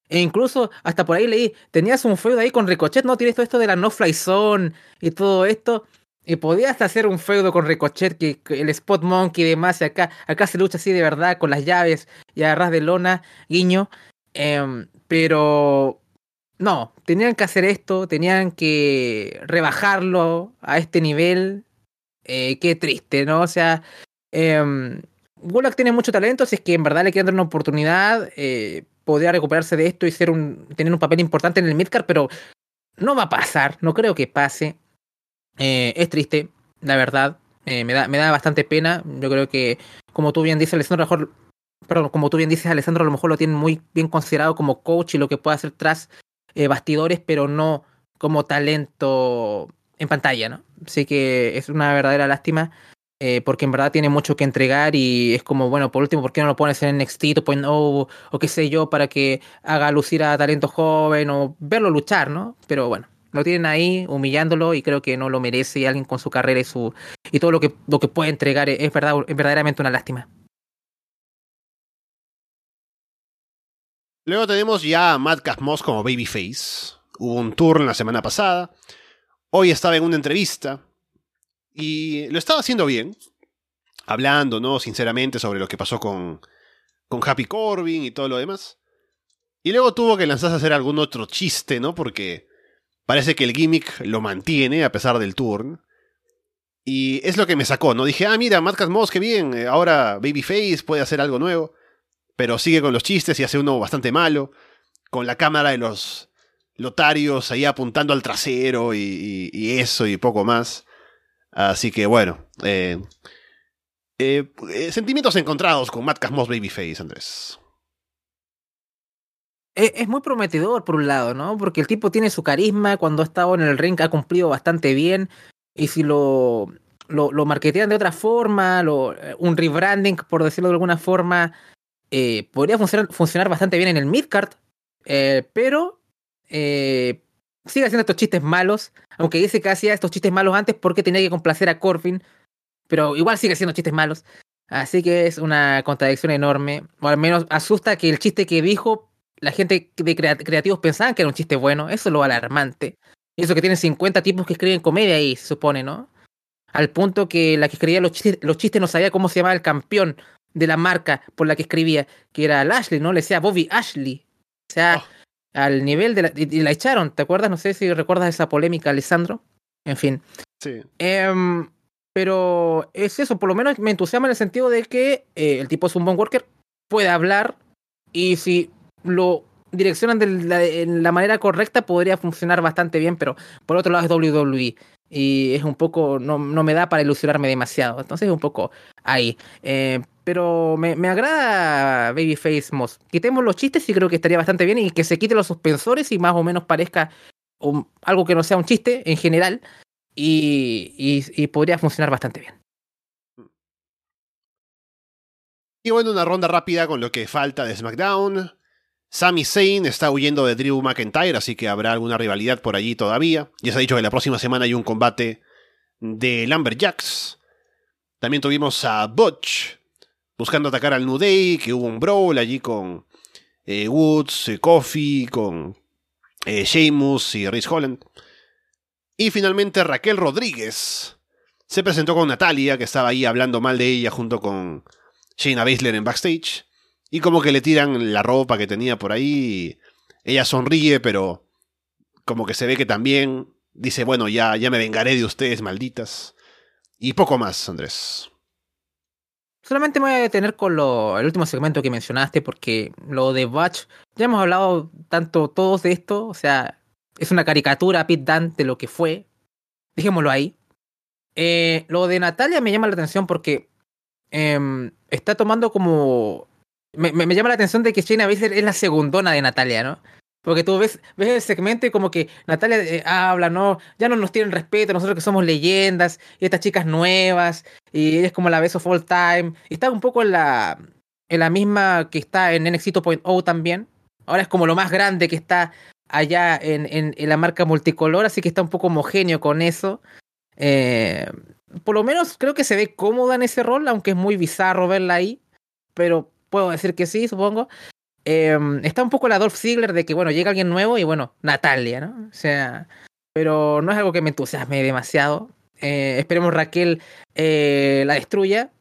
e 0.10 0.20
incluso 0.20 0.72
hasta 0.82 1.06
por 1.06 1.18
ahí 1.18 1.28
leí, 1.28 1.54
tenías 1.70 2.04
un 2.06 2.18
feudo 2.18 2.40
ahí 2.40 2.50
con 2.50 2.66
Ricochet, 2.66 3.06
¿no? 3.06 3.18
Tienes 3.18 3.36
todo 3.36 3.44
esto 3.44 3.60
de 3.60 3.68
la 3.68 3.76
no 3.76 3.92
fly 3.92 4.14
zone 4.14 4.74
y 5.00 5.12
todo 5.12 5.46
esto. 5.46 5.86
Y 6.30 6.36
podía 6.36 6.70
hasta 6.70 6.86
hacer 6.86 7.08
un 7.08 7.18
feudo 7.18 7.52
con 7.52 7.66
Ricochet, 7.66 8.16
que, 8.16 8.40
el 8.50 8.70
Spot 8.70 9.02
Monkey 9.02 9.44
y 9.46 9.50
demás, 9.50 9.82
y 9.82 9.86
acá, 9.86 10.12
acá 10.28 10.46
se 10.46 10.60
lucha 10.60 10.78
así 10.78 10.92
de 10.92 11.02
verdad 11.02 11.40
con 11.40 11.50
las 11.50 11.66
llaves 11.66 12.08
y 12.36 12.44
agarras 12.44 12.70
de 12.70 12.82
lona, 12.82 13.24
guiño. 13.50 13.90
Em, 14.36 14.88
pero 15.08 16.00
no, 16.60 16.94
tenían 17.06 17.34
que 17.34 17.46
hacer 17.46 17.66
esto, 17.66 18.08
tenían 18.08 18.52
que 18.52 19.42
rebajarlo 19.48 20.54
a 20.62 20.78
este 20.78 21.02
nivel. 21.02 21.66
Eh, 22.26 22.60
qué 22.60 22.76
triste, 22.76 23.26
¿no? 23.26 23.42
O 23.42 23.48
sea, 23.48 23.82
eh, 24.32 25.02
tiene 25.76 25.92
mucho 25.92 26.12
talento, 26.12 26.46
si 26.46 26.58
es 26.58 26.62
que 26.62 26.76
en 26.76 26.84
verdad 26.84 27.06
le 27.06 27.12
quieren 27.12 27.26
dar 27.26 27.34
una 27.34 27.44
oportunidad, 27.44 28.30
eh, 28.36 28.84
podría 29.04 29.32
recuperarse 29.32 29.76
de 29.76 29.88
esto 29.88 30.06
y 30.06 30.12
ser 30.12 30.30
un, 30.30 30.68
tener 30.76 30.94
un 30.94 31.00
papel 31.00 31.22
importante 31.22 31.60
en 31.60 31.66
el 31.66 31.74
midcard, 31.74 32.06
pero 32.06 32.30
no 32.98 33.16
va 33.16 33.24
a 33.24 33.30
pasar, 33.30 33.80
no 33.82 33.96
creo 33.96 34.14
que 34.14 34.28
pase. 34.28 34.76
Eh, 35.58 35.94
es 35.96 36.10
triste, 36.10 36.50
la 36.82 36.96
verdad. 36.96 37.38
Eh, 37.66 37.84
me, 37.84 37.94
da, 37.94 38.08
me 38.08 38.18
da 38.18 38.32
bastante 38.32 38.64
pena. 38.64 39.04
Yo 39.20 39.30
creo 39.30 39.50
que, 39.50 39.78
como 40.14 40.34
tú 40.34 40.42
bien 40.42 40.60
dices, 40.60 40.74
Alessandro, 40.74 41.04
a 41.04 41.08
lo 41.08 41.18
mejor, 41.18 41.34
perdón, 41.88 42.10
como 42.10 42.30
tú 42.30 42.38
bien 42.38 42.50
dices, 42.50 42.66
Alessandro 42.66 43.04
a 43.04 43.06
lo 43.06 43.12
mejor 43.12 43.30
lo 43.30 43.38
tiene 43.38 43.54
muy 43.54 43.82
bien 43.94 44.08
considerado 44.08 44.56
como 44.56 44.82
coach 44.82 45.16
y 45.16 45.18
lo 45.18 45.28
que 45.28 45.38
puede 45.38 45.56
hacer 45.56 45.72
tras 45.72 46.10
eh, 46.56 46.68
bastidores, 46.68 47.20
pero 47.20 47.48
no 47.48 47.84
como 48.18 48.46
talento 48.46 49.70
en 49.98 50.08
pantalla, 50.08 50.50
¿no? 50.50 50.64
Así 50.86 51.06
que 51.06 51.58
es 51.58 51.70
una 51.70 51.94
verdadera 51.94 52.28
lástima. 52.28 52.72
porque 53.44 53.66
en 53.66 53.72
verdad 53.72 53.92
tiene 53.92 54.08
mucho 54.08 54.38
que 54.38 54.46
entregar 54.46 54.96
y 54.96 55.36
es 55.36 55.44
como, 55.44 55.70
bueno, 55.70 55.92
por 55.92 56.02
último, 56.02 56.22
¿por 56.22 56.32
qué 56.32 56.42
no 56.42 56.48
lo 56.48 56.56
pones 56.56 56.82
en 56.84 56.98
NXT 56.98 57.40
o, 57.68 58.08
o 58.32 58.40
qué 58.40 58.48
sé 58.48 58.70
yo 58.70 58.90
para 58.90 59.08
que 59.08 59.42
haga 59.62 59.92
lucir 59.92 60.24
a 60.24 60.38
talento 60.38 60.70
joven 60.70 61.30
o 61.30 61.56
verlo 61.60 61.90
luchar, 61.90 62.30
¿no? 62.30 62.56
Pero 62.68 62.88
bueno, 62.88 63.08
lo 63.32 63.44
tienen 63.44 63.66
ahí 63.66 64.06
humillándolo 64.08 64.74
y 64.74 64.82
creo 64.82 65.02
que 65.02 65.18
no 65.18 65.30
lo 65.30 65.40
merece 65.40 65.88
alguien 65.88 66.06
con 66.06 66.20
su 66.20 66.30
carrera 66.30 66.60
y 66.60 66.64
su 66.64 66.94
y 67.32 67.40
todo 67.40 67.52
lo 67.52 67.60
que 67.60 67.74
lo 67.88 68.00
que 68.00 68.08
puede 68.08 68.30
entregar 68.30 68.70
es 68.70 68.94
verdad 68.94 69.16
es 69.28 69.36
verdaderamente 69.36 69.82
una 69.82 69.92
lástima. 69.92 70.30
Luego 74.26 74.48
tenemos 74.48 74.84
ya 74.84 75.14
a 75.14 75.18
Matt 75.18 75.42
Casmos 75.42 75.82
como 75.82 76.04
Babyface. 76.04 76.96
Hubo 77.18 77.34
un 77.36 77.54
tour 77.54 77.82
la 77.82 77.94
semana 77.94 78.22
pasada. 78.22 78.72
Hoy 79.50 79.72
estaba 79.72 79.98
en 79.98 80.04
una 80.04 80.16
entrevista 80.16 80.82
y 81.74 82.28
lo 82.30 82.38
estaba 82.38 82.60
haciendo 82.60 82.86
bien, 82.86 83.18
hablando, 84.06 84.60
¿no? 84.60 84.80
Sinceramente 84.80 85.40
sobre 85.40 85.60
lo 85.60 85.68
que 85.68 85.78
pasó 85.78 86.00
con 86.00 86.42
con 87.10 87.28
Happy 87.28 87.46
Corbin 87.46 88.04
y 88.04 88.12
todo 88.12 88.30
lo 88.30 88.38
demás. 88.38 88.78
Y 89.64 89.72
luego 89.74 89.94
tuvo 89.94 90.16
que 90.16 90.28
lanzarse 90.28 90.54
a 90.54 90.58
hacer 90.58 90.72
algún 90.72 91.00
otro 91.00 91.26
chiste, 91.26 91.80
¿no? 91.80 91.94
Porque 91.94 92.48
Parece 93.10 93.34
que 93.34 93.44
el 93.44 93.54
gimmick 93.54 94.02
lo 94.06 94.22
mantiene 94.22 94.84
a 94.84 94.92
pesar 94.92 95.18
del 95.18 95.34
turn. 95.34 95.82
Y 96.86 97.28
es 97.28 97.38
lo 97.38 97.48
que 97.48 97.56
me 97.56 97.66
sacó, 97.66 97.96
¿no? 97.96 98.06
Dije, 98.06 98.28
ah, 98.28 98.38
mira, 98.38 98.62
Matt 98.62 98.88
Moss, 98.88 99.10
qué 99.10 99.18
bien, 99.18 99.56
eh, 99.56 99.66
ahora 99.66 100.20
Babyface 100.22 100.84
puede 100.86 101.02
hacer 101.02 101.20
algo 101.20 101.40
nuevo. 101.40 101.74
Pero 102.36 102.60
sigue 102.60 102.84
con 102.84 102.94
los 102.94 103.02
chistes 103.02 103.40
y 103.40 103.44
hace 103.44 103.58
uno 103.58 103.80
bastante 103.80 104.12
malo. 104.12 104.52
Con 105.10 105.26
la 105.26 105.38
cámara 105.38 105.72
de 105.72 105.80
los 105.80 106.30
lotarios 106.76 107.52
ahí 107.52 107.66
apuntando 107.66 108.14
al 108.14 108.22
trasero 108.22 108.94
y, 108.94 109.50
eso 109.80 110.06
y 110.06 110.18
poco 110.18 110.46
más. 110.46 110.86
Así 111.52 111.90
que 111.90 112.06
bueno, 112.06 112.48
eh, 112.62 113.02
eh, 114.20 114.52
sentimientos 114.92 115.36
encontrados 115.36 115.90
con 115.90 116.06
Matt 116.06 116.30
Moss 116.30 116.48
Babyface, 116.48 116.98
Andrés. 117.00 117.60
Es, 119.80 120.08
muy 120.10 120.20
prometedor 120.22 120.84
por 120.84 120.96
un 120.96 121.08
lado, 121.08 121.34
¿no? 121.34 121.58
Porque 121.58 121.80
el 121.80 121.88
tipo 121.88 122.12
tiene 122.12 122.30
su 122.30 122.44
carisma, 122.44 122.98
cuando 122.98 123.22
ha 123.22 123.26
estado 123.26 123.56
en 123.56 123.62
el 123.62 123.78
ring 123.78 124.00
ha 124.02 124.10
cumplido 124.10 124.50
bastante 124.50 124.94
bien, 124.94 125.30
y 125.74 125.88
si 125.88 126.04
lo, 126.04 126.68
lo, 127.08 127.46
marketean 127.46 127.90
de 127.90 127.96
otra 127.96 128.12
forma, 128.12 128.82
eh, 128.82 129.36
un 129.40 129.56
rebranding, 129.56 130.18
por 130.18 130.44
decirlo 130.44 130.70
de 130.70 130.74
alguna 130.74 130.98
forma, 130.98 131.54
eh, 132.12 132.50
podría 132.52 132.78
funcionar, 132.78 133.12
funcionar 133.12 133.48
bastante 133.48 133.78
bien 133.78 133.90
en 133.90 133.98
el 133.98 134.06
midcard, 134.06 134.50
eh, 135.06 135.48
pero 135.54 136.00
sigue 136.50 137.86
haciendo 137.86 138.00
estos 138.00 138.16
chistes 138.16 138.42
malos, 138.42 138.92
aunque 139.18 139.38
dice 139.38 139.62
que 139.62 139.70
hacía 139.70 139.94
estos 139.94 140.12
chistes 140.12 140.32
malos 140.32 140.56
antes 140.56 140.76
porque 140.76 141.04
tenía 141.04 141.22
que 141.22 141.30
complacer 141.30 141.70
a 141.70 141.80
Corbin, 141.80 142.22
pero 142.88 143.16
igual 143.16 143.38
sigue 143.38 143.54
haciendo 143.54 143.74
chistes 143.74 143.94
malos. 143.94 144.26
Así 144.68 145.02
que 145.02 145.26
es 145.28 145.38
una 145.38 145.84
contradicción 145.84 146.32
enorme, 146.32 146.84
o 147.00 147.08
al 147.08 147.18
menos 147.18 147.46
asusta 147.50 147.98
que 147.98 148.10
el 148.10 148.20
chiste 148.20 148.46
que 148.46 148.62
dijo, 148.62 149.09
la 149.42 149.52
gente 149.52 149.92
de 149.96 150.16
creativos 150.16 150.80
pensaban 150.80 151.16
que 151.16 151.22
era 151.22 151.30
un 151.30 151.36
chiste 151.36 151.56
bueno, 151.56 151.90
eso 151.90 152.10
es 152.10 152.14
lo 152.14 152.24
alarmante. 152.24 152.96
Y 153.36 153.44
eso 153.44 153.56
que 153.56 153.62
tienen 153.62 153.78
50 153.78 154.22
tipos 154.22 154.46
que 154.46 154.54
escriben 154.54 154.82
comedia 154.82 155.16
ahí, 155.16 155.36
se 155.36 155.48
supone, 155.48 155.84
¿no? 155.84 156.10
Al 156.72 156.90
punto 156.90 157.30
que 157.30 157.58
la 157.58 157.68
que 157.68 157.76
escribía 157.76 158.02
los 158.02 158.12
chistes, 158.12 158.38
los 158.42 158.58
chistes 158.58 158.82
no 158.82 158.88
sabía 158.88 159.12
cómo 159.12 159.30
se 159.30 159.40
llamaba 159.40 159.56
el 159.56 159.62
campeón 159.62 160.18
de 160.54 160.68
la 160.68 160.78
marca 160.78 161.22
por 161.36 161.48
la 161.48 161.56
que 161.56 161.64
escribía, 161.64 162.08
que 162.32 162.46
era 162.46 162.62
Ashley, 162.62 163.00
¿no? 163.00 163.14
Le 163.14 163.22
decía 163.22 163.40
Bobby 163.40 163.68
Ashley. 163.72 164.26
O 164.70 164.74
sea, 164.74 165.04
oh 165.04 165.20
al 165.54 165.84
nivel 165.84 166.16
de 166.16 166.22
la, 166.22 166.32
y, 166.36 166.62
la 166.62 166.72
echaron, 166.72 167.12
¿te 167.12 167.24
acuerdas? 167.24 167.50
No 167.50 167.58
sé 167.58 167.74
si 167.74 167.92
recuerdas 167.94 168.30
esa 168.30 168.50
polémica, 168.50 168.90
Alessandro. 168.90 169.42
En 169.86 169.98
fin. 169.98 170.22
Sí. 170.62 170.82
Em, 170.98 171.70
pero 172.14 172.90
es 172.94 173.20
eso, 173.20 173.40
por 173.40 173.50
lo 173.50 173.56
menos 173.56 173.80
me 173.80 173.92
entusiasma 173.92 174.28
en 174.28 174.32
el 174.32 174.36
sentido 174.36 174.70
de 174.70 174.84
que 174.84 175.26
eh, 175.36 175.60
el 175.60 175.68
tipo 175.68 175.88
es 175.88 175.96
un 175.96 176.06
buen 176.06 176.18
worker, 176.18 176.46
puede 176.88 177.10
hablar 177.10 177.56
y 178.12 178.36
si 178.36 178.70
lo 179.04 179.44
direccionan 179.72 180.20
de 180.20 180.28
la, 180.28 180.60
la, 180.86 181.12
manera 181.12 181.38
correcta 181.38 181.86
podría 181.86 182.18
funcionar 182.18 182.62
bastante 182.62 183.00
bien, 183.00 183.18
pero 183.18 183.36
por 183.66 183.78
otro 183.78 183.92
lado 183.92 184.06
es 184.06 184.12
WWE 184.12 184.76
y 185.10 185.54
es 185.56 185.64
un 185.64 185.76
poco, 185.76 186.20
no, 186.20 186.38
no 186.38 186.64
me 186.64 186.74
da 186.74 186.90
para 186.90 187.02
ilusionarme 187.02 187.48
demasiado, 187.48 188.00
entonces 188.00 188.28
es 188.28 188.34
un 188.34 188.40
poco 188.40 188.72
ahí. 189.04 189.38
Eh, 189.64 190.02
pero 190.24 190.76
me, 190.78 190.96
me, 190.96 191.10
agrada 191.10 192.12
Babyface 192.12 192.70
Moss. 192.72 193.00
Quitemos 193.10 193.44
los 193.44 193.56
chistes 193.56 193.88
y 193.90 193.94
creo 193.94 194.10
que 194.10 194.18
estaría 194.18 194.38
bastante 194.38 194.66
bien 194.66 194.78
y 194.78 194.92
que 194.92 195.04
se 195.04 195.18
quite 195.18 195.34
los 195.34 195.48
suspensores 195.48 196.12
y 196.12 196.20
más 196.20 196.36
o 196.36 196.44
menos 196.44 196.66
parezca 196.66 197.10
algo 198.04 198.26
que 198.26 198.36
no 198.36 198.44
sea 198.44 198.58
un 198.58 198.66
chiste 198.66 199.10
en 199.10 199.18
general 199.18 199.62
y, 200.16 201.24
y, 201.36 201.48
podría 201.48 201.78
funcionar 201.78 202.10
bastante 202.10 202.42
bien. 202.42 202.54
Y 205.84 205.92
bueno, 205.92 206.12
una 206.12 206.26
ronda 206.26 206.48
rápida 206.48 206.88
con 206.88 207.00
lo 207.00 207.12
que 207.12 207.28
falta 207.28 207.66
de 207.66 207.76
SmackDown. 207.76 208.52
Sami 209.10 209.44
Zayn 209.44 209.86
está 209.86 210.12
huyendo 210.12 210.46
de 210.46 210.56
Drew 210.56 210.82
McIntyre, 210.82 211.38
así 211.38 211.56
que 211.56 211.68
habrá 211.68 211.92
alguna 211.92 212.18
rivalidad 212.18 212.62
por 212.62 212.76
allí 212.76 212.96
todavía. 212.96 213.52
Ya 213.62 213.72
se 213.72 213.80
ha 213.80 213.82
dicho 213.82 213.96
que 213.96 214.02
la 214.02 214.12
próxima 214.12 214.38
semana 214.38 214.66
hay 214.66 214.74
un 214.74 214.84
combate 214.84 215.42
de 216.00 216.46
Lumberjacks. 216.48 217.40
También 218.20 218.42
tuvimos 218.42 218.86
a 218.86 219.08
Butch 219.08 219.78
buscando 220.38 220.70
atacar 220.70 220.94
al 220.94 221.06
New 221.06 221.18
Day, 221.18 221.58
que 221.58 221.74
hubo 221.74 221.86
un 221.86 222.00
brawl 222.00 222.38
allí 222.38 222.60
con 222.60 223.06
eh, 223.66 223.88
Woods, 223.88 224.50
eh, 224.50 224.60
Kofi, 224.60 225.28
con 225.28 225.76
eh, 226.46 226.64
Sheamus 226.64 227.36
y 227.36 227.50
Rhys 227.50 227.68
Holland. 227.68 228.00
Y 229.18 229.32
finalmente 229.32 229.84
Raquel 229.84 230.18
Rodríguez 230.18 231.18
se 231.66 231.84
presentó 231.84 232.16
con 232.16 232.28
Natalia, 232.28 232.78
que 232.78 232.84
estaba 232.84 233.10
ahí 233.10 233.26
hablando 233.26 233.60
mal 233.60 233.78
de 233.78 233.88
ella 233.88 234.12
junto 234.12 234.40
con 234.40 234.84
Shayna 235.38 235.64
Baszler 235.64 235.96
en 235.96 236.04
backstage. 236.04 236.66
Y 237.10 237.20
como 237.22 237.42
que 237.42 237.52
le 237.52 237.62
tiran 237.62 238.14
la 238.14 238.24
ropa 238.24 238.58
que 238.58 238.68
tenía 238.68 238.98
por 238.98 239.12
ahí. 239.12 239.80
ella 240.24 240.46
sonríe, 240.46 241.00
pero 241.00 241.48
como 242.26 242.46
que 242.46 242.54
se 242.54 242.68
ve 242.68 242.78
que 242.78 242.86
también 242.86 243.48
dice, 243.74 244.04
bueno, 244.04 244.28
ya, 244.28 244.56
ya 244.56 244.70
me 244.70 244.78
vengaré 244.78 245.16
de 245.16 245.26
ustedes, 245.26 245.62
malditas. 245.62 246.36
Y 246.98 247.14
poco 247.14 247.38
más, 247.38 247.68
Andrés. 247.70 248.30
Solamente 249.64 250.00
me 250.00 250.10
voy 250.10 250.16
a 250.16 250.22
detener 250.22 250.56
con 250.56 250.76
lo, 250.76 251.18
el 251.20 251.26
último 251.26 251.46
segmento 251.46 251.82
que 251.82 251.90
mencionaste, 251.90 252.42
porque 252.42 252.92
lo 253.08 253.34
de 253.34 253.46
Batch, 253.46 253.84
ya 254.16 254.26
hemos 254.26 254.42
hablado 254.42 254.92
tanto 255.10 255.50
todos 255.50 255.84
de 255.84 255.92
esto, 255.92 256.28
o 256.28 256.34
sea, 256.34 256.80
es 257.20 257.32
una 257.32 257.46
caricatura 257.46 258.08
Pete 258.08 258.24
Dan 258.24 258.54
de 258.56 258.64
lo 258.64 258.78
que 258.78 258.88
fue. 258.88 259.28
Dejémoslo 259.96 260.32
ahí. 260.32 260.56
Eh, 261.36 261.86
lo 261.88 262.08
de 262.08 262.20
Natalia 262.20 262.62
me 262.62 262.72
llama 262.72 262.88
la 262.88 262.94
atención 262.94 263.28
porque 263.28 263.70
em, 264.32 264.92
está 265.10 265.36
tomando 265.36 265.72
como. 265.72 266.49
Me, 266.94 267.12
llama 267.36 267.50
la 267.50 267.56
atención 267.56 267.84
de 267.84 267.94
que 267.94 268.02
Shayna 268.02 268.28
Baszler 268.28 268.54
es 268.54 268.64
la 268.64 268.74
segundona 268.74 269.32
de 269.32 269.42
Natalia, 269.42 269.84
¿no? 269.84 270.00
Porque 270.42 270.64
tú 270.64 270.80
ves, 270.80 271.00
ves 271.18 271.30
el 271.30 271.42
segmento 271.42 271.86
y 271.86 271.92
como 271.92 272.10
que 272.10 272.30
Natalia 272.48 272.78
eh, 272.78 273.04
habla, 273.06 273.50
¿no? 273.50 273.80
Ya 274.00 274.10
no 274.10 274.16
nos 274.16 274.32
tienen 274.32 274.52
respeto, 274.52 274.94
nosotros 274.94 275.16
que 275.16 275.22
somos 275.22 275.46
leyendas, 275.46 276.20
y 276.40 276.46
estas 276.46 276.62
chicas 276.62 276.86
nuevas, 276.86 277.66
y 277.92 278.18
ella 278.18 278.28
es 278.28 278.34
como 278.34 278.50
la 278.50 278.60
best 278.60 278.76
of 278.76 278.88
all 278.88 279.04
time. 279.06 279.54
Está 279.70 279.92
un 279.92 280.00
poco 280.00 280.22
en 280.22 280.32
la, 280.32 280.80
en 281.28 281.40
la 281.40 281.50
misma 281.50 282.10
que 282.10 282.20
está 282.20 282.54
en 282.54 282.64
NXT 282.64 282.88
2.0 282.88 283.44
también. 283.44 283.88
Ahora 284.26 284.42
es 284.42 284.48
como 284.48 284.66
lo 284.66 284.76
más 284.76 284.90
grande 284.90 285.28
que 285.28 285.36
está 285.36 285.72
allá 286.08 286.58
en, 286.60 286.88
en, 287.16 287.30
la 287.30 287.38
marca 287.38 287.66
multicolor, 287.66 288.26
así 288.26 288.42
que 288.42 288.48
está 288.48 288.62
un 288.62 288.70
poco 288.70 288.88
homogéneo 288.88 289.40
con 289.40 289.62
eso. 289.62 290.02
Eh, 290.56 291.28
por 291.84 291.94
lo 291.94 292.04
menos 292.04 292.38
creo 292.38 292.54
que 292.54 292.64
se 292.64 292.76
ve 292.76 292.96
cómoda 292.96 293.36
en 293.36 293.44
ese 293.44 293.62
rol, 293.62 293.88
aunque 293.88 294.12
es 294.12 294.18
muy 294.18 294.38
bizarro 294.38 294.88
verla 294.88 295.16
ahí. 295.16 295.42
Pero 295.94 296.32
puedo 296.50 296.70
decir 296.70 296.96
que 296.96 297.06
sí, 297.06 297.28
supongo. 297.28 297.68
Em, 298.26 298.84
está 298.84 299.02
un 299.04 299.10
poco 299.10 299.28
la 299.28 299.40
Dolph 299.40 299.56
Ziggler 299.56 299.94
de 299.94 300.06
que, 300.06 300.14
bueno, 300.14 300.32
llega 300.32 300.50
alguien 300.50 300.70
nuevo 300.70 300.98
y, 300.98 301.04
bueno, 301.04 301.34
Natalia, 301.42 302.02
¿no? 302.02 302.28
O 302.30 302.34
sea, 302.34 302.88
pero 303.34 303.82
no 303.82 303.92
es 303.92 303.98
algo 303.98 304.12
que 304.12 304.22
me 304.22 304.30
entusiasme 304.30 304.84
demasiado. 304.84 305.50
Eh, 305.82 306.18
esperemos 306.20 306.54
Raquel 306.54 307.02
eh, 307.36 308.04
la 308.06 308.16
destruya. 308.16 308.72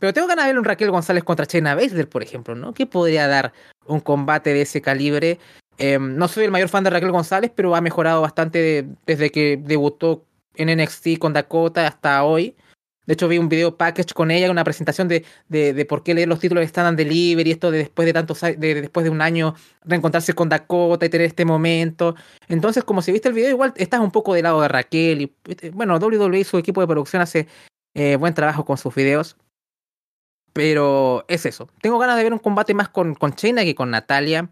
Pero 0.00 0.12
tengo 0.12 0.26
ganas 0.26 0.44
de 0.44 0.52
ver 0.52 0.58
un 0.58 0.64
Raquel 0.64 0.90
González 0.90 1.24
contra 1.24 1.46
Chena 1.46 1.74
Baszler, 1.74 2.08
por 2.08 2.22
ejemplo, 2.22 2.54
¿no? 2.54 2.74
¿Qué 2.74 2.84
podría 2.86 3.28
dar 3.28 3.52
un 3.86 4.00
combate 4.00 4.52
de 4.52 4.62
ese 4.62 4.82
calibre? 4.82 5.38
Em, 5.78 6.16
no 6.16 6.28
soy 6.28 6.44
el 6.44 6.50
mayor 6.50 6.68
fan 6.68 6.84
de 6.84 6.90
Raquel 6.90 7.12
González, 7.12 7.50
pero 7.54 7.74
ha 7.74 7.80
mejorado 7.80 8.20
bastante 8.20 8.86
desde 9.06 9.30
que 9.30 9.56
debutó 9.56 10.24
en 10.56 10.76
NXT 10.76 11.18
con 11.18 11.32
Dakota 11.32 11.86
hasta 11.86 12.24
hoy. 12.24 12.56
De 13.06 13.14
hecho, 13.14 13.28
vi 13.28 13.38
un 13.38 13.48
video 13.48 13.76
package 13.76 14.14
con 14.14 14.30
ella, 14.30 14.50
una 14.50 14.64
presentación 14.64 15.08
de, 15.08 15.24
de, 15.48 15.84
por 15.84 16.02
qué 16.02 16.14
leer 16.14 16.28
los 16.28 16.40
títulos 16.40 16.62
de 16.62 16.66
Stand 16.66 16.88
and 16.88 16.98
Deliver 16.98 17.46
y 17.46 17.50
esto 17.50 17.70
de 17.70 17.78
después 17.78 18.06
de 18.06 18.12
tantos 18.12 18.40
de, 18.40 18.56
después 18.56 19.04
de 19.04 19.10
un 19.10 19.20
año 19.20 19.54
reencontrarse 19.82 20.32
con 20.32 20.48
Dakota 20.48 21.04
y 21.04 21.08
tener 21.10 21.26
este 21.26 21.44
momento. 21.44 22.14
Entonces, 22.48 22.84
como 22.84 23.02
si 23.02 23.12
viste 23.12 23.28
el 23.28 23.34
video, 23.34 23.50
igual 23.50 23.74
estás 23.76 24.00
un 24.00 24.10
poco 24.10 24.34
del 24.34 24.44
lado 24.44 24.60
de 24.62 24.68
Raquel. 24.68 25.22
Y, 25.22 25.32
bueno, 25.70 25.98
WWE, 25.98 26.44
su 26.44 26.58
equipo 26.58 26.80
de 26.80 26.86
producción, 26.86 27.20
hace 27.20 27.46
eh, 27.94 28.16
buen 28.16 28.34
trabajo 28.34 28.64
con 28.64 28.78
sus 28.78 28.94
videos. 28.94 29.36
Pero 30.52 31.24
es 31.28 31.46
eso. 31.46 31.68
Tengo 31.82 31.98
ganas 31.98 32.16
de 32.16 32.22
ver 32.22 32.32
un 32.32 32.38
combate 32.38 32.74
más 32.74 32.88
con, 32.88 33.14
con 33.14 33.32
Shayna 33.32 33.64
que 33.64 33.74
con 33.74 33.90
Natalia. 33.90 34.48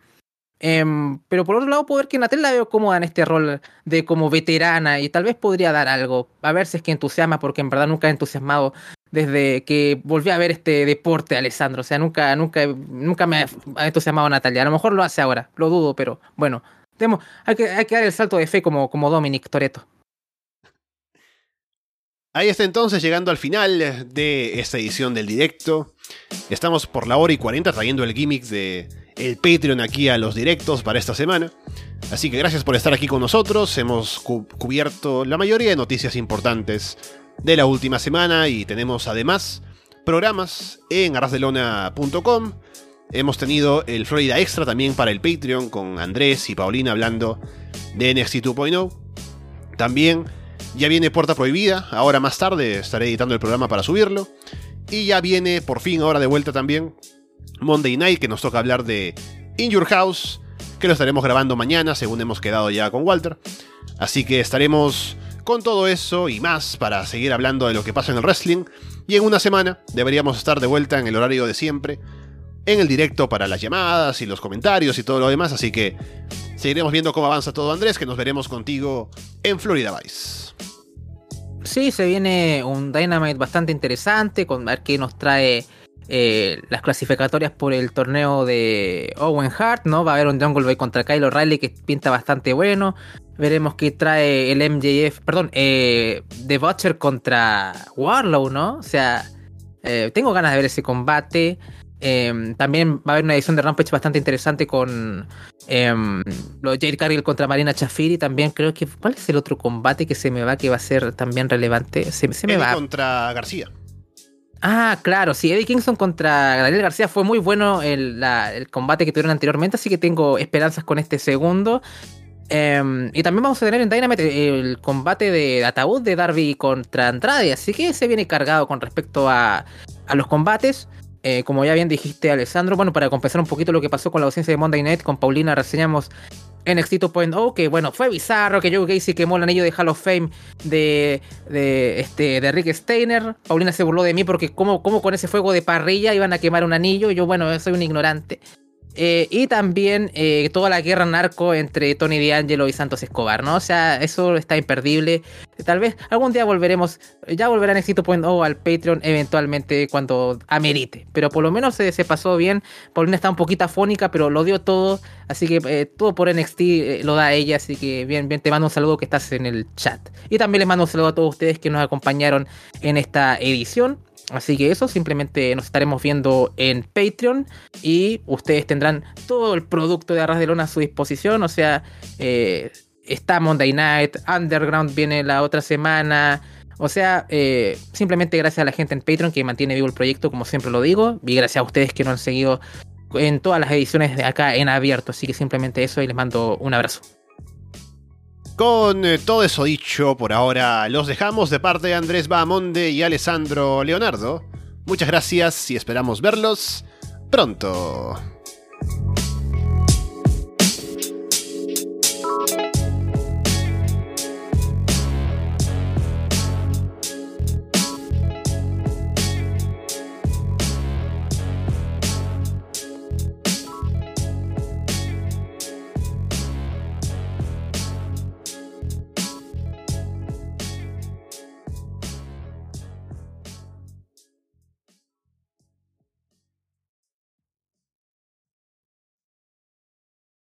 Em, 0.65 1.19
pero 1.29 1.45
por 1.45 1.57
otro 1.57 1.69
lado, 1.69 1.85
puedo 1.87 1.99
ver 1.99 2.09
que 2.09 2.19
Natel 2.19 2.41
la 2.41 2.53
veo 2.53 2.69
cómoda 2.69 2.97
en 2.97 3.03
este 3.03 3.25
rol 3.25 3.61
de 3.85 4.05
como 4.05 4.31
veterana 4.31 5.01
y 5.01 5.09
tal 5.09 5.25
vez 5.25 5.35
podría 5.35 5.73
dar 5.73 5.89
algo. 5.89 6.29
A 6.41 6.53
ver 6.53 6.69
si 6.69 6.77
es 6.77 6.85
que 6.85 6.93
entusiasma, 6.93 7.41
porque 7.41 7.61
en 7.61 7.69
verdad 7.69 7.89
nunca 7.89 8.07
he 8.07 8.11
entusiasmado 8.11 8.73
desde 9.11 9.65
que 9.65 10.01
volví 10.05 10.31
a 10.31 10.39
ver 10.39 10.53
este 10.53 10.87
deporte, 10.87 11.37
Alessandro. 11.37 11.81
O 11.81 11.85
sea, 11.85 11.99
nunca, 11.99 12.37
nunca, 12.37 12.65
nunca 12.67 13.27
me 13.27 13.45
ha 13.75 13.87
entusiasmado 13.89 14.29
Natalia. 14.29 14.63
A 14.63 14.67
lo 14.67 14.71
mejor 14.71 14.93
lo 14.93 15.03
hace 15.03 15.21
ahora, 15.21 15.51
lo 15.57 15.69
dudo, 15.69 15.97
pero 15.97 16.21
bueno. 16.37 16.63
Tenemos, 16.97 17.25
hay, 17.45 17.57
que, 17.57 17.69
hay 17.69 17.85
que 17.85 17.97
dar 17.97 18.05
el 18.05 18.13
salto 18.13 18.37
de 18.37 18.47
fe 18.47 18.63
como, 18.63 18.89
como 18.89 19.11
Dominic 19.11 19.51
Toreto. 19.51 19.85
Ahí 22.35 22.49
está 22.49 22.63
entonces 22.63 23.03
llegando 23.03 23.33
al 23.33 23.37
final 23.37 24.15
de 24.15 24.61
esta 24.61 24.79
edición 24.79 25.13
del 25.13 25.27
directo. 25.27 25.93
Estamos 26.51 26.87
por 26.87 27.09
la 27.09 27.17
hora 27.17 27.33
y 27.33 27.39
40 27.39 27.73
trayendo 27.73 28.05
el 28.05 28.15
gimmick 28.15 28.45
de 28.45 29.02
el 29.17 29.37
Patreon 29.37 29.81
aquí 29.81 30.09
a 30.09 30.19
los 30.19 30.35
directos 30.35 30.83
para 30.83 30.99
esta 30.99 31.15
semana. 31.15 31.53
Así 32.11 32.31
que 32.31 32.39
gracias 32.39 32.65
por 32.65 32.77
estar 32.77 32.93
aquí 32.93 33.07
con 33.07 33.21
nosotros. 33.21 33.77
Hemos 33.79 34.21
cubierto 34.21 35.25
la 35.25 35.39
mayoría 35.39 35.71
de 35.71 35.77
noticias 35.77 36.17
importantes 36.17 36.99
de 37.43 37.57
la 37.57 37.67
última 37.67 37.99
semana 37.99 38.49
y 38.49 38.65
tenemos 38.65 39.09
además 39.09 39.63
programas 40.05 40.81
en 40.91 41.17
arrasdelona.com. 41.17 42.53
Hemos 43.13 43.39
tenido 43.39 43.85
el 43.87 44.07
Florida 44.07 44.39
Extra 44.39 44.65
también 44.65 44.95
para 44.95 45.11
el 45.11 45.21
Patreon 45.21 45.69
con 45.69 45.99
Andrés 45.99 46.49
y 46.51 46.55
Paulina 46.55 46.93
hablando 46.93 47.39
de 47.95 48.15
NXT 48.15 48.37
2.0. 48.37 48.93
También 49.77 50.25
ya 50.77 50.89
viene 50.89 51.11
Puerta 51.11 51.35
Prohibida, 51.35 51.89
ahora 51.91 52.21
más 52.21 52.39
tarde 52.39 52.79
estaré 52.79 53.09
editando 53.09 53.35
el 53.35 53.41
programa 53.41 53.69
para 53.69 53.83
subirlo. 53.83 54.29
Y 54.91 55.07
ya 55.07 55.21
viene 55.21 55.63
por 55.63 55.81
fin 55.81 56.03
ahora 56.03 56.21
de 56.21 56.27
vuelta 56.27 56.53
también 56.53 56.95
Monday 57.61 57.97
Night, 57.97 58.19
que 58.19 58.29
nos 58.29 58.41
toca 58.41 58.59
hablar 58.59 58.85
de 58.85 59.15
In 59.57 59.71
Your 59.71 59.85
House, 59.87 60.41
que 60.79 60.87
lo 60.87 60.93
estaremos 60.93 61.23
grabando 61.23 61.57
mañana, 61.57 61.95
según 61.95 62.21
hemos 62.21 62.41
quedado 62.41 62.71
ya 62.71 62.91
con 62.91 63.07
Walter. 63.07 63.39
Así 63.99 64.25
que 64.25 64.41
estaremos 64.41 65.17
con 65.45 65.63
todo 65.63 65.87
eso 65.87 66.29
y 66.29 66.41
más 66.41 66.77
para 66.77 67.07
seguir 67.07 67.33
hablando 67.33 67.69
de 67.69 67.75
lo 67.75 67.85
que 67.85 67.93
pasa 67.93 68.13
en 68.13 68.19
el 68.19 68.25
wrestling. 68.25 68.65
Y 69.07 69.17
en 69.17 69.25
una 69.25 69.39
semana 69.39 69.81
deberíamos 69.93 70.39
estar 70.39 70.61
de 70.61 70.67
vuelta 70.67 70.99
en 70.99 71.07
el 71.07 71.17
horario 71.17 71.47
de 71.47 71.55
siempre, 71.55 72.01
en 72.67 72.81
el 72.81 72.89
directo 72.89 73.29
para 73.29 73.49
las 73.49 73.61
llamadas 73.61 74.21
y 74.23 74.27
los 74.27 74.41
comentarios 74.41 74.99
y 74.99 75.03
todo 75.03 75.21
lo 75.21 75.29
demás. 75.29 75.53
Así 75.53 75.71
que 75.71 75.97
seguiremos 76.57 76.93
viendo 76.93 77.13
cómo 77.13 77.27
avanza 77.27 77.53
todo, 77.53 77.73
Andrés, 77.73 77.99
que 77.99 78.07
nos 78.07 78.17
veremos 78.17 78.49
contigo 78.49 79.11
en 79.43 79.59
Florida 79.59 79.99
Vice. 80.03 80.53
Sí, 81.65 81.93
se 81.93 82.07
viene 82.07 82.63
un 82.65 82.93
Dynamite 82.93 83.39
bastante 83.39 83.73
interesante, 83.73 84.47
con 84.47 84.65
ver 84.65 84.83
qué 84.83 84.99
nos 84.99 85.17
trae 85.17 85.65
eh, 86.09 86.61
las 86.69 86.83
clasificatorias 86.83 87.53
por 87.53 87.73
el 87.73 87.93
torneo 87.93 88.45
de 88.45 89.15
Owen 89.19 89.51
Hart, 89.57 89.87
¿no? 89.87 90.05
Va 90.05 90.13
a 90.13 90.15
haber 90.17 90.27
un 90.27 90.41
Jungle 90.41 90.65
Boy 90.65 90.77
contra 90.77 91.05
Kyle 91.05 91.25
O'Reilly 91.25 91.59
que 91.59 91.71
pinta 91.71 92.11
bastante 92.11 92.53
bueno. 92.53 92.95
Veremos 93.39 93.75
qué 93.77 93.91
trae 93.91 94.53
el 94.53 94.59
MJF, 94.71 95.21
perdón, 95.21 95.51
eh, 95.53 96.23
The 96.47 96.59
Butcher 96.59 96.99
contra 96.99 97.73
Warlow, 97.97 98.51
¿no? 98.51 98.79
O 98.79 98.83
sea, 98.83 99.25
eh, 99.83 100.11
tengo 100.15 100.33
ganas 100.33 100.53
de 100.53 100.57
ver 100.57 100.67
ese 100.67 100.83
combate. 100.83 101.59
Em, 102.05 102.57
también 102.57 102.99
va 102.99 103.03
a 103.07 103.13
haber 103.13 103.25
una 103.25 103.35
edición 103.35 103.55
de 103.55 103.63
Rampage 103.63 103.93
bastante 103.93 104.19
interesante 104.19 104.67
con 104.67 105.29
eh, 105.69 105.95
Jade 106.63 106.97
Cargill 106.97 107.23
contra 107.23 107.47
Marina 107.47 107.73
Chafiri. 107.73 108.19
También 108.19 108.51
creo 108.51 108.75
que. 108.75 108.87
¿Cuál 108.87 109.15
es 109.15 109.29
el 109.29 109.37
otro 109.37 109.57
combate 109.57 110.05
que 110.05 110.17
se 110.17 110.31
me 110.31 110.43
va 110.43 110.57
que 110.57 110.69
va 110.69 110.77
a 110.77 110.81
ser 110.81 111.13
también 111.13 111.49
relevante? 111.49 112.11
Se, 112.11 112.33
se 112.33 112.47
me 112.49 112.57
va. 112.57 112.75
contra 112.75 113.33
García. 113.33 113.71
Ah, 114.65 114.99
claro, 115.03 115.35
sí, 115.35 115.53
Eddie 115.53 115.65
Kingston 115.65 115.97
contra 115.97 116.57
Daniel 116.63 116.83
García 116.83 117.09
fue 117.09 117.25
muy 117.25 117.39
bueno 117.39 117.83
el, 117.83 118.23
el, 118.23 118.71
combate 118.71 119.05
que 119.05 119.11
tuvieron 119.11 119.33
anteriormente, 119.33 119.75
así 119.75 119.91
que 119.91 119.99
tengo 119.99 120.39
esperanzas 120.39 120.85
con 120.85 121.01
este 121.01 121.19
segundo. 121.19 121.83
Eh, 122.49 123.11
y 123.13 123.23
también 123.25 123.43
vamos 123.43 123.61
a 123.61 123.67
tener 123.67 123.81
en 123.81 123.89
Dynamite 123.89 124.49
el 124.49 124.79
combate 124.81 125.33
de 125.33 125.65
ataúd 125.65 126.03
de 126.03 126.15
Darby 126.15 126.55
contra 126.55 127.09
Andrade, 127.09 127.53
así 127.53 127.73
que 127.73 127.93
se 127.93 128.07
viene 128.07 128.29
cargado 128.29 128.69
con 128.69 128.81
respecto 128.81 129.29
a, 129.29 129.65
a 130.07 130.15
los 130.15 130.29
combates. 130.29 130.89
Eh, 131.25 131.45
como 131.45 131.65
ya 131.65 131.75
bien 131.75 131.89
dijiste, 131.89 132.31
Alessandro, 132.31 132.77
bueno, 132.77 132.93
para 132.93 133.09
compensar 133.09 133.41
un 133.41 133.47
poquito 133.47 133.73
lo 133.73 133.81
que 133.81 133.89
pasó 133.89 134.11
con 134.11 134.21
la 134.21 134.27
ausencia 134.27 134.53
de 134.53 134.59
Monday 134.59 134.83
Night, 134.83 135.03
con 135.03 135.17
Paulina 135.17 135.55
reseñamos 135.55 136.11
NXT 136.67 136.95
2.0, 136.95 137.55
que 137.55 137.69
bueno, 137.69 137.93
fue 137.93 138.09
bizarro 138.09 138.61
que 138.61 138.75
Joe 138.75 138.87
Gacy 138.87 139.15
quemó 139.15 139.37
el 139.37 139.43
anillo 139.43 139.65
de 139.65 139.73
Hall 139.73 139.89
of 139.89 140.01
Fame 140.01 140.31
de, 140.65 141.21
de, 141.49 142.01
este, 142.01 142.41
de 142.41 142.53
Rick 142.53 142.73
Steiner. 142.73 143.37
Paulina 143.47 143.73
se 143.73 143.83
burló 143.83 144.03
de 144.03 144.15
mí 144.15 144.25
porque 144.25 144.51
como, 144.51 144.83
con 144.83 145.15
ese 145.15 145.29
fuego 145.29 145.53
de 145.53 145.63
parrilla 145.63 146.15
iban 146.15 146.33
a 146.33 146.39
quemar 146.39 146.65
un 146.65 146.73
anillo. 146.73 147.11
Y 147.11 147.15
yo, 147.15 147.27
bueno, 147.27 147.59
soy 147.59 147.73
un 147.73 147.83
ignorante. 147.83 148.41
Eh, 148.95 149.27
y 149.31 149.47
también 149.47 150.11
eh, 150.15 150.51
toda 150.53 150.69
la 150.71 150.81
guerra 150.81 151.07
narco 151.07 151.55
entre 151.55 151.95
Tony 151.95 152.27
D'Angelo 152.29 152.69
y 152.69 152.73
Santos 152.73 153.03
Escobar, 153.03 153.43
¿no? 153.43 153.57
O 153.57 153.61
sea, 153.61 153.97
eso 153.97 154.37
está 154.37 154.57
imperdible. 154.57 155.23
Tal 155.65 155.81
vez 155.81 155.97
algún 156.11 156.33
día 156.33 156.45
volveremos, 156.45 156.99
ya 157.29 157.49
volverán 157.49 157.77
Éxito 157.77 158.03
o 158.07 158.45
al 158.45 158.57
Patreon 158.57 159.01
eventualmente 159.03 159.89
cuando 159.89 160.39
amerite. 160.49 161.07
Pero 161.13 161.31
por 161.31 161.43
lo 161.43 161.51
menos 161.51 161.75
se, 161.75 162.05
pasó 162.05 162.37
bien. 162.37 162.63
Paulina 162.93 163.17
está 163.17 163.31
un 163.31 163.37
poquito 163.37 163.65
afónica, 163.65 164.11
pero 164.11 164.31
lo 164.31 164.45
dio 164.45 164.61
todo. 164.61 165.01
Así 165.29 165.47
que 165.47 165.61
eh, 165.67 165.87
todo 165.87 166.15
por 166.15 166.33
NXT 166.33 166.61
eh, 166.61 167.01
lo 167.05 167.15
da 167.15 167.33
ella. 167.33 167.57
Así 167.57 167.77
que 167.77 168.05
bien, 168.05 168.29
bien, 168.29 168.41
te 168.41 168.51
mando 168.51 168.67
un 168.67 168.71
saludo 168.71 168.97
que 168.97 169.05
estás 169.05 169.33
en 169.33 169.47
el 169.47 169.67
chat. 169.77 170.01
Y 170.29 170.39
también 170.39 170.61
les 170.61 170.69
mando 170.69 170.85
un 170.85 170.91
saludo 170.91 171.09
a 171.09 171.15
todos 171.15 171.31
ustedes 171.31 171.59
que 171.59 171.71
nos 171.71 171.83
acompañaron 171.83 172.47
en 172.81 172.97
esta 172.97 173.37
edición. 173.37 173.99
Así 174.31 174.57
que 174.57 174.71
eso, 174.71 174.89
simplemente 174.89 175.55
nos 175.55 175.67
estaremos 175.67 176.03
viendo 176.03 176.55
en 176.57 176.85
Patreon 176.85 177.47
y 177.83 178.23
ustedes 178.27 178.67
tendrán 178.67 179.05
todo 179.27 179.55
el 179.55 179.63
producto 179.63 180.15
de 180.15 180.21
Arras 180.21 180.39
de 180.39 180.47
Lona 180.47 180.65
a 180.65 180.67
su 180.67 180.81
disposición. 180.81 181.43
O 181.43 181.49
sea, 181.49 181.83
eh, 182.19 182.73
está 183.05 183.41
Monday 183.41 183.73
Night, 183.73 184.17
Underground 184.29 184.95
viene 184.95 185.23
la 185.23 185.43
otra 185.43 185.61
semana. 185.61 186.41
O 186.79 186.89
sea, 186.89 187.27
eh, 187.29 187.79
simplemente 187.93 188.37
gracias 188.39 188.61
a 188.61 188.65
la 188.65 188.73
gente 188.73 188.95
en 188.95 189.01
Patreon 189.01 189.33
que 189.33 189.45
mantiene 189.45 189.75
vivo 189.75 189.87
el 189.87 189.93
proyecto, 189.93 190.31
como 190.31 190.45
siempre 190.45 190.71
lo 190.71 190.81
digo, 190.81 191.21
y 191.25 191.35
gracias 191.35 191.61
a 191.61 191.63
ustedes 191.65 191.93
que 191.93 192.05
nos 192.05 192.13
han 192.13 192.19
seguido 192.19 192.61
en 193.15 193.41
todas 193.41 193.61
las 193.61 193.71
ediciones 193.71 194.17
de 194.17 194.25
acá 194.25 194.57
en 194.57 194.69
abierto. 194.69 195.13
Así 195.13 195.27
que 195.27 195.35
simplemente 195.35 195.85
eso 195.85 196.03
y 196.03 196.07
les 196.07 196.17
mando 196.17 196.57
un 196.59 196.75
abrazo. 196.75 197.03
Con 198.63 199.05
eh, 199.05 199.19
todo 199.19 199.43
eso 199.43 199.65
dicho, 199.65 200.17
por 200.17 200.33
ahora 200.33 200.89
los 200.89 201.09
dejamos 201.09 201.51
de 201.51 201.59
parte 201.59 201.89
de 201.89 201.95
Andrés 201.95 202.29
Bahamonde 202.29 202.91
y 202.91 203.03
Alessandro 203.03 203.83
Leonardo. 203.83 204.45
Muchas 204.87 205.09
gracias 205.09 205.69
y 205.73 205.75
esperamos 205.75 206.21
verlos 206.21 206.85
pronto. 207.29 208.15